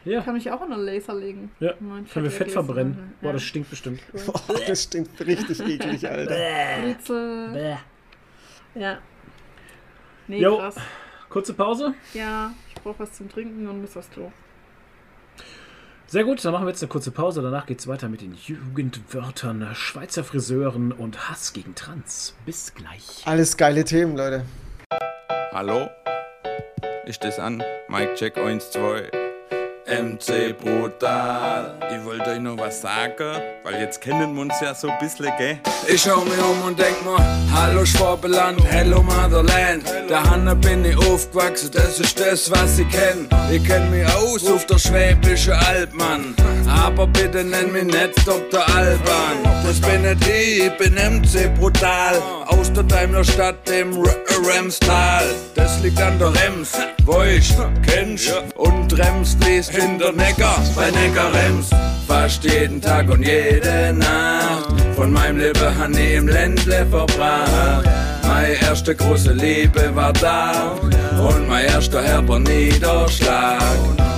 Ja, 0.05 0.21
Kann 0.21 0.33
mich 0.35 0.49
auch 0.49 0.61
an 0.61 0.71
einen 0.71 0.83
Laser 0.85 1.13
legen. 1.13 1.51
ja. 1.59 1.73
Können 1.73 2.23
wir 2.23 2.31
Fett 2.31 2.51
verbrennen. 2.51 3.13
Boah, 3.21 3.27
Ja. 3.27 3.33
das 3.33 3.43
stinkt 3.43 3.69
bestimmt. 3.69 4.01
Boah, 4.25 4.41
das 4.67 4.83
stinkt 4.83 5.19
richtig 5.25 5.59
eklig, 5.59 6.07
Alter. 6.09 6.35
Brezel. 6.81 7.49
Bäh. 7.53 7.75
Ja. 8.79 8.97
Nee, 10.27 10.39
Jo. 10.41 10.57
krass. 10.57 10.75
Kurze 11.29 11.53
Pause. 11.53 11.93
Ja, 12.13 12.51
ich 12.69 12.81
brauche 12.81 12.99
was 12.99 13.11
zum 13.13 13.29
Trinken 13.29 13.67
und 13.67 13.81
muss 13.81 13.95
aufs 13.97 14.09
Klo. 14.09 14.31
Sehr 16.07 16.23
gut, 16.23 16.43
dann 16.43 16.53
machen 16.53 16.65
wir 16.65 16.71
jetzt 16.71 16.81
eine 16.81 16.89
kurze 16.89 17.11
Pause. 17.11 17.41
Danach 17.43 17.67
geht 17.67 17.79
es 17.79 17.87
weiter 17.87 18.09
mit 18.09 18.21
den 18.21 18.33
Jugendwörtern, 18.33 19.67
Schweizer 19.75 20.23
Friseuren 20.23 20.91
und 20.91 21.29
Hass 21.29 21.53
gegen 21.53 21.75
Trans. 21.75 22.35
Bis 22.47 22.73
gleich. 22.73 23.21
Alles 23.25 23.57
geile 23.57 23.83
Themen, 23.83 24.17
Leute. 24.17 24.43
Hallo? 25.51 25.87
Ist 27.05 27.23
das 27.23 27.37
an? 27.37 27.61
Mike 27.89 28.15
Check 28.15 28.37
1, 28.37 28.71
2. 28.71 29.11
MC 29.89 30.55
Brutal. 30.55 31.73
Ich 31.89 32.05
wollte 32.05 32.29
euch 32.29 32.39
noch 32.39 32.57
was 32.59 32.81
sagen, 32.81 33.41
weil 33.63 33.81
jetzt 33.81 33.99
kennen 33.99 34.35
wir 34.35 34.41
uns 34.43 34.53
ja 34.61 34.75
so 34.75 34.87
ein 34.87 34.99
bisschen, 34.99 35.31
gell? 35.37 35.57
Ich 35.87 36.03
schau 36.03 36.21
mich 36.21 36.37
um 36.37 36.61
und 36.67 36.77
denk 36.77 37.03
mir, 37.03 37.17
hallo 37.51 37.83
Schwabeland, 37.83 38.63
hello 38.69 39.01
Motherland. 39.01 39.83
Da 40.07 40.23
Hanna 40.29 40.53
bin 40.53 40.85
ich 40.85 40.95
aufgewachsen, 40.95 41.71
das 41.73 41.99
ist 41.99 42.19
das, 42.19 42.51
was 42.51 42.77
ich 42.77 42.87
kenn. 42.89 43.27
Ich 43.51 43.63
kenn 43.65 43.89
mich 43.89 44.05
aus 44.13 44.47
auf 44.47 44.67
der 44.67 44.77
schwäbische 44.77 45.57
Alb, 45.57 45.91
Mann. 45.95 46.35
Aber 46.67 47.07
bitte 47.07 47.43
nenn 47.43 47.71
mich 47.71 47.85
nicht 47.85 48.27
Dr. 48.27 48.61
Alban. 48.75 49.43
Das 49.63 49.81
bin 49.81 50.03
nicht 50.03 50.27
ich, 50.27 50.65
ich 50.65 50.77
bin 50.77 50.93
MC 50.93 51.51
Brutal. 51.57 52.21
Aus 52.45 52.71
der 52.71 52.83
Daimler 52.83 53.23
Stadt, 53.23 53.67
dem 53.67 53.97
Remstal. 54.45 55.25
Das 55.55 55.81
liegt 55.81 55.99
an 56.01 56.17
der 56.19 56.33
Rems, 56.33 56.73
wo 57.05 57.21
ich 57.23 57.53
kennst. 57.85 58.31
Und 58.55 58.97
Rems 58.97 59.35
fließt 59.41 59.71
in 59.79 59.97
der 59.97 60.11
Neckar, 60.11 60.61
bei 60.75 60.91
Neckar 60.91 61.33
Rems. 61.33 61.69
Fast 62.07 62.43
jeden 62.43 62.81
Tag 62.81 63.09
und 63.09 63.25
jede 63.25 63.93
Nacht. 63.93 64.67
Von 64.95 65.11
meinem 65.11 65.37
Leben 65.37 65.77
han 65.77 65.93
ich 65.93 66.15
im 66.15 66.27
Ländle 66.27 66.85
verbracht. 66.89 67.85
Meine 68.23 68.61
erste 68.61 68.95
große 68.95 69.33
Liebe 69.33 69.95
war 69.95 70.13
da. 70.13 70.75
Und 71.19 71.47
mein 71.47 71.65
erster 71.65 72.01
herber 72.01 72.39
Niederschlag. 72.39 73.61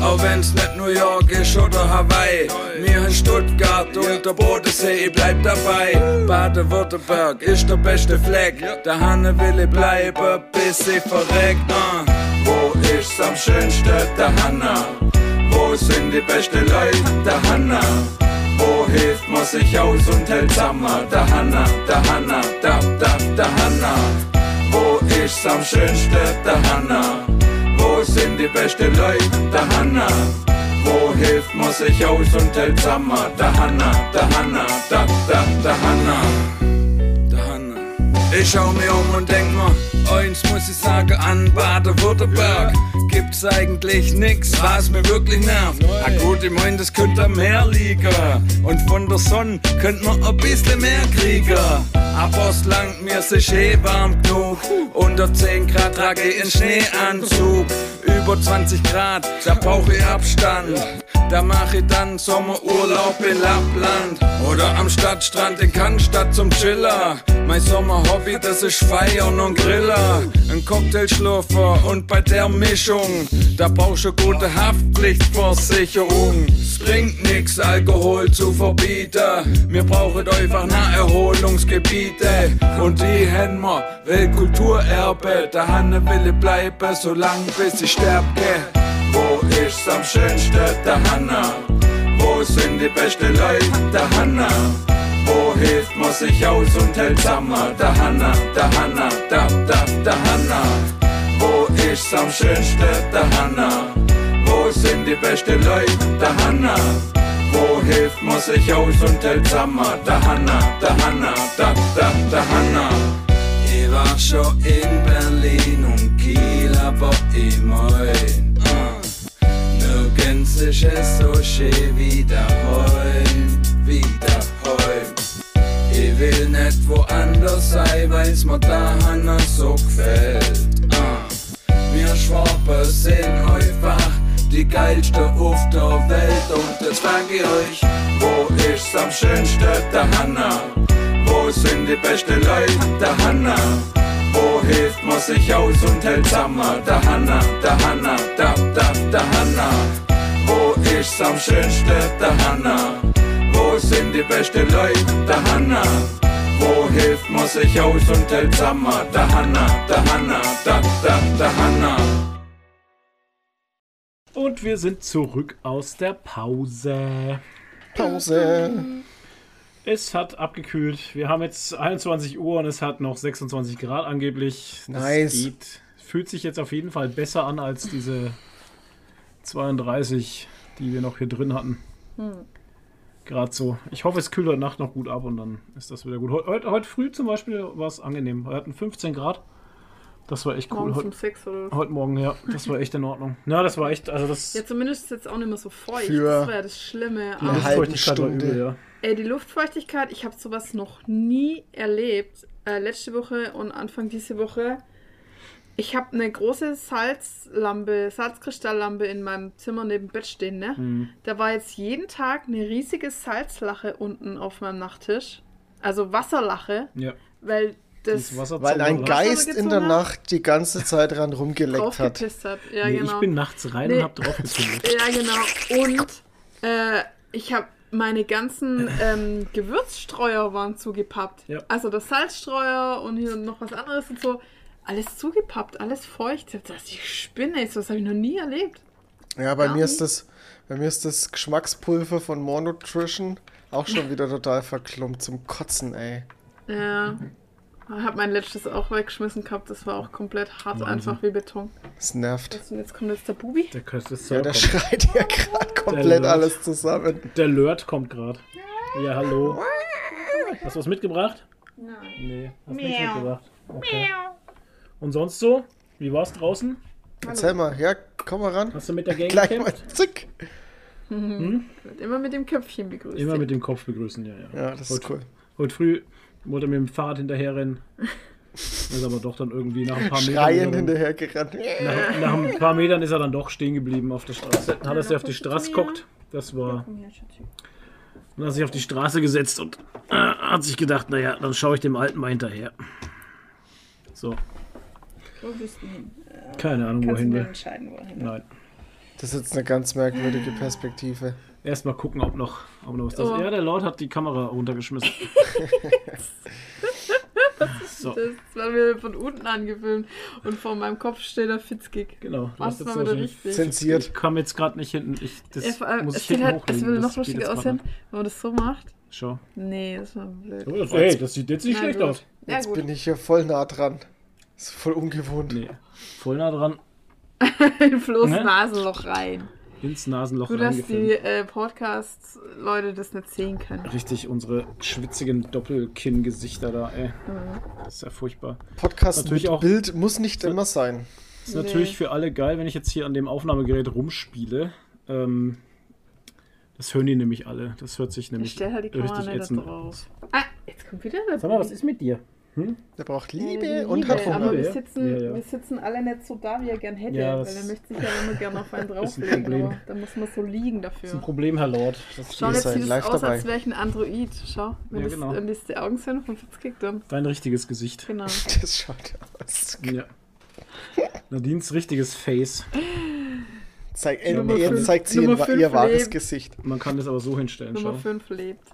Auch 0.02 0.22
wenn's 0.24 0.54
nicht 0.54 0.76
New 0.78 0.88
York 0.88 1.32
ist 1.32 1.56
oder 1.58 1.88
Hawaii. 1.88 2.48
Mir 2.80 3.06
in 3.06 3.14
Stuttgart 3.14 3.96
und 3.96 4.26
der 4.26 4.34
Bodensee, 4.34 5.06
ich 5.06 5.12
bleib 5.12 5.44
dabei. 5.44 6.26
Baden-Württemberg 6.26 7.42
ist 7.42 7.70
der 7.70 7.78
beste 7.78 8.18
Fleck. 8.18 8.56
Da 8.84 9.00
Hanne 9.00 9.38
will 9.40 9.60
ich 9.60 9.70
bleiben, 9.70 10.44
bis 10.54 10.88
ich 10.88 11.04
verreckt. 11.04 11.70
Ah, 11.70 12.04
wo 12.46 12.74
ist's 12.98 13.20
am 13.20 13.36
schönsten? 13.36 13.90
Der 14.18 14.32
Hanna. 14.44 14.86
Wo 15.52 15.76
sind 15.76 16.12
die 16.12 16.22
besten 16.22 16.66
Leute? 16.68 17.04
Der 17.26 17.42
Hanna. 17.50 17.80
Wo 18.58 18.88
hilft 18.88 19.28
man 19.30 19.46
sich 19.46 19.78
aus 19.80 20.08
und 20.08 20.28
hält 20.28 20.52
zusammen? 20.52 21.08
Der 21.12 21.28
Hanna, 21.30 21.64
der 21.88 22.02
Hanna, 22.12 22.42
der, 22.64 22.80
der, 23.00 23.18
der 23.38 23.46
Hanna. 23.46 23.94
Wo 24.72 25.00
ist's 25.24 25.46
am 25.46 25.64
schönsten? 25.64 26.26
Der 26.46 26.60
Hanna. 26.70 27.02
Wo 27.78 28.04
sind 28.04 28.38
die 28.38 28.48
besten 28.48 28.96
Leute? 28.96 29.26
Der 29.54 29.68
Hanna. 29.78 30.08
Wo 30.84 31.14
hilft 31.14 31.54
man 31.54 31.72
sich 31.72 32.06
aus 32.06 32.34
und 32.34 32.56
hält 32.56 32.80
zusammen? 32.80 33.18
Der 33.38 33.54
Hanna, 33.60 33.92
der 34.14 34.28
Hanna, 34.38 34.66
der, 34.90 35.06
der, 35.28 35.46
der. 35.64 35.72
Der 35.72 35.82
Hanna. 35.82 36.52
Ich 38.40 38.50
schau 38.50 38.72
mir 38.72 38.94
um 38.94 39.16
und 39.18 39.30
denk 39.30 39.52
mir, 39.54 39.76
eins 40.12 40.44
muss 40.52 40.70
ich 40.70 40.76
sagen, 40.76 41.14
an 41.14 41.52
Baden-Württemberg 41.54 42.74
gibt's 43.10 43.44
eigentlich 43.46 44.14
nix, 44.14 44.52
was 44.62 44.90
mir 44.90 45.04
wirklich 45.06 45.46
nervt. 45.46 45.84
Ah 46.06 46.10
gut, 46.24 46.44
ich 46.44 46.52
mein, 46.52 46.78
das 46.78 46.92
könnte 46.92 47.26
am 47.26 47.34
Meer 47.34 47.68
liegen. 47.68 48.10
Und 48.64 48.80
von 48.90 49.08
der 49.08 49.18
Sonne 49.18 49.60
könnt 49.80 50.04
man 50.04 50.24
ein 50.24 50.38
bisschen 50.38 50.80
mehr 50.80 51.02
kriegen. 51.16 51.58
Aber 51.94 52.50
es 52.50 52.66
langt 52.66 53.04
mir 53.04 53.22
sich 53.22 53.52
eh 53.52 53.78
warm 53.84 54.22
genug. 54.22 54.60
Unter 54.94 55.34
10 55.34 55.68
Grad 55.68 55.96
trage 55.96 56.22
ich 56.22 56.42
einen 56.42 56.52
Schneeanzug. 56.52 57.66
Über 58.04 58.40
20 58.40 58.84
Grad, 58.84 59.28
da 59.46 59.54
brauche 59.56 59.96
ich 59.96 60.04
Abstand. 60.06 60.80
Da 61.30 61.42
mache 61.42 61.78
ich 61.78 61.88
dann 61.88 62.20
Sommerurlaub 62.20 63.16
in 63.20 63.40
Lappland. 63.40 64.20
Oder 64.50 64.76
am 64.78 64.90
Stadtstrand 64.90 65.62
in 65.62 65.72
Cannstatt 65.72 66.36
zum 66.36 66.50
Chiller. 66.50 67.18
Mein 67.48 67.62
Sommerhobby, 67.62 68.38
das 68.42 68.64
ist 68.64 68.84
Feiern 68.84 69.40
und 69.40 69.58
Griller. 69.58 70.01
Ein 70.52 70.66
Cocktailschlürfer 70.66 71.86
und 71.86 72.08
bei 72.08 72.22
der 72.22 72.50
Mischung, 72.50 73.28
da 73.58 73.68
brauchst 73.68 74.06
du 74.06 74.14
gute 74.14 74.54
Haftpflichtversicherung. 74.54 76.46
Es 76.50 76.78
bringt 76.78 77.24
nix, 77.24 77.60
Alkohol 77.60 78.30
zu 78.32 78.52
verbieten. 78.52 79.68
Wir 79.70 79.84
brauchen 79.84 80.28
einfach 80.28 80.66
Naherholungsgebiete. 80.66 82.52
Und 82.82 83.00
die 83.00 83.28
wir 83.28 83.84
Weltkulturerbe. 84.06 85.50
Da 85.52 85.68
Hanne 85.68 86.04
will 86.06 86.28
ich 86.28 86.40
bleiben, 86.40 86.96
solange 86.96 87.46
bis 87.58 87.82
ich 87.82 87.94
sterbe. 87.94 88.26
Wo 89.12 89.40
ist's 89.66 89.88
am 89.88 90.04
schönsten? 90.04 90.60
Der 90.86 91.02
Hanna. 91.12 91.54
Wo 92.18 92.44
sind 92.44 92.80
die 92.80 92.90
besten 92.90 93.36
Leute? 93.36 93.66
Der 93.94 94.10
Hanna. 94.18 94.48
Hilft 95.62 95.96
man 95.96 96.12
sich 96.12 96.48
aus 96.48 96.76
und 96.76 96.98
hält 96.98 97.20
zusammen? 97.20 97.76
Der 97.78 97.96
Hanna, 97.96 98.34
der 98.56 98.70
Hanna, 98.80 99.10
der, 99.30 99.48
der, 99.68 99.86
der 100.04 100.18
Hanna. 100.26 100.64
Wo 101.38 101.68
ist's 101.84 102.12
am 102.16 102.32
schönsten? 102.32 102.80
Der 103.14 103.30
Hanna. 103.38 103.94
Wo 104.46 104.72
sind 104.72 105.06
die 105.06 105.14
besten 105.14 105.64
Leute? 105.64 105.92
Der 106.20 106.36
Hanna. 106.44 106.76
Wo 107.52 107.80
hilft 107.84 108.24
man 108.24 108.40
sich 108.40 108.74
aus 108.74 108.96
und 109.08 109.22
hält 109.24 109.46
zusammen? 109.48 109.86
Der 110.04 110.20
Hanna, 110.26 110.60
der 110.82 110.98
Hanna, 111.06 111.34
der, 111.56 111.74
der, 111.96 112.12
der 112.32 112.50
Hanna. 112.50 112.90
Ich 113.72 113.92
war 113.92 114.18
schon 114.18 114.58
in 114.66 115.04
Berlin 115.06 115.86
und 115.86 116.18
Kiel, 116.18 116.76
aber 116.84 117.12
immerhin. 117.36 118.58
Uh. 118.66 119.78
Nirgends 119.78 120.56
ist 120.56 120.84
es 120.86 121.20
so 121.20 121.32
schön 121.44 121.96
wie 121.96 122.24
daheim, 122.24 123.62
wie 123.86 124.02
daheim. 124.02 125.21
Ich 125.92 126.18
will 126.20 126.50
nicht 126.50 126.88
woanders 126.88 127.72
sein, 127.72 128.10
weil's 128.10 128.46
mir 128.46 128.60
daheim 128.60 129.28
so 129.56 129.74
gefällt. 129.74 130.62
Uh. 130.94 131.42
Wir 131.94 132.16
Schwaben 132.16 132.86
sind 132.86 133.26
einfach 133.26 134.12
die 134.52 134.68
geilste 134.68 135.26
auf 135.38 135.70
der 135.70 136.10
Welt 136.10 136.50
und 136.54 136.88
das 136.88 137.00
frag 137.00 137.24
ich 137.30 137.44
euch, 137.44 137.82
wo 138.20 138.54
ist's 138.74 138.96
am 138.96 139.12
schönsten? 139.12 139.66
Der 139.94 140.08
Hanna. 140.18 140.62
Wo 141.26 141.50
sind 141.50 141.88
die 141.88 141.96
besten 141.96 142.42
Leute? 142.42 142.74
Der 143.00 143.18
Hanna. 143.26 143.56
Wo 144.34 144.66
hilft 144.66 145.04
man 145.04 145.20
sich 145.20 145.54
aus 145.54 145.82
und 145.84 146.04
hält 146.04 146.26
zusammen? 146.26 146.82
Der 146.86 147.02
Hanna, 147.04 147.40
der 147.64 147.78
Hanna, 147.86 148.16
der, 148.38 148.54
der, 148.74 149.12
der 149.12 149.24
Hanna. 149.32 149.70
Wo 150.46 150.74
ist's 151.00 151.22
am 151.22 151.38
schönsten? 151.38 151.88
Der 152.20 152.48
Hanna. 152.48 153.11
Sind 153.82 154.14
die 154.14 154.24
besten 154.24 154.70
Leute? 154.72 155.06
Der 155.28 155.44
Hanna. 155.52 155.84
Wo 156.60 156.90
hilft 156.90 157.30
man 157.30 157.48
sich 157.48 157.80
aus 157.82 158.08
und 158.10 158.30
hält 158.32 158.54
zusammen? 158.54 158.92
Der 159.14 159.28
Hanna, 159.28 159.86
der 159.88 160.14
Hanna, 160.14 160.42
der, 160.66 160.82
der, 161.04 161.20
der 161.38 161.58
Hanna. 161.58 161.98
Und 164.34 164.64
wir 164.64 164.78
sind 164.78 165.04
zurück 165.04 165.58
aus 165.64 165.98
der 165.98 166.14
Pause. 166.14 167.40
Pause. 167.96 168.72
Es 169.84 170.14
hat 170.14 170.38
abgekühlt. 170.38 171.16
Wir 171.16 171.28
haben 171.28 171.42
jetzt 171.42 171.74
21 171.74 172.38
Uhr 172.40 172.60
und 172.60 172.66
es 172.66 172.82
hat 172.82 173.02
noch 173.02 173.18
26 173.18 173.78
Grad 173.78 174.06
angeblich. 174.06 174.84
Das 174.88 174.88
Nice. 175.04 175.34
geht. 175.34 175.82
Fühlt 175.98 176.30
sich 176.30 176.44
jetzt 176.44 176.60
auf 176.60 176.72
jeden 176.72 176.92
Fall 176.92 177.10
besser 177.10 177.46
an 177.46 177.60
als 177.60 177.90
diese 177.90 178.32
32, 179.44 180.48
die 180.80 180.94
wir 180.94 181.02
noch 181.02 181.18
hier 181.18 181.28
drin 181.28 181.54
hatten. 181.54 181.78
Gerade 183.32 183.52
so. 183.54 183.78
Ich 183.92 184.04
hoffe, 184.04 184.20
es 184.20 184.30
kühlt 184.30 184.48
heute 184.48 184.60
Nacht 184.60 184.80
noch 184.80 184.94
gut 184.94 185.08
ab 185.08 185.24
und 185.24 185.38
dann 185.38 185.60
ist 185.78 185.90
das 185.90 186.06
wieder 186.06 186.18
gut. 186.20 186.32
Heu- 186.32 186.46
Heute, 186.46 186.70
heute 186.70 186.88
früh 186.88 187.12
zum 187.12 187.28
Beispiel 187.28 187.64
war 187.76 187.88
es 187.88 188.02
angenehm. 188.02 188.46
Wir 188.46 188.56
hatten 188.56 188.74
15 188.74 189.14
Grad. 189.14 189.42
Das 190.28 190.46
war 190.46 190.56
echt 190.58 190.70
cool. 190.72 190.80
Morgens 190.80 190.98
um 190.98 191.04
Heute, 191.06 191.18
6 191.18 191.48
oder 191.48 191.66
was. 191.72 191.78
heute 191.78 191.92
Morgen, 191.94 192.18
ja. 192.18 192.36
Das 192.52 192.68
war 192.70 192.80
echt 192.80 192.94
in 192.94 193.04
Ordnung. 193.06 193.38
Ja, 193.46 193.64
das 193.64 193.78
war 193.78 193.90
echt. 193.90 194.10
Also 194.10 194.28
das. 194.28 194.54
Ja, 194.54 194.66
zumindest 194.66 195.04
ist 195.06 195.06
es 195.06 195.10
jetzt 195.24 195.28
auch 195.30 195.38
nicht 195.38 195.48
mehr 195.48 195.58
so 195.58 195.70
feucht. 195.70 196.06
Für 196.08 196.24
das 196.24 196.48
war 196.48 196.56
ja 196.56 196.62
das 196.62 196.82
Schlimme. 196.82 197.22
eine 197.22 197.36
Aber, 197.52 197.64
halbe 197.64 197.86
Luftfeuchtigkeit 197.86 198.20
war 198.20 198.28
Stunde. 198.28 198.46
übel, 198.46 198.60
ja. 198.60 198.76
ey, 199.02 199.16
die 199.16 199.24
Luftfeuchtigkeit, 199.24 200.12
ich 200.12 200.26
habe 200.26 200.36
sowas 200.38 200.74
noch 200.74 201.08
nie 201.08 201.64
erlebt. 201.72 202.46
Äh, 202.66 202.80
letzte 202.80 203.14
Woche 203.14 203.54
und 203.54 203.72
Anfang 203.72 204.10
diese 204.10 204.38
Woche. 204.38 204.78
Ich 205.82 205.96
habe 205.96 206.14
eine 206.14 206.32
große 206.32 206.76
Salzlampe, 206.76 208.12
Salzkristalllampe 208.12 209.06
in 209.08 209.24
meinem 209.24 209.52
Zimmer 209.58 209.84
neben 209.84 210.08
dem 210.10 210.12
Bett 210.12 210.28
stehen, 210.28 210.60
ne? 210.60 210.76
Mhm. 210.78 211.10
Da 211.24 211.40
war 211.40 211.54
jetzt 211.54 211.76
jeden 211.76 212.08
Tag 212.08 212.44
eine 212.48 212.60
riesige 212.70 213.10
Salzlache 213.10 213.96
unten 213.98 214.38
auf 214.38 214.62
meinem 214.62 214.78
Nachttisch. 214.78 215.42
Also 215.82 216.14
Wasserlache, 216.14 216.90
Ja. 216.94 217.14
weil 217.42 217.74
das 218.04 218.36
Weil 218.38 218.80
ein 218.82 219.06
Geist 219.06 219.48
in 219.50 219.70
der 219.70 219.82
hat? 219.82 219.88
Nacht 219.88 220.30
die 220.32 220.44
ganze 220.44 220.84
Zeit 220.86 221.14
dran 221.14 221.34
rumgeleckt 221.34 221.98
hat. 221.98 222.22
hat. 222.22 222.60
Ja, 222.72 222.86
Nee, 222.88 222.98
genau. 223.00 223.14
Ich 223.14 223.20
bin 223.20 223.34
nachts 223.34 223.74
rein 223.74 223.90
Nee. 223.90 223.98
und 223.98 224.04
hab 224.04 224.16
draufgezogen. 224.16 224.82
Ja, 224.86 225.06
genau. 225.12 225.84
Und 225.84 226.08
äh, 226.62 227.04
ich 227.32 227.54
habe 227.54 227.66
meine 227.90 228.24
ganzen 228.24 228.88
ähm, 229.02 229.48
Gewürzstreuer 229.54 230.54
waren 230.54 230.78
zugepappt. 230.78 231.44
Ja. 231.48 231.60
Also 231.70 231.90
das 231.90 232.08
Salzstreuer 232.08 233.02
und 233.04 233.18
hier 233.18 233.36
noch 233.36 233.60
was 233.62 233.74
anderes 233.74 234.10
und 234.12 234.22
so. 234.22 234.42
Alles 234.84 235.18
zugepappt, 235.18 235.80
alles 235.80 236.06
feucht. 236.06 236.54
Das 236.68 236.86
ich 236.86 237.22
spinne, 237.24 237.66
das 237.66 237.90
habe 237.90 238.00
ich 238.00 238.06
noch 238.06 238.14
nie 238.14 238.38
erlebt. 238.38 238.82
Ja, 239.38 239.56
bei 239.56 239.66
Gar 239.68 239.76
mir 239.76 239.84
nicht. 239.84 239.92
ist 239.92 240.02
das, 240.02 240.28
bei 240.68 240.76
mir 240.76 240.88
ist 240.88 241.06
das 241.06 241.32
Geschmackspulver 241.32 242.20
von 242.20 242.42
More 242.42 242.62
Nutrition 242.62 243.40
auch 243.70 243.88
schon 243.88 244.10
wieder 244.10 244.28
total 244.28 244.62
verklumpt 244.64 245.22
zum 245.22 245.46
Kotzen, 245.48 245.94
ey. 245.94 246.24
Ja. 246.68 247.18
Ich 247.88 248.04
habe 248.06 248.18
mein 248.18 248.32
letztes 248.32 248.68
auch 248.68 248.90
weggeschmissen 248.92 249.44
gehabt. 249.44 249.70
Das 249.70 249.86
war 249.86 249.96
auch 249.98 250.12
komplett 250.12 250.50
hart, 250.66 250.80
Wahnsinn. 250.80 250.88
einfach 250.88 251.24
wie 251.24 251.32
Beton. 251.32 251.70
Das 251.96 252.14
nervt. 252.16 252.60
Und 252.70 252.78
jetzt 252.78 252.94
kommt 252.94 253.12
jetzt 253.12 253.28
der 253.28 253.34
Bubi. 253.34 253.70
Der 253.74 253.82
könnte 253.82 254.14
es 254.14 254.30
Ja, 254.30 254.42
der 254.42 254.52
kommt. 254.54 254.58
schreit 254.64 255.08
ja 255.14 255.24
gerade 255.24 255.74
komplett 255.74 256.26
alles 256.26 256.62
zusammen. 256.62 257.20
Der 257.36 257.48
Lord 257.48 257.88
kommt 257.88 258.10
gerade. 258.10 258.40
Ja, 259.04 259.16
hallo. 259.16 259.62
Hast 260.64 260.76
du 260.76 260.80
was 260.80 260.88
mitgebracht? 260.88 261.46
Nein. 261.78 261.94
Nee, 262.20 262.52
hast 262.68 262.76
nichts 262.76 263.00
mitgebracht. 263.02 263.44
Okay. 263.68 264.10
Und 265.02 265.12
sonst 265.12 265.38
so? 265.40 265.66
Wie 266.00 266.14
war's 266.14 266.32
draußen? 266.32 266.78
Erzähl 267.28 267.54
mal, 267.54 267.78
ja, 267.80 267.94
komm 268.26 268.42
mal 268.42 268.52
ran. 268.54 268.74
Hast 268.74 268.88
du 268.90 268.94
mit 268.94 269.06
der 269.08 269.16
Gang 269.16 269.30
Gleich 269.30 269.50
mal, 269.52 269.66
gekämpft? 269.66 269.96
zick. 269.96 270.28
Wird 271.10 272.00
immer 272.00 272.20
mit 272.20 272.32
dem 272.34 272.46
Köpfchen 272.46 272.90
begrüßt. 272.90 273.18
Immer 273.18 273.38
mit 273.38 273.52
dem 273.52 273.60
Kopf 273.60 273.84
begrüßen, 273.86 274.26
ja, 274.26 274.34
ja. 274.34 274.60
Ja, 274.64 274.72
das 274.72 274.90
ist 274.90 275.04
Heute- 275.04 275.14
cool. 275.14 275.20
Heute 275.58 275.76
früh 275.76 276.02
wollte 276.46 276.66
er 276.68 276.70
mit 276.70 276.78
dem 276.78 276.88
Fahrrad 276.88 277.18
hinterherrennen. 277.18 277.80
Ist 278.54 279.04
aber 279.04 279.20
doch 279.20 279.36
dann 279.36 279.52
irgendwie 279.52 279.86
nach 279.86 279.98
ein 279.98 280.10
paar 280.10 280.20
Metern. 280.22 280.34
Schreiend 280.36 280.58
ist 280.58 280.62
er 280.62 280.72
dann- 280.72 280.74
hinterher 280.88 281.14
gerannt. 281.14 281.54
Nach, 281.84 282.20
nach 282.20 282.34
ein 282.34 282.58
paar 282.60 282.74
Metern 282.74 283.02
ist 283.02 283.12
er 283.12 283.20
dann 283.20 283.32
doch 283.32 283.50
stehen 283.50 283.74
geblieben 283.76 284.12
auf 284.12 284.26
der 284.26 284.34
Straße. 284.34 284.78
Dann 284.80 284.90
hat 284.90 284.98
er 284.98 285.04
sich 285.04 285.16
auf 285.16 285.24
die 285.24 285.34
Straße 285.34 285.72
geguckt. 285.72 286.06
Das 286.32 286.56
war. 286.56 286.86
Dann 286.88 287.06
hat 288.38 288.46
er 288.46 288.52
sich 288.52 288.64
auf 288.64 288.72
die 288.72 288.80
Straße 288.80 289.22
gesetzt 289.22 289.60
und 289.60 289.78
äh, 290.10 290.16
hat 290.16 290.64
sich 290.64 290.78
gedacht, 290.78 291.10
naja, 291.10 291.38
dann 291.40 291.54
schaue 291.54 291.76
ich 291.76 291.82
dem 291.82 291.96
Alten 291.96 292.20
mal 292.20 292.30
hinterher. 292.30 292.72
So, 294.14 294.36
Wo 295.42 295.52
bist 295.54 295.78
du 295.82 295.88
hin? 295.88 296.12
keine 296.58 296.88
Ahnung, 296.88 297.02
Kannst 297.04 297.22
du 297.22 297.26
wohin 297.26 297.34
wir. 297.34 297.48
entscheiden, 297.48 297.92
wohin? 297.92 298.18
Nein. 298.18 298.42
Das 299.20 299.34
ist 299.34 299.40
jetzt 299.42 299.54
eine 299.54 299.64
ganz 299.64 299.96
merkwürdige 299.96 300.52
Perspektive. 300.52 301.34
Erstmal 301.64 301.94
gucken, 301.94 302.22
ob 302.22 302.36
noch, 302.36 302.62
ob 302.88 302.98
noch 302.98 303.06
was 303.06 303.16
da 303.16 303.24
ist. 303.24 303.30
Oh. 303.30 303.38
Ja, 303.42 303.50
der 303.52 303.62
Lord 303.62 303.84
hat 303.84 304.00
die 304.00 304.10
Kamera 304.10 304.46
runtergeschmissen. 304.48 305.10
so, 307.88 308.14
Das 308.16 308.30
war 308.56 308.70
mir 308.72 308.98
von 308.98 309.16
unten 309.16 309.46
angefilmt 309.46 310.08
und 310.44 310.56
vor 310.58 310.76
meinem 310.76 310.98
Kopf 310.98 311.20
steht 311.20 311.50
der 311.50 311.60
Fitzkick. 311.60 312.20
genau. 312.22 312.50
Was 312.58 312.80
hast 312.80 312.86
war 312.88 312.98
jetzt 312.98 313.12
wieder 313.12 313.22
richtig? 313.22 313.54
Zensiert. 313.54 314.04
Ich 314.08 314.14
komme 314.14 314.40
jetzt 314.40 314.56
gerade 314.56 314.78
nicht 314.80 314.92
hinten. 314.92 315.24
Ich, 315.24 315.42
das 315.54 315.80
Ja, 315.80 315.86
allem, 315.86 316.06
muss 316.06 316.16
es 316.16 316.22
ich 316.24 316.28
hinten 316.30 316.46
halt, 316.46 316.56
es 316.56 316.62
hochlegen. 316.64 316.88
würde 316.88 317.02
Das 317.02 317.10
noch 317.12 317.18
lustiger 317.18 317.52
aussehen, 317.54 317.80
wenn 318.10 318.18
man 318.18 318.24
das 318.24 318.42
so 318.42 318.52
macht. 318.52 318.88
Schau. 319.12 319.38
Nee, 319.56 319.98
das 319.98 320.16
war 320.16 320.26
blöd. 320.26 320.66
Oh, 320.68 320.78
das, 320.78 320.92
ey, 320.94 321.18
das 321.18 321.34
sieht 321.34 321.50
jetzt 321.50 321.66
nicht 321.66 321.76
Na 321.76 321.82
schlecht 321.82 322.00
gut. 322.00 322.08
aus. 322.10 322.24
Ja, 322.48 322.56
Jetzt 322.56 322.68
gut. 322.68 322.76
bin 322.78 322.90
ich 322.90 323.04
hier 323.04 323.16
voll 323.18 323.46
nah 323.46 323.66
dran. 323.66 324.00
Das 324.62 324.70
ist 324.70 324.76
voll 324.76 324.94
ungewohnt. 324.94 325.54
Nee, 325.54 325.70
voll 326.20 326.38
nah 326.38 326.52
dran. 326.52 326.78
In 327.80 328.00
Flo's 328.00 328.30
Ne? 328.30 328.44
Nasenloch 328.44 329.06
rein. 329.06 329.48
Ins 329.82 330.06
Nasenloch 330.06 330.50
Gut, 330.50 330.60
dass 330.62 330.76
die 330.86 331.14
äh, 331.14 331.44
Podcast-Leute 331.46 332.94
das 332.94 333.16
nicht 333.16 333.28
sehen 333.32 333.58
können. 333.58 333.84
Richtig, 333.88 334.28
unsere 334.28 334.68
schwitzigen 334.80 335.50
Doppelkinn-Gesichter 335.50 336.72
da, 336.72 336.92
ey. 336.92 337.08
Mhm. 337.08 337.60
Das 337.84 337.96
ist 337.96 338.02
ja 338.04 338.12
furchtbar. 338.12 338.58
Podcast 338.76 339.24
Natürlich 339.24 339.44
mit 339.46 339.52
auch- 339.52 339.62
Bild 339.62 339.96
muss 339.96 340.20
nicht 340.20 340.44
immer 340.44 340.66
sein. 340.66 341.08
Das 341.40 341.50
ist 341.50 341.56
natürlich 341.56 341.90
Nee. 341.90 341.96
für 341.96 342.12
alle 342.12 342.32
geil, 342.32 342.60
wenn 342.60 342.68
ich 342.68 342.76
jetzt 342.76 342.92
hier 342.92 343.08
an 343.08 343.16
dem 343.16 343.28
Aufnahmegerät 343.28 343.88
rumspiele. 343.96 344.72
Ähm, 345.10 345.58
das 346.78 346.94
hören 346.94 347.08
die 347.08 347.16
nämlich 347.16 347.48
alle. 347.48 347.76
Das 347.80 347.98
hört 347.98 348.12
sich 348.12 348.26
Ich 348.26 348.32
nämlich 348.32 348.52
stell 348.52 348.72
halt 348.74 348.86
die 348.86 348.90
Kamera 348.92 349.16
richtig 349.18 349.34
ätzend 349.34 349.66
drauf. 349.66 350.08
Ah, 350.32 350.44
jetzt 350.68 350.88
kommt 350.88 351.04
wieder 351.04 351.18
der 351.28 351.40
Sag 351.40 351.50
mal, 351.50 351.60
was 351.60 351.72
ist 351.72 351.84
mit 351.84 352.00
dir? 352.00 352.20
Der 352.98 353.04
braucht 353.06 353.34
Ja, 353.34 353.40
Liebe 353.46 353.62
die 353.80 353.86
und 353.86 354.02
Liebe, 354.02 354.14
hat 354.14 354.26
Hunger. 354.26 354.36
Aber 354.36 354.52
wir 354.52 354.62
Ja, 354.64 354.72
sitzen, 354.74 355.08
ja, 355.10 355.24
ja. 355.30 355.36
wir 355.36 355.42
sitzen 355.42 355.80
alle 355.80 356.04
nicht 356.04 356.28
so 356.28 356.36
da, 356.36 356.62
wie 356.62 356.70
er 356.70 356.78
gern 356.78 356.96
hätte. 356.98 357.18
Ja, 357.18 357.38
weil 357.38 357.46
das 357.46 357.56
er 357.56 357.64
möchte 357.66 357.88
sich 357.94 357.98
ja 358.04 358.10
immer 358.24 358.34
gerne 358.40 358.60
auf 358.60 358.74
einen 358.74 358.90
ein 358.92 358.96
drauflegen. 358.98 359.44
Problem. 359.44 359.66
aber 359.68 359.78
da 359.88 359.94
muss 359.94 360.16
man 360.18 360.28
so 360.36 360.42
liegen 360.44 360.82
Das 360.82 360.92
ist 360.96 360.98
ein 361.00 361.06
dafür. 361.08 361.20
Problem, 361.22 361.58
Herr 361.58 361.68
Lord. 361.68 361.98
Das 362.18 362.38
Schau, 362.38 362.52
jetzt 362.52 362.64
sieht 362.64 362.84
es 362.84 362.92
aus, 362.92 363.22
dabei. 363.22 363.28
als 363.36 363.46
wäre 363.46 363.58
ich 363.58 363.66
ein 363.66 363.74
Android. 363.74 364.30
Schau, 364.46 364.76
wenn, 364.90 365.00
Ja, 365.00 365.06
das, 365.06 365.14
genau. 365.14 365.34
wenn 365.34 365.48
das 365.48 365.64
die 365.64 365.78
Augen 365.78 365.98
sind 365.98 366.26
von 366.26 366.36
Fitzkick, 366.36 366.78
dann. 366.80 367.02
Dein 367.08 367.26
richtiges 367.26 367.68
Gesicht. 367.70 368.06
Genau. 368.08 368.26
Das 368.62 368.78
schaut 368.78 368.96
aus. 369.42 369.78
Ja. 369.84 370.04
Nadines 371.30 371.74
richtiges 371.74 372.14
Face. 372.16 372.66
Zeig, 373.94 374.26
äh, 374.26 374.34
Nummer 374.34 374.56
jetzt 374.58 374.70
fünf- 374.70 374.86
zeigt 374.86 375.08
sie 375.08 375.20
Nummer 375.22 375.38
ihr, 375.40 375.46
fünf 375.46 375.60
ihr 375.62 375.72
wahres 375.74 376.00
lebt. 376.00 376.12
Gesicht. 376.12 376.66
Man 376.66 376.80
kann 376.80 376.98
das 376.98 377.08
aber 377.08 377.20
so 377.20 377.38
hinstellen. 377.38 377.74
Nummer 377.74 377.92
Schau. 377.94 377.98
5 378.00 378.30
lebt. 378.30 378.68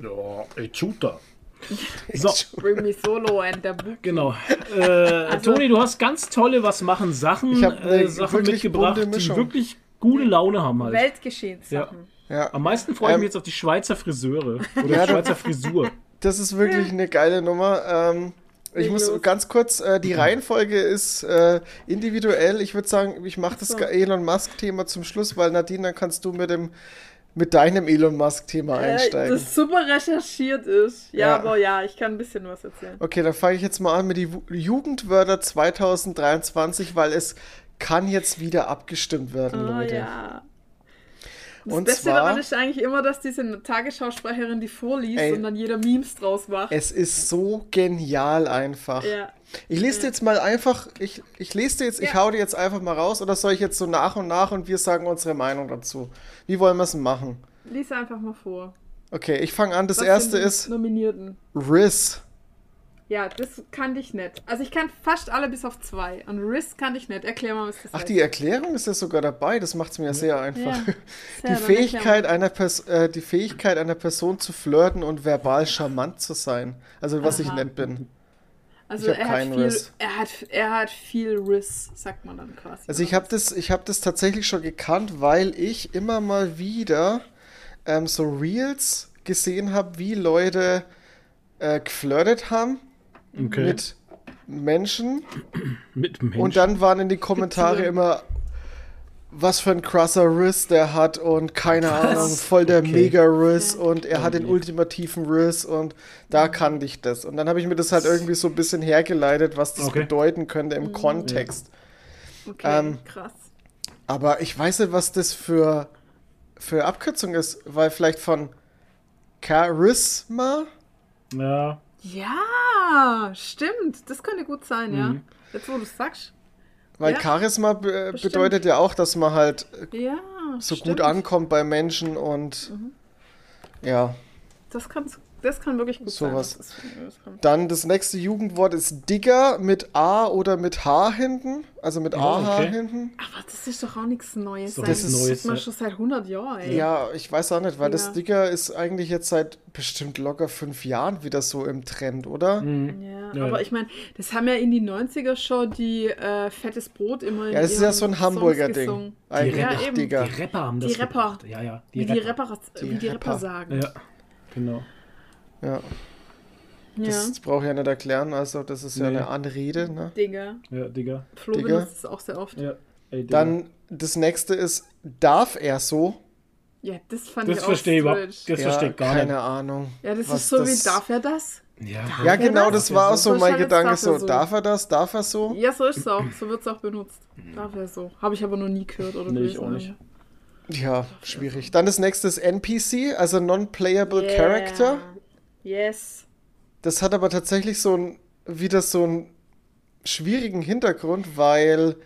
Ja, 0.00 0.44
ey, 0.56 0.68
Tuta. 0.68 1.18
So, 2.14 2.30
Bring 2.56 2.82
me 2.82 2.92
solo 2.92 3.40
and 3.40 3.64
der 3.64 3.74
Book. 3.74 3.98
genau. 4.02 4.34
Äh, 4.76 5.38
Toni, 5.38 5.68
du 5.68 5.78
hast 5.78 5.98
ganz 5.98 6.28
tolle 6.28 6.62
Was 6.62 6.82
machen 6.82 7.12
Sachen, 7.12 7.52
Ich 7.52 7.62
äh, 7.62 8.06
Sachen 8.08 8.32
wirklich 8.38 8.64
mitgebracht, 8.64 8.98
die 8.98 9.36
wirklich 9.36 9.76
gute 9.98 10.24
Laune 10.24 10.62
haben 10.62 10.82
halt. 10.82 10.94
Weltgeschehenssachen. 10.94 11.98
Ja. 12.28 12.52
Am 12.54 12.62
meisten 12.62 12.94
freue 12.94 13.10
ich 13.10 13.14
Ähm, 13.14 13.20
mich 13.20 13.26
jetzt 13.28 13.36
auf 13.36 13.42
die 13.42 13.52
Schweizer 13.52 13.96
Friseure 13.96 14.60
oder 14.84 14.86
Ja, 14.86 15.06
Schweizer 15.06 15.34
Frisur. 15.36 15.90
Das 16.20 16.38
ist 16.38 16.56
wirklich 16.56 16.90
eine 16.90 17.08
geile 17.08 17.42
Nummer. 17.42 17.82
Ähm, 17.86 18.32
ich 18.74 18.88
muss 18.88 19.08
los. 19.08 19.20
ganz 19.20 19.48
kurz, 19.48 19.80
äh, 19.80 19.98
die 19.98 20.12
Reihenfolge 20.12 20.78
ist 20.80 21.24
äh, 21.24 21.60
individuell. 21.88 22.60
Ich 22.60 22.74
würde 22.74 22.86
sagen, 22.86 23.24
ich 23.24 23.36
mache 23.36 23.56
das 23.58 23.70
So. 23.70 23.78
Elon 23.78 24.24
Musk-Thema 24.24 24.86
zum 24.86 25.02
Schluss, 25.02 25.36
weil 25.36 25.50
Nadine, 25.50 25.82
dann 25.88 25.94
kannst 25.94 26.24
du 26.24 26.32
mit 26.32 26.50
dem 26.50 26.70
mit 27.34 27.54
deinem 27.54 27.86
Elon 27.88 28.16
Musk-Thema 28.16 28.80
Äh, 28.82 28.92
einsteigen. 28.92 29.34
das 29.36 29.54
super 29.54 29.86
recherchiert 29.86 30.66
ist. 30.66 31.12
Ja, 31.12 31.28
Ja. 31.28 31.36
aber 31.36 31.56
ja, 31.56 31.82
ich 31.82 31.96
kann 31.96 32.12
ein 32.12 32.18
bisschen 32.18 32.46
was 32.46 32.64
erzählen. 32.64 32.96
Okay, 32.98 33.22
dann 33.22 33.32
fange 33.32 33.56
ich 33.56 33.62
jetzt 33.62 33.78
mal 33.80 33.98
an 33.98 34.06
mit 34.08 34.16
die 34.16 34.28
Jugendwörter 34.50 35.40
2023, 35.40 36.94
weil 36.96 37.12
es 37.12 37.34
kann 37.78 38.08
jetzt 38.08 38.40
wieder 38.40 38.68
abgestimmt 38.68 39.32
werden, 39.32 39.64
Oh 39.64 39.72
Leute. 39.72 39.94
ja. 39.96 40.42
Das 41.70 41.78
Und 41.78 41.84
Beste 41.84 42.02
zwar- 42.04 42.14
daran 42.14 42.38
ist 42.38 42.52
eigentlich 42.52 42.82
immer, 42.84 43.02
dass 43.02 43.20
diese 43.20 43.62
Tagesschausprecherin 43.62 44.60
die 44.60 44.68
vorliest 44.68 45.22
Ey. 45.22 45.32
und 45.32 45.42
dann 45.42 45.56
jeder 45.56 45.78
Memes 45.78 46.14
draus 46.16 46.48
macht. 46.48 46.72
Es 46.72 46.90
ist 46.92 47.28
so 47.28 47.66
genial 47.70 48.46
einfach. 48.48 49.04
Ja. 49.04 49.28
Ich 49.68 49.80
lese 49.80 50.00
dir 50.00 50.06
jetzt 50.08 50.22
mal 50.22 50.38
einfach, 50.38 50.88
ich, 50.98 51.22
ich 51.38 51.54
lese 51.54 51.78
dir 51.78 51.84
jetzt, 51.86 52.00
ich 52.00 52.12
Ja. 52.12 52.14
hau 52.14 52.30
dir 52.30 52.38
jetzt 52.38 52.54
einfach 52.54 52.80
mal 52.80 52.94
raus 52.94 53.20
oder 53.22 53.34
soll 53.36 53.52
ich 53.52 53.60
jetzt 53.60 53.78
so 53.78 53.86
nach 53.86 54.16
und 54.16 54.26
nach 54.28 54.52
und 54.52 54.68
wir 54.68 54.78
sagen 54.78 55.06
unsere 55.06 55.34
Meinung 55.34 55.68
dazu? 55.68 56.10
Wie 56.46 56.58
wollen 56.60 56.76
wir 56.76 56.84
es 56.84 56.94
machen? 56.94 57.38
Lies 57.64 57.90
einfach 57.92 58.18
mal 58.20 58.34
vor. 58.34 58.74
Okay, 59.10 59.38
ich 59.38 59.52
fange 59.52 59.74
an. 59.74 59.88
Das 59.88 59.98
Was 59.98 60.06
erste 60.06 60.38
ist 60.38 60.68
Nominierten. 60.68 61.36
Riz. 61.54 62.20
Ja, 63.10 63.28
das 63.28 63.64
kannte 63.72 63.98
ich 63.98 64.14
nicht. 64.14 64.40
Also 64.46 64.62
ich 64.62 64.70
kann 64.70 64.88
fast 65.02 65.30
alle 65.30 65.48
bis 65.48 65.64
auf 65.64 65.80
zwei. 65.80 66.24
Und 66.28 66.38
Risk 66.38 66.78
kannte 66.78 66.96
ich 66.96 67.08
nicht. 67.08 67.24
Erklär 67.24 67.56
mal, 67.56 67.66
was 67.66 67.74
das 67.82 67.92
Ach, 67.92 67.98
heißt. 67.98 68.08
die 68.08 68.20
Erklärung 68.20 68.72
ist 68.76 68.86
ja 68.86 68.94
sogar 68.94 69.20
dabei. 69.20 69.58
Das 69.58 69.74
macht 69.74 69.90
es 69.90 69.98
mir 69.98 70.14
sehr 70.14 70.40
einfach. 70.40 70.86
Ja. 70.86 70.94
Die, 71.42 71.46
dann 71.48 71.56
Fähigkeit 71.56 72.24
einer 72.24 72.48
Pers 72.48 72.80
äh, 72.86 73.08
die 73.08 73.20
Fähigkeit 73.20 73.78
einer 73.78 73.96
Person 73.96 74.38
zu 74.38 74.52
flirten 74.52 75.02
und 75.02 75.24
verbal 75.24 75.66
charmant 75.66 76.20
zu 76.20 76.34
sein. 76.34 76.76
Also 77.00 77.24
was 77.24 77.40
ich 77.40 77.48
Aha. 77.48 77.56
nett 77.56 77.74
bin. 77.74 78.06
Also 78.86 79.10
ich 79.10 79.18
hab 79.18 79.26
er 79.26 79.28
hat, 79.28 79.42
viel, 79.42 79.62
Riss. 79.64 79.92
er, 79.98 80.16
hat, 80.16 80.28
er 80.48 80.70
hat 80.70 80.90
viel 80.90 81.38
Riss, 81.38 81.90
sagt 81.94 82.24
man 82.24 82.36
dann 82.36 82.54
quasi. 82.54 82.84
Also 82.86 83.02
ich 83.02 83.12
habe 83.12 83.26
das, 83.28 83.50
ich 83.50 83.72
habe 83.72 83.82
das 83.86 84.00
tatsächlich 84.00 84.46
schon 84.46 84.62
gekannt, 84.62 85.20
weil 85.20 85.58
ich 85.58 85.96
immer 85.96 86.20
mal 86.20 86.58
wieder 86.58 87.22
ähm, 87.86 88.06
so 88.06 88.22
Reels 88.22 89.10
gesehen 89.24 89.72
habe, 89.72 89.98
wie 89.98 90.14
Leute 90.14 90.84
äh, 91.58 91.80
geflirtet 91.80 92.52
haben 92.52 92.78
Okay. 93.38 93.64
mit 93.64 93.96
Menschen 94.46 95.22
Mit 95.94 96.22
Menschen. 96.22 96.40
und 96.40 96.56
dann 96.56 96.80
waren 96.80 97.00
in 97.00 97.08
die 97.08 97.16
Kommentare 97.16 97.82
immer 97.84 98.22
was 99.32 99.60
für 99.60 99.70
ein 99.70 99.80
krasser 99.80 100.24
Riss 100.24 100.66
der 100.66 100.92
hat 100.92 101.16
und 101.16 101.54
keine 101.54 101.92
Ahnung, 101.92 102.30
voll 102.30 102.66
der 102.66 102.80
Okay. 102.80 102.90
Mega-Riss 102.90 103.76
und 103.76 104.04
er 104.04 104.22
hat 104.24 104.34
den 104.34 104.42
Okay. 104.42 104.52
ultimativen 104.52 105.24
Riss 105.26 105.64
und 105.64 105.94
da 106.30 106.48
kannte 106.48 106.84
ich 106.84 107.00
das. 107.00 107.24
Und 107.24 107.36
dann 107.36 107.48
habe 107.48 107.60
ich 107.60 107.68
mir 107.68 107.76
das 107.76 107.92
halt 107.92 108.06
irgendwie 108.06 108.34
so 108.34 108.48
ein 108.48 108.56
bisschen 108.56 108.82
hergeleitet, 108.82 109.56
was 109.56 109.74
das 109.74 109.86
Okay. 109.86 110.00
bedeuten 110.00 110.48
könnte 110.48 110.76
Mhm. 110.80 110.86
im 110.86 110.92
Kontext. 110.92 111.70
Okay, 112.48 112.66
ähm, 112.80 112.98
krass. 113.04 113.30
Aber 114.08 114.40
ich 114.40 114.58
weiß 114.58 114.80
nicht, 114.80 114.90
was 114.90 115.12
das 115.12 115.32
für, 115.32 115.86
für 116.58 116.84
Abkürzung 116.84 117.34
ist, 117.36 117.60
weil 117.66 117.90
vielleicht 117.90 118.18
von 118.18 118.48
Charisma? 119.44 120.64
ja, 121.34 121.80
Ja, 122.02 123.32
stimmt. 123.34 124.08
Das 124.08 124.22
könnte 124.22 124.44
gut 124.44 124.64
sein, 124.64 124.94
ja. 124.96 125.08
Mhm. 125.08 125.22
Jetzt, 125.52 125.68
wo 125.68 125.76
du 125.76 125.82
es 125.82 125.96
sagst. 125.96 126.32
Weil 126.98 127.14
Ja, 127.14 127.20
Charisma 127.20 127.72
be 127.72 128.12
bestimmt. 128.12 128.32
bedeutet 128.34 128.64
ja 128.64 128.76
auch, 128.76 128.94
dass 128.94 129.16
man 129.16 129.32
halt 129.32 129.66
Ja, 129.92 130.18
so 130.58 130.76
stimmt. 130.76 130.98
gut 130.98 131.00
ankommt 131.06 131.48
bei 131.48 131.64
Menschen 131.64 132.16
und 132.16 132.72
ja. 133.82 134.14
Das 134.70 134.88
kann 134.88 135.04
das 135.42 135.60
kann 135.60 135.76
wirklich 135.78 135.98
gut 135.98 136.10
Sowas. 136.10 136.50
sein. 136.52 136.58
dass 136.58 137.14
Das 137.14 137.18
das. 137.24 137.34
Dann 137.40 137.68
das 137.68 137.84
nächste 137.84 138.18
Jugendwort 138.18 138.74
ist 138.74 139.08
Digger 139.08 139.58
mit 139.58 139.88
A 139.94 140.26
oder 140.26 140.56
mit 140.56 140.84
H 140.84 141.12
hinten. 141.12 141.64
Also 141.82 142.00
mit 142.02 142.12
Ja, 142.12 142.20
AH 142.20 142.56
okay. 142.58 142.70
hinten. 142.70 143.12
Aber 143.16 143.42
das 143.46 143.66
ist 143.66 143.82
doch 143.82 143.96
auch 143.96 144.04
nichts 144.04 144.36
Neues. 144.36 144.76
nichts 144.76 145.02
das 145.02 145.12
Neues, 145.12 145.30
ist 145.30 145.46
man 145.46 145.56
ja. 145.56 145.62
schon 145.62 145.72
seit 145.72 145.92
100 145.92 146.28
Jahren, 146.28 146.60
ey. 146.60 146.76
Ja, 146.76 147.08
ich 147.14 147.32
weiß 147.32 147.52
auch 147.52 147.60
nicht, 147.60 147.78
weil 147.78 147.90
das 147.90 148.06
Ja. 148.08 148.12
Digger 148.12 148.50
ist 148.50 148.70
eigentlich 148.72 149.08
jetzt 149.08 149.30
seit 149.30 149.58
bestimmt 149.72 150.18
locker 150.18 150.48
fünf 150.48 150.84
Jahren 150.84 151.22
wieder 151.22 151.40
so 151.40 151.64
im 151.64 151.84
Trend, 151.86 152.26
oder? 152.26 152.60
Mhm. 152.60 153.02
Ja, 153.02 153.32
Ja, 153.34 153.44
aber 153.46 153.56
ja. 153.56 153.60
ich 153.62 153.72
meine, 153.72 153.86
das 154.18 154.32
haben 154.34 154.46
ja 154.48 154.54
in 154.54 154.70
die 154.70 154.82
90er 154.82 155.36
schon 155.36 155.70
die 155.70 156.08
äh, 156.08 156.50
Fettes 156.50 156.90
Brot 156.90 157.22
immer 157.22 157.46
in 157.46 157.54
Ja, 157.54 157.62
das 157.62 157.72
ist 157.72 157.80
ja 157.80 157.92
so 157.92 158.04
ein 158.04 158.10
Songs 158.12 158.20
Hamburger 158.20 158.68
gesungen. 158.68 159.02
Ding. 159.04 159.12
Eigentlich 159.30 160.10
Ja. 160.10 160.24
Die 160.24 160.32
Rapper 160.42 160.58
haben 160.60 160.80
Die 160.80 160.86
das 160.88 160.98
Rapper. 160.98 161.06
gebracht. 161.12 161.44
Ja, 161.48 161.62
ja. 161.62 161.82
Wie 161.92 162.04
die 162.04 162.18
Rapper, 162.18 162.58
Die 162.80 162.90
wie 162.90 162.94
die 162.96 163.08
Rapper 163.08 163.26
Rapper. 163.30 163.38
sagen. 163.38 163.80
Ja, 163.80 163.92
genau. 164.54 164.82
Ja, 165.62 165.80
Ja. 166.96 167.06
das 167.06 167.40
brauche 167.40 167.60
ich 167.64 167.68
ja 167.68 167.74
nicht 167.74 167.86
erklären. 167.86 168.32
Also, 168.34 168.62
das 168.62 168.82
ist 168.84 168.96
ja 168.98 169.10
Nee. 169.10 169.16
eine 169.18 169.28
Anrede. 169.28 169.88
Ne? 169.92 170.12
Digga. 170.16 170.56
Ja, 170.70 170.88
Digga. 170.88 171.24
Flo 171.36 171.54
Digga. 171.54 171.68
benutzt 171.76 171.98
es 171.98 172.04
auch 172.04 172.20
sehr 172.20 172.38
oft. 172.38 172.56
Ja, 172.58 172.62
Ja. 172.70 172.74
Ey. 173.12 173.26
Dann 173.26 173.70
das 173.88 174.16
nächste 174.16 174.54
ist, 174.54 174.84
darf 175.02 175.56
er 175.60 175.80
so? 175.80 176.14
das 177.08 177.28
fand 177.28 177.48
das 177.48 177.58
ich 177.58 177.62
auch 177.62 177.66
verstehe. 177.66 178.02
Das 178.02 178.44
verstehe 178.62 178.90
ich 178.90 178.96
gar 178.96 179.14
keine 179.14 179.32
nicht. 179.32 179.34
Ahnung. 179.42 179.88
Ja, 180.02 180.14
das 180.14 180.28
ist 180.32 180.48
so 180.48 180.58
das- 180.58 180.68
wie, 180.68 180.84
darf 180.88 181.08
er 181.10 181.20
das? 181.20 181.60
Ja, 181.80 182.00
Ja, 182.24 182.32
er 182.32 182.38
genau, 182.38 182.70
das? 182.70 182.86
das 182.88 182.94
war 182.94 183.12
auch 183.12 183.16
so 183.16 183.34
mein 183.36 183.56
Gedanke. 183.56 183.90
darf 183.90 184.02
er 184.02 184.12
So, 184.12 184.18
so. 184.18 184.26
darf 184.26 184.52
er 184.52 184.60
das? 184.62 184.86
Darf 184.88 185.14
er 185.14 185.22
so? 185.22 185.54
Ja, 185.56 185.72
so 185.72 185.86
ist 185.86 185.96
es 185.98 186.06
auch. 186.06 186.22
So 186.38 186.48
wird 186.48 186.60
es 186.60 186.66
auch 186.68 186.78
benutzt. 186.78 187.18
Darf 187.56 187.74
er 187.74 187.88
so. 187.88 188.10
Habe 188.22 188.34
ich 188.34 188.44
aber 188.44 188.56
noch 188.56 188.68
nie 188.68 188.86
gehört 188.86 189.16
oder 189.16 189.32
Nee, 189.32 189.40
ich 189.46 189.58
auch 189.58 189.68
nicht. 189.70 189.94
Ja, 190.68 191.06
schwierig. 191.22 191.70
Dann 191.70 191.86
das 191.86 191.98
nächste 191.98 192.28
ist 192.28 192.38
NPC, 192.38 193.14
also 193.16 193.40
Non-Playable 193.40 194.22
Yeah. 194.22 194.36
Character. 194.36 194.98
Yes. 195.62 196.24
Das 196.82 197.02
hat 197.02 197.14
aber 197.14 197.30
tatsächlich 197.30 197.80
so 197.80 197.96
ein, 197.96 198.18
wieder 198.46 198.82
so 198.82 199.04
einen 199.04 199.30
schwierigen 200.04 200.62
Hintergrund, 200.62 201.36
weil, 201.36 201.96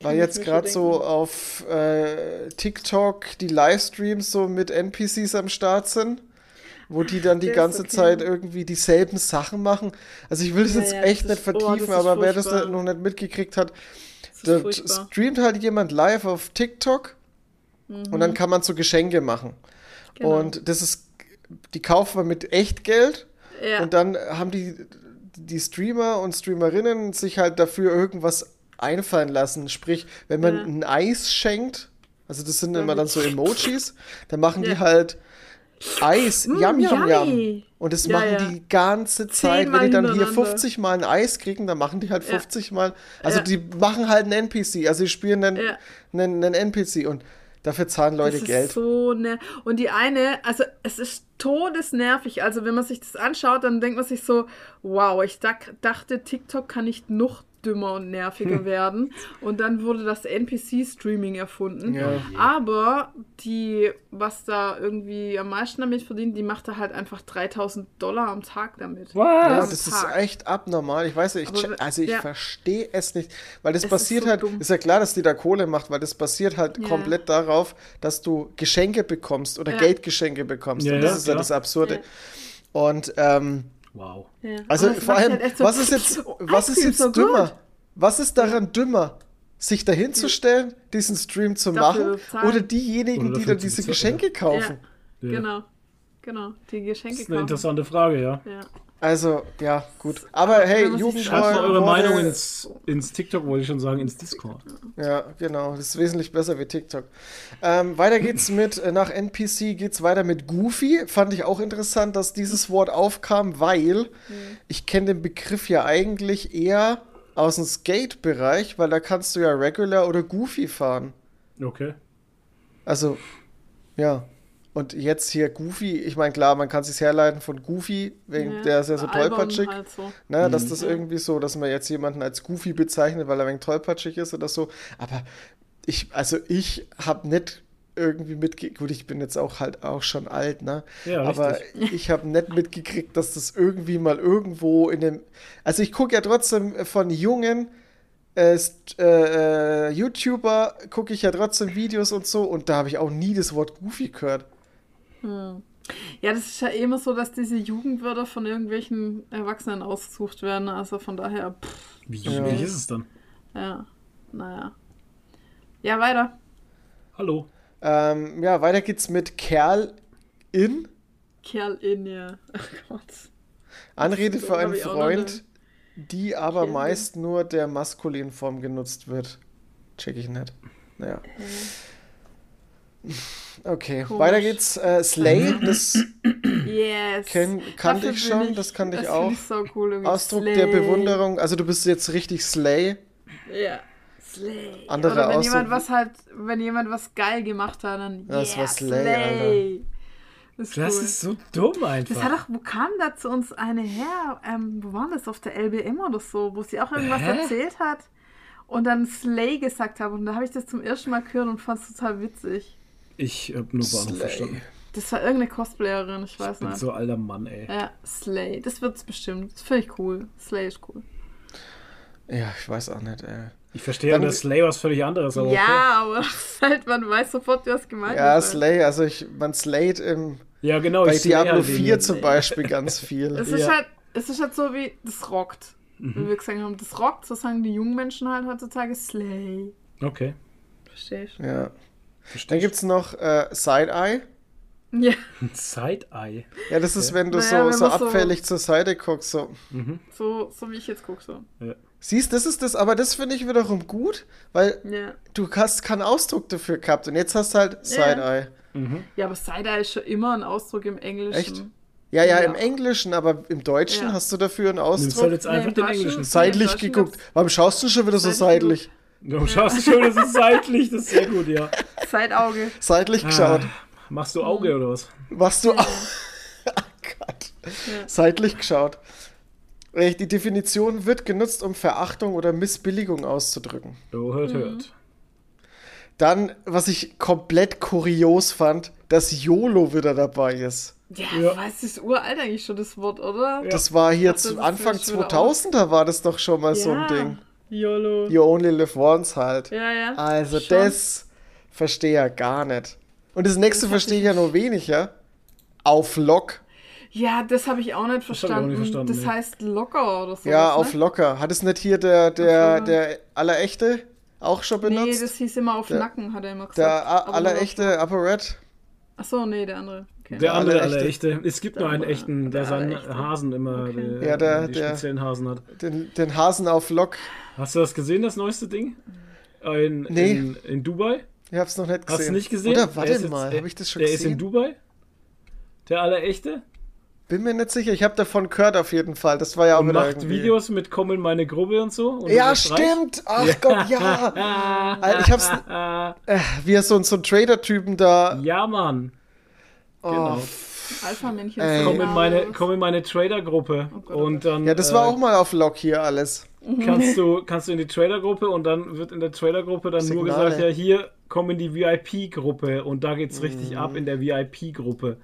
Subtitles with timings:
[0.00, 6.22] weil jetzt gerade so auf äh, TikTok die Livestreams so mit NPCs am Start sind,
[6.88, 7.88] wo die dann die Das ganze okay.
[7.90, 9.92] Zeit irgendwie dieselben Sachen machen.
[10.28, 12.34] Also ich will das Ja, jetzt ja, echt das nicht oh, vertiefen, ist aber wer
[12.34, 13.72] das noch nicht mitgekriegt hat,
[14.44, 17.16] da streamt halt jemand live auf TikTok
[17.88, 19.50] und dann kann man so Geschenke machen.
[19.50, 20.18] Mhm.
[20.18, 20.38] Genau.
[20.40, 21.06] Und das ist,
[21.74, 23.26] die kaufen wir mit Echtgeld
[23.62, 23.82] ja.
[23.82, 24.74] und dann haben die,
[25.36, 29.68] die Streamer und Streamerinnen sich halt dafür irgendwas einfallen lassen.
[29.68, 30.62] Sprich, wenn man Ja.
[30.64, 31.88] ein Eis schenkt,
[32.28, 33.94] also das sind immer dann so Emojis,
[34.28, 34.70] dann machen Ja.
[34.74, 35.18] die halt
[36.00, 37.08] Eis, Mm, yum, yum, yum.
[37.08, 37.64] yummy.
[37.80, 38.44] Und das Ja, machen ja.
[38.50, 39.66] die ganze Zeit.
[39.72, 40.26] Wenn die dann hier hintereinander.
[40.52, 42.30] 50 Mal ein Eis kriegen, dann machen die halt Ja.
[42.38, 42.92] 50 Mal.
[43.24, 45.58] Also die machen halt einen NPC, also die spielen einen,
[46.12, 47.24] einen, einen NPC und
[47.62, 48.66] dafür zahlen Leute das Geld.
[48.66, 52.42] Ist so ner und die eine, also es ist todesnervig.
[52.42, 54.46] Also wenn man sich das anschaut, dann denkt man sich so,
[54.82, 59.12] wow, ich dachte, TikTok kann nicht noch dümmer und nerviger werden.
[59.40, 61.94] Und dann wurde das NPC-Streaming erfunden.
[61.94, 62.20] Ja.
[62.38, 67.86] Aber die, was da irgendwie am meisten damit verdient, die macht da halt einfach 3000
[67.98, 69.14] Dollar am Tag damit.
[69.14, 69.24] Was?
[69.26, 70.16] Ja, das ist Tag.
[70.16, 71.06] echt abnormal.
[71.06, 72.20] Ich weiß nicht, ich Aber also ich ja.
[72.20, 73.30] verstehe es nicht,
[73.62, 74.60] weil das Es ist basiert so halt, dumm.
[74.60, 76.88] ist ja klar, dass die da Kohle macht, weil das basiert halt Ja.
[76.88, 79.78] komplett darauf, dass du Geschenke bekommst oder Ja.
[79.78, 80.86] Geldgeschenke bekommst.
[80.86, 81.94] Ja, Und das ja, ist ja das Absurde.
[81.94, 82.00] Ja.
[82.72, 83.64] Und ähm,
[83.94, 84.26] Wow.
[84.42, 84.56] Ja.
[84.68, 87.52] also Aber vor allem, halt so- was ist jetzt, was ist jetzt so dümmer?
[87.94, 89.18] Was ist daran dümmer?
[89.58, 92.48] Sich dahin zu stellen, diesen Stream zu Dafür machen bezahlen.
[92.48, 94.78] oder diejenigen, Oder die dann diese Geschenke kaufen?
[95.20, 95.30] Ja.
[95.30, 95.62] Genau.
[96.22, 96.52] Genau.
[96.70, 97.40] Die Das Geschenke ist eine kaufen.
[97.42, 98.40] interessante Frage, ja.
[99.02, 100.24] Also, ja, gut.
[100.30, 103.98] Aber hey, Jugend Schreibt mal eure Worte- Meinung ins, ins TikTok, wollte ich schon sagen,
[104.00, 104.62] ins Discord.
[104.96, 105.70] Ja, genau.
[105.72, 107.02] Das ist wesentlich besser wie TikTok.
[107.62, 111.02] Ähm, weiter geht's mit, äh, nach NPC geht's weiter mit Goofy.
[111.08, 114.08] Fand ich auch interessant, dass dieses Wort aufkam, weil
[114.68, 117.02] ich kenne den Begriff ja eigentlich eher
[117.34, 121.12] aus dem Skate-Bereich, weil da kannst du ja Regular oder Goofy fahren.
[121.60, 121.94] Okay.
[122.84, 123.18] Also,
[123.96, 124.22] ja.
[124.74, 128.62] Und jetzt hier Goofy, ich meine, klar, man kann sich herleiten von Goofy, wegen Ja.
[128.62, 129.68] der ist ja so tollpatschig.
[129.68, 130.10] Halt so.
[130.28, 133.48] Ne, dass das irgendwie so, dass man jetzt jemanden als Goofy bezeichnet, weil er ein
[133.48, 134.68] wenig tollpatschig ist oder so.
[134.96, 135.22] Aber
[135.84, 137.62] ich, also ich habe nicht
[137.96, 140.82] irgendwie mitgekriegt, gut, ich bin jetzt auch halt auch schon alt, ne?
[141.04, 141.92] Ja, Aber richtig.
[141.92, 145.20] ich habe nicht mitgekriegt, dass das irgendwie mal irgendwo in dem.
[145.64, 147.68] Also ich gucke ja trotzdem von jungen
[148.34, 148.58] äh,
[148.98, 153.10] äh, äh, YouTuber, gucke ich ja trotzdem Videos und so und da habe ich auch
[153.10, 154.46] nie das Wort Goofy gehört.
[155.22, 160.68] Ja, das ist ja immer so, dass diese Jugendwörter von irgendwelchen Erwachsenen ausgesucht werden.
[160.68, 162.44] Also von daher, pff, Wie, Ja.
[162.50, 163.06] wie ist es dann?
[163.54, 163.84] ja,
[164.32, 164.72] naja.
[165.82, 166.38] Ja, weiter.
[167.18, 167.48] Hallo.
[167.80, 169.94] Ähm, ja, weiter geht's mit Kerl
[170.52, 170.86] in.
[171.42, 172.38] Kerl in, ja.
[172.52, 173.02] Ach Gott.
[173.96, 175.44] Anrede für einen Freund,
[175.96, 176.72] die aber Kerl in.
[176.72, 179.40] meist nur der maskulinen Form genutzt wird.
[179.98, 180.52] Check ich nicht.
[180.98, 181.20] Naja.
[183.64, 184.18] Okay, Komisch.
[184.20, 184.76] weiter geht's.
[184.76, 185.94] Äh, Slay, das
[186.64, 187.26] Yes.
[187.26, 189.30] kenn, kannte Dafür ich schon, das kannte ich das auch.
[189.30, 190.04] Ich so cool.
[190.06, 190.54] Ausdruck Slay.
[190.54, 191.38] der Bewunderung.
[191.38, 192.96] Also du bist jetzt richtig Slay.
[193.52, 193.80] Ja.
[194.24, 194.84] Slay.
[194.88, 198.40] Andere Oder wenn Ausdruck- jemand was halt, wenn jemand was geil gemacht hat, dann Ja,
[198.40, 199.84] das yeah, war Slay,
[200.56, 201.02] Das ist Das cool.
[201.04, 202.14] ist so dumm einfach.
[202.14, 204.40] Das hat doch, wo kam da zu uns eine her?
[204.48, 205.28] Ähm, wo war das?
[205.28, 207.38] Auf der LBM oder so, wo sie auch irgendwas Hä?
[207.40, 207.98] erzählt hat
[208.66, 210.10] und dann Slay gesagt hat.
[210.12, 212.78] Und da habe ich das zum ersten Mal gehört und fand es total witzig.
[213.22, 214.16] Ich habe nur Bahnhof Slay.
[214.16, 214.62] verstanden.
[214.94, 216.78] Das war irgendeine Cosplayerin, ich weiß Ich bin nicht.
[216.78, 217.66] so alter Mann, ey.
[217.66, 218.60] Ja, Slay.
[218.60, 219.52] Das wird's bestimmt.
[219.54, 220.28] Das finde ich cool.
[220.38, 221.02] Slay ist cool.
[222.28, 223.22] Ja, ich weiß auch nicht.
[223.22, 223.48] Äh.
[223.74, 225.56] Ich verstehe Dann- unter Slay was völlig anderes, aber okay.
[225.56, 226.22] ja, aber
[226.60, 228.50] halt, man weiß sofort, was gemeint Ja, ist.
[228.50, 231.04] Slay, also ich, man slayt im, Ja, genau.
[231.06, 232.06] Bei ich Diablo ja den 4 jetzt.
[232.06, 233.34] zum Beispiel ganz viel.
[233.38, 233.68] Es ist Ja.
[233.76, 235.74] halt, es ist halt so wie, das rockt.
[235.98, 239.72] Wie wir gesagt haben, das rockt, so sagen die jungen Menschen halt heutzutage Slay.
[240.02, 240.34] Okay.
[240.86, 241.44] Verstehst du?
[241.44, 241.70] Ja.
[242.48, 244.22] Dann gibt es noch äh, Side-Eye.
[244.92, 245.12] Ja,
[245.54, 246.44] Side-Eye.
[246.70, 249.30] Ja, das ist, wenn du Naja, so, wenn so man so- abfällig zur Seite guckst.
[249.30, 249.50] So.
[250.16, 251.22] so, so wie ich jetzt gucke.
[251.22, 251.42] So.
[252.00, 255.14] Siehst, das ist das, aber das finde ich wiederum gut, weil Ja.
[255.34, 258.48] du hast keinen Ausdruck dafür gehabt und jetzt hast du halt Side-Eye.
[259.16, 261.38] ja, aber Side-Eye ist schon immer ein Ausdruck im Englischen.
[261.40, 261.64] Echt?
[262.10, 262.44] Ja, ja, Ja.
[262.44, 264.12] im Englischen, aber im Deutschen Ja.
[264.12, 265.22] hast du dafür einen Nimmst Ausdruck.
[265.22, 266.24] halt jetzt einfach im den englischen.
[266.24, 267.16] Seitlich Ja, geguckt.
[267.32, 268.90] Warum schaust du schon wieder so Seitlich seitlich?
[269.24, 271.70] Du schaust schon, das ist seitlich, das ist sehr gut, ja.
[272.10, 272.70] Side-Auge.
[272.80, 273.60] Seitlich geschaut.
[273.62, 273.68] Ah,
[274.08, 275.08] machst du Auge oder was?
[275.30, 275.86] Machst du auch.
[276.66, 276.82] oh
[277.18, 277.52] Gott.
[278.06, 278.98] Seitlich geschaut.
[279.92, 283.96] Äh, Die Definition wird genutzt, um Verachtung oder Missbilligung auszudrücken.
[284.12, 284.92] Oh, hört, hört.
[286.18, 290.96] Dann, was ich komplett kurios fand, dass YOLO wieder dabei ist.
[291.10, 291.54] Ja, Ja.
[291.54, 293.62] das ist uralt eigentlich schon das Wort, oder?
[293.70, 296.74] Das war hier Ach, das zu Anfang vielleicht wieder 2000er war das doch schon mal
[296.74, 297.38] so ein Ding.
[297.72, 298.28] YOLO.
[298.28, 299.70] You only live once halt.
[299.70, 300.14] Ja, ja.
[300.16, 300.76] Also Schon.
[300.78, 301.26] das
[301.70, 302.98] verstehe ich ja gar nicht.
[303.34, 305.08] Und das nächste Das verstehe ich ja nur wenig, ja?
[305.84, 306.60] Auf Lock.
[307.10, 308.68] Ja, das habe ich auch nicht hab ich auch verstanden.
[308.70, 309.26] nicht verstanden, das nee.
[309.26, 310.48] heißt locker oder so.
[310.48, 311.38] Ja, auf locker.
[311.38, 314.00] Hat es nicht hier der, der, der Allerechte
[314.40, 315.22] auch schon Nee, benutzt?
[315.22, 316.78] das hieß immer auf Der- Nacken, hat er immer gesagt.
[316.78, 318.56] der Allerechte Upper Red?
[319.16, 320.06] Achso, nee, der andere.
[320.24, 320.38] Okay.
[320.38, 321.32] Der andere, alle alle echte.
[321.32, 321.46] echte.
[321.48, 323.08] Es gibt nur einen Der- echten, der der seinen.
[323.16, 324.18] Hasen immer, Okay.
[324.20, 325.58] der, Ja, der- die der- speziellen Hasen hat.
[325.82, 327.16] Den, den Hasen auf Lock.
[327.56, 328.96] Hast du das gesehen, das neueste Ding?
[329.62, 330.32] In, Nee.
[330.32, 331.20] in, in Dubai?
[331.50, 332.18] Ich hab's noch nicht gesehen.
[332.18, 332.72] Hast du nicht gesehen?
[332.72, 334.38] Oder Der warte jetzt- mal, habe ich das schon Der ist in gesehen?
[334.38, 334.76] Dubai?
[335.88, 336.62] Der Allerechte?
[337.28, 337.92] Bin mir nicht sicher.
[337.92, 339.38] Ich habe davon gehört auf jeden Fall.
[339.38, 340.28] Das war ja auch Und macht irgendwie.
[340.28, 342.10] Videos mit Komm in meine Gruppe und so.
[342.10, 343.22] Und Ja, stimmt.
[343.24, 344.32] Ach Gott, ja.
[345.00, 345.48] Alter, ich hab's.
[346.26, 348.38] Äh, wie er so, so ein Trader-Typen da.
[348.42, 349.12] Ja, Mann.
[350.02, 350.42] Oh, Genau.
[351.06, 351.62] Alpha-Männchen.
[351.62, 351.80] Ey.
[351.80, 353.88] ist Komm in meine, komm in meine Trader-Gruppe.
[354.10, 356.46] Oh und dann Ja, das war äh, auch mal auf Lock hier alles.
[356.84, 360.24] Kannst du, kannst du in die Trader-Gruppe und dann wird in der Trader-Gruppe dann nur
[360.24, 360.44] Signale.
[360.50, 363.46] gesagt, ja, hier komm in die VIP-Gruppe und da geht's Mhm.
[363.46, 365.16] richtig ab in der VIP-Gruppe.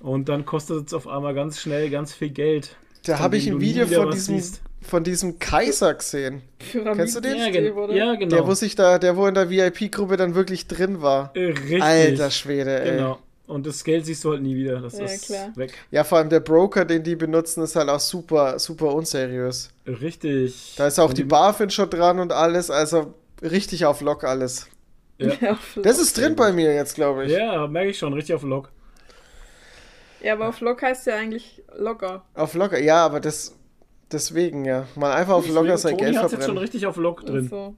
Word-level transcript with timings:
Und 0.00 0.28
dann 0.28 0.44
kostet 0.44 0.86
es 0.86 0.94
auf 0.94 1.08
einmal 1.08 1.34
ganz 1.34 1.60
schnell 1.60 1.88
ganz 1.90 2.12
viel 2.14 2.30
Geld. 2.30 2.76
Da 3.06 3.18
habe 3.18 3.36
ich 3.36 3.46
ein 3.46 3.60
Video 3.60 3.86
von 3.86 4.10
diesem, 4.10 4.34
siehst. 4.36 4.62
von 4.82 5.04
diesem 5.04 5.38
Kaiser 5.38 5.94
gesehen. 5.94 6.42
Kennst 6.72 7.16
du 7.16 7.20
den? 7.20 7.36
Ja, 7.36 7.50
gen 7.50 7.72
oder? 7.72 7.94
ja 7.94 8.14
genau. 8.14 8.34
Der, 8.36 8.46
wo 8.46 8.54
sich 8.54 8.74
da, 8.76 8.98
der 8.98 9.16
wo 9.16 9.26
in 9.26 9.34
der 9.34 9.50
VIP-Gruppe 9.50 10.16
dann 10.16 10.34
wirklich 10.34 10.66
drin 10.68 11.02
war. 11.02 11.30
Äh, 11.34 11.46
Richtig. 11.50 11.82
Alter 11.82 12.30
Schwede, 12.30 12.80
ey. 12.82 12.96
Genau. 12.96 13.18
Und 13.46 13.66
das 13.66 13.84
Geld 13.84 14.06
siehst 14.06 14.24
du 14.24 14.30
halt 14.32 14.42
nie 14.42 14.56
wieder. 14.56 14.80
Das 14.80 14.98
Ja, 14.98 15.04
ist 15.04 15.26
klar. 15.26 15.52
weg. 15.56 15.74
Ja, 15.90 16.02
vor 16.04 16.18
allem 16.18 16.30
der 16.30 16.40
Broker, 16.40 16.84
den 16.86 17.02
die 17.02 17.14
benutzen, 17.14 17.62
ist 17.62 17.76
halt 17.76 17.90
auch 17.90 18.00
super, 18.00 18.58
super 18.58 18.94
unseriös. 18.94 19.70
Richtig. 19.86 20.74
Da 20.78 20.86
ist 20.86 20.98
auch 20.98 21.10
Und 21.10 21.18
die 21.18 21.24
BaFin 21.24 21.68
schon 21.70 21.90
dran 21.90 22.18
und 22.20 22.32
alles, 22.32 22.70
also 22.70 23.12
richtig 23.42 23.84
auf 23.84 24.00
Lock 24.00 24.24
alles. 24.24 24.68
Ja. 25.18 25.58
Das 25.82 25.98
ist 25.98 26.16
drin 26.16 26.36
bei 26.36 26.52
mir 26.52 26.74
jetzt, 26.74 26.94
glaube 26.94 27.26
ich. 27.26 27.32
Ja, 27.32 27.66
merke 27.66 27.90
ich 27.90 27.98
schon. 27.98 28.14
Richtig 28.14 28.34
auf 28.34 28.42
Lock. 28.44 28.70
ja, 30.22 30.32
aber 30.32 30.48
auf 30.48 30.60
Lock 30.60 30.82
heißt 30.82 31.06
ja 31.06 31.16
eigentlich 31.16 31.62
locker. 31.76 32.24
Auf 32.34 32.54
Locker, 32.54 32.80
ja, 32.80 33.04
aber 33.04 33.20
das 33.20 33.54
deswegen 34.10 34.64
ja. 34.64 34.86
Mal 34.96 35.12
einfach 35.12 35.34
auf 35.34 35.48
Locker 35.48 35.76
sein 35.76 35.98
Toni 35.98 36.04
Geld 36.12 36.16
hat's 36.16 36.32
jetzt 36.32 36.40
schon 36.44 36.54
verbrennen. 36.54 36.62
richtig 36.62 36.86
auf 36.86 36.96
Lock 36.96 37.26
drin. 37.26 37.48
So. 37.48 37.74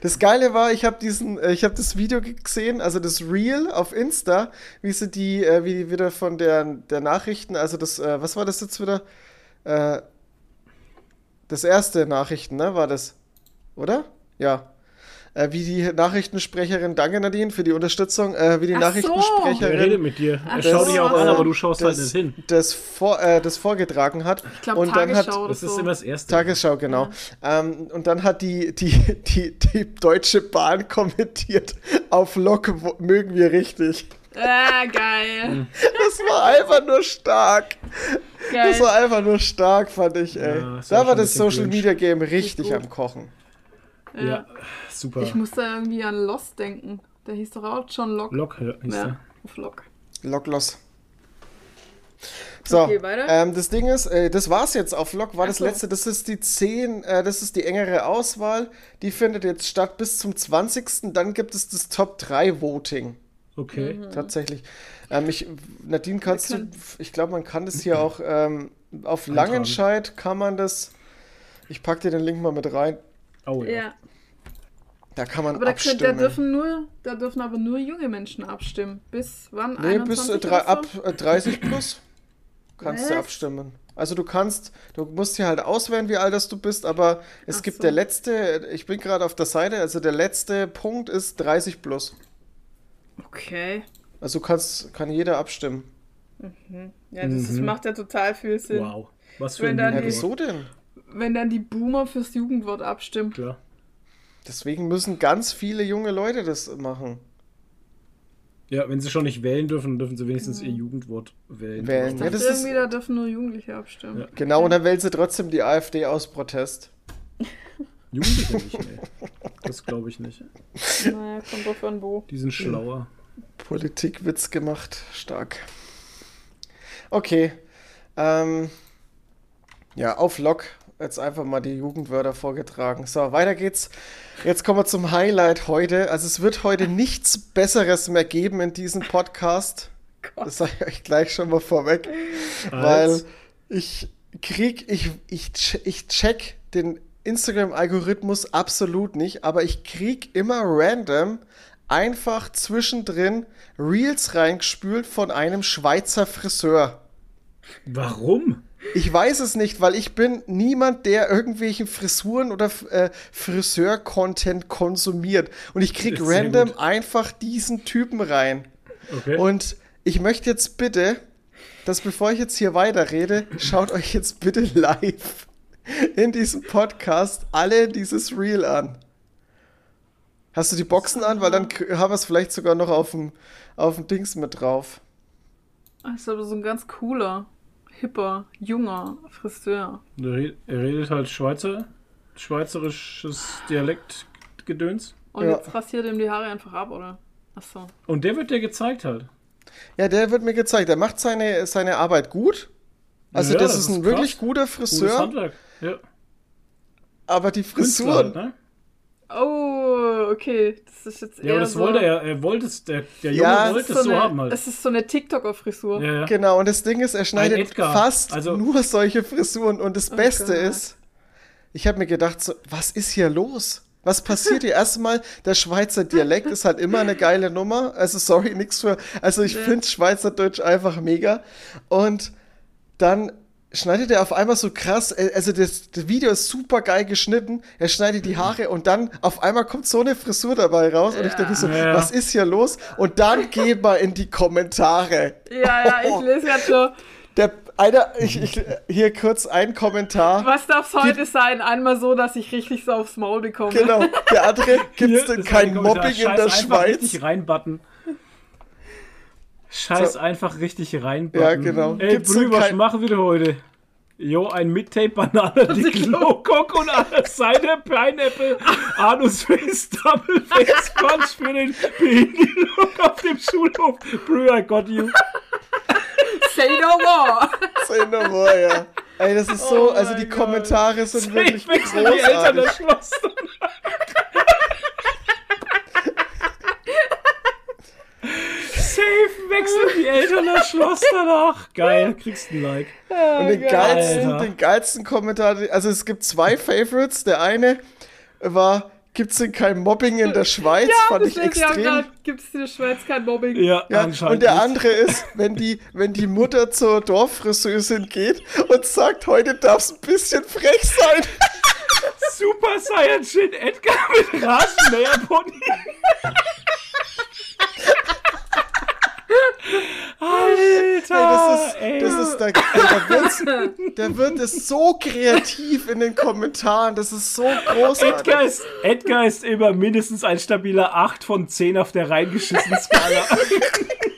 Das 0.00 0.18
Geile 0.18 0.54
war, 0.54 0.72
ich 0.72 0.84
habe 0.84 0.98
diesen, 0.98 1.38
äh, 1.38 1.52
ich 1.52 1.64
habe 1.64 1.74
das 1.74 1.96
Video 1.96 2.20
gesehen, 2.20 2.80
also 2.80 2.98
das 2.98 3.22
Reel 3.22 3.70
auf 3.70 3.92
Insta, 3.94 4.50
wie 4.82 4.92
sie 4.92 5.08
die, 5.08 5.44
äh, 5.44 5.64
wie 5.64 5.74
die 5.74 5.90
wieder 5.90 6.10
von 6.10 6.38
der, 6.38 6.64
der 6.64 7.00
Nachrichten, 7.00 7.56
also 7.56 7.76
das, 7.76 7.98
äh, 7.98 8.20
was 8.20 8.36
war 8.36 8.44
das 8.44 8.60
jetzt 8.60 8.80
wieder? 8.80 9.02
Das 11.48 11.64
erste 11.64 12.06
Nachrichten, 12.06 12.54
ne, 12.54 12.76
war 12.76 12.86
das, 12.86 13.14
oder? 13.74 14.04
Ja. 14.38 14.70
Äh, 15.36 15.52
wie 15.52 15.62
die 15.64 15.82
Nachrichtensprecherin, 15.92 16.94
danke 16.94 17.20
Nadine 17.20 17.50
für 17.50 17.62
die 17.62 17.72
Unterstützung, 17.72 18.34
äh, 18.34 18.58
wie 18.62 18.68
die 18.68 18.74
Ach 18.76 18.80
so. 18.80 18.86
Er 18.86 18.94
redet 18.94 19.10
Nachrichtensprecherin 19.10 20.00
mit 20.00 20.18
dir. 20.18 20.32
Er 20.32 20.40
Ach 20.48 20.62
schaut 20.62 20.88
dich 20.88 20.98
auch 20.98 21.10
an, 21.12 21.26
äh, 21.26 21.30
aber 21.30 21.44
du 21.44 21.52
schaust 21.52 21.82
halt 21.82 21.92
das, 21.92 21.98
nicht 21.98 22.12
hin. 22.12 22.34
das, 22.46 22.72
vor, 22.72 23.20
äh, 23.20 23.42
das 23.42 23.58
vorgetragen 23.58 24.24
hat. 24.24 24.42
Ich 24.54 24.62
glaube, 24.62 24.80
Und 24.80 24.96
dann 24.96 25.14
hat- 25.14 25.26
Tagesschau 25.26 25.40
oder 25.40 25.48
Das 25.50 25.62
ist 25.62 25.74
so. 25.74 25.80
immer 25.80 25.90
das 25.90 26.02
Erste. 26.02 26.30
Tagesschau, 26.30 26.78
genau. 26.78 27.10
Ähm, 27.42 27.88
und 27.92 28.06
dann 28.06 28.22
hat 28.22 28.40
die, 28.40 28.74
die, 28.74 28.92
die, 29.26 29.58
die 29.58 29.94
Deutsche 29.94 30.40
Bahn 30.40 30.88
kommentiert, 30.88 31.74
auf 32.08 32.36
Lok 32.36 32.98
mögen 32.98 33.34
wir 33.34 33.52
richtig. 33.52 34.08
Ah, 34.36 34.86
geil. 34.86 35.66
Das 35.82 36.18
war 36.30 36.44
einfach 36.46 36.86
nur 36.86 37.02
stark. 37.02 37.76
geil. 38.50 38.70
Das 38.70 38.80
war 38.80 38.94
einfach 38.94 39.20
nur 39.20 39.38
stark, 39.38 39.90
fand 39.90 40.16
ich, 40.16 40.40
ey. 40.40 40.60
Ja, 40.60 40.76
ja 40.76 40.80
da 40.88 41.06
war 41.06 41.14
das 41.14 41.34
Social. 41.34 41.66
Media 41.66 41.92
Game 41.92 42.22
richtig 42.22 42.74
am 42.74 42.88
Kochen. 42.88 43.28
Ja, 44.16 44.46
super. 44.90 45.22
Ich 45.22 45.34
muss 45.34 45.50
da 45.50 45.76
irgendwie 45.76 46.02
an 46.02 46.14
Lost 46.16 46.58
denken. 46.58 47.00
Der 47.26 47.34
hieß 47.34 47.50
doch 47.50 47.64
auch 47.64 47.86
John 47.88 48.10
Locke. 48.10 48.34
Lock, 48.36 48.58
ja, 48.60 48.74
hieß 48.82 48.94
Ja, 48.94 49.04
der. 49.04 49.20
auf 49.44 49.56
Lock. 49.56 49.82
Lock 50.22 50.46
los. 50.46 50.78
So, 52.64 52.80
Okay, 52.82 53.00
ähm, 53.28 53.54
das 53.54 53.68
Ding 53.68 53.86
ist, 53.86 54.06
äh, 54.06 54.28
das 54.28 54.50
war's 54.50 54.74
jetzt 54.74 54.92
auf 54.94 55.12
Lok, 55.12 55.36
war 55.36 55.44
Ach 55.44 55.48
das 55.48 55.58
so. 55.58 55.64
letzte, 55.64 55.86
das 55.86 56.06
ist 56.06 56.26
die 56.26 56.40
10, 56.40 57.04
äh, 57.04 57.22
das 57.22 57.42
ist 57.42 57.54
die 57.54 57.64
engere 57.64 58.06
Auswahl, 58.06 58.70
die 59.02 59.12
findet 59.12 59.44
jetzt 59.44 59.68
statt 59.68 59.96
bis 59.98 60.18
zum 60.18 60.34
20. 60.34 61.12
Dann 61.12 61.32
gibt 61.34 61.54
es 61.54 61.68
das 61.68 61.88
Top 61.88 62.18
3 62.18 62.60
Voting. 62.60 63.16
Okay. 63.56 64.00
Tatsächlich. 64.12 64.64
Ähm, 65.10 65.28
ich, 65.28 65.46
Nadine, 65.86 66.18
kannst 66.18 66.50
du, 66.50 66.66
ich 66.98 67.12
glaube, 67.12 67.32
man 67.32 67.44
kann 67.44 67.66
das 67.66 67.80
hier 67.80 68.00
auch 68.00 68.20
ähm, 68.22 68.70
auf. 69.04 69.28
Langenscheid 69.28 70.16
kann 70.16 70.36
man 70.36 70.56
das. 70.56 70.90
Ich 71.68 71.82
pack 71.82 72.00
dir 72.00 72.10
den 72.10 72.20
Link 72.20 72.40
mal 72.42 72.52
mit 72.52 72.72
rein. 72.72 72.98
Oh 73.46 73.64
ja. 73.64 73.70
Ja. 73.72 73.94
Da 75.14 75.24
kann 75.24 75.44
man 75.44 75.56
Aber 75.56 75.68
abstimmen. 75.68 75.98
da 75.98 76.12
dürfen 76.12 76.50
nur, 76.52 76.88
da 77.02 77.14
dürfen 77.14 77.40
aber 77.40 77.56
nur 77.56 77.78
junge 77.78 78.08
Menschen 78.08 78.44
abstimmen. 78.44 79.00
Bis 79.10 79.48
wann? 79.50 79.72
nee, 79.80 79.98
bis 80.00 80.28
21 80.28 80.34
äh, 80.34 80.38
drei, 80.38 80.60
oder 80.60 80.68
ab 80.68 80.86
so? 80.94 81.02
äh, 81.04 81.12
30 81.14 81.60
plus 81.62 82.00
kannst 82.76 83.06
du 83.06 83.10
Was? 83.14 83.18
abstimmen. 83.18 83.72
Also 83.94 84.14
du 84.14 84.24
kannst, 84.24 84.72
du 84.92 85.06
musst 85.06 85.36
hier 85.36 85.46
halt 85.46 85.60
auswählen, 85.60 86.10
wie 86.10 86.18
alt 86.18 86.34
das 86.34 86.48
du 86.48 86.58
bist, 86.58 86.84
aber 86.84 87.22
es 87.46 87.58
Ach 87.58 87.62
gibt 87.62 87.78
so. 87.78 87.82
der 87.82 87.92
letzte, 87.92 88.68
ich 88.70 88.84
bin 88.84 89.00
gerade 89.00 89.24
auf 89.24 89.34
der 89.34 89.46
Seite, 89.46 89.78
also 89.78 90.00
der 90.00 90.12
letzte 90.12 90.66
Punkt 90.66 91.08
ist 91.08 91.36
30 91.40 91.80
plus. 91.80 92.14
Okay. 93.26 93.82
Also 94.20 94.40
kannst, 94.40 94.92
kann 94.92 95.10
jeder 95.10 95.38
abstimmen. 95.38 95.84
Ja, 97.10 97.22
das 97.26 97.32
ist, 97.32 97.50
Mhm. 97.52 97.64
macht 97.64 97.86
ja 97.86 97.92
total 97.92 98.34
viel 98.34 98.58
Sinn. 98.58 98.80
Wow. 98.84 99.08
Was 99.38 99.56
für 99.56 99.62
Wenn 99.62 99.70
ein 99.70 99.76
dann 99.78 99.94
Ja, 99.94 100.00
die- 100.02 100.06
wieso 100.08 100.34
denn? 100.34 100.66
Wenn 101.18 101.34
dann 101.34 101.50
die 101.50 101.58
Boomer 101.58 102.06
fürs 102.06 102.34
Jugendwort 102.34 102.82
abstimmen. 102.82 103.30
Klar. 103.32 103.58
Deswegen 104.46 104.86
müssen 104.88 105.18
ganz 105.18 105.52
viele 105.52 105.82
junge 105.82 106.10
Leute 106.10 106.44
das 106.44 106.74
machen. 106.76 107.18
Ja, 108.68 108.88
wenn 108.88 109.00
sie 109.00 109.10
schon 109.10 109.24
nicht 109.24 109.42
wählen 109.42 109.68
dürfen, 109.68 109.92
dann 109.92 109.98
dürfen 110.00 110.16
sie 110.16 110.26
wenigstens 110.26 110.60
ihr 110.60 110.70
Jugendwort 110.70 111.32
wählen. 111.48 111.86
Wählen, 111.86 112.14
Ich 112.16 112.20
Ja, 112.20 112.30
das 112.30 112.42
ist- 112.42 112.60
irgendwie, 112.62 112.74
da 112.74 112.86
dürfen 112.86 113.14
nur 113.14 113.26
Jugendliche 113.28 113.74
abstimmen. 113.76 114.18
Ja. 114.20 114.26
Genau, 114.34 114.64
und 114.64 114.70
dann 114.70 114.82
wählen 114.84 114.98
sie 115.00 115.10
trotzdem 115.10 115.50
die 115.50 115.62
AfD 115.62 116.04
aus 116.04 116.30
Protest. 116.30 116.90
Jugendliche 118.12 118.54
nicht, 118.54 118.78
nee. 118.78 118.98
Das 119.62 119.84
glaube 119.84 120.08
ich 120.08 120.18
nicht. 120.20 120.42
Naja, 121.04 121.40
kommt 121.48 121.66
drauf 121.66 121.84
an, 121.84 122.02
wo. 122.02 122.24
Die 122.30 122.38
sind 122.38 122.52
schlauer. 122.52 123.06
Politikwitz 123.58 124.50
gemacht. 124.50 125.02
Stark. 125.12 125.58
Okay. 127.10 127.52
Ähm, 128.16 128.70
ja, 129.94 130.16
auf 130.16 130.38
Lock. 130.38 130.64
Jetzt 130.98 131.18
einfach 131.18 131.44
mal 131.44 131.60
die 131.60 131.74
Jugendwörter 131.76 132.32
vorgetragen. 132.32 133.06
So, 133.06 133.30
weiter 133.32 133.54
geht's. 133.54 133.90
Jetzt 134.44 134.64
kommen 134.64 134.78
wir 134.78 134.86
zum 134.86 135.10
Highlight 135.10 135.68
heute. 135.68 136.10
Also 136.10 136.26
es 136.26 136.40
wird 136.40 136.64
heute 136.64 136.88
nichts 136.88 137.36
Besseres 137.36 138.08
mehr 138.08 138.24
geben 138.24 138.60
in 138.62 138.72
diesem 138.72 139.02
Podcast. 139.02 139.90
Das 140.36 140.56
sage 140.56 140.72
ich 140.80 140.86
euch 140.86 141.02
gleich 141.04 141.34
schon 141.34 141.50
mal 141.50 141.60
vorweg. 141.60 142.08
Weil 142.70 143.22
ich 143.68 144.08
krieg, 144.40 144.90
ich, 144.90 145.10
ich, 145.28 145.48
ch- 145.48 145.80
ich 145.84 146.08
check 146.08 146.56
den 146.72 146.98
Instagram-Algorithmus 147.24 148.54
absolut 148.54 149.16
nicht, 149.16 149.44
aber 149.44 149.62
ich 149.64 149.84
krieg 149.84 150.34
immer 150.34 150.62
random 150.64 151.40
einfach 151.88 152.50
zwischendrin 152.50 153.44
Reels 153.78 154.34
reingespült 154.34 155.06
von 155.06 155.30
einem 155.30 155.62
Schweizer 155.62 156.24
Friseur. 156.24 157.02
Warum? 157.84 158.62
Ich 158.94 159.12
weiß 159.12 159.40
es 159.40 159.56
nicht, 159.56 159.80
weil 159.80 159.94
ich 159.94 160.14
bin 160.14 160.42
niemand, 160.46 161.06
der 161.06 161.30
irgendwelchen 161.30 161.86
Frisuren 161.86 162.52
oder 162.52 162.70
äh, 162.90 163.10
Friseur-Content 163.32 164.68
konsumiert. 164.68 165.50
Und 165.74 165.82
ich 165.82 165.94
krieg 165.94 166.18
random 166.20 166.68
gut. 166.68 166.78
einfach 166.78 167.32
diesen 167.32 167.84
Typen 167.84 168.20
rein. 168.20 168.66
Okay. 169.18 169.36
Und 169.36 169.76
ich 170.04 170.20
möchte 170.20 170.50
jetzt 170.50 170.76
bitte, 170.76 171.16
dass 171.84 172.00
bevor 172.00 172.32
ich 172.32 172.38
jetzt 172.38 172.56
hier 172.56 172.74
weiterrede, 172.74 173.46
schaut 173.58 173.92
euch 173.92 174.14
jetzt 174.14 174.40
bitte 174.40 174.60
live 174.74 175.46
in 176.16 176.32
diesem 176.32 176.62
Podcast 176.62 177.46
alle 177.52 177.88
dieses 177.88 178.36
Reel 178.36 178.64
an. 178.64 178.98
Hast 180.52 180.72
du 180.72 180.76
die 180.76 180.84
Boxen 180.84 181.22
an? 181.22 181.40
Weil 181.40 181.50
dann 181.50 181.68
haben 181.98 182.10
wir 182.10 182.14
es 182.14 182.24
vielleicht 182.24 182.50
sogar 182.50 182.74
noch 182.74 182.88
auf 182.88 183.10
dem, 183.10 183.32
auf 183.76 183.96
dem 183.96 184.06
Dings 184.06 184.36
mit 184.36 184.60
drauf. 184.60 185.00
Das 186.02 186.22
ist 186.22 186.28
aber 186.28 186.44
so 186.44 186.54
ein 186.54 186.62
ganz 186.62 186.86
cooler, 186.86 187.46
hipper, 188.00 188.44
junger 188.60 189.16
Friseur. 189.30 190.00
er 190.20 190.32
red- 190.32 190.56
er 190.66 190.78
redet 190.82 191.10
halt 191.10 191.28
Schweizer, 191.28 191.86
schweizerisches 192.34 193.60
Dialektgedöns. 193.68 195.14
Und 195.32 195.44
Ja. 195.44 195.52
jetzt 195.56 195.74
rasiert 195.74 196.06
ihm 196.06 196.18
die 196.18 196.30
Haare 196.30 196.46
einfach 196.46 196.72
ab, 196.72 196.90
oder? 196.90 197.18
Achso. 197.54 197.86
Und 198.06 198.24
der 198.24 198.36
wird 198.36 198.50
dir 198.50 198.60
gezeigt 198.60 199.04
halt. 199.04 199.26
Ja, 199.96 200.08
der 200.08 200.30
wird 200.30 200.42
mir 200.42 200.54
gezeigt. 200.54 200.88
Der 200.88 200.96
macht 200.96 201.18
seine, 201.20 201.66
seine 201.66 201.96
Arbeit 201.96 202.30
gut. 202.30 202.70
Also, 203.32 203.52
Ja, 203.52 203.58
das, 203.58 203.72
das 203.72 203.80
ist 203.80 203.88
ist 203.90 203.96
ein 203.96 204.02
krass. 204.02 204.12
wirklich 204.12 204.38
guter 204.38 204.62
Gutes 204.62 204.74
Friseur. 204.76 205.18
Handwerk. 205.18 205.52
Ja. 205.80 205.94
Aber 207.26 207.50
die 207.50 207.62
Künstler 207.62 208.06
Frisuren. 208.06 208.24
halt, 208.24 208.34
ne? 208.34 208.52
Oh, 209.38 210.28
okay. 210.32 210.76
Das 210.86 211.14
ist 211.14 211.20
jetzt 211.20 211.38
eher 211.40 211.44
Ja, 211.46 211.52
aber 211.52 211.60
das 211.60 211.72
so, 211.72 211.80
wollte 211.80 211.98
er. 212.00 212.22
Er 212.22 212.42
wollte 212.42 212.66
es, 212.66 212.84
der, 212.84 213.04
der 213.22 213.32
Junge 213.32 213.42
Ja, 213.48 213.74
wollte 213.74 213.92
es 213.92 214.02
so 214.02 214.10
eine, 214.10 214.20
haben 214.22 214.40
halt. 214.40 214.52
Es 214.52 214.66
ist 214.66 214.82
so 214.82 214.88
eine 214.88 215.06
TikToker-Frisur. 215.06 216.02
Ja, 216.02 216.12
ja. 216.20 216.24
Genau, 216.26 216.58
und 216.58 216.66
das 216.68 216.82
Ding 216.82 217.00
ist, 217.00 217.14
er 217.14 217.24
schneidet 217.24 217.74
fast 217.74 218.32
Also- 218.32 218.56
nur 218.56 218.82
solche 218.82 219.22
Frisuren. 219.22 219.80
Und 219.80 219.96
das 219.96 220.10
Oh 220.12 220.16
Beste 220.16 220.46
Gott. 220.54 220.56
ist, 220.56 220.96
ich 221.72 221.86
habe 221.86 221.98
mir 221.98 222.06
gedacht, 222.06 222.42
so, 222.42 222.54
was 222.70 222.90
ist 222.90 223.10
hier 223.10 223.28
los? 223.30 223.82
Was 224.02 224.22
passiert 224.22 224.62
hier? 224.62 224.72
Erstmal, 224.72 225.20
der 225.44 225.54
Schweizer 225.54 226.04
Dialekt 226.04 226.46
ist 226.46 226.64
halt 226.64 226.78
immer 226.78 227.00
eine 227.00 227.16
geile 227.16 227.50
Nummer. 227.50 227.92
Also, 227.96 228.18
sorry, 228.18 228.54
nix 228.54 228.80
für. 228.80 228.96
Also, 229.20 229.42
ich 229.42 229.54
Ja. 229.54 229.62
finde 229.62 229.86
Schweizerdeutsch 229.86 230.60
einfach 230.60 231.00
mega. 231.00 231.42
Und 231.88 232.32
dann 232.98 233.32
schneidet 233.76 234.10
er 234.10 234.22
auf 234.22 234.32
einmal 234.32 234.56
so 234.56 234.70
krass, 234.72 235.12
äh, 235.12 235.30
also 235.34 235.52
das, 235.52 235.90
das 235.90 236.08
Video 236.08 236.30
ist 236.30 236.48
super 236.48 236.80
geil 236.82 237.04
geschnitten, 237.04 237.62
er 237.78 237.88
schneidet 237.88 238.24
die 238.26 238.36
Haare 238.36 238.68
und 238.70 238.86
dann 238.86 239.10
auf 239.20 239.42
einmal 239.42 239.64
kommt 239.64 239.86
so 239.86 240.00
eine 240.00 240.14
Frisur 240.16 240.54
dabei 240.54 240.92
raus 240.92 241.14
und 241.16 241.24
ich 241.26 241.32
Ja. 241.32 241.38
denke 241.38 241.54
so, 241.54 241.68
Ja. 241.68 241.94
was 241.94 242.10
ist 242.10 242.30
hier 242.30 242.44
los? 242.44 242.78
Und 242.96 243.18
dann 243.18 243.50
geht 243.50 243.82
mal 243.82 243.96
in 243.96 244.14
die 244.14 244.28
Kommentare. 244.30 245.34
Ja, 245.50 245.84
ja, 245.86 246.00
ich 246.04 246.24
lese 246.24 246.46
gerade 246.46 246.62
schon. 246.62 246.88
Der, 247.36 247.52
einer, 247.76 248.12
ich, 248.18 248.42
ich, 248.42 248.58
hier 248.88 249.12
kurz 249.12 249.46
ein 249.46 249.74
Kommentar. 249.74 250.46
Was 250.46 250.66
darf 250.66 250.94
es 250.94 251.02
heute 251.02 251.26
sein? 251.26 251.60
Einmal 251.60 252.00
so, 252.00 252.14
dass 252.14 252.34
ich 252.34 252.50
richtig 252.52 252.86
so 252.86 252.92
aufs 252.92 253.18
Maul 253.18 253.42
bekomme. 253.42 253.74
Genau, 253.74 254.02
der 254.30 254.46
andere, 254.48 254.66
Hier 254.94 255.08
gibt's 255.08 255.26
denn 255.26 255.44
kein. 255.44 255.74
Mobbing 255.74 256.02
in 256.04 256.14
Scheiß 256.14 256.36
der 256.36 256.44
einfach 256.46 256.50
Schweiz? 256.56 257.02
Richtig 257.02 257.22
reinbutton. 257.22 257.80
Scheiß 259.68 260.14
So. 260.14 260.18
einfach 260.20 260.58
richtig 260.60 261.02
reinbutton. 261.02 261.42
Ja, 261.46 261.54
genau. 261.56 261.96
Ey, 261.98 262.12
Gibt's 262.14 262.32
Brü, 262.32 262.50
was 262.50 262.72
machen 262.72 263.02
wir 263.02 263.18
heute? 263.18 263.56
Jo, 264.18 264.48
ein 264.48 264.68
Midtape 264.72 265.10
Banane, 265.10 265.74
die 265.74 265.90
Glowcock 265.90 266.74
und 266.74 266.88
an 266.88 267.04
der 267.10 267.26
Seite 267.26 267.76
Pineapple, 267.84 268.56
Anus 268.96 269.42
Face, 269.42 269.90
Double 269.90 270.40
Face 270.40 270.90
Punch 270.94 271.36
für 271.36 271.52
den 271.52 271.74
behinderten 271.98 273.00
auf 273.00 273.20
dem 273.20 273.38
Schulhof. 273.38 273.98
Brü, 274.26 274.48
I 274.50 274.62
got 274.62 274.88
you. 274.88 275.10
Say 276.54 276.68
no 276.80 276.96
more. 276.98 277.50
Say 277.86 278.06
no 278.06 278.26
more, 278.30 278.58
ja. 278.60 278.86
Ey, 279.18 279.34
das 279.34 279.48
ist 279.48 279.68
so, 279.68 279.90
Oh 279.90 279.94
also 279.94 280.14
die. 280.14 280.28
Kommentare 280.28 281.04
sind 281.06 281.34
wirklich 281.34 281.56
Ich 281.56 281.68
wechsle 281.68 282.00
die 282.10 282.18
Eltern 282.18 282.56
großartig. 282.56 282.64
das 282.64 282.76
Schloss. 282.76 283.10
Safe 288.86 289.50
wechseln 289.50 289.88
die 290.02 290.06
Eltern 290.06 290.46
das 290.46 290.68
Schloss 290.70 291.00
danach. 291.12 291.72
Geil, 291.74 292.14
kriegst 292.14 292.50
ein 292.52 292.62
Like. 292.62 292.86
Und 293.08 293.48
den 293.48 293.60
geilsten, 293.62 294.32
Alter. 294.32 294.44
den 294.44 294.56
geilsten 294.56 295.04
Kommentar, 295.04 295.56
also 295.70 295.88
es 295.90 296.04
gibt 296.04 296.24
zwei 296.24 296.56
Favorites. 296.56 297.24
Der 297.24 297.40
eine 297.40 297.78
war, 298.40 298.90
gibt's 299.14 299.36
denn 299.38 299.52
kein 299.52 299.78
Mobbing 299.78 300.18
in 300.18 300.32
der 300.32 300.44
Schweiz? 300.44 300.90
Fand 301.08 301.26
ich 301.26 301.36
extrem. 301.38 302.04
Gibt 302.22 302.40
es 302.40 302.46
in 302.54 302.60
der 302.60 302.66
Schweiz 302.66 302.98
kein 303.06 303.24
Mobbing? 303.24 303.56
Ja, 303.56 303.84
Ja, 303.88 304.00
anscheinend. 304.02 304.34
und 304.34 304.42
der 304.42 304.60
andere 304.60 304.88
ist, 304.88 305.24
wenn 305.34 305.54
die, 305.56 305.80
wenn 305.92 306.12
die 306.12 306.26
Mutter 306.26 306.70
zur 306.70 307.00
Dorffriseusin 307.00 308.08
geht 308.08 308.42
und 308.68 308.84
sagt, 308.84 309.26
heute 309.26 309.54
darf's 309.54 309.92
ein 309.92 310.00
bisschen 310.00 310.44
frech 310.44 310.82
sein. 310.82 311.22
Super 312.32 312.78
Saiyan 312.78 313.24
Shit 313.24 313.54
Edgar 313.54 313.96
mit 314.32 314.42
Rasenmäherpony. 314.42 315.60
Alter, 320.18 321.74
Ey, 321.80 321.98
das 322.00 322.14
ist, 322.14 322.16
das 322.16 322.28
ist 322.28 322.36
da, 322.38 322.50
da, 322.50 323.68
da 323.94 324.16
wird 324.16 324.38
es 324.38 324.68
so 324.68 324.98
kreativ 325.00 325.88
in 325.88 326.00
den 326.00 326.14
Kommentaren. 326.14 326.94
Das 326.94 327.12
ist 327.12 327.34
so 327.34 327.44
großartig. 327.66 328.20
Edgar 328.20 328.42
ist, 328.42 328.62
Edgar 328.82 329.26
ist 329.26 329.44
immer 329.44 329.72
mindestens 329.72 330.24
ein 330.24 330.38
stabiler 330.38 330.94
8 330.94 331.24
von 331.24 331.48
10 331.48 331.76
auf 331.76 331.92
der 331.92 332.08
reingeschissenen 332.08 332.78
Skala. 332.78 333.24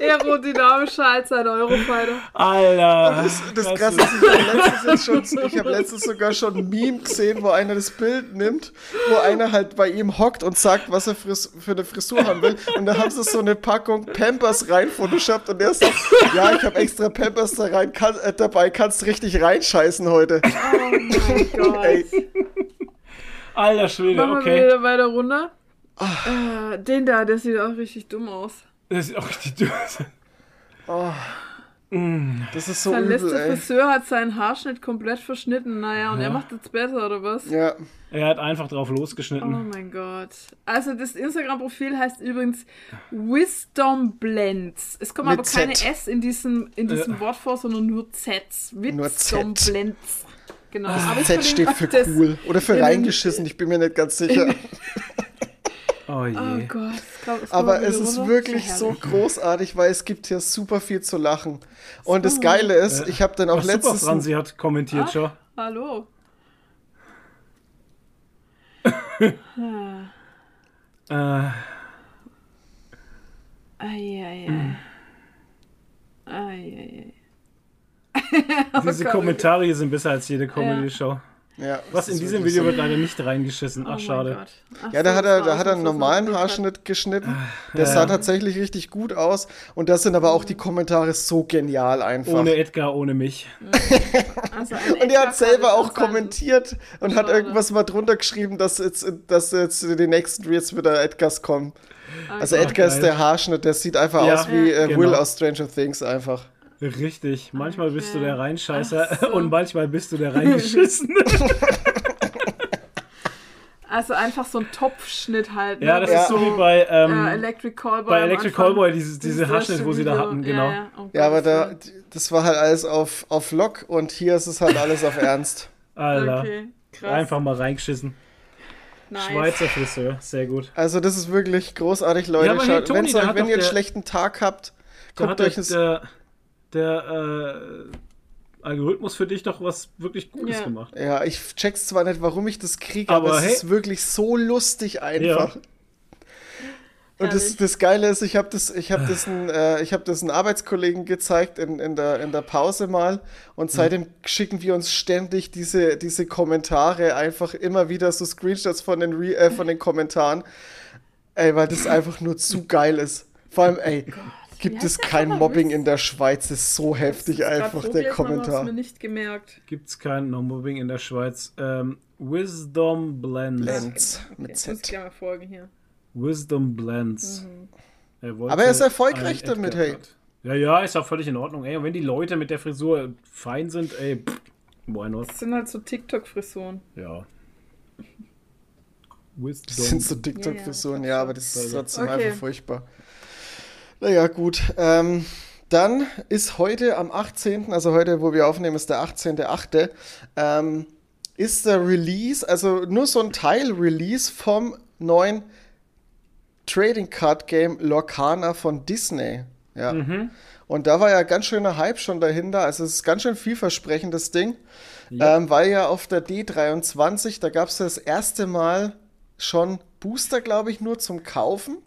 Aerodynamischer 0.00 1.06
als 1.06 1.32
ein 1.32 1.46
Eurofighter. 1.46 2.12
Alter. 2.32 3.22
Das, 3.22 3.42
das 3.54 3.64
das 3.64 3.74
Krasse 3.74 4.00
ist, 4.00 4.22
ich 4.22 4.28
habe 4.28 4.58
letztens, 4.58 4.84
jetzt 4.86 5.04
schon, 5.04 5.46
ich 5.46 5.58
hab 5.58 5.66
letztens 5.66 6.02
sogar 6.04 6.32
schon 6.32 6.56
ein 6.56 6.68
Meme 6.68 6.98
gesehen, 6.98 7.42
wo 7.42 7.50
einer 7.50 7.74
das 7.74 7.90
Bild 7.90 8.34
nimmt, 8.34 8.72
wo 9.10 9.16
einer 9.16 9.52
halt 9.52 9.76
bei 9.76 9.88
ihm 9.88 10.18
hockt 10.18 10.42
und 10.42 10.56
sagt, 10.56 10.90
was 10.90 11.06
er 11.06 11.14
fris 11.14 11.52
für 11.58 11.72
eine 11.72 11.84
Frisur 11.84 12.24
haben 12.24 12.42
will. 12.42 12.56
Und 12.76 12.86
da 12.86 12.96
haben 12.96 13.10
sie 13.10 13.22
so 13.22 13.40
eine 13.40 13.54
Packung 13.54 14.06
Pampers 14.06 14.70
rein 14.70 14.88
photoshoppt 14.88 15.48
und 15.48 15.60
er 15.60 15.74
sagt, 15.74 15.94
ja, 16.34 16.52
ich 16.54 16.62
habe 16.62 16.76
extra 16.76 17.08
Pampers 17.08 17.52
da 17.52 17.66
rein, 17.66 17.92
kann, 17.92 18.16
äh, 18.22 18.32
dabei, 18.32 18.70
kannst 18.70 19.06
richtig 19.06 19.40
reinscheißen 19.40 20.08
heute. 20.08 20.40
Oh 20.44 20.78
mein 20.78 21.50
Gott. 21.56 21.84
Ey, 21.84 22.04
Alter 23.54 23.88
Schwede, 23.88 24.20
Machen 24.20 24.34
wir 24.34 24.38
okay. 24.38 24.64
wieder 24.66 24.82
weiter 24.82 25.06
runter. 25.06 25.50
Äh, 26.00 26.78
den 26.78 27.04
da, 27.06 27.24
der 27.24 27.38
sieht 27.38 27.58
auch 27.58 27.76
richtig 27.76 28.06
dumm 28.06 28.28
aus. 28.28 28.52
Das 28.88 29.08
ist 29.08 29.16
auch 29.16 29.28
richtig 29.28 29.54
dünn. 29.56 29.70
das 32.52 32.68
ist 32.68 32.82
so 32.82 32.90
Sein 32.90 33.04
übel. 33.04 33.18
Friseur 33.18 33.90
hat 33.90 34.06
seinen 34.06 34.36
Haarschnitt 34.36 34.82
komplett 34.82 35.18
verschnitten. 35.20 35.80
Naja, 35.80 36.12
und 36.12 36.18
Ja. 36.20 36.24
er 36.26 36.30
macht 36.30 36.52
jetzt 36.52 36.70
besser, 36.72 37.06
oder 37.06 37.22
was? 37.22 37.48
Ja, 37.50 37.74
Er 38.10 38.26
hat 38.26 38.38
einfach 38.38 38.68
drauf 38.68 38.88
Oh 38.90 38.94
losgeschnitten. 38.94 39.68
mein 39.68 39.90
Gott. 39.90 40.30
Also 40.64 40.94
das 40.94 41.14
Instagram-Profil 41.14 41.98
heißt 41.98 42.22
übrigens 42.22 42.64
Wisdom 43.10 44.16
Blends. 44.18 44.96
Es 45.00 45.12
kommt 45.14 45.28
Mit 45.28 45.38
aber 45.40 45.48
keine 45.48 45.74
Z. 45.74 45.86
S 45.90 46.08
in 46.08 46.20
diesem, 46.22 46.70
in 46.76 46.88
diesem 46.88 47.20
Wort 47.20 47.36
vor, 47.36 47.58
sondern 47.58 47.84
nur 47.86 48.10
Zs. 48.10 48.72
Nur 48.72 49.04
Wisdom 49.04 49.54
Z. 49.56 49.72
Blends. 49.72 50.24
Genau. 50.70 50.88
Aber 50.88 51.20
ich 51.20 51.26
Z 51.26 51.44
steht 51.44 51.70
für 51.70 51.86
das 51.88 52.08
cool. 52.08 52.38
Oder 52.46 52.60
für 52.62 52.80
reingeschissen, 52.80 53.44
ich 53.46 53.56
bin 53.58 53.68
mir 53.68 53.78
nicht 53.78 53.94
ganz 53.94 54.16
sicher. 54.18 54.54
Oh 56.08 56.24
je. 56.26 56.36
Oh 56.36 56.58
Gott. 56.68 56.92
es 56.94 57.24
kommt- 57.24 57.42
es 57.42 57.50
kommt 57.50 57.52
Aber 57.52 57.82
es 57.82 57.96
ist 57.96 58.16
runter. 58.18 58.28
wirklich 58.32 58.72
so 58.72 58.92
großartig, 58.92 59.76
weil 59.76 59.90
es 59.90 60.04
gibt 60.06 60.26
hier 60.26 60.40
super 60.40 60.80
viel 60.80 61.02
zu 61.02 61.18
lachen. 61.18 61.60
Und 62.04 62.24
das 62.24 62.40
Geile 62.40 62.74
ist, 62.74 63.06
ich 63.08 63.20
habe 63.20 63.34
dann 63.36 63.50
auch 63.50 63.58
Ach, 63.58 63.62
super, 63.62 63.74
letztens... 63.74 64.04
Franzi 64.04 64.32
hat 64.32 64.56
kommentiert 64.56 65.04
Ah. 65.08 65.12
schon. 65.12 65.30
Hallo. 65.56 66.06
Äh, 71.10 71.48
Eieiei. 73.78 74.76
Eieiei. 76.26 77.12
diese. 78.84 79.04
Kommentare 79.06 79.64
hier 79.64 79.74
sind 79.74 79.90
besser 79.90 80.10
als 80.10 80.28
jede 80.28 80.46
Comedy-Show. 80.46 81.12
Ja, 81.12 81.22
Was 81.92 82.06
das 82.06 82.14
in 82.14 82.20
diesem 82.20 82.44
Video 82.44 82.62
so. 82.62 82.66
wird 82.66 82.76
leider 82.76 82.96
nicht 82.96 83.18
reingeschissen. 83.18 83.84
Oh 83.84 83.88
Ach, 83.88 83.92
mein 83.96 84.00
schade. 84.00 84.38
Ach 84.82 84.92
Ja, 84.92 85.02
da 85.02 85.10
so, 85.10 85.16
hat 85.16 85.24
das 85.24 85.40
er, 85.40 85.44
da 85.44 85.58
hat 85.58 85.66
er 85.66 85.72
einen 85.72 85.82
normalen. 85.82 86.32
Haarschnitt 86.34 86.84
geschnitten. 86.84 87.34
Der 87.74 87.84
ja. 87.84 87.92
sah 87.92 88.06
tatsächlich 88.06 88.56
richtig 88.58 88.90
gut 88.90 89.12
aus. 89.12 89.48
Und 89.74 89.88
da 89.88 89.98
sind 89.98 90.14
aber 90.14 90.30
auch 90.32 90.44
die 90.44 90.54
Kommentare 90.54 91.12
so 91.14 91.42
genial 91.44 92.02
einfach. 92.02 92.32
Ohne 92.34 92.54
Edgar, 92.54 92.94
ohne 92.94 93.14
mich. 93.14 93.46
Also 94.58 94.74
ein 94.74 95.02
Und 95.02 95.12
er 95.12 95.20
hat 95.22 95.36
selber 95.36 95.74
auch 95.74 95.94
kommentiert 95.94 96.76
und 97.00 97.14
hat 97.14 97.28
irgendwas 97.28 97.70
mal 97.70 97.84
drunter 97.84 98.16
geschrieben, 98.16 98.58
dass 98.58 98.78
jetzt, 98.78 99.06
dass 99.28 99.52
jetzt 99.52 99.84
in 99.84 99.96
den 99.96 100.10
nächsten 100.10 100.46
Reels 100.48 100.76
wieder 100.76 101.00
Edgars 101.02 101.42
kommen. 101.42 101.72
sagen. 102.28 102.40
Also 102.40 102.56
Edgar 102.56 102.88
ist 102.88 103.00
der 103.00 103.18
Haarschnitt, 103.18 103.64
der 103.64 103.74
sieht 103.74 103.96
einfach 103.96 104.26
Ja, 104.26 104.34
aus 104.34 104.48
wie 104.50 104.70
äh, 104.70 104.88
genau. 104.88 105.00
Will 105.00 105.14
aus 105.14 105.34
Stranger 105.34 105.68
Things 105.68 106.02
einfach. 106.02 106.44
Richtig. 106.80 107.52
Manchmal 107.52 107.90
bist 107.90 108.14
du 108.14 108.18
Okay. 108.18 108.26
der 108.26 108.38
Reinscheißer 108.38 109.18
so. 109.20 109.28
und 109.32 109.50
manchmal 109.50 109.88
bist 109.88 110.12
du 110.12 110.16
der 110.16 110.34
Reingeschissen. 110.34 111.08
Also 113.90 114.12
einfach 114.12 114.44
so 114.44 114.58
ein 114.58 114.70
Topfschnitt 114.70 115.54
halt. 115.54 115.80
Ne? 115.80 115.86
ja, 115.86 115.98
das 115.98 116.10
Ja. 116.10 116.20
ist 116.22 116.28
so 116.28 116.38
wie 116.38 116.56
bei, 116.58 116.86
ähm, 116.90 117.26
äh, 117.26 117.32
Electric 117.32 117.74
Callboy. 117.74 118.10
bei 118.10 118.20
Electric. 118.20 118.54
Callboy, 118.54 118.92
diese, 118.92 119.18
diese 119.18 119.48
Haarschnitt, 119.48 119.82
wo 119.82 119.92
sie 119.92 120.04
da 120.04 120.18
hatten, 120.18 120.42
genau. 120.42 120.66
Ja, 120.68 120.72
ja, 120.74 120.86
um 120.98 121.10
Ja, 121.14 121.26
aber 121.26 121.40
da, 121.40 121.70
das 122.10 122.30
war 122.30 122.44
halt 122.44 122.58
alles 122.58 122.84
auf, 122.84 123.24
auf 123.30 123.50
Lock 123.50 123.86
und 123.88 124.12
hier 124.12 124.34
ist 124.36 124.46
es 124.46 124.60
halt 124.60 124.76
alles 124.76 125.04
auf 125.04 125.16
Ernst. 125.16 125.70
Alter. 125.94 126.40
Okay, 126.40 126.68
krass. 126.92 127.10
Einfach 127.12 127.40
mal 127.40 127.54
reingeschissen. 127.54 128.14
nice. 129.08 129.24
Schweizer 129.24 129.64
Friseur, 129.64 130.16
sehr 130.20 130.46
gut. 130.46 130.70
Also 130.74 131.00
das 131.00 131.16
ist 131.16 131.32
wirklich 131.32 131.74
großartig, 131.74 132.28
Leute. 132.28 132.46
Ja, 132.48 132.52
aber 132.52 132.60
hey, 132.64 132.68
Schaut, 132.76 132.88
Toni, 132.88 133.08
hat 133.10 133.34
wenn 133.36 133.46
ihr 133.46 133.54
einen 133.54 133.60
der- 133.62 133.62
schlechten 133.62 134.04
Tag 134.04 134.42
habt, 134.42 134.74
guckt 135.16 135.40
euch 135.40 135.54
das... 135.54 135.68
der, 135.68 136.02
der 136.72 137.90
äh, 137.92 138.66
Algorithmus 138.66 139.14
für 139.14 139.26
dich 139.26 139.42
doch 139.42 139.60
was 139.60 139.88
wirklich 139.98 140.30
Gutes 140.32 140.58
Ja. 140.58 140.64
gemacht. 140.64 140.94
Ja, 140.96 141.24
ich 141.24 141.54
check's 141.54 141.86
zwar 141.86 142.04
nicht, 142.04 142.20
warum 142.20 142.46
ich 142.48 142.58
das 142.58 142.78
kriege, 142.78 143.12
Aber 143.12 143.28
aber, 143.28 143.38
es 143.38 143.44
hey. 143.44 143.52
ist 143.52 143.68
wirklich 143.68 144.02
so 144.04 144.36
lustig 144.36 145.02
einfach. 145.02 145.56
Ja. 145.56 145.62
Und 147.20 147.32
das, 147.32 147.56
das 147.56 147.80
Geile 147.80 148.08
ist, 148.08 148.22
ich 148.22 148.36
habe 148.36 148.48
das, 148.48 148.70
ich 148.70 148.92
hab 148.92 149.08
das, 149.08 149.26
ein, 149.26 149.50
äh, 149.50 149.82
ich 149.82 149.92
hab 149.92 150.04
das 150.04 150.22
einem 150.22 150.30
Arbeitskollegen 150.30 151.04
gezeigt 151.04 151.58
in, 151.58 151.80
in, 151.80 151.96
der, 151.96 152.20
in 152.20 152.30
der 152.30 152.42
Pause 152.42 152.86
mal 152.86 153.20
und 153.56 153.72
seitdem 153.72 154.06
schicken 154.24 154.62
wir 154.62 154.72
uns 154.76 154.92
ständig 154.92 155.50
diese, 155.50 155.96
diese 155.96 156.26
Kommentare 156.26 157.16
einfach 157.16 157.54
immer 157.54 157.88
wieder 157.88 158.12
so 158.12 158.24
Screenshots 158.24 158.82
von 158.82 159.00
den, 159.00 159.14
Re 159.14 159.34
äh, 159.36 159.50
von 159.50 159.66
den 159.66 159.80
Kommentaren. 159.80 160.44
Ey, 161.34 161.56
weil 161.56 161.66
das 161.66 161.88
einfach 161.88 162.20
nur 162.20 162.36
zu 162.36 162.66
geil 162.66 162.98
ist. 162.98 163.26
Vor 163.50 163.64
allem, 163.64 163.78
ey, 163.80 164.06
gibt 164.58 164.82
es 164.82 164.98
kein? 164.98 165.28
Mobbing 165.28 165.70
in 165.70 165.84
der 165.84 165.98
Schweiz? 165.98 166.48
Das 166.48 166.58
ist 166.58 166.74
so 166.76 166.94
heftig 166.96 167.44
einfach, 167.44 167.82
so 167.82 167.92
der 167.92 168.10
Kommentar. 168.10 168.64
mir 168.64 168.72
nicht 168.72 169.00
gemerkt. 169.00 169.60
Gibt's 169.66 169.98
kein 169.98 170.30
No-Mobbing 170.30 170.76
in 170.76 170.88
der 170.88 170.98
Schweiz. 170.98 171.52
Ähm, 171.56 171.98
Wisdom 172.18 173.20
Blends. 173.20 173.62
Blends 173.64 174.20
Okay, 174.24 174.34
mit 174.38 174.50
muss 174.50 174.66
ich 174.66 174.74
Z. 174.74 174.82
gleich 174.82 175.00
mal 175.04 175.10
folgen 175.10 175.46
hier. 175.46 175.68
Wisdom 176.14 176.74
Blends. 176.76 177.44
Mhm. 177.44 177.68
Er 178.20 178.50
Aber 178.50 178.64
er 178.64 178.70
ist 178.70 178.80
erfolgreich 178.80 179.42
damit, 179.42 179.76
hey. 179.76 179.96
Ja, 180.42 180.54
ja, 180.54 180.80
ist 180.80 180.96
auch 180.96 181.06
völlig 181.06 181.28
in 181.28 181.36
Ordnung. 181.36 181.64
Ey, 181.64 181.76
und 181.76 181.84
wenn 181.84 181.92
die 181.92 182.00
Leute 182.00 182.36
mit 182.36 182.50
der 182.50 182.58
Frisur 182.58 183.12
fein 183.30 183.70
sind, 183.70 183.98
ey, 184.00 184.16
pff, 184.16 184.40
why 184.86 185.08
not? 185.08 185.28
Das 185.28 185.38
sind 185.38 185.54
halt 185.54 185.68
so 185.68 185.78
TikTok-Frisuren. 185.78 186.80
Ja. 186.96 187.26
Wisdom. 189.36 189.74
Das 189.76 189.88
sind 189.88 190.02
so 190.02 190.14
TikTok-Frisuren, 190.16 191.02
Ja, 191.04 191.08
ja, 191.10 191.14
ja, 191.16 191.22
aber 191.22 191.34
das 191.34 191.54
ist 191.54 191.72
trotzdem 191.72 192.04
Okay. 192.04 192.24
einfach 192.24 192.38
furchtbar. 192.38 192.82
Naja, 194.00 194.26
gut. 194.28 194.62
Ähm, 194.76 195.24
dann 195.68 196.06
ist 196.28 196.58
heute 196.58 196.96
am 196.96 197.10
18., 197.10 197.72
also 197.72 197.92
heute, 197.92 198.20
wo 198.20 198.32
wir 198.32 198.46
aufnehmen, 198.46 198.76
ist 198.76 198.90
der 198.90 199.02
18.8., 199.02 199.90
ähm, 200.36 200.86
ist 201.36 201.66
der 201.66 201.86
Release, 201.86 202.48
also 202.48 202.80
nur 202.80 203.06
so 203.06 203.20
ein 203.20 203.32
Teil-Release 203.32 204.32
vom 204.32 204.76
neuen 204.98 205.42
Trading 206.66 207.10
Card 207.10 207.46
Game 207.46 207.78
Lorcana 207.80 208.54
von 208.54 208.84
Disney. 208.86 209.44
Ja. 209.74 209.92
Mhm. 209.92 210.30
Und 210.66 210.86
da 210.86 211.00
war 211.00 211.10
ja 211.10 211.22
ganz 211.22 211.46
schöner 211.46 211.76
Hype 211.76 211.98
schon 211.98 212.20
dahinter. 212.20 212.60
Also 212.60 212.84
es 212.84 212.94
ist 212.94 213.02
ganz 213.02 213.22
schön 213.22 213.36
vielversprechendes 213.36 214.30
Ding. 214.32 214.56
Ja. 215.10 215.36
Ähm, 215.36 215.48
weil 215.48 215.70
ja 215.70 215.86
auf 215.86 216.06
der 216.06 216.24
D23, 216.24 217.40
da 217.40 217.48
gab 217.48 217.68
es 217.68 217.78
das 217.78 217.96
erste 217.96 218.46
Mal 218.46 218.94
schon 219.38 219.78
Booster, 220.00 220.40
glaube 220.40 220.70
ich, 220.70 220.80
nur 220.80 220.98
zum 220.98 221.22
Kaufen. 221.22 221.78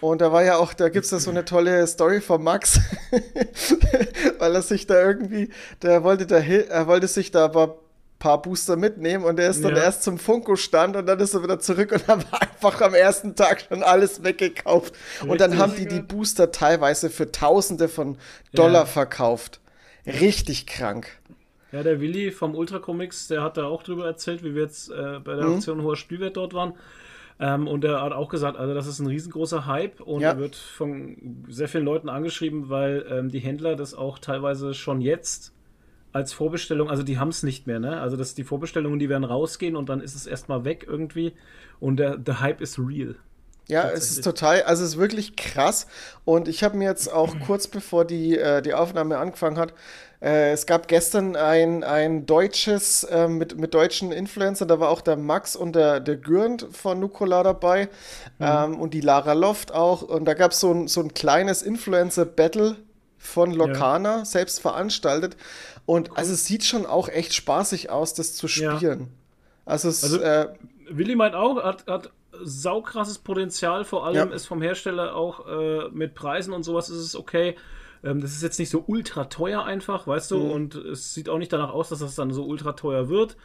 Und 0.00 0.20
da 0.20 0.30
war 0.32 0.44
ja 0.44 0.56
auch, 0.58 0.74
da 0.74 0.88
gibt 0.88 1.04
es 1.04 1.10
da 1.10 1.18
so 1.18 1.30
eine 1.30 1.44
tolle 1.44 1.86
Story 1.86 2.20
von 2.20 2.42
Max, 2.42 2.80
weil 4.38 4.54
er 4.54 4.62
sich 4.62 4.86
da 4.86 5.00
irgendwie, 5.02 5.50
der 5.82 6.02
wollte 6.04 6.26
da, 6.26 6.36
er 6.38 6.86
wollte 6.86 7.08
sich 7.08 7.30
da 7.30 7.44
aber 7.46 7.64
ein 7.64 8.18
paar 8.18 8.42
Booster 8.42 8.76
mitnehmen 8.76 9.24
und 9.24 9.38
er 9.38 9.50
ist 9.50 9.64
dann 9.64 9.74
Ja. 9.76 9.82
erst 9.84 10.02
zum 10.02 10.18
Funko-Stand 10.18 10.96
und 10.96 11.06
dann 11.06 11.18
ist 11.20 11.34
er 11.34 11.42
wieder 11.42 11.60
zurück 11.60 11.92
und 11.92 12.06
war 12.08 12.18
einfach 12.40 12.80
am 12.80 12.94
ersten 12.94 13.34
Tag 13.36 13.62
schon 13.68 13.82
alles 13.82 14.22
weggekauft. 14.22 14.94
Und 15.26 15.40
dann 15.40 15.52
Richtig. 15.52 15.60
haben 15.60 15.76
die 15.76 15.86
die 15.88 16.00
Booster 16.00 16.50
teilweise 16.52 17.10
für 17.10 17.30
Tausende 17.32 17.88
von 17.88 18.16
Dollar 18.54 18.80
Ja. 18.82 18.86
verkauft. 18.86 19.60
Richtig 20.06 20.66
krank. 20.66 21.08
Ja, 21.72 21.82
der 21.82 22.00
Willi 22.00 22.30
vom 22.30 22.54
Ultra 22.54 22.78
Comics, 22.78 23.26
der 23.28 23.42
hat 23.42 23.56
da 23.56 23.64
auch 23.64 23.82
drüber 23.82 24.06
erzählt, 24.06 24.44
wie 24.44 24.54
wir 24.54 24.62
jetzt 24.62 24.88
äh, 24.90 25.18
bei 25.22 25.34
der 25.34 25.46
Mhm. 25.46 25.54
Aktion 25.56 25.82
Hoher 25.82 25.96
Spielwert 25.96 26.36
dort 26.36 26.54
waren. 26.54 26.74
Ähm, 27.38 27.68
und 27.68 27.84
er 27.84 28.00
hat 28.00 28.12
auch 28.12 28.28
gesagt, 28.30 28.56
also 28.56 28.72
das 28.74 28.86
ist 28.86 28.98
ein 28.98 29.06
riesengroßer 29.06 29.66
Hype 29.66 30.00
und 30.00 30.22
Ja. 30.22 30.30
er 30.30 30.38
wird 30.38 30.56
von 30.56 31.44
sehr 31.48 31.68
vielen 31.68 31.84
Leuten 31.84 32.08
angeschrieben, 32.08 32.70
weil 32.70 33.04
ähm, 33.10 33.28
die 33.28 33.40
Händler 33.40 33.76
das 33.76 33.92
auch 33.94 34.18
teilweise 34.18 34.72
schon 34.72 35.00
jetzt 35.00 35.52
als 36.12 36.32
Vorbestellung, 36.32 36.88
also 36.88 37.02
die 37.02 37.18
haben 37.18 37.28
es 37.28 37.42
nicht 37.42 37.66
mehr, 37.66 37.78
ne? 37.78 38.00
Also 38.00 38.16
das, 38.16 38.34
die 38.34 38.44
Vorbestellungen, 38.44 38.98
die 38.98 39.10
werden 39.10 39.24
rausgehen 39.24 39.76
und 39.76 39.90
dann 39.90 40.00
ist 40.00 40.14
es 40.14 40.26
erstmal 40.26 40.64
weg 40.64 40.86
irgendwie 40.88 41.34
und 41.78 41.98
der, 41.98 42.16
der 42.16 42.40
Hype 42.40 42.62
ist 42.62 42.78
real. 42.78 43.16
Ja, 43.68 43.90
es 43.90 44.10
ist 44.12 44.22
total, 44.22 44.62
also 44.62 44.84
es 44.84 44.90
ist 44.90 44.96
wirklich 44.96 45.34
krass. 45.34 45.88
Und 46.24 46.46
ich 46.46 46.62
habe 46.62 46.76
mir 46.76 46.88
jetzt 46.88 47.12
auch 47.12 47.38
kurz 47.46 47.66
bevor 47.66 48.04
die, 48.04 48.38
äh, 48.38 48.62
die 48.62 48.72
Aufnahme 48.74 49.18
angefangen 49.18 49.58
hat, 49.58 49.74
äh, 50.22 50.52
es 50.52 50.66
gab 50.66 50.88
gestern 50.88 51.36
ein, 51.36 51.84
ein 51.84 52.26
deutsches, 52.26 53.04
äh, 53.04 53.28
mit, 53.28 53.58
mit 53.58 53.74
deutschen 53.74 54.12
Influencern, 54.12 54.68
da 54.68 54.80
war 54.80 54.88
auch 54.88 55.00
der 55.00 55.16
Max 55.16 55.56
und 55.56 55.74
der, 55.76 56.00
der 56.00 56.16
Gürnt 56.16 56.66
von 56.72 56.98
Nukola 57.00 57.42
dabei 57.42 57.88
ähm, 58.40 58.80
und 58.80 58.94
die 58.94 59.00
Lara 59.00 59.34
Loft 59.34 59.72
auch. 59.74 60.02
Und 60.02 60.24
da 60.24 60.34
gab 60.34 60.52
es 60.52 60.60
so 60.60 60.72
ein, 60.72 60.88
so 60.88 61.00
ein 61.00 61.12
kleines 61.14 61.62
Influencer-Battle 61.62 62.76
von 63.18 63.52
Locana, 63.52 64.24
selbst 64.24 64.60
veranstaltet. 64.60 65.36
Und 65.84 66.16
also 66.16 66.32
es 66.32 66.46
sieht 66.46 66.64
schon 66.64 66.86
auch 66.86 67.08
echt 67.08 67.34
spaßig 67.34 67.90
aus, 67.90 68.14
das 68.14 68.34
zu 68.34 68.46
Ja. 68.46 68.76
spielen. 68.76 69.08
Also 69.64 69.88
es, 69.88 70.02
Also- 70.02 70.20
äh, 70.20 70.48
Willi 70.88 71.16
meint 71.16 71.34
auch, 71.34 71.62
hat, 71.62 71.86
hat 71.88 72.10
saukrasses 72.42 73.18
Potenzial, 73.18 73.84
vor 73.84 74.06
allem 74.06 74.28
Ja. 74.30 74.34
ist 74.34 74.46
vom 74.46 74.62
Hersteller 74.62 75.16
auch 75.16 75.46
äh, 75.48 75.88
mit 75.90 76.14
Preisen 76.14 76.52
und 76.52 76.62
sowas 76.62 76.88
ist 76.90 76.98
es 76.98 77.16
okay. 77.16 77.56
Ähm, 78.06 78.20
das 78.22 78.32
ist 78.32 78.42
jetzt 78.42 78.58
nicht 78.58 78.70
so 78.70 78.84
ultra 78.86 79.24
teuer 79.24 79.64
einfach, 79.64 80.06
weißt 80.06 80.30
du, 80.30 80.38
Mhm. 80.38 80.50
und 80.50 80.74
es 80.76 81.12
sieht 81.12 81.28
auch 81.28 81.38
nicht 81.38 81.52
danach 81.52 81.72
aus, 81.72 81.90
dass 81.90 81.98
das 81.98 82.14
dann 82.14 82.32
so 82.32 82.44
ultra 82.44 82.72
teuer 82.72 83.08
wird. 83.10 83.36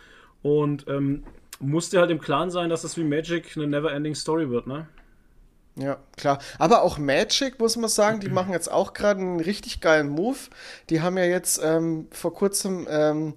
Und 0.44 0.88
ähm, 0.88 1.24
muss 1.60 1.90
dir 1.90 2.00
halt 2.00 2.10
im 2.12 2.20
Klaren 2.22 2.50
sein, 2.52 2.70
dass 2.70 2.82
das 2.84 2.96
wie 2.98 3.04
Magic 3.04 3.56
eine 3.58 3.68
never-ending 3.68 4.16
Story 4.16 4.50
wird, 4.50 4.68
ne? 4.68 4.88
Ja, 5.76 5.98
klar. 6.18 6.40
Aber 6.60 6.82
auch 6.82 6.98
Magic, 6.98 7.60
muss 7.60 7.78
man 7.78 7.90
sagen, 7.90 8.20
die 8.20 8.30
machen 8.30 8.52
jetzt 8.52 8.70
auch 8.72 8.94
gerade 8.94 9.20
einen 9.22 9.40
richtig 9.40 9.80
geilen 9.80 10.10
Move. 10.10 10.38
Die 10.90 11.02
haben 11.02 11.18
ja 11.18 11.24
jetzt 11.26 11.62
ähm, 11.64 12.08
vor 12.12 12.34
kurzem 12.34 12.88
ähm, 12.90 13.36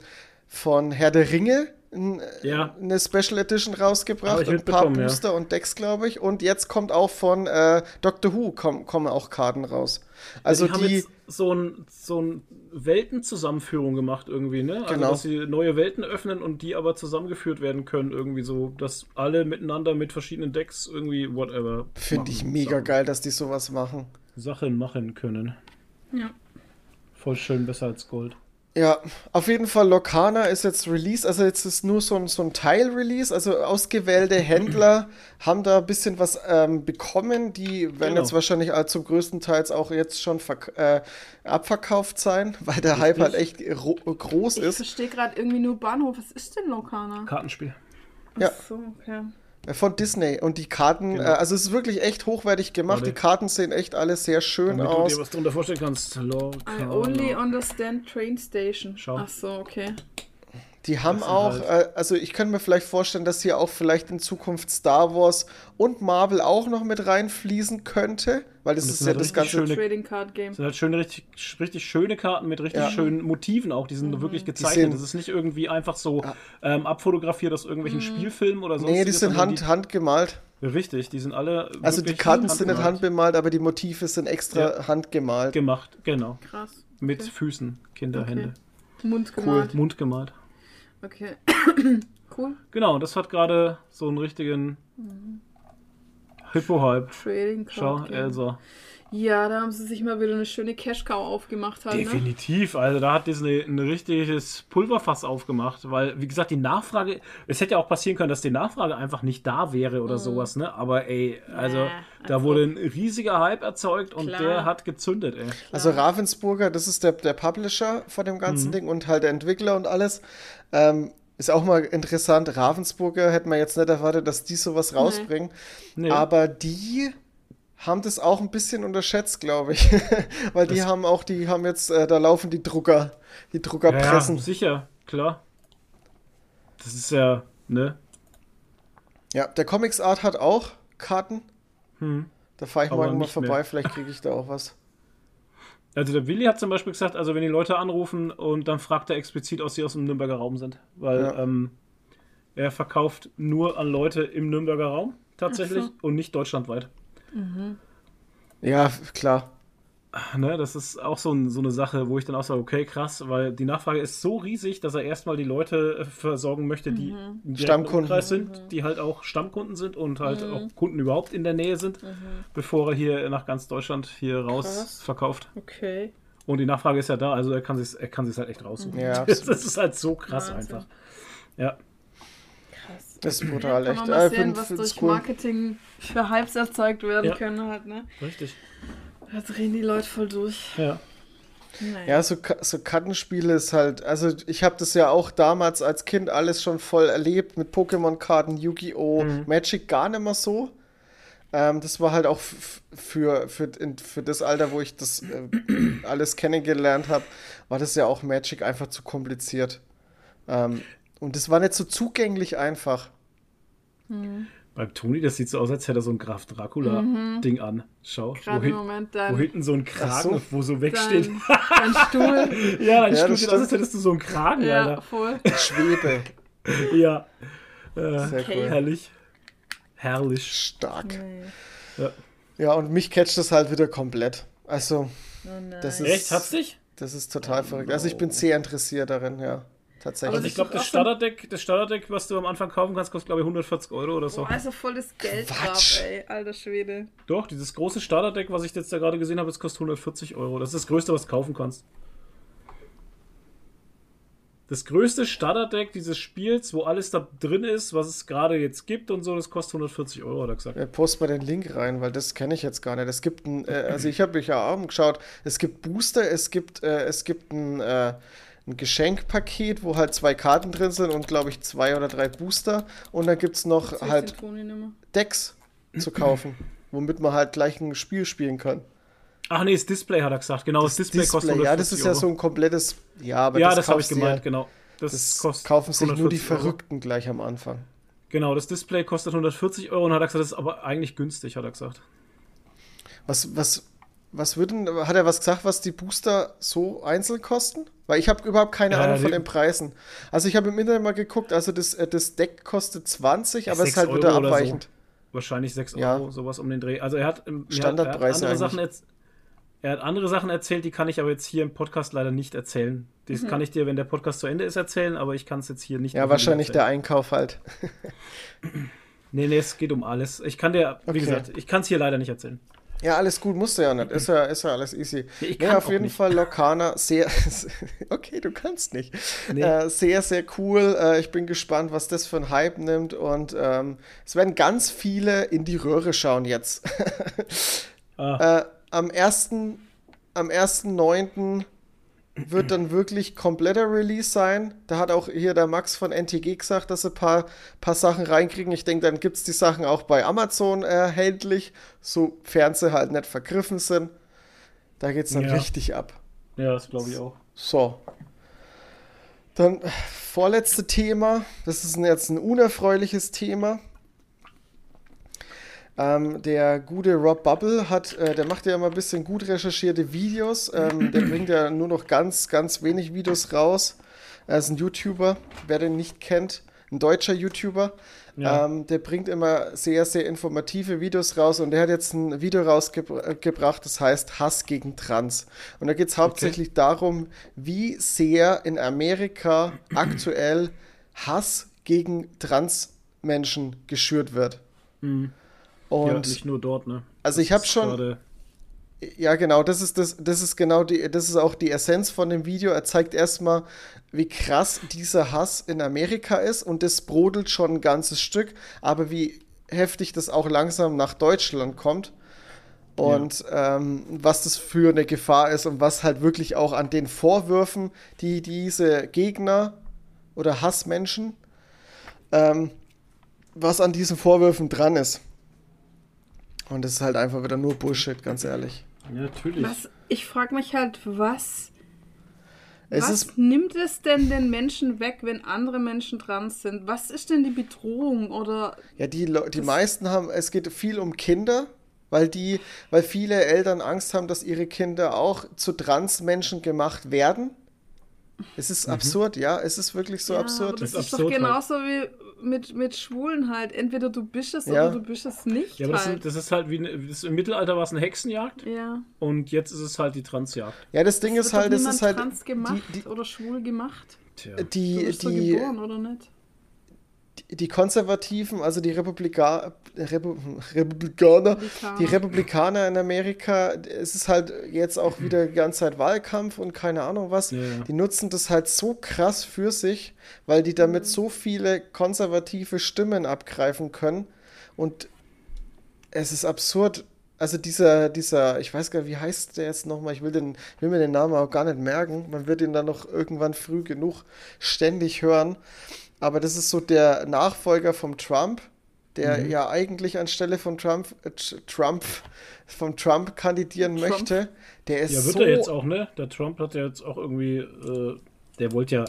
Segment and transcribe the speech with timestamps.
[0.49, 2.75] von Herr der Ringe n- Ja.
[2.81, 5.07] eine Special Edition rausgebracht und ein paar mitbekommen, ja.
[5.07, 6.21] Booster und Decks, glaube ich.
[6.21, 10.01] Und jetzt kommt auch von äh, Doctor Who komm, kommen auch Karten raus.
[10.43, 12.43] Also die haben die, so ein, so ein
[12.73, 14.83] Weltenzusammenführung gemacht irgendwie, ne?
[14.83, 15.11] Also, Genau.
[15.11, 19.45] dass sie neue Welten öffnen und die aber zusammengeführt werden können irgendwie so, dass alle
[19.45, 24.07] miteinander mit verschiedenen Decks irgendwie whatever finde ich mega Sachen, geil, dass die sowas machen.
[24.37, 25.55] Sachen machen können.
[26.13, 26.31] Ja.
[27.15, 28.37] Voll schön, besser als Gold.
[28.77, 28.99] Ja,
[29.31, 32.53] auf jeden Fall Locana ist jetzt Release, also jetzt ist nur so ein, so ein
[32.53, 38.21] Teil-Release, also ausgewählte Händler haben da ein bisschen was ähm, bekommen, die werden Genau.
[38.23, 41.03] jetzt wahrscheinlich zum größten Teil auch jetzt schon verk- äh,
[41.45, 44.77] abverkauft sein, weil der Hype halt echt ro- groß Ich ist.
[44.79, 46.19] verstehe gerade irgendwie nur Bahnhof.
[46.19, 47.27] Was ist denn Lokana?
[47.27, 47.73] Kartenspiel.
[48.41, 48.51] Ja.
[48.53, 49.21] Ach so, okay.
[49.67, 51.25] Äh, Von Disney und die Karten, Genau.
[51.25, 53.11] äh, also es ist wirklich echt hochwertig gemacht, Warte.
[53.13, 55.15] die Karten sehen echt alle sehr schön Damit du aus.
[55.15, 56.17] dir was darunter vorstellen kannst.
[56.17, 56.91] I Lorcana.
[56.91, 58.97] only understand train station.
[58.97, 59.17] Schau.
[59.19, 59.95] Ach so, okay.
[60.87, 64.11] Die haben auch, halt- äh, also ich könnte mir vielleicht vorstellen, dass hier auch vielleicht
[64.11, 65.47] in Zukunft Star Wars
[65.79, 69.29] und Marvel auch noch mit reinfließen könnte, weil das das ist sind ja halt das
[69.29, 69.67] richtig ganze.
[69.67, 70.49] schöne- Trading Card Game.
[70.49, 71.25] Das sind halt schöne, richtig,
[71.59, 72.91] richtig schöne Karten mit richtig Ja.
[72.91, 73.87] schönen Motiven auch.
[73.87, 74.75] Die sind wirklich gezeichnet.
[74.85, 76.23] sind- das ist nicht irgendwie einfach so
[76.63, 78.87] ähm, abfotografiert aus irgendwelchen Spielfilmen oder so.
[78.87, 80.41] Nee, die sind hand, handgemalt.
[80.63, 81.71] Richtig, die sind alle.
[81.83, 82.85] Also die Karten sind nicht handgemalt.
[82.85, 84.89] handbemalt, aber die Motive sind extra Ja.
[84.89, 85.53] handgemalt.
[85.55, 86.39] gemacht, genau.
[86.51, 86.71] Krass.
[87.01, 87.31] Mit Okay.
[87.31, 88.55] Füßen, Kinderhände.
[89.03, 89.75] Mund gemalt.
[89.75, 90.33] Mund gemalt.
[91.05, 91.37] Okay.
[92.39, 92.57] cool.
[92.71, 94.77] Genau, das hat gerade so einen richtigen
[96.53, 97.11] Hippo-Hype.
[97.11, 98.15] Trading Card Schau.
[98.15, 98.59] Elsa.
[99.17, 102.03] Ja, da haben sie sich mal wieder eine schöne Cash-Cow aufgemacht halt, ne?
[102.03, 107.61] Definitiv, also da hat Disney ein richtiges Pulverfass aufgemacht, weil, wie gesagt, die Nachfrage, es
[107.61, 110.75] hätte ja auch passieren können, dass die Nachfrage einfach nicht da wäre oder sowas, ne?
[110.75, 111.91] Aber ey, also Ja,
[112.27, 114.41] da also- wurde ein riesiger Hype erzeugt und Klar.
[114.43, 115.47] der hat gezündet, ey.
[115.71, 118.41] Also Ravensburger, das ist der, der Publisher von dem Mhm.
[118.41, 120.23] ganzen Ding und halt der Entwickler und alles.
[120.73, 122.57] Ähm, ist auch mal interessant.
[122.57, 125.51] Ravensburger hätte man jetzt nicht erwartet, dass die sowas rausbringen.
[125.95, 126.11] Nee.
[126.11, 127.13] Aber die
[127.79, 129.91] haben das auch ein bisschen unterschätzt, glaube ich.
[130.53, 133.13] Weil die Das- haben auch, die haben jetzt, äh, da laufen die Drucker,
[133.53, 134.37] die Druckerpressen.
[134.37, 135.43] ja, sicher, klar.
[136.79, 137.99] Das ist ja, ne?
[139.33, 141.43] Ja, der Comics Art hat auch Karten.
[141.99, 142.27] Hm.
[142.57, 143.65] Da fahre ich Aber morgen mal vorbei, mehr.
[143.65, 144.77] vielleicht kriege ich da auch was.
[145.97, 149.11] Also der Willi hat zum Beispiel gesagt, also wenn die Leute anrufen und dann fragt
[149.11, 150.81] er explizit, ob sie aus dem Nürnberger Raum sind.
[150.97, 151.39] Weil Ja.
[151.41, 151.71] ähm,
[152.57, 156.89] er verkauft nur an Leute im Nürnberger Raum tatsächlich Ach und nicht deutschlandweit.
[158.63, 159.51] Ja, f- klar.
[160.37, 162.85] Ne, das ist auch so, ein, so eine Sache, wo ich dann auch sage, okay,
[162.85, 166.93] krass, weil die Nachfrage ist so riesig, dass er erstmal die Leute äh, versorgen möchte,
[166.93, 168.03] die im direkten Stammkunden.
[168.05, 171.77] Umkreis sind, die halt auch Stammkunden sind und halt auch Kunden überhaupt in der Nähe
[171.79, 171.99] sind,
[172.53, 175.03] bevor er hier nach ganz Deutschland hier raus Krass.
[175.03, 175.49] verkauft.
[175.57, 176.13] Okay.
[176.47, 178.65] Und die Nachfrage ist ja da, also er kann sich er kann sich halt echt
[178.65, 179.01] raussuchen.
[179.01, 180.77] Ja, das, ist halt so krass Wahnsinn.
[180.77, 180.89] einfach.
[181.57, 181.77] Ja.
[183.25, 184.01] Das ist brutal, Kann echt.
[184.03, 185.11] man Ja, mal ich sehen, find- was durch cool.
[185.11, 187.37] Marketing für Hypes erzeugt werden Ja.
[187.37, 188.05] können halt, ne?
[188.23, 188.55] richtig.
[189.33, 190.77] Da drehen die Leute voll durch.
[190.77, 191.01] Ja.
[191.81, 192.07] Naja.
[192.07, 196.31] Ja, so, so Kartenspiele ist halt, also ich habe das ja auch damals als Kind
[196.31, 199.43] alles schon voll erlebt mit Pokémon-Karten, Yu-Gi-Oh!, Mhm.
[199.47, 200.71] Magic gar nicht mehr so.
[201.53, 202.39] Ähm, das war halt auch
[202.97, 205.49] für, für, in, für das Alter, wo ich das äh,
[206.05, 207.25] alles kennengelernt habe,
[207.69, 209.81] war das ja auch Magic einfach zu kompliziert.
[210.47, 210.81] Ähm,
[211.21, 213.11] und das war nicht so zugänglich einfach.
[214.09, 217.85] Beim Toni, das sieht so aus, als hätte er so ein Graf Dracula-Ding an.
[218.03, 220.43] Schau, wo, Gerade im hin, Moment wo dein, hinten so ein Kragen, so.
[220.51, 221.31] wo so wegsteht.
[221.71, 222.79] dein Stuhl.
[222.81, 225.03] ja, dein Ja, Stuhl sieht aus, als hättest du so einen Kragen, ja, Alter.
[225.03, 225.41] voll.
[225.57, 226.21] Schwebe.
[226.95, 227.27] Ja.
[227.95, 228.55] Äh, Sehr Okay.
[228.57, 228.69] cool.
[228.71, 229.11] Herrlich.
[229.97, 230.51] Herrlich.
[230.51, 231.19] Stark.
[231.99, 232.09] Nee.
[232.57, 234.47] Ja, und mich catcht das halt wieder komplett.
[234.67, 235.11] Also,
[235.47, 235.49] Oh.
[235.83, 236.31] Das ist- Echt?
[236.31, 236.79] Hat's dich?
[236.97, 237.91] das ist total verrückt.
[237.93, 239.67] Also, ich bin sehr interessiert darin, ja.
[240.05, 240.37] Tatsächlich.
[240.37, 243.41] Also ich glaube, das Starterdeck, das Starterdeck, was du am Anfang kaufen kannst, kostet glaube
[243.41, 244.43] ich 140 Euro oder so.
[244.43, 246.25] Boah, also voll das Geld drauf, ey.
[246.29, 247.09] Alter Schwede.
[247.27, 250.59] Doch, dieses große Starterdeck, was ich jetzt da gerade gesehen habe, das kostet 140 Euro.
[250.59, 251.87] Das ist das Größte, was du kaufen kannst.
[254.69, 259.11] Das größte Starterdeck dieses Spiels, wo alles da drin ist, was es gerade jetzt gibt
[259.11, 260.77] und so, das kostet 140 Euro, hat er gesagt.
[260.77, 263.09] Ja, post mal den Link rein, weil das kenne ich jetzt gar nicht.
[263.09, 266.51] Es gibt ein, äh, also ich habe mich ja auch geschaut, es gibt Booster, es
[266.51, 268.15] gibt, äh, es gibt ein, äh,
[268.67, 272.87] ein Geschenkpaket, wo halt zwei Karten drin sind und glaube ich zwei oder drei Booster.
[273.13, 274.35] Und dann gibt es noch halt?
[275.15, 275.55] Decks
[275.99, 276.57] zu kaufen,
[276.91, 278.81] womit man halt gleich ein Spiel spielen kann.
[279.51, 280.65] Ach nee, das Display hat er gesagt.
[280.65, 282.21] Genau, das, Display, kostet 140 ja, das ist ja Euro.
[282.21, 284.69] so ein komplettes, ja, aber ja, das, das habe ich gemeint, ja, genau.
[284.99, 286.61] Das, Das kostet kaufen sich nur die 140 Euro.
[286.61, 287.81] Verrückten gleich am Anfang.
[288.31, 291.57] Genau, das Display kostet 140 Euro und hat er gesagt, das ist aber eigentlich günstig,
[291.57, 292.01] hat er gesagt.
[293.27, 293.87] Was, was,
[294.37, 297.87] was würden, hat er was gesagt, was die Booster so einzeln kosten?
[298.07, 299.93] Weil ich habe überhaupt keine Ja, Ahnung von den Preisen.
[300.31, 303.83] Also ich habe im Internet mal geguckt, also das, äh, das Deck kostet 20, aber
[303.85, 304.47] es ist halt wieder Euro so.
[304.49, 304.89] abweichend.
[305.33, 306.15] Wahrscheinlich 6 Ja.
[306.17, 307.01] Euro, sowas um den Dreh.
[307.01, 309.03] Also er hat, ähm, ja, Standardpreise er hat andere Sachen erz-
[309.83, 312.55] Er hat andere Sachen erzählt, die kann ich aber jetzt hier im Podcast leider nicht
[312.55, 313.07] erzählen.
[313.27, 313.49] Das Mhm.
[313.49, 315.83] kann ich dir, wenn der Podcast zu Ende ist, erzählen, aber ich kann es jetzt
[315.83, 316.15] hier nicht.
[316.15, 316.85] Ja, wahrscheinlich der.
[316.87, 317.61] Einkauf halt.
[319.33, 320.41] Nee, nee, es geht um alles.
[320.41, 321.19] Ich kann dir, wie Okay.
[321.21, 322.61] gesagt, ich kann es hier leider nicht erzählen.
[323.03, 324.11] Ja, alles gut, musst du ja nicht.
[324.11, 325.27] Ist ja, ist ja alles easy.
[325.41, 326.17] Ich nee, auf jeden nicht.
[326.17, 327.27] Fall Lokana, sehr.
[328.09, 329.15] okay, du kannst nicht.
[329.53, 329.61] Nee.
[329.61, 330.97] Äh, sehr, sehr cool.
[330.99, 333.13] Äh, ich bin gespannt, was das für ein Hype nimmt.
[333.13, 336.83] Und ähm, es werden ganz viele in die Röhre schauen jetzt.
[338.17, 338.61] Ah.
[338.61, 339.51] äh, am 1.
[340.35, 341.65] Am 1.9.
[342.37, 344.75] wird dann wirklich kompletter Release sein.
[344.89, 347.47] Da hat auch hier der Max von NTG gesagt, dass sie ein paar,
[347.81, 348.73] paar Sachen reinkriegen.
[348.73, 353.27] Ich denke, dann gibt es die Sachen auch bei Amazon erhältlich, sofern sie halt nicht
[353.27, 354.11] vergriffen sind.
[354.99, 355.55] Da geht es dann Ja.
[355.55, 356.13] richtig ab.
[356.57, 357.37] Ja, das glaube ich auch.
[357.55, 358.01] So.
[359.55, 361.45] Dann äh, vorletzte Thema.
[361.67, 363.79] Das ist jetzt ein unerfreuliches Thema.
[365.97, 370.13] Ähm, der gute Rob Bubble hat, äh, der macht ja immer ein bisschen gut recherchierte
[370.13, 370.71] Videos.
[370.75, 373.97] Ähm, der bringt ja nur noch ganz, ganz wenig Videos raus.
[374.47, 377.93] Er ist ein YouTuber, wer den nicht kennt, ein deutscher YouTuber.
[378.37, 378.65] Ja.
[378.65, 382.63] Ähm, der bringt immer sehr, sehr informative Videos raus und der hat jetzt ein Video
[382.63, 385.47] rausgebracht, das heißt Hass gegen Trans.
[385.79, 390.71] Und da geht es hauptsächlich darum, wie sehr in Amerika aktuell
[391.15, 394.61] Hass gegen Transmenschen geschürt wird.
[395.01, 395.33] Mhm.
[395.89, 397.03] Und ja, nicht nur dort, ne?
[397.23, 398.17] also ich Das habe ist schon,
[399.17, 402.31] ja, genau, das ist das, das ist genau die, das ist auch die Essenz von
[402.31, 402.71] dem Video.
[402.71, 403.65] Er zeigt erstmal,
[404.13, 409.11] wie krass dieser Hass in Amerika ist und das brodelt schon ein ganzes Stück, aber
[409.11, 412.13] wie heftig das auch langsam nach Deutschland kommt
[412.97, 417.07] und ähm, was das für eine Gefahr ist und was halt wirklich auch an den
[417.07, 417.91] Vorwürfen,
[418.21, 419.75] die diese Gegner
[420.35, 421.35] oder Hassmenschen,
[422.31, 422.71] ähm,
[423.55, 425.21] was an diesen Vorwürfen dran ist.
[426.71, 428.85] Und das ist halt einfach wieder nur Bullshit, ganz ehrlich.
[429.15, 429.63] Ja, natürlich.
[429.63, 431.71] Was, ich frage mich halt, was,
[432.89, 436.87] Es was ist nimmt es denn den Menschen weg, wenn andere Menschen trans sind?
[436.87, 441.17] Was ist denn die Bedrohung oder Ja, die, die meisten haben, es geht viel um
[441.17, 441.67] Kinder,
[442.11, 442.61] weil die,
[442.91, 447.51] weil viele Eltern Angst haben, dass ihre Kinder auch zu Transmenschen gemacht werden.
[448.57, 450.81] Es ist absurd, ja, es ist wirklich so ja, absurd.
[450.83, 451.37] Das Das ist, ist doch halt.
[451.37, 452.09] genauso wie
[452.43, 453.73] mit, mit Schwulen halt.
[453.73, 454.89] Entweder du bist es Ja.
[454.89, 455.79] oder du bist es nicht.
[455.79, 456.23] ja, aber das, halt.
[456.23, 459.03] sind, das ist halt wie eine, das, im Mittelalter war es eine Hexenjagd ja.
[459.21, 460.75] und jetzt ist es halt die Transjagd.
[460.93, 463.07] Ja, das Ding Es ist wird halt, doch es ist halt trans gemacht die, die,
[463.09, 464.19] oder schwul gemacht.
[464.37, 464.57] Tja.
[464.57, 466.31] Du die, bist so die, geboren, oder nicht?
[467.57, 470.37] Die Konservativen, also die Republika Repu
[470.75, 471.97] Republikaner, Republikaner.
[471.99, 476.73] die Republikaner in Amerika, es ist halt jetzt auch wieder die ganze Zeit Wahlkampf und
[476.73, 477.53] keine Ahnung was.
[477.53, 477.85] Ja, ja.
[477.87, 480.15] Die nutzen das halt so krass für sich,
[480.47, 484.27] weil die damit so viele konservative Stimmen abgreifen können.
[484.77, 485.09] Und
[486.11, 487.05] es ist absurd.
[487.37, 490.15] Also dieser, dieser, ich weiß gar nicht, wie heißt der jetzt nochmal?
[490.15, 492.31] Ich will, den, will mir den Namen auch gar nicht merken.
[492.31, 494.25] Man wird ihn dann noch irgendwann früh genug
[494.59, 495.57] ständig hören.
[496.25, 498.63] Aber das ist so der Nachfolger vom Trump,
[499.17, 499.51] der Mhm.
[499.51, 502.03] ja eigentlich anstelle von Trump, äh, Tr- Trump,
[502.67, 504.11] vom Trump kandidieren Trump.
[504.11, 504.49] möchte.
[504.89, 506.09] Der ist Ja, wird so er jetzt auch, ne?
[506.17, 508.19] Der Trump hat ja jetzt auch irgendwie, äh,
[508.59, 509.05] der wollte ja,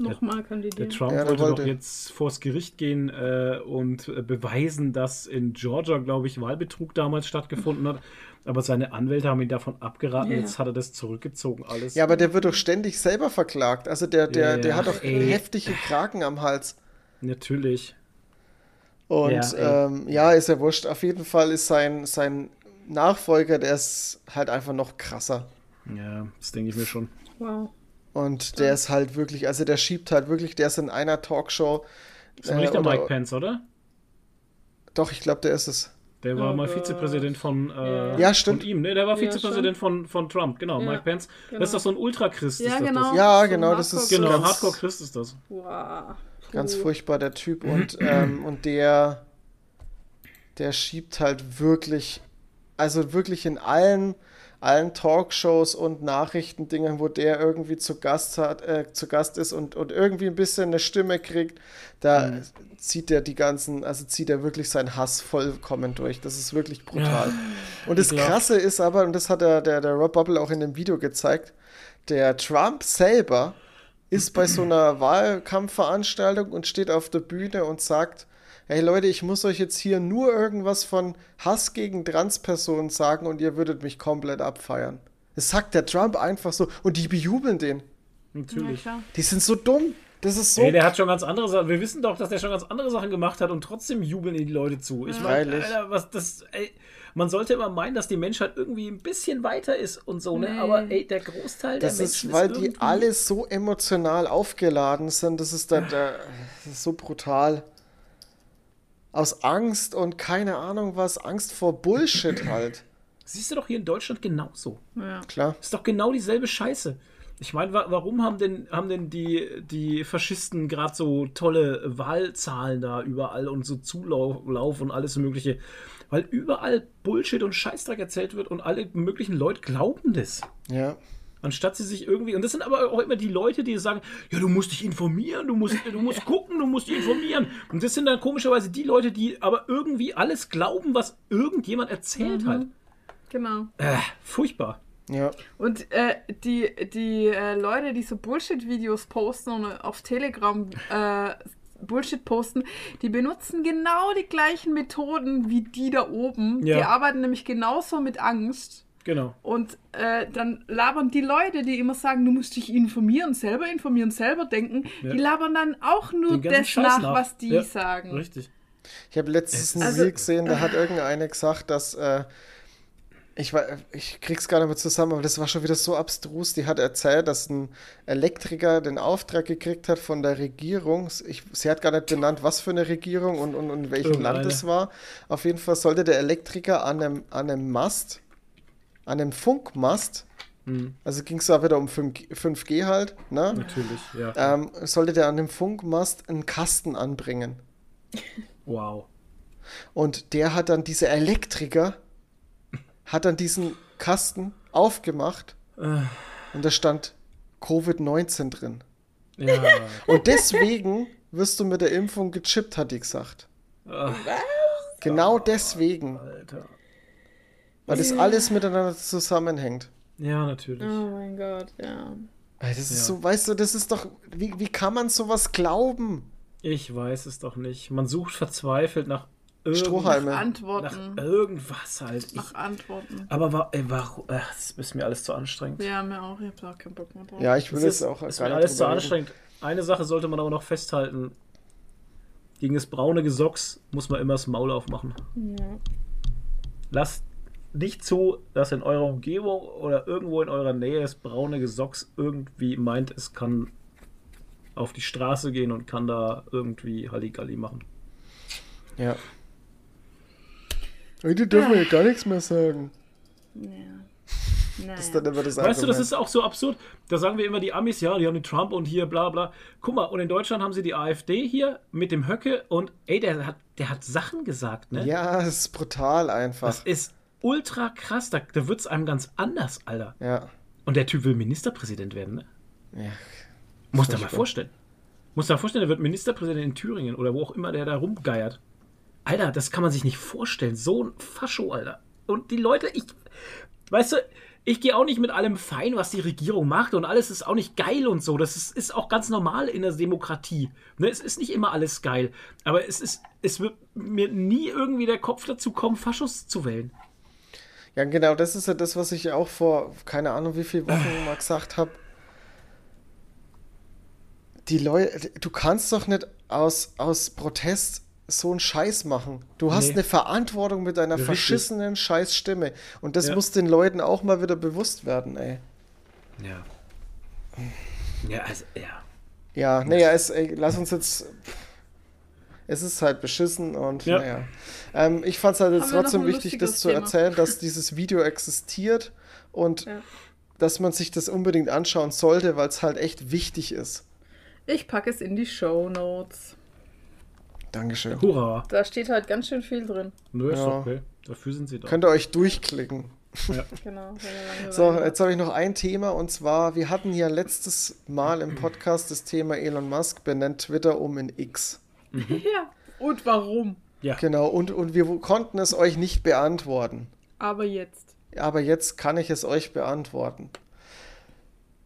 [0.00, 0.90] Nochmal der kandidieren.
[0.90, 1.62] Trump Ja, der wollte, wollte.
[1.62, 6.94] doch jetzt vors Gericht gehen äh, und äh, beweisen, dass in Georgia, glaube ich, Wahlbetrug
[6.94, 8.00] damals stattgefunden hat.
[8.46, 10.32] Aber seine Anwälte haben ihn davon abgeraten.
[10.32, 10.38] Ja.
[10.38, 11.94] Jetzt hat er das zurückgezogen, alles.
[11.94, 13.86] Ja, aber der wird doch ständig selber verklagt.
[13.86, 15.26] Also der, der, Ja, der hat doch Ey.
[15.26, 16.76] heftige Kraken am Hals.
[17.20, 17.94] Natürlich.
[19.08, 20.86] Und Ja, ähm, ja, ist ja wurscht.
[20.86, 22.48] Auf jeden Fall ist sein, sein
[22.88, 25.46] Nachfolger, der ist halt einfach noch krasser.
[25.94, 27.08] Ja, das denke ich mir schon.
[27.38, 27.70] Wow.
[28.12, 31.84] Und der ist halt wirklich, also der schiebt halt wirklich, der ist in einer Talkshow.
[32.40, 33.60] Das war nicht der oder- Mike Pence, oder?
[34.94, 35.92] Doch, ich glaube, der ist es.
[36.22, 36.76] Der war Oh mal Gott.
[36.76, 38.60] Vizepräsident von, äh, Ja, stimmt.
[38.60, 38.92] von ihm, ne?
[38.94, 41.28] Der war Ja, Vizepräsident von, von Trump, genau, Ja, Mike Pence.
[41.48, 41.60] genau.
[41.60, 42.60] Das ist doch so ein Ultrachrist.
[42.60, 43.08] Ja, ist genau.
[43.08, 43.16] Das.
[43.16, 45.36] Ja, So genau, das ist Genau, ganz- Hardcore-Christ ist das.
[45.48, 46.16] Wow.
[46.52, 47.64] Ganz furchtbar, der Typ.
[47.64, 49.24] Und, ähm, und der,
[50.58, 52.20] der schiebt halt wirklich,
[52.76, 54.14] also wirklich in allen,
[54.60, 59.74] allen Talkshows und Nachrichtendingen, wo der irgendwie zu Gast hat, äh, zu Gast ist und,
[59.74, 61.58] und irgendwie ein bisschen eine Stimme kriegt,
[62.00, 62.32] da
[62.76, 66.20] zieht er die ganzen, also zieht er wirklich seinen Hass vollkommen durch.
[66.20, 67.32] Das ist wirklich brutal.
[67.86, 68.10] und das.
[68.10, 70.98] Krasse ist aber, und das hat der, der, der Rob Bubble auch in dem Video
[70.98, 71.54] gezeigt,
[72.08, 73.54] der Trump selber
[74.10, 78.26] ist bei so einer Wahlkampfveranstaltung und steht auf der Bühne und sagt,
[78.70, 83.40] hey Leute, ich muss euch jetzt hier nur irgendwas von Hass gegen Transpersonen sagen und
[83.40, 85.00] ihr würdet mich komplett abfeiern.
[85.34, 87.78] Das sagt der Trump einfach so und die bejubeln den.
[87.78, 87.84] Ja,
[88.40, 88.82] Natürlich.
[88.82, 89.02] klar.
[89.16, 89.94] Die sind so dumm.
[90.20, 90.62] Das ist so.
[90.62, 91.68] Ey, der hat schon ganz andere Sachen.
[91.68, 94.46] Wir wissen doch, dass der schon ganz andere Sachen gemacht hat und trotzdem jubeln ihn
[94.46, 95.06] die Leute zu.
[95.08, 95.64] Ich meine, Freilich.
[95.64, 96.44] Alter, was das.
[96.52, 96.70] Ey,
[97.14, 100.50] man sollte immer meinen, dass die Menschheit irgendwie ein bisschen weiter ist und so, ne?
[100.50, 100.58] Nee.
[100.58, 105.08] Aber ey, der Großteil das der ist, Menschen weil ist die alle so emotional aufgeladen
[105.08, 105.40] sind.
[105.40, 106.12] Das ist, da, da,
[106.64, 107.64] das ist so brutal.
[109.12, 112.84] Aus Angst und keine Ahnung was, Angst vor Bullshit halt.
[113.24, 114.78] Siehst du doch hier in Deutschland genauso.
[114.96, 115.20] Ja.
[115.22, 115.56] Klar.
[115.60, 116.96] Ist doch genau dieselbe Scheiße.
[117.38, 122.82] Ich meine, wa warum haben denn, haben denn die, die Faschisten gerade so tolle Wahlzahlen
[122.82, 125.58] da überall und so Zulauf und alles Mögliche?
[126.10, 130.42] Weil überall Bullshit und Scheißdreck erzählt wird und alle möglichen Leute glauben das.
[130.68, 130.96] Ja.
[131.42, 132.34] Anstatt sie sich irgendwie.
[132.34, 134.00] Und das sind aber auch immer die Leute, die sagen,
[134.30, 137.46] ja, du musst dich informieren, du musst, du musst gucken, du musst dich informieren.
[137.70, 142.46] Und das sind dann komischerweise die Leute, die aber irgendwie alles glauben, was irgendjemand erzählt
[142.46, 142.66] hat.
[143.30, 143.68] Genau.
[143.78, 144.80] Äh, furchtbar.
[145.08, 145.30] Ja.
[145.58, 151.34] Und äh, die, die äh, Leute, die so Bullshit-Videos posten und auf Telegram äh,
[151.80, 152.64] Bullshit posten,
[153.02, 156.64] die benutzen genau die gleichen Methoden wie die da oben.
[156.64, 156.76] Ja.
[156.76, 158.86] Die arbeiten nämlich genauso mit Angst.
[159.04, 159.34] Genau.
[159.42, 164.10] Und äh, dann labern die Leute, die immer sagen, du musst dich informieren, selber informieren,
[164.10, 165.12] selber denken, Ja.
[165.12, 167.14] die labern dann auch nur das nach, nach.
[167.14, 168.10] was die Ja, sagen.
[168.12, 168.50] Richtig.
[169.10, 172.24] Ich habe letztens ein Also- gesehen, da hat irgendeine gesagt, dass äh,
[173.36, 176.52] ich, war, ich krieg's gar nicht mehr zusammen, aber das war schon wieder so abstrus.
[176.52, 177.70] Die hat erzählt, dass ein
[178.04, 181.08] Elektriker den Auftrag gekriegt hat von der Regierung.
[181.26, 184.10] Ich, sie hat gar nicht benannt, was für eine Regierung und, und, und in welchem
[184.12, 184.38] Irgendeine.
[184.42, 184.90] Land es war.
[185.28, 188.20] Auf jeden Fall sollte der Elektriker an einem, an einem Mast,
[189.10, 190.26] an einem Funkmast,
[190.66, 190.94] Mhm.
[191.04, 193.54] also ging es da wieder um 5G, 5G halt, ne?
[193.54, 194.32] Natürlich, ja.
[194.54, 197.56] Ähm, sollte der an dem Funkmast einen Kasten anbringen.
[198.66, 199.06] Wow.
[199.94, 201.94] Und der hat dann, dieser Elektriker,
[203.06, 206.02] hat dann diesen Kasten aufgemacht Äh,
[206.52, 207.14] und da stand
[207.62, 208.84] Covid-19 drin.
[209.38, 209.60] ja.
[210.06, 213.48] Und deswegen wirst du mit der Impfung gechippt, hat die gesagt.
[213.88, 214.14] Ach,
[215.00, 216.66] Genau deswegen, Alter.
[217.90, 219.90] Weil das alles miteinander zusammenhängt.
[220.18, 220.82] Ja, natürlich.
[220.82, 222.12] Oh mein Gott, ja.
[222.58, 222.96] Ey, Das ist Ja.
[223.04, 226.30] so, weißt du, das ist doch, wie, wie kann man sowas glauben?
[226.62, 227.90] Ich weiß es doch nicht.
[227.90, 229.26] Man sucht verzweifelt nach
[229.72, 230.30] Strohhalme.
[230.30, 231.16] Nach Antworten.
[231.18, 232.24] irgendwas halt.
[232.24, 233.26] Ich, Nach Antworten.
[233.28, 234.24] aber wa ey, warum?
[234.28, 235.82] Ach, das ist mir alles zu anstrengend.
[235.82, 236.40] Ja, mir auch.
[236.40, 237.40] Ich hab da auch keinen Bock mehr drauf.
[237.40, 239.32] Ja, ich will ist, auch ist gar mir alles zu anstrengend.
[239.62, 241.32] Eine Sache sollte man aber noch festhalten.
[242.58, 245.14] Gegen das braune Gesocks muss man immer das Maul aufmachen.
[245.34, 245.66] Ja.
[246.90, 247.24] Lasst
[247.72, 252.76] nicht zu, dass in eurer Umgebung oder irgendwo in eurer Nähe das braune Gesocks irgendwie
[252.76, 253.70] meint, es kann
[254.74, 257.84] auf die Straße gehen und kann da irgendwie Halligalli machen.
[258.96, 259.16] Ja.
[261.22, 262.90] Heute dürfen wir ja gar nichts mehr sagen.
[263.54, 263.68] Ja.
[264.78, 264.94] Naja.
[264.94, 266.76] Das ist dann immer das Weißt du, das ist auch so absurd.
[267.08, 269.52] Da sagen wir immer, die Amis, ja, die haben den Trump und hier, bla bla.
[269.80, 273.20] Guck mal, und in Deutschland haben sie die AfD hier mit dem Höcke und ey,
[273.20, 275.04] der hat, der hat Sachen gesagt, ne?
[275.06, 276.68] Ja, das ist brutal einfach.
[276.68, 278.30] Das ist ultra krass.
[278.30, 280.14] Da, da wird es einem ganz anders, Alter.
[280.20, 280.48] Ja.
[280.84, 282.44] Und der Typ will Ministerpräsident werden, ne?
[282.96, 283.10] ja.
[283.92, 284.70] Muss dir mal vorstellen.
[285.34, 287.96] Muss dir mal vorstellen, der wird Ministerpräsident in Thüringen oder wo auch immer der da
[287.96, 288.60] rumgeiert.
[289.24, 290.76] Alter, das kann man sich nicht vorstellen.
[290.76, 292.00] So ein Fascho, Alter.
[292.26, 293.04] Und die Leute, ich.
[293.90, 294.16] Weißt du,
[294.64, 297.54] ich gehe auch nicht mit allem fein, was die Regierung macht und alles ist auch
[297.54, 298.36] nicht geil und so.
[298.36, 300.70] Das ist, ist auch ganz normal in der Demokratie.
[300.98, 302.30] Ne, es ist nicht immer alles geil.
[302.64, 306.92] Aber es ist, es wird mir nie irgendwie der Kopf dazu kommen, Faschos zu wählen.
[307.96, 311.24] Ja, genau, das ist ja das, was ich auch vor, keine Ahnung, wie viele Wochen
[311.24, 311.90] mal gesagt habe.
[314.68, 319.44] Die Leute, du kannst doch nicht aus, aus Protest so einen Scheiß machen.
[319.58, 319.92] Du hast Nee.
[319.94, 321.26] eine Verantwortung mit deiner Richtig.
[321.26, 322.72] verschissenen Scheißstimme.
[323.00, 323.34] Und das Ja.
[323.34, 325.58] muss den Leuten auch mal wieder bewusst werden, ey.
[326.44, 326.64] Ja.
[328.28, 329.02] Ja, also, ja.
[329.54, 331.26] Ja, naja, es, ey, lass uns jetzt.
[332.70, 334.18] Es ist halt beschissen und Ja.
[334.18, 334.44] naja.
[334.94, 337.00] Ähm, ich fand es halt jetzt trotzdem wichtig, das zu Thema?
[337.00, 339.12] erzählen, dass dieses Video existiert
[339.52, 340.00] und Ja.
[340.58, 344.04] dass man sich das unbedingt anschauen sollte, weil es halt echt wichtig ist.
[344.66, 346.54] Ich packe es in die Show Notes.
[347.72, 348.20] Dankeschön.
[348.20, 348.64] Hurra.
[348.68, 350.12] Da steht halt ganz schön viel drin.
[350.32, 350.78] Nö, ist Ja.
[350.78, 351.00] okay.
[351.26, 351.88] Dafür sind sie da.
[351.88, 353.04] Könnt ihr euch durchklicken.
[353.84, 354.12] Genau.
[354.18, 357.28] wenn ihr lange So, jetzt habe ich noch ein Thema und zwar, wir hatten ja
[357.28, 361.78] letztes Mal im Podcast das Thema Elon Musk benennt Twitter um in X.
[362.28, 362.70] Ja.
[362.98, 363.76] Und warum?
[364.02, 364.14] Ja.
[364.14, 367.06] Genau, und, und wir konnten es euch nicht beantworten.
[367.38, 368.14] Aber jetzt.
[368.36, 370.50] Aber jetzt kann ich es euch beantworten.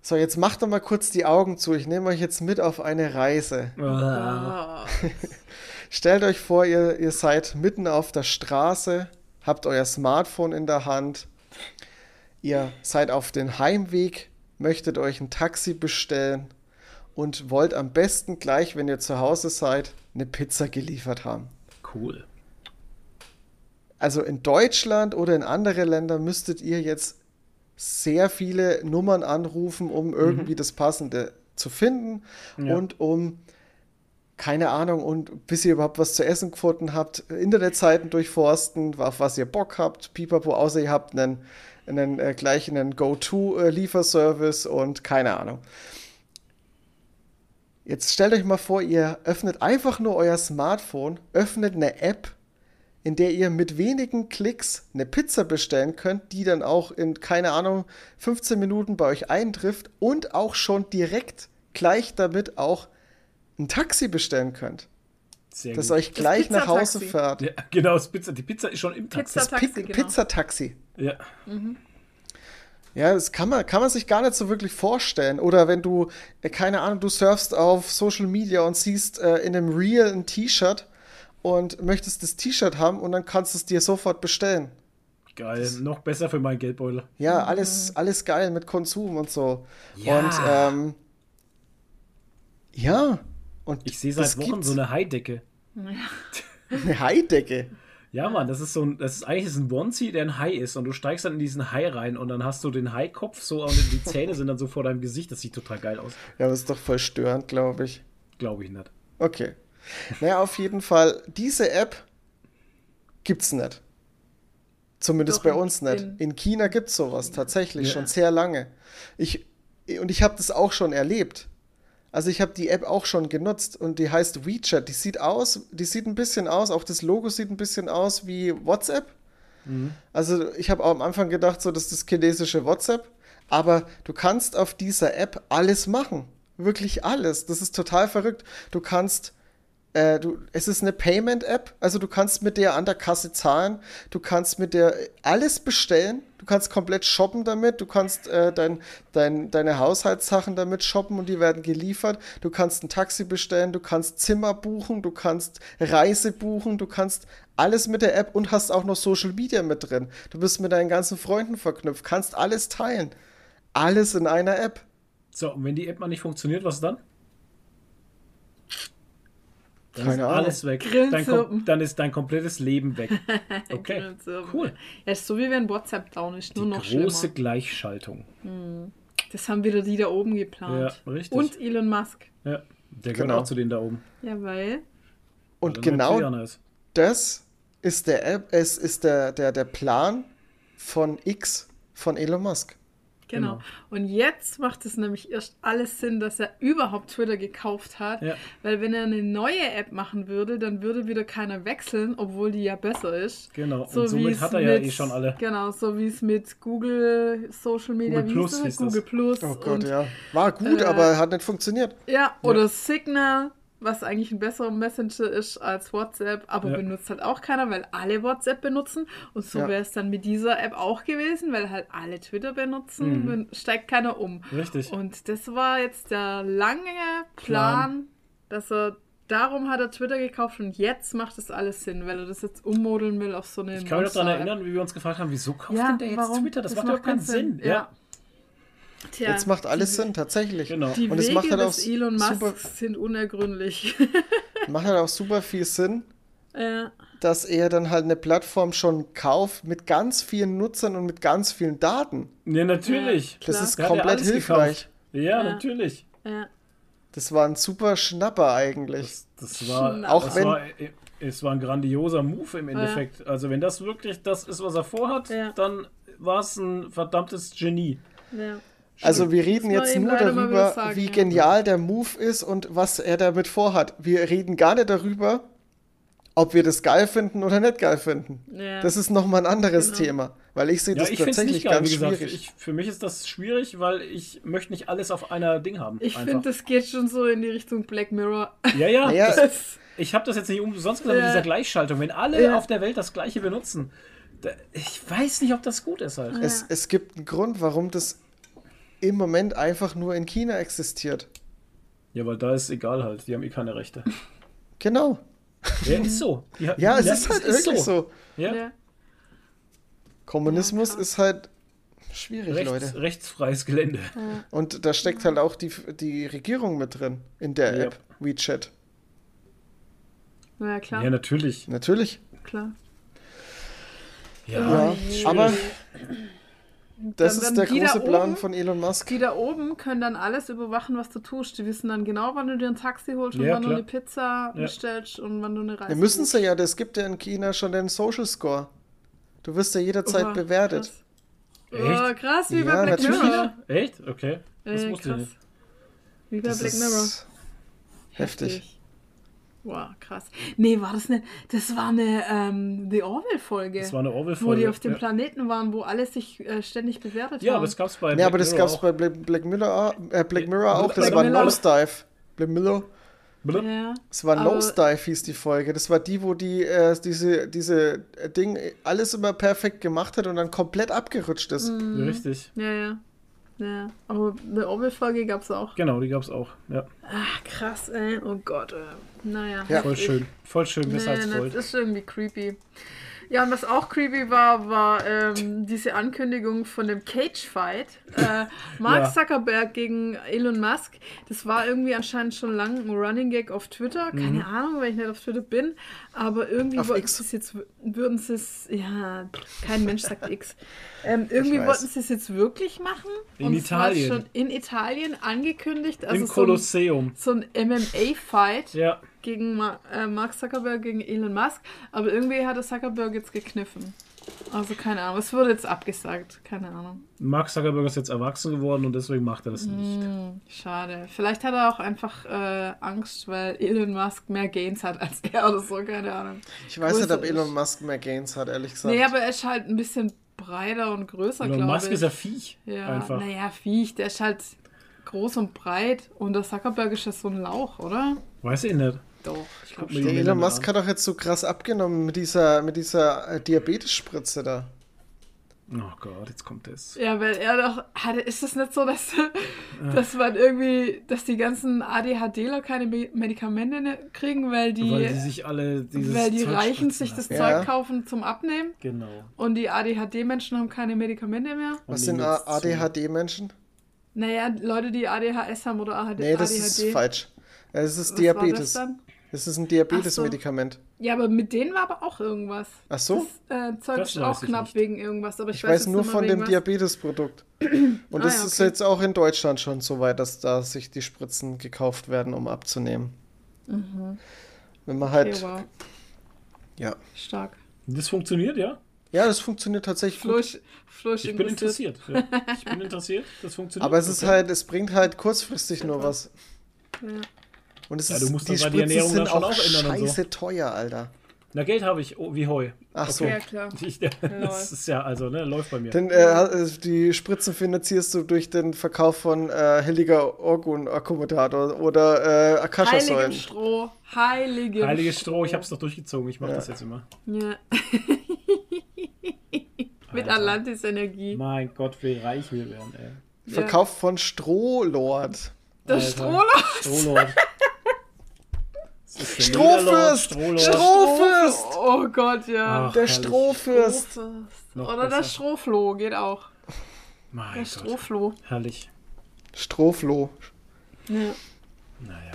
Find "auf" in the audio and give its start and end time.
2.61-2.81, 7.87-8.13, 13.11-13.31, 38.99-39.21, 77.55-77.91, 110.41-110.59, 134.57-134.75, 233.35-233.47, 285.11-285.31, 292.59-292.67, 354.69-354.79, 393.51-393.69, 395.09-395.21, 396.79-396.89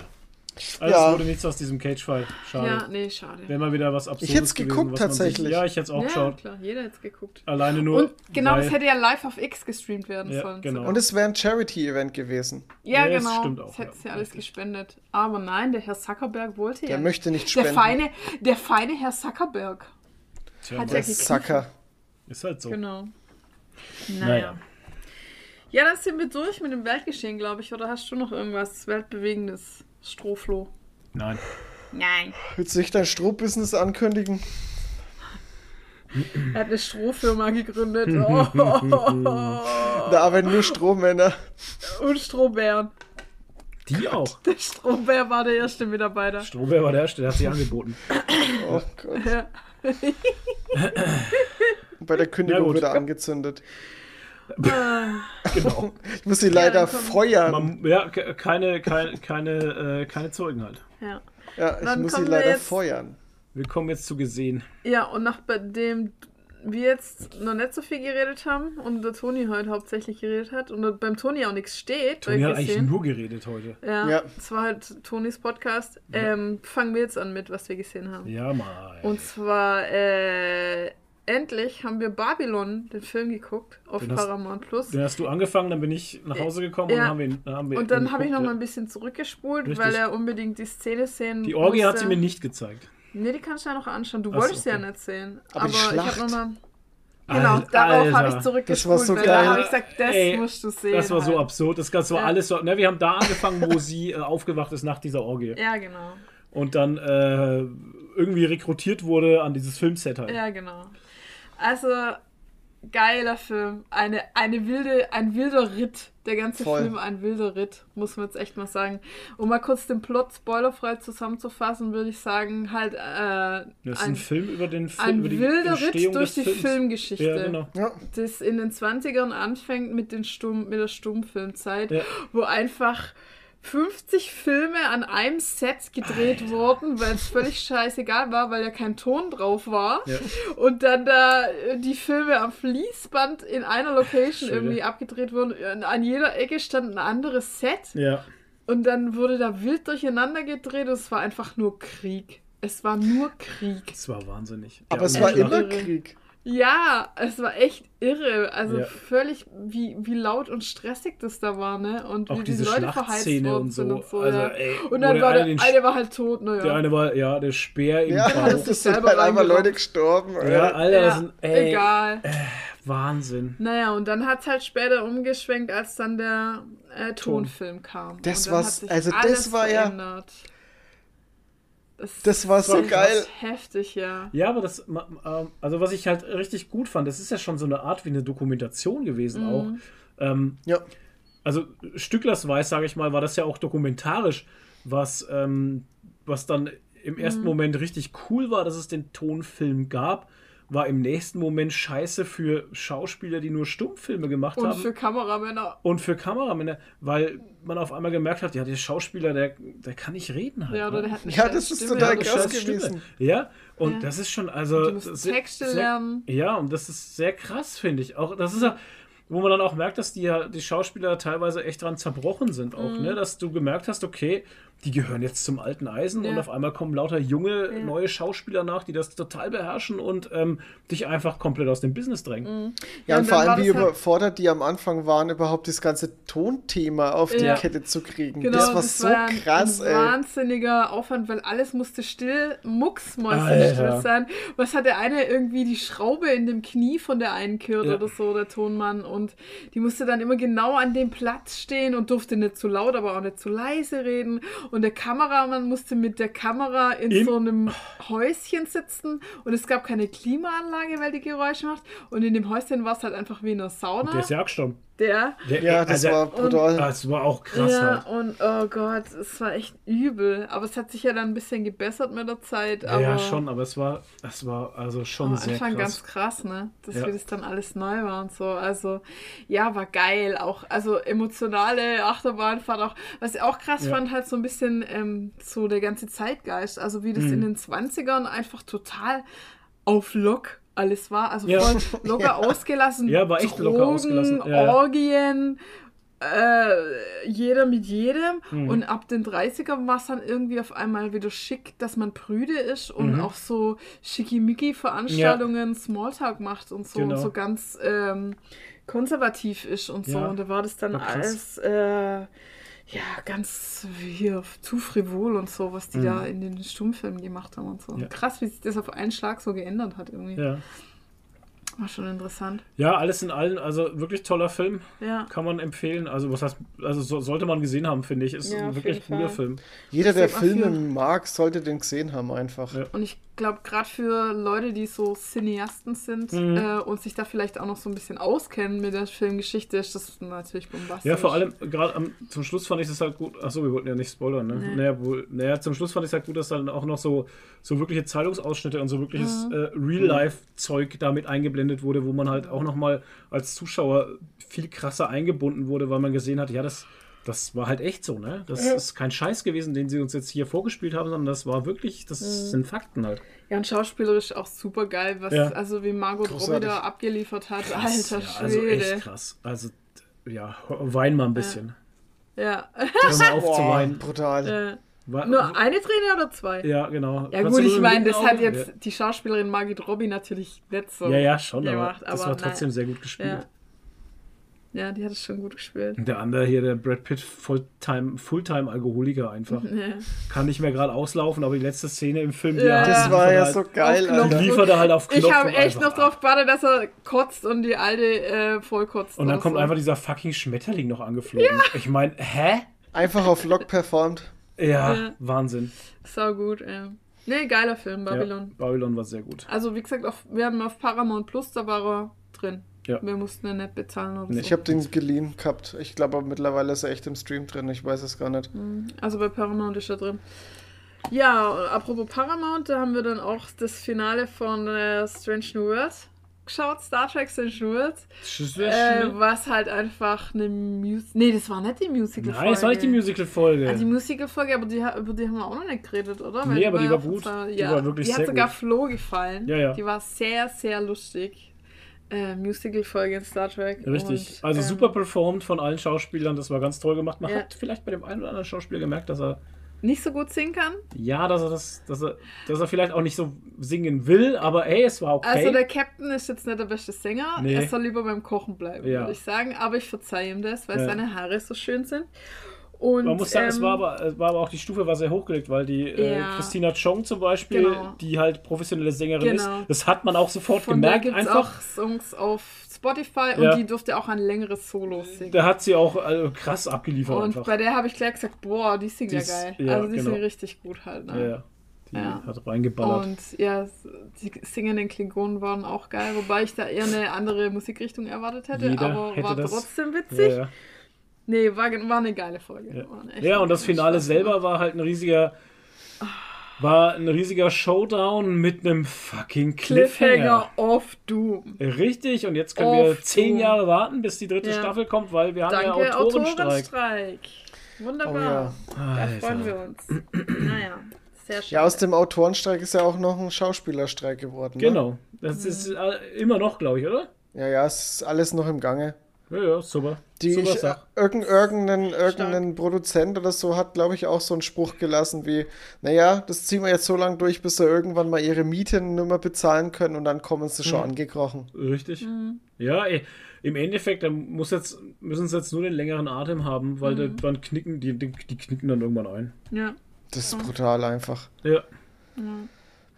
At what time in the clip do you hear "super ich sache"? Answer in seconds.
520.32-520.82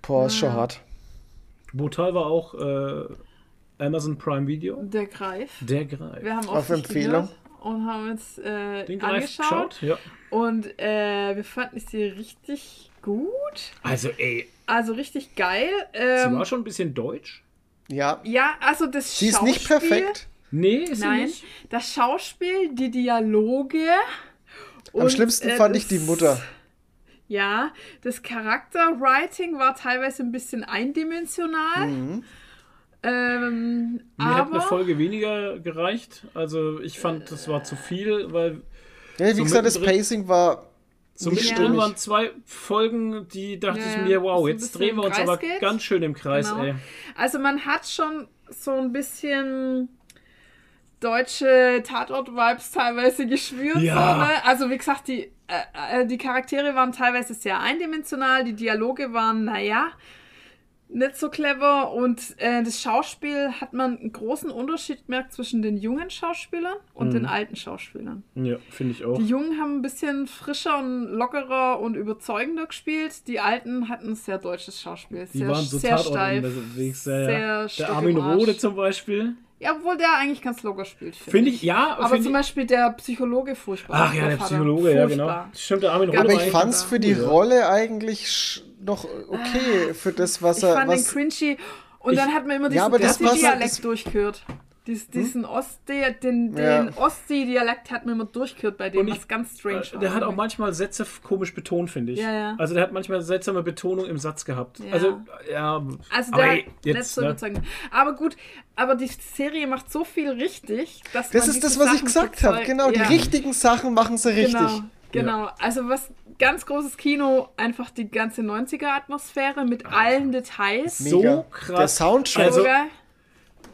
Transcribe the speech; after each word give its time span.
Boah, 0.00 0.26
ist 0.26 0.36
schon 0.36 0.52
hart. 0.52 0.80
Brutal 1.74 2.14
war 2.14 2.26
auch 2.26 2.54
äh, 2.54 3.04
Amazon 3.82 4.16
Prime 4.16 4.46
Video. 4.46 4.80
Der 4.82 5.06
Greif. 5.06 5.50
Der 5.60 5.84
Greif. 5.84 6.22
Wir 6.22 6.36
haben 6.36 6.48
Auf 6.48 6.56
auf 6.58 6.70
Empfehlung. 6.70 7.28
und 7.60 7.86
haben 7.86 8.10
uns 8.10 8.38
äh, 8.38 8.84
Den 8.84 8.98
Greif 8.98 9.14
angeschaut. 9.38 9.70
geschaut? 9.80 9.82
Ja. 9.82 9.98
Und 10.30 10.78
äh, 10.78 11.34
wir 11.36 11.44
fanden 11.44 11.80
sie 11.80 12.04
richtig 12.04 12.90
gut. 13.02 13.28
Also, 13.82 14.08
ey, 14.16 14.48
Also 14.66 14.92
richtig 14.92 15.34
geil. 15.34 15.68
sie 15.92 15.98
Ähm, 15.98 16.36
war 16.38 16.44
schon 16.46 16.60
ein 16.60 16.64
bisschen 16.64 16.94
deutsch. 16.94 17.42
Ja, 17.88 18.20
ja, 18.24 18.54
also 18.60 18.86
das 18.86 19.18
sie 19.18 19.26
ist 19.26 19.32
Schauspiel. 19.34 19.52
nicht 19.52 19.66
perfekt. 19.66 20.28
Nee, 20.50 20.76
ist 20.84 21.00
sie 21.00 21.06
Nein, 21.06 21.24
nicht. 21.24 21.44
das 21.70 21.92
Schauspiel, 21.92 22.74
die 22.74 22.90
Dialoge. 22.90 23.86
Am 24.94 25.00
und, 25.00 25.10
schlimmsten 25.12 25.48
äh, 25.48 25.56
fand 25.56 25.76
ich 25.76 25.88
die 25.88 25.98
Mutter. 25.98 26.40
Ja, 27.28 27.72
das 28.02 28.22
Charakterwriting 28.22 29.58
war 29.58 29.74
teilweise 29.74 30.22
ein 30.22 30.32
bisschen 30.32 30.64
eindimensional. 30.64 31.86
Mhm. 31.86 32.24
Ähm, 33.02 34.00
Mir 34.16 34.24
hat 34.34 34.40
aber 34.42 34.52
eine 34.52 34.60
Folge 34.62 34.96
weniger 34.98 35.58
gereicht. 35.58 36.26
Also, 36.34 36.80
ich 36.80 36.98
fand, 36.98 37.30
das 37.30 37.48
war 37.48 37.64
zu 37.64 37.74
viel, 37.76 38.32
weil 38.32 38.62
Ja, 39.18 39.26
wie 39.28 39.32
So 39.34 39.42
gesagt, 39.44 39.66
das 39.66 39.80
Pacing 39.80 40.28
war 40.28 40.66
so 41.14 41.30
mittendrin 41.30 41.56
stimmig. 41.56 41.78
waren 41.80 41.96
zwei 41.96 42.30
Folgen, 42.46 43.26
die 43.28 43.58
dachte 43.60 43.80
Ja, 43.80 43.86
ich 43.86 43.96
ja, 43.96 44.02
mir, 44.02 44.22
wow, 44.22 44.48
jetzt 44.48 44.72
drehen 44.78 44.96
wir 44.96 45.04
uns 45.04 45.18
aber 45.18 45.36
geht. 45.36 45.60
ganz 45.60 45.82
schön 45.82 46.02
im 46.02 46.14
Kreis, 46.14 46.50
Genau. 46.50 46.64
ey. 46.64 46.74
Also 47.16 47.38
man 47.38 47.64
hat 47.66 47.86
schon 47.88 48.28
so 48.48 48.70
ein 48.72 48.92
bisschen 48.92 49.88
deutsche 51.00 51.82
Tatort-Vibes 51.84 52.70
teilweise 52.70 53.26
gespürt. 53.26 53.78
Ja. 53.80 53.94
So, 54.14 54.20
ne? 54.20 54.44
Also 54.44 54.70
wie 54.70 54.78
gesagt, 54.78 55.08
die, 55.08 55.30
äh, 55.48 56.02
äh, 56.02 56.06
die 56.06 56.18
Charaktere 56.18 56.74
waren 56.74 56.92
teilweise 56.92 57.34
sehr 57.34 57.60
eindimensional, 57.60 58.44
die 58.44 58.54
Dialoge 58.54 59.12
waren, 59.12 59.44
naja, 59.44 59.88
nicht 60.94 61.16
so 61.16 61.28
clever 61.30 61.92
und 61.92 62.20
äh, 62.38 62.62
das 62.62 62.80
Schauspiel 62.80 63.50
hat 63.60 63.72
man 63.72 63.98
einen 63.98 64.12
großen 64.12 64.50
Unterschied 64.50 65.06
gemerkt 65.06 65.32
zwischen 65.32 65.62
den 65.62 65.76
jungen 65.76 66.10
Schauspielern 66.10 66.76
und 66.94 67.08
Mhm. 67.08 67.12
den 67.12 67.26
alten 67.26 67.56
Schauspielern. 67.56 68.22
Ja, 68.34 68.56
finde 68.70 68.92
ich 68.92 69.04
auch. 69.04 69.16
Die 69.18 69.24
Jungen 69.24 69.58
haben 69.58 69.76
ein 69.76 69.82
bisschen 69.82 70.26
frischer 70.26 70.78
und 70.78 71.06
lockerer 71.06 71.80
und 71.80 71.94
überzeugender 71.96 72.66
gespielt. 72.66 73.26
Die 73.26 73.40
Alten 73.40 73.88
hatten 73.88 74.10
ein 74.10 74.14
sehr 74.16 74.38
deutsches 74.38 74.80
Schauspiel. 74.80 75.26
Die 75.32 75.38
sehr, 75.38 75.48
waren 75.48 75.64
so 75.64 75.78
sehr 75.78 75.98
steif. 75.98 76.44
unterwegs. 76.44 77.04
Ja, 77.06 77.18
ja. 77.18 77.24
sehr 77.26 77.68
stock 77.68 77.86
Der 77.86 77.96
Armin. 77.96 78.16
Rohde 78.18 78.56
zum 78.56 78.76
Beispiel. 78.76 79.34
Ja, 79.60 79.76
obwohl 79.76 79.96
der 79.96 80.18
eigentlich 80.18 80.42
ganz 80.42 80.64
locker 80.64 80.84
spielt. 80.84 81.14
Finde 81.14 81.30
Finde 81.30 81.50
ich, 81.52 81.62
ja. 81.62 81.96
Aber 81.96 82.08
find 82.08 82.24
zum 82.24 82.32
Beispiel 82.32 82.66
der 82.66 82.90
Psychologe 82.94 83.54
furchtbar. 83.54 84.08
Ach 84.08 84.14
ja, 84.14 84.26
der. 84.28 84.36
Psychologe, 84.36 84.92
ja, 84.92 85.06
genau. 85.06 85.24
Furchtbar. 85.24 85.50
Stimmt, 85.54 85.82
der 85.84 85.92
Armin 85.92 86.10
Ja, 86.12 86.20
Rohde 86.20 86.34
Aber 86.34 86.42
ich 86.44 86.50
fand's 86.50 86.78
ganz 86.80 86.82
für 86.82 86.98
die 86.98 87.12
ja. 87.12 87.22
Rolle 87.28 87.68
eigentlich 87.68 88.64
noch 88.84 89.04
okay, 89.28 89.94
für 89.94 90.12
das, 90.12 90.42
was 90.42 90.58
Ich 90.58 90.64
er. 90.64 90.74
fand 90.74 90.88
was, 90.88 91.04
den 91.04 91.30
cringy. 91.30 91.56
Und 92.00 92.14
Ich- 92.14 92.18
dann 92.18 92.32
hat 92.34 92.46
man 92.46 92.56
immer 92.56 92.70
Ja, 92.72 92.88
diesen 92.88 93.00
passt- 93.00 93.22
Ostsee-Dialekt 93.22 93.62
das- 93.64 93.80
durchgehört. 93.80 94.42
Dies, 94.88 95.08
diesen 95.08 95.44
Ostsee, 95.44 96.10
den, 96.24 96.56
Ja. 96.56 96.82
den 96.82 96.94
Ostsee-Dialekt 96.96 97.92
hat 97.92 98.04
man 98.04 98.16
immer 98.16 98.24
durchgehört 98.24 98.78
bei 98.78 98.90
dem, 98.90 99.06
ich- 99.06 99.14
was 99.14 99.28
ganz 99.28 99.56
strange 99.60 99.76
Äh, 99.82 99.92
war. 99.92 100.00
Der 100.00 100.12
hat 100.14 100.22
auch 100.24 100.34
manchmal 100.34 100.72
Sätze 100.74 101.06
komisch 101.22 101.54
betont, 101.54 101.88
finde 101.88 102.14
ich. 102.14 102.18
Ja, 102.18 102.32
ja. 102.32 102.54
Also 102.58 102.74
der 102.74 102.82
hat 102.82 102.92
manchmal 102.92 103.22
seltsame 103.22 103.62
Betonung 103.62 104.06
im 104.06 104.18
Satz 104.18 104.44
gehabt. 104.44 104.80
Ja. 104.80 104.92
Also, 104.92 105.20
ja. 105.48 105.80
Also 106.10 106.32
aber 106.32 106.42
der 106.42 106.52
ey, 106.52 106.66
jetzt, 106.84 107.16
ne? 107.16 107.22
überzeugend. 107.26 107.64
Aber 107.92 108.14
gut, 108.14 108.36
aber 108.74 108.96
die 108.96 109.06
Serie 109.06 109.68
macht 109.68 109.92
so 109.92 110.02
viel 110.04 110.30
richtig, 110.30 111.00
dass 111.12 111.30
das 111.30 111.46
man 111.46 111.54
ist 111.54 111.62
das, 111.62 111.78
was 111.78 111.86
ich 111.86 111.92
Sachen 111.92 112.04
gesagt 112.06 112.42
habe. 112.42 112.64
Genau, 112.64 112.90
Ja. 112.90 113.04
die 113.04 113.14
richtigen 113.14 113.52
Sachen 113.52 113.94
machen 113.94 114.18
sie 114.18 114.30
richtig. 114.30 114.54
Genau, 114.54 114.80
genau. 115.12 115.48
Also 115.60 115.88
was 115.88 116.10
ganz 116.38 116.66
großes 116.66 116.96
Kino, 116.96 117.48
einfach 117.56 117.90
die 117.90 118.10
ganze 118.10 118.42
90er-Atmosphäre 118.42 119.64
mit 119.64 119.86
allen 119.86 120.32
Details. 120.32 120.98
So 120.98 121.18
Mega. 121.18 121.44
krass. 121.50 121.76
Der 121.78 121.88
Soundtrack. 121.88 122.44
Also- 122.46 122.58
so 122.60 122.64
geil. 122.66 122.86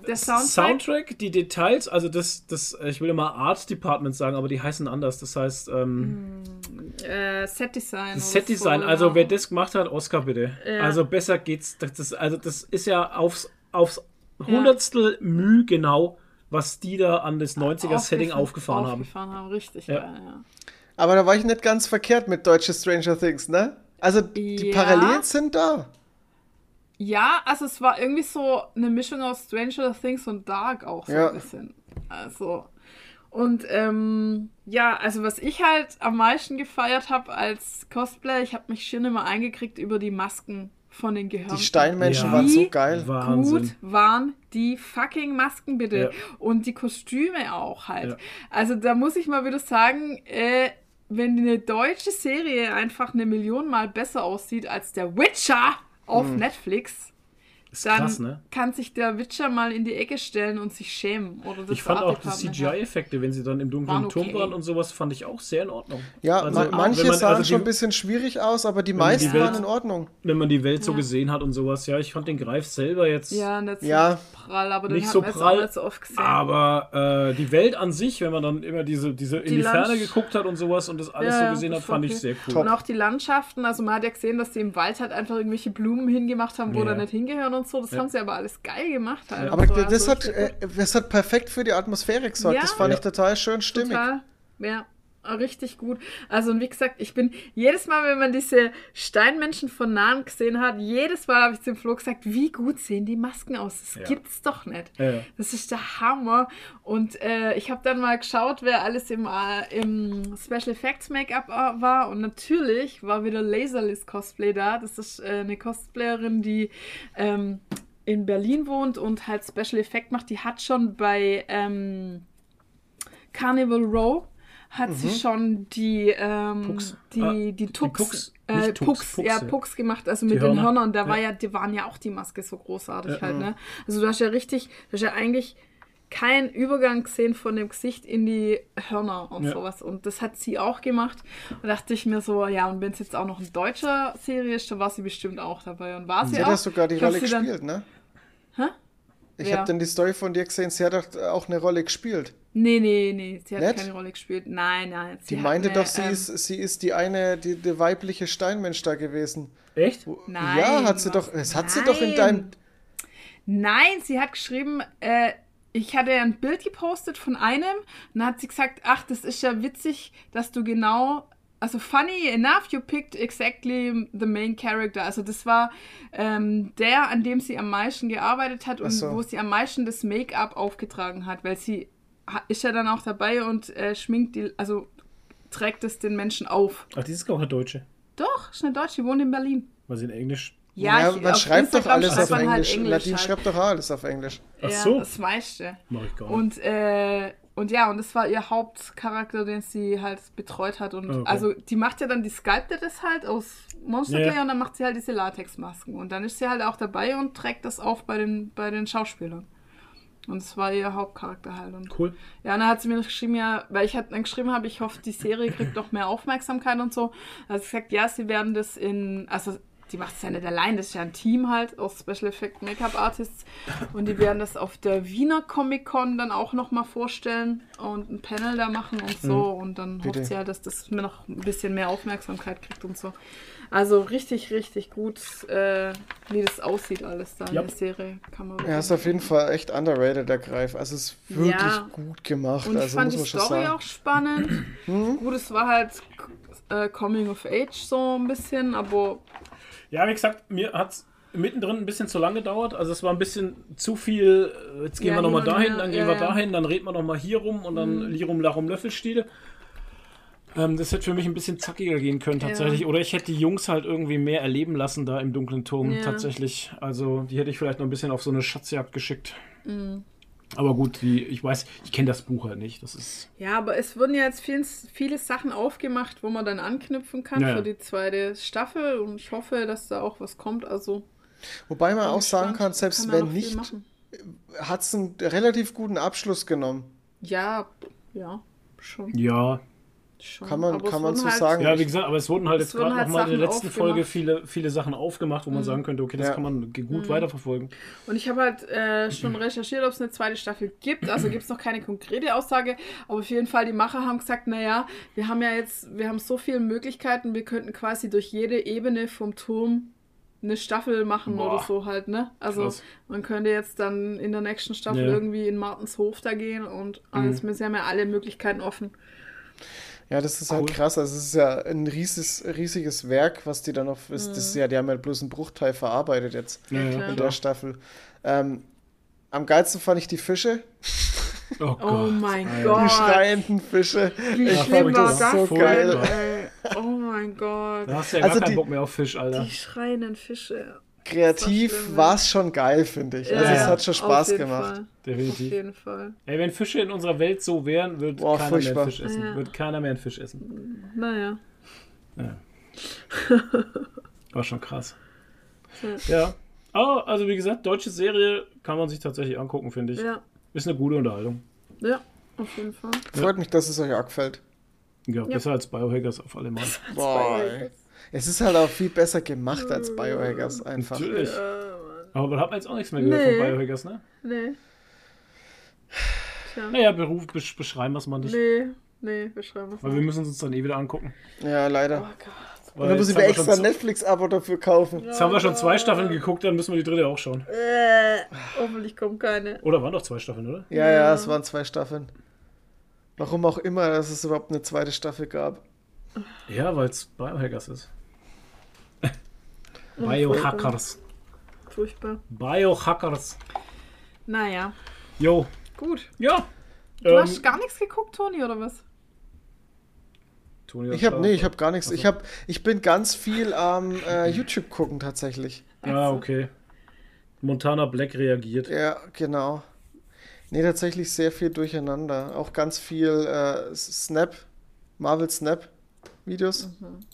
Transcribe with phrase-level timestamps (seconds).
[0.07, 0.49] Der Soundtrack.
[0.49, 4.89] Soundtrack, die Details, also das, das, ich will immer Art Department sagen, aber die heißen
[4.89, 5.18] anders.
[5.18, 6.42] Das heißt, ähm,
[7.02, 8.15] äh, Set-Design.
[8.15, 8.81] das oder Set-Design.
[8.81, 9.15] so, Also genau.
[9.17, 10.57] wer das gemacht hat, Oscar bitte.
[10.67, 10.81] Ja.
[10.81, 11.76] Also besser geht's.
[11.78, 14.00] Das, das, also das ist ja aufs, aufs
[14.39, 16.17] Hundertstel Mühe genau,
[16.49, 19.02] was die da an das 90er-Setting aufgefahren haben.
[19.02, 20.00] Aufgefahren haben, richtig Ja.
[20.00, 20.44] geil, ja.
[20.99, 23.77] Aber da war ich nicht ganz verkehrt mit deutsche Stranger Things, ne?
[24.01, 24.75] Also die Ja.
[24.75, 25.86] Parallelen sind da.
[26.99, 31.12] Ja, also es war irgendwie so eine Mischung aus Stranger Things und Dark auch so
[31.12, 31.28] Ja.
[31.28, 31.75] ein bisschen.
[32.09, 32.65] Also.
[33.31, 38.65] Und ähm, ja, also was ich halt am meisten gefeiert habe als Cosplay, ich habe
[38.68, 41.57] mich schon immer eingekriegt über die Masken von den Gehörnten.
[41.59, 42.33] Die Steinmenschen Ja.
[42.33, 43.05] waren so Wie geil.
[43.07, 43.59] Wahnsinn.
[43.60, 45.97] gut waren die fucking Masken bitte.
[45.99, 46.10] Ja.
[46.41, 48.10] Und die Kostüme auch halt.
[48.12, 48.17] Ja.
[48.51, 50.70] Also da muss ich mal wieder sagen, äh,
[51.09, 57.12] wenn eine deutsche Serie einfach eine Million Mal besser aussieht als der Witcher auf Netflix,
[57.70, 58.40] Ist dann krass, ne?
[58.50, 61.42] kann sich der Witcher mal in die Ecke stellen und sich schämen.
[61.44, 62.28] Oder das Ich fand auch die.
[62.30, 64.24] CGI-Effekte, wenn sie dann im dunklen Waren okay.
[64.24, 66.00] Turm waren und sowas, fand ich auch sehr in Ordnung.
[66.22, 68.82] Ja, Also, ma wenn manche man- sahen also die- schon ein bisschen schwierig aus, aber
[68.82, 70.08] die man die meisten Welt- waren in Ordnung.
[70.22, 70.97] Wenn man die Welt so Ja.
[70.97, 71.86] gesehen hat und sowas.
[71.86, 73.32] Ja, ich fand den Greif selber jetzt.
[73.32, 74.18] Ja, nicht so Ja.
[74.32, 76.18] prall, aber den Nicht so man prall, auch nicht so oft gesehen.
[76.18, 79.62] Aber äh, die Welt an sich, wenn man dann immer diese, diese in Die die
[79.62, 82.14] Ferne geguckt hat und sowas und das alles Ja, so gesehen hat, fand okay.
[82.14, 82.56] ich sehr cool.
[82.56, 85.36] Und auch die Landschaften, also man hat ja gesehen, dass sie im Wald halt einfach
[85.36, 87.81] irgendwelche Blumen hingemacht haben, wo da nicht hingehören und so.
[87.83, 87.99] Das Ja.
[87.99, 89.51] haben sie aber alles geil gemacht halt.
[89.53, 89.75] Aber so.
[89.75, 92.57] das, Also hat, äh, das hat perfekt für die Atmosphäre gesorgt.
[92.57, 92.62] Ja.
[92.62, 92.95] Das fand Ja.
[92.97, 93.91] ich total schön stimmig.
[93.97, 94.20] Total.
[94.61, 94.87] Ja,
[95.34, 95.98] richtig gut.
[96.28, 100.60] Also, und wie gesagt, ich bin jedes Mal, wenn man diese Steinmenschen von nahen gesehen
[100.60, 103.81] hat, jedes Mal habe ich zum Flo gesagt, wie gut sehen die Masken aus.
[103.81, 104.02] Das Ja.
[104.05, 104.98] gibt's doch nicht.
[104.98, 105.20] Ja.
[105.36, 106.48] Das ist der Hammer.
[106.82, 111.48] Und äh, ich habe dann mal geschaut, wer alles im, äh, im Special Effects Make-up
[111.48, 112.08] äh, war.
[112.08, 114.78] Und natürlich war wieder Laserlist Cosplay da.
[114.78, 116.70] Das ist äh, eine Cosplayerin, die
[117.16, 117.60] ähm,
[118.05, 120.31] in Berlin wohnt und halt Special Effect macht.
[120.31, 122.23] Die hat schon bei ähm,
[123.32, 124.24] Carnival Row
[124.70, 126.97] hat sie schon die ähm, Pucks.
[127.14, 128.32] die Ah, die die Tux, Pucks.
[128.47, 129.44] äh, Tux, Pucks, Pucks, ja, ja.
[129.44, 130.62] Pucks gemacht, also Die mit den Hörner.
[130.62, 130.92] Hörnern.
[130.92, 131.30] Da war Ja.
[131.30, 133.20] ja, die waren ja auch die Maske so großartig Ja.
[133.22, 133.55] halt, ne?
[133.86, 135.56] Also du hast ja richtig, du hast ja eigentlich
[136.10, 139.52] keinen Übergang gesehen von dem Gesicht in die Hörner und Ja.
[139.52, 139.82] sowas.
[139.82, 141.18] Und das hat sie auch gemacht.
[141.62, 144.55] Und dachte ich mir so, ja, und wenn es jetzt auch noch ein deutscher Serie
[144.55, 145.97] ist, dann war sie bestimmt auch dabei.
[145.97, 146.47] Und war sie, Sie auch.
[146.47, 147.82] hat ja sogar die Ich Rolle sie dann- gespielt, ne?
[148.56, 148.62] Hä?
[149.36, 149.58] Ich Wer?
[149.58, 152.32] habe dann die Story von dir gesehen, sie hat auch eine Rolle gespielt.
[152.55, 153.77] Nee, nee, nee, sie hat Nicht?
[153.77, 154.47] keine Rolle gespielt.
[154.47, 155.18] Nein, nein.
[155.20, 157.78] Sie Die hat meinte eine, doch, sie, ähm, ist, sie ist die eine, die, die
[157.78, 159.51] weibliche Steinmensch da gewesen.
[159.75, 160.07] Echt?
[160.27, 161.27] Nein, ja, hat sie was?
[161.27, 162.17] doch, das hat sie doch in Nein.
[162.17, 162.51] deinem.
[163.47, 165.33] Nein, sie hat geschrieben, äh,
[165.73, 167.77] ich hatte ja ein Bild gepostet von einem
[168.15, 171.28] und dann hat sie gesagt, ach, das ist ja witzig, dass du genau,
[171.60, 175.02] also funny enough, you picked exactly the main character.
[175.02, 175.70] Also das war
[176.12, 179.12] ähm, der, an dem sie am meisten gearbeitet hat und so.
[179.12, 181.89] wo sie am meisten das Make-up aufgetragen hat, weil sie
[182.48, 184.89] ist ja dann auch dabei und äh, schminkt die, also
[185.50, 186.86] trägt es den Menschen auf.
[186.97, 187.84] Ach, die ist auch eine Deutsche.
[188.16, 189.68] Doch, ist eine Deutsche, die wohnt in Berlin.
[189.86, 190.55] Weil sie in Englisch.
[190.74, 192.76] Ja, ich- man schreibt doch Instagram alles schreibt auf Englisch.
[192.76, 193.26] Halt Nadine halt.
[193.26, 194.40] schreibt doch alles auf Englisch.
[194.62, 194.98] Ach ja, so.
[195.00, 195.76] Das meiste.
[195.89, 196.34] Mach ich gar nicht.
[196.36, 200.94] Und, äh, und ja, und das war ihr Hauptcharakter, den sie halt betreut hat.
[200.94, 201.23] Und Okay.
[201.28, 203.47] also die macht ja dann, die sculptet das halt aus
[203.84, 204.32] Monster Ja, ja.
[204.32, 205.97] Clay und dann macht sie halt diese Latexmasken.
[205.97, 208.86] Und dann ist sie halt auch dabei und trägt das auf bei den, bei den
[208.86, 209.47] Schauspielern.
[210.28, 211.74] Und das war ihr Hauptcharakter halt.
[211.74, 212.15] Und Cool.
[212.44, 214.66] ja, und dann hat sie mir noch geschrieben, ja, weil ich halt dann geschrieben habe,
[214.66, 217.12] ich hoffe, die Serie kriegt noch mehr Aufmerksamkeit und so.
[217.48, 219.58] Also sie gesagt, ja, sie werden das in, also
[219.90, 222.60] die macht es ja nicht allein, das ist ja ein Team halt aus Special Effect
[222.62, 223.47] Make-up Artists
[223.94, 228.20] und die werden das auf der Wiener Comic Con dann auch nochmal vorstellen und ein
[228.20, 230.20] Panel da machen und so und dann Bitte.
[230.20, 233.15] hofft sie halt, dass das mir noch ein bisschen mehr Aufmerksamkeit kriegt und so.
[233.70, 235.92] Also richtig, richtig gut, äh,
[236.30, 237.62] wie das aussieht alles da in Ja.
[237.62, 238.18] der Serie.
[238.34, 240.74] Kann man Er wirklich ist auf jeden Fall echt underrated, der Greif.
[240.74, 241.88] Also es ist wirklich Ja.
[241.92, 242.66] gut gemacht.
[242.66, 244.48] Und ich also fand muss die Story auch spannend.
[244.86, 245.90] Gut, es war halt
[246.70, 249.18] äh, Coming of Age so ein bisschen, aber
[249.90, 252.72] Ja, wie gesagt, mir hat es mittendrin ein bisschen zu lang gedauert.
[252.74, 255.90] Also es war ein bisschen zu viel, äh, jetzt gehen Ja, wir nochmal dahin, dann
[255.90, 256.20] gehen ja, wir ja.
[256.20, 256.26] Mhm.
[256.26, 259.26] dahin, dann reden wir nochmal hier rum und dann Lirum Larum Löffelstiele.
[260.57, 262.86] Ähm, das hätte für mich ein bisschen zackiger gehen können tatsächlich.
[262.86, 266.02] Oder ich hätte die Jungs halt irgendwie mehr erleben lassen da im dunklen Turm Ja.
[266.02, 266.73] tatsächlich.
[266.81, 269.35] Also die hätte ich vielleicht noch ein bisschen auf so eine Schatzjagd geschickt.
[269.65, 270.05] Mhm.
[270.57, 272.83] Aber gut, die, ich weiß, ich kenne das Buch halt nicht.
[272.83, 273.28] Das ist.
[273.39, 277.43] ja, aber es wurden ja jetzt viel, viele Sachen aufgemacht, wo man dann anknüpfen kann
[277.43, 277.57] Ja, ja.
[277.57, 280.65] für die zweite Staffel und ich hoffe, dass da auch was kommt.
[280.65, 281.02] Also
[281.68, 283.57] Wobei man auch sagen kann, selbst Kann wenn nicht,
[284.59, 286.85] hat es einen relativ guten Abschluss genommen.
[287.20, 287.68] Ja,
[288.15, 288.41] ja,
[288.78, 289.17] schon.
[289.17, 289.60] Ja,
[290.22, 290.48] schon.
[290.48, 291.62] Kann man- es kann man so halt, sagen.
[291.62, 293.70] Ja, wie gesagt, aber es wurden halt Es jetzt gerade halt nochmal in der letzten
[293.70, 296.34] Folge viele, viele Sachen aufgemacht, wo man sagen könnte, okay, das Ja.
[296.34, 297.08] kann man gut Mhm.
[297.08, 297.68] weiterverfolgen.
[298.06, 301.08] Und ich habe halt äh, schon recherchiert, ob es eine zweite Staffel gibt.
[301.08, 302.76] Also gibt es noch keine konkrete Aussage.
[303.06, 306.18] Aber auf jeden Fall, die Macher haben gesagt, naja, wir haben ja jetzt, wir haben
[306.18, 309.88] so viele Möglichkeiten, wir könnten quasi durch jede Ebene vom Turm
[310.40, 311.55] eine Staffel machen Boah.
[311.55, 312.30] oder so halt, ne?
[312.38, 312.82] Also Krass.
[313.08, 315.12] man könnte jetzt dann in der nächsten Staffel Ja.
[315.12, 318.92] irgendwie in Martenshof da gehen und alles, wir haben ja alle Möglichkeiten offen.
[320.11, 320.59] Ja, das ist Cool.
[320.59, 320.97] halt krass.
[320.97, 323.99] Also es ist ja ein riesiges, riesiges Werk, was die da noch.
[324.09, 327.09] Ist, das ist ja, die haben ja bloß einen Bruchteil verarbeitet jetzt Ja, klar.
[327.11, 327.78] in der Staffel.
[328.25, 328.62] Ähm,
[329.31, 330.62] am geilsten fand ich die Fische.
[331.61, 332.91] Oh, Oh mein Die Gott.
[332.91, 334.12] schreienden Fische.
[334.37, 335.99] Wie Ich schlimm war das das so geil.
[336.03, 336.49] ey?
[336.77, 337.89] Oh mein Gott.
[337.89, 339.45] Da hast du ja Also gar keinen die- Bock mehr auf Fisch, Alter.
[339.45, 340.81] Die schreienden Fische.
[341.11, 343.31] Kreativ war es schon geil, finde ich.
[343.33, 344.65] Also Ja, es ja, hat schon auf Spaß jeden gemacht.
[344.77, 344.81] Fall.
[344.81, 345.53] Auf Definitiv.
[345.53, 346.12] jeden Fall.
[346.27, 348.75] Ey, wenn Fische in unserer Welt so wären, würde Boah, keiner furchtbar.
[348.75, 349.23] mehr einen Fisch essen.
[349.23, 349.37] Ja.
[349.37, 350.93] Wird keiner mehr einen Fisch essen.
[350.97, 351.39] Naja.
[354.33, 354.95] War schon krass.
[355.83, 356.19] Ja.
[356.19, 356.35] Ja.
[356.73, 360.01] Aber, also wie gesagt, deutsche Serie kann man sich tatsächlich angucken, finde ich.
[360.01, 360.20] Ja.
[360.53, 361.43] Ist eine gute Unterhaltung.
[361.81, 362.01] Ja,
[362.37, 362.91] auf jeden Fall.
[363.15, 364.41] Freut mich, dass es euch auch gefällt.
[365.07, 366.65] Ja, besser als Biohackers auf alle Mal.
[366.95, 367.41] Boah.
[368.12, 370.99] Es ist halt auch viel besser gemacht als Biohackers einfach.
[370.99, 371.31] Natürlich.
[372.15, 373.37] Aber man hat jetzt auch nichts mehr gehört Nee.
[373.39, 374.01] von Biohackers, ne?
[374.23, 374.53] Nee.
[376.55, 376.70] Tja.
[376.70, 378.35] Naja, Beruf besch beschreiben wir es mal nicht.
[378.35, 378.67] Nee,
[379.01, 379.83] nee, wir schreiben was.
[379.83, 381.12] Weil wir müssen es uns dann eh wieder angucken.
[381.41, 382.03] Ja, leider.
[382.03, 382.83] Oh Gott.
[382.83, 385.05] Und dann muss ich mir extra ein Netflix-Abo dafür kaufen.
[385.05, 387.45] Jetzt haben wir schon zwei Staffeln geguckt, dann müssen wir die dritte auch schauen.
[387.49, 388.19] Äh,
[388.59, 389.61] hoffentlich kommt keine.
[389.62, 390.65] Oder waren doch zwei Staffeln, oder?
[390.70, 392.11] Ja, ja, es waren zwei Staffeln.
[393.17, 395.61] Warum auch immer, dass es überhaupt eine zweite Staffel gab.
[396.49, 397.91] Ja, weil es Biohackers ist.
[399.99, 400.99] Biohackers.
[401.68, 402.18] Furchtbar.
[402.28, 403.36] Biohackers.
[404.27, 404.73] Naja,
[405.18, 405.47] Jo.
[405.77, 406.09] gut.
[406.18, 406.47] Ja.
[407.02, 408.83] Du Ähm, hast gar nichts geguckt, Toni, oder was?
[410.67, 411.86] Toni Ich habe nee, ich habe gar nichts.
[411.86, 411.94] Ach so.
[411.94, 415.65] Ich habe ich bin ganz viel am äh, YouTube gucken tatsächlich.
[415.83, 416.49] Ah, okay.
[417.41, 418.68] Montana Black reagiert.
[418.68, 419.62] Ja, genau.
[420.51, 422.36] Nee, tatsächlich sehr viel durcheinander.
[422.36, 424.35] Auch ganz viel äh, Snap,
[424.99, 425.68] Marvel Snap
[426.28, 426.70] Videos.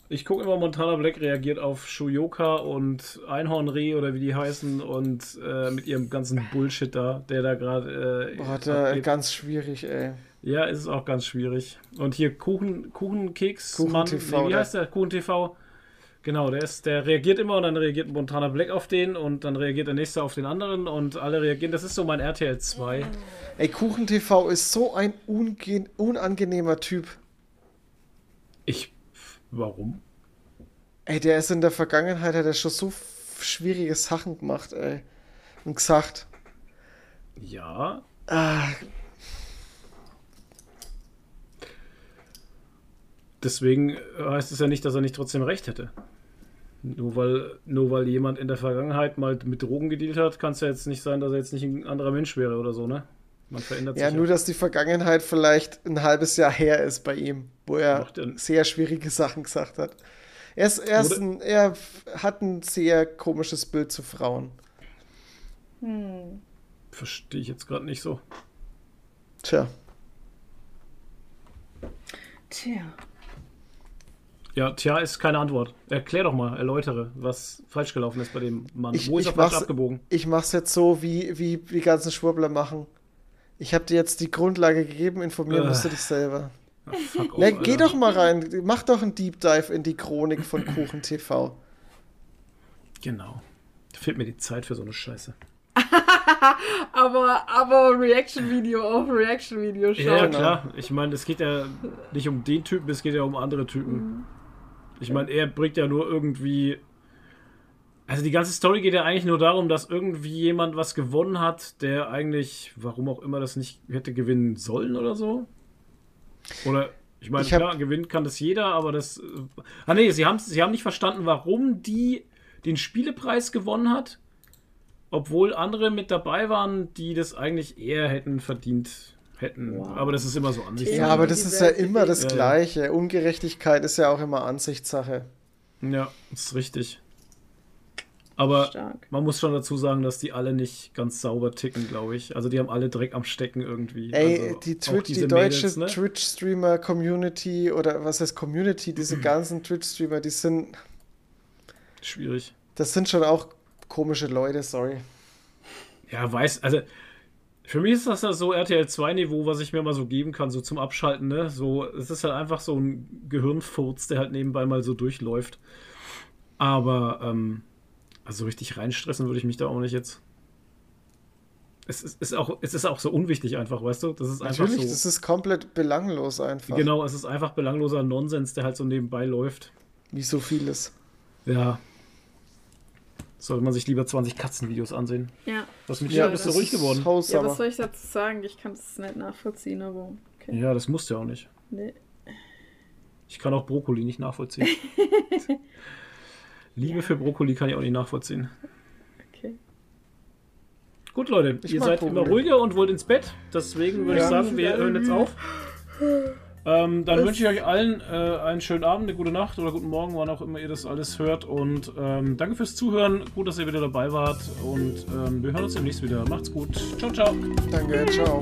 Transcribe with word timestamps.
Ich 0.09 0.25
gucke 0.25 0.43
immer, 0.43 0.57
Montana 0.57 0.95
Black 0.95 1.19
reagiert 1.19 1.59
auf 1.59 1.87
Shuyoka 1.87 2.55
und 2.55 3.19
Einhornreh 3.27 3.95
oder 3.95 4.13
wie 4.13 4.19
die 4.19 4.35
heißen 4.35 4.81
und 4.81 5.39
äh, 5.45 5.71
mit 5.71 5.87
ihrem 5.87 6.09
ganzen 6.09 6.47
Bullshit 6.51 6.93
da, 6.93 7.23
der 7.29 7.41
da 7.41 7.55
gerade. 7.55 8.31
Äh, 8.33 8.37
Boah, 8.37 8.59
da, 8.63 8.87
abgeht. 8.87 9.03
ganz 9.03 9.33
schwierig, 9.33 9.83
ey. 9.83 10.11
ja, 10.41 10.65
ist 10.65 10.79
es 10.79 10.87
auch 10.87 11.05
ganz 11.05 11.25
schwierig. 11.25 11.77
Und 11.97 12.13
hier 12.15 12.37
Kuchen, 12.37 12.91
Kuchenkeks, 12.93 13.77
Kuchen 13.77 13.91
Mann, 13.91 14.05
TV, 14.05 14.43
nee, 14.43 14.49
wie 14.49 14.55
heißt 14.55 14.73
der? 14.73 14.85
Kuchen 14.87 15.09
TV. 15.09 15.55
Genau, 16.25 16.49
der, 16.49 16.63
ist, 16.63 16.87
der 16.87 17.05
reagiert 17.05 17.37
immer 17.37 17.57
und 17.57 17.63
dann 17.63 17.77
reagiert 17.77 18.07
Montana 18.11 18.47
Black 18.47 18.71
auf 18.71 18.87
den 18.87 19.15
und 19.15 19.43
dann 19.43 19.55
reagiert 19.55 19.85
der 19.85 19.93
nächste 19.93 20.23
auf 20.23 20.33
den 20.33 20.47
anderen 20.47 20.87
und 20.87 21.17
alle 21.17 21.39
reagieren. 21.39 21.71
Das 21.71 21.83
ist 21.83 21.93
so 21.93 22.03
mein 22.03 22.19
RTL 22.19 22.57
2. 22.57 23.05
Ey, 23.59 23.67
Kuchen 23.67 24.07
TV 24.07 24.49
ist 24.49 24.71
so 24.71 24.95
ein 24.95 25.13
unangenehmer 25.27 26.79
Typ. 26.79 27.05
Ich. 28.65 28.94
Warum? 29.51 30.01
Ey, 31.05 31.19
der 31.19 31.37
ist 31.37 31.51
in 31.51 31.61
der 31.61 31.71
Vergangenheit, 31.71 32.35
hat 32.35 32.45
er 32.45 32.53
schon 32.53 32.71
so 32.71 32.91
schwierige 33.39 33.95
Sachen 33.95 34.37
gemacht, 34.39 34.73
ey. 34.73 35.01
Und 35.63 35.75
gesagt. 35.75 36.27
Ja, 37.39 38.03
Ah, 38.27 38.69
Deswegen 43.43 43.95
heißt 44.17 44.51
es 44.51 44.59
ja 44.59 44.67
nicht, 44.67 44.83
dass 44.85 44.95
er 44.95 45.01
nicht 45.01 45.15
trotzdem 45.15 45.43
recht 45.43 45.67
hätte. 45.67 45.91
Nur 46.81 47.15
weil, 47.15 47.59
nur 47.65 47.91
weil 47.91 48.07
jemand 48.07 48.39
in 48.39 48.47
der 48.47 48.57
Vergangenheit 48.57 49.17
mal 49.19 49.37
mit 49.45 49.61
Drogen 49.61 49.89
gedealt 49.89 50.17
hat, 50.17 50.39
kann 50.39 50.53
es 50.53 50.61
ja 50.61 50.67
jetzt 50.67 50.87
nicht 50.87 51.03
sein, 51.03 51.19
dass 51.19 51.31
er 51.31 51.37
jetzt 51.37 51.53
nicht 51.53 51.63
ein 51.63 51.85
anderer 51.85 52.11
Mensch 52.11 52.37
wäre 52.37 52.57
oder 52.57 52.73
so, 52.73 52.87
ne? 52.87 53.03
Man 53.49 53.61
verändert 53.61 53.97
ja, 53.97 54.07
sich. 54.09 54.15
nur, 54.17 54.27
dass 54.27 54.43
die 54.45 54.53
Vergangenheit 54.55 55.21
vielleicht 55.21 55.85
ein 55.85 56.01
halbes 56.01 56.35
Jahr 56.37 56.51
her 56.51 56.83
ist 56.83 57.03
bei 57.03 57.15
ihm, 57.15 57.49
wo 57.67 57.77
er 57.77 58.07
ja- 58.17 58.27
sehr 58.35 58.63
schwierige 58.63 59.09
Sachen 59.09 59.43
gesagt 59.43 59.77
hat. 59.77 59.95
Er, 60.55 60.67
ist, 60.67 60.79
er, 60.79 61.01
ist 61.01 61.17
ein, 61.17 61.41
er 61.41 61.73
hat 62.15 62.41
ein 62.41 62.61
sehr 62.61 63.05
komisches 63.05 63.65
Bild 63.65 63.91
zu 63.91 64.01
Frauen. 64.03 64.51
Verstehe 66.91 67.41
ich 67.41 67.47
jetzt 67.47 67.67
gerade 67.67 67.85
nicht 67.85 68.01
so. 68.01 68.19
Tja. 69.43 69.67
Tja. 72.49 72.81
Ja, 74.55 74.71
tja, 74.71 74.97
ist 74.99 75.19
keine 75.19 75.37
Antwort. 75.39 75.73
Erklär 75.89 76.23
doch 76.23 76.33
mal, 76.33 76.57
erläutere, 76.57 77.11
was 77.15 77.61
falsch 77.67 77.93
gelaufen 77.93 78.21
ist 78.21 78.33
bei 78.33 78.39
dem 78.39 78.65
Mann. 78.73 78.95
Ich- 78.95 79.09
Wo 79.09 79.19
ist 79.19 79.25
ich 79.25 79.31
er 79.31 79.35
falsch 79.35 79.53
abgebogen? 79.55 79.99
Ich 80.09 80.25
mach's 80.25 80.53
jetzt 80.53 80.73
so, 80.73 81.01
wie, 81.01 81.37
wie 81.37 81.57
die 81.57 81.81
ganzen 81.81 82.11
Schwurbler 82.11 82.47
machen. 82.49 82.87
Ich 83.57 83.73
habe 83.73 83.85
dir 83.85 83.95
jetzt 83.95 84.19
die 84.21 84.29
Grundlage 84.31 84.85
gegeben, 84.85 85.21
informieren 85.21 85.63
Äh. 85.65 85.67
musst 85.69 85.85
du 85.85 85.89
dich 85.89 86.01
selber. 86.01 86.51
Ah, 86.85 86.91
fuck 86.93 87.33
off, 87.33 87.39
Na, 87.39 87.49
geh 87.51 87.71
Alter. 87.71 87.85
doch 87.85 87.93
mal 87.95 88.11
rein, 88.11 88.61
mach 88.63 88.83
doch 88.83 89.01
einen 89.01 89.15
Deep 89.15 89.39
Dive 89.39 89.73
in 89.73 89.81
die 89.83 89.95
Chronik 89.95 90.43
von 90.45 90.65
Kuchen 90.65 91.01
TV. 91.01 91.55
Genau. 93.01 93.41
Da 93.93 93.99
fehlt 93.99 94.17
mir 94.17 94.25
die 94.25 94.37
Zeit 94.37 94.65
für 94.65 94.75
so 94.75 94.81
eine 94.83 94.93
Scheiße. 94.93 95.33
Aber, 96.93 97.43
aber 97.49 97.99
Reaction-Video 97.99 98.81
auf 98.81 99.09
Reaction-Video 99.09 99.93
schauen. 99.93 100.05
Ja, 100.05 100.27
klar. 100.27 100.73
Ich 100.75 100.91
meine, 100.91 101.13
es 101.13 101.25
geht 101.25 101.39
ja 101.39 101.65
nicht 102.13 102.27
um 102.29 102.43
den 102.43 102.63
Typen, 102.63 102.89
es 102.89 103.01
geht 103.03 103.13
ja 103.15 103.23
um 103.23 103.35
andere 103.35 103.65
Typen. 103.65 104.25
Ich 104.99 105.11
meine, 105.11 105.29
er 105.31 105.47
bringt 105.47 105.75
ja 105.77 105.87
nur 105.87 106.07
irgendwie. 106.07 106.77
Also 108.07 108.23
die 108.23 108.31
ganze 108.31 108.51
Story 108.53 108.81
geht 108.81 108.93
ja 108.93 109.03
eigentlich 109.03 109.25
nur 109.25 109.39
darum, 109.39 109.67
dass 109.67 109.85
irgendwie 109.89 110.29
jemand 110.29 110.75
was 110.75 110.93
gewonnen 110.93 111.39
hat, 111.39 111.81
der 111.81 112.09
eigentlich, 112.09 112.71
warum 112.75 113.09
auch 113.09 113.21
immer, 113.21 113.39
das 113.39 113.55
nicht 113.55 113.79
hätte 113.89 114.13
gewinnen 114.13 114.55
sollen 114.57 114.95
oder 114.95 115.15
so. 115.15 115.47
Oder, 116.65 116.89
ich 117.19 117.31
meine, 117.31 117.45
Ich 117.45 117.51
hab- 117.53 117.59
klar, 117.61 117.75
gewinnen 117.77 118.07
kann 118.07 118.23
das 118.23 118.39
jeder, 118.39 118.65
aber 118.67 118.91
das. 118.91 119.17
äh, 119.17 119.21
Ah 119.87 119.95
nee, 119.95 120.11
sie 120.11 120.25
haben, 120.25 120.37
sie 120.37 120.61
haben 120.61 120.71
nicht 120.71 120.83
verstanden, 120.83 121.25
warum 121.25 121.81
die 121.81 122.25
den 122.65 122.77
Spielepreis 122.77 123.51
gewonnen 123.51 123.89
hat, 123.91 124.19
obwohl 125.09 125.55
andere 125.55 125.89
mit 125.89 126.11
dabei 126.11 126.49
waren, 126.49 126.93
die 126.93 127.13
das 127.15 127.33
eigentlich 127.33 127.79
eher 127.79 128.07
hätten 128.07 128.39
verdient 128.39 129.15
hätten. 129.37 129.77
Wow. 129.79 129.97
Aber 129.97 130.11
das 130.11 130.25
ist 130.25 130.35
immer 130.35 130.53
so 130.53 130.61
an 130.63 130.77
sich. 130.77 130.91
Ja, 130.95 131.07
aber 131.07 131.25
das 131.27 131.43
ist 131.43 131.59
ja 131.59 131.67
immer 131.67 132.05
das 132.05 132.21
Ja, 132.23 132.29
ja. 132.29 132.35
Gleiche. 132.35 132.91
Ungerechtigkeit 132.93 133.83
ist 133.83 133.97
ja 133.97 134.09
auch 134.09 134.21
immer 134.21 134.43
Ansichtssache. 134.45 135.25
Ja, 135.81 136.11
ist 136.31 136.53
richtig. 136.55 137.01
Aber 138.37 138.65
Stark. 138.65 139.07
man 139.11 139.23
muss 139.23 139.39
schon 139.39 139.53
dazu 139.53 139.77
sagen, 139.77 140.03
dass 140.03 140.19
die 140.19 140.33
alle 140.33 140.51
nicht 140.51 140.93
ganz 140.93 141.21
sauber 141.21 141.51
ticken, 141.51 141.87
glaube 141.87 142.15
ich. 142.15 142.35
Also 142.35 142.49
die 142.49 142.59
haben 142.59 142.69
alle 142.69 142.89
Dreck 142.89 143.13
am 143.13 143.23
Stecken 143.23 143.61
irgendwie. 143.61 144.11
Ey, 144.11 144.41
also 144.41 144.59
die, 144.59 144.77
Twitch, 144.77 145.13
die 145.13 145.27
deutsche 145.27 145.67
Mädels, 145.67 145.77
ne? 145.77 145.85
Twitch-Streamer-Community 145.85 147.71
oder 147.71 148.03
was 148.03 148.19
heißt 148.19 148.35
Community, 148.35 148.93
diese 148.93 149.17
ganzen 149.21 149.63
Twitch-Streamer, 149.63 150.19
die 150.19 150.31
sind, 150.31 150.77
Schwierig. 152.01 152.53
das 152.75 152.91
sind 152.93 153.07
schon 153.07 153.23
auch 153.23 153.47
komische 153.87 154.27
Leute, 154.27 154.63
sorry. 154.63 154.97
Ja, 156.11 156.31
weiß, 156.31 156.61
also 156.61 156.81
für 157.63 157.79
mich 157.79 157.93
ist 157.93 158.07
das 158.07 158.21
ja 158.21 158.33
so 158.33 158.51
RTL 158.51 158.87
2 158.87 159.13
Niveau, 159.13 159.45
was 159.45 159.59
ich 159.59 159.73
mir 159.73 159.81
mal 159.81 159.93
so 159.93 160.05
geben 160.05 160.31
kann, 160.31 160.51
so 160.51 160.61
zum 160.61 160.77
Abschalten, 160.77 161.29
ne? 161.29 161.49
So, 161.49 161.85
es 161.85 162.11
ist 162.11 162.23
halt 162.23 162.33
einfach 162.33 162.59
so 162.59 162.77
ein 162.77 163.27
Gehirnfurz, 163.29 164.07
der 164.07 164.19
halt 164.19 164.31
nebenbei 164.31 164.65
mal 164.65 164.83
so 164.83 164.93
durchläuft. 164.93 165.57
Aber, 166.57 167.21
ähm, 167.23 167.61
also 168.25 168.45
richtig 168.45 168.77
reinstressen 168.77 169.27
würde 169.27 169.37
ich 169.39 169.45
mich 169.45 169.57
da 169.57 169.67
auch 169.67 169.79
nicht 169.79 169.91
jetzt. 169.93 170.21
Es 171.87 172.01
ist, 172.03 172.19
ist 172.19 172.33
auch, 172.33 172.57
es 172.61 172.73
ist 172.73 172.85
auch 172.85 172.97
so 172.99 173.11
unwichtig 173.11 173.57
einfach, 173.57 173.83
weißt 173.83 174.01
du? 174.03 174.13
Das 174.13 174.27
ist 174.27 174.41
einfach 174.41 174.65
Natürlich, 174.65 174.85
so. 174.85 174.89
das 174.89 175.05
ist 175.05 175.21
komplett 175.21 175.75
belanglos 175.75 176.41
einfach. 176.41 176.75
Genau, 176.75 177.03
es 177.03 177.13
ist 177.13 177.25
einfach 177.25 177.51
belangloser 177.51 178.01
Nonsens, 178.01 178.53
der 178.55 178.63
halt 178.63 178.75
so 178.75 178.83
nebenbei 178.83 179.25
läuft. 179.25 179.71
Wie 180.11 180.23
so 180.23 180.39
vieles. 180.39 180.91
Ja. 181.45 181.79
Sollte 183.37 183.63
man 183.63 183.71
sich 183.73 183.85
lieber 183.85 184.07
20 184.07 184.35
Katzenvideos 184.35 184.91
ansehen. 184.93 185.31
Ja. 185.45 185.67
Was 185.85 186.01
mit 186.01 186.11
Ja, 186.11 186.25
dir 186.25 186.31
bist 186.31 186.45
du 186.45 186.49
das 186.49 186.57
ruhig 186.57 186.71
geworden. 186.71 187.03
ja, 187.27 187.43
was 187.45 187.57
soll 187.57 187.67
ich 187.67 187.75
dazu 187.75 188.07
sagen? 188.07 188.43
Ich 188.43 188.57
kann 188.57 188.71
es 188.71 188.97
nicht 188.97 189.15
nachvollziehen, 189.15 189.83
aber 189.83 190.11
okay. 190.39 190.59
Ja, 190.59 190.73
das 190.73 190.87
musst 190.87 191.11
du 191.11 191.13
ja 191.13 191.19
auch 191.19 191.25
nicht. 191.25 191.47
Nee. 191.69 191.93
Ich 193.27 193.37
kann 193.37 193.53
auch 193.53 193.67
Brokkoli 193.67 194.03
nicht 194.03 194.17
nachvollziehen. 194.19 194.67
Liebe 196.75 197.01
für 197.01 197.15
Brokkoli 197.15 197.55
kann 197.55 197.69
ich 197.69 197.75
auch 197.75 197.81
nicht 197.81 197.91
nachvollziehen. 197.91 198.49
Okay. 199.33 199.55
Gut, 201.13 201.29
Leute, 201.29 201.59
Ich 201.63 201.73
ihr 201.73 201.81
seid 201.81 201.99
Brokkoli. 201.99 202.19
immer 202.21 202.29
ruhiger 202.29 202.59
und 202.59 202.75
wollt 202.75 202.89
ins 202.89 203.03
Bett. 203.05 203.33
Deswegen 203.53 204.05
würde 204.05 204.19
Ja. 204.19 204.23
ich 204.25 204.29
sagen, 204.29 204.57
wir 204.57 204.75
hören 204.75 204.95
jetzt 204.95 205.09
auf. 205.09 205.35
Ähm, 206.67 207.05
dann 207.05 207.19
wünsche 207.23 207.43
ich 207.43 207.47
euch 207.47 207.63
allen 207.63 208.01
äh, 208.01 208.15
einen 208.15 208.59
schönen 208.59 208.83
Abend, 208.83 209.07
eine 209.07 209.15
gute 209.15 209.31
Nacht 209.31 209.59
oder 209.59 209.71
guten 209.71 209.87
Morgen, 209.87 210.15
wann 210.15 210.29
auch 210.29 210.41
immer 210.41 210.59
ihr 210.59 210.67
das 210.67 210.85
alles 210.87 211.19
hört. 211.19 211.45
Und 211.45 211.91
ähm, 211.97 212.37
danke 212.37 212.55
fürs 212.55 212.75
Zuhören. 212.75 213.23
Gut, 213.35 213.47
dass 213.47 213.59
ihr 213.59 213.67
wieder 213.67 213.81
dabei 213.81 214.11
wart. 214.11 214.41
Und 214.63 215.05
ähm, 215.13 215.43
wir 215.43 215.53
hören 215.53 215.63
uns 215.65 215.75
demnächst 215.75 216.01
wieder. 216.01 216.27
Macht's 216.27 216.51
gut. 216.51 216.75
Ciao, 216.97 217.11
ciao. 217.11 217.35
Danke, 217.71 218.05
ciao. 218.07 218.41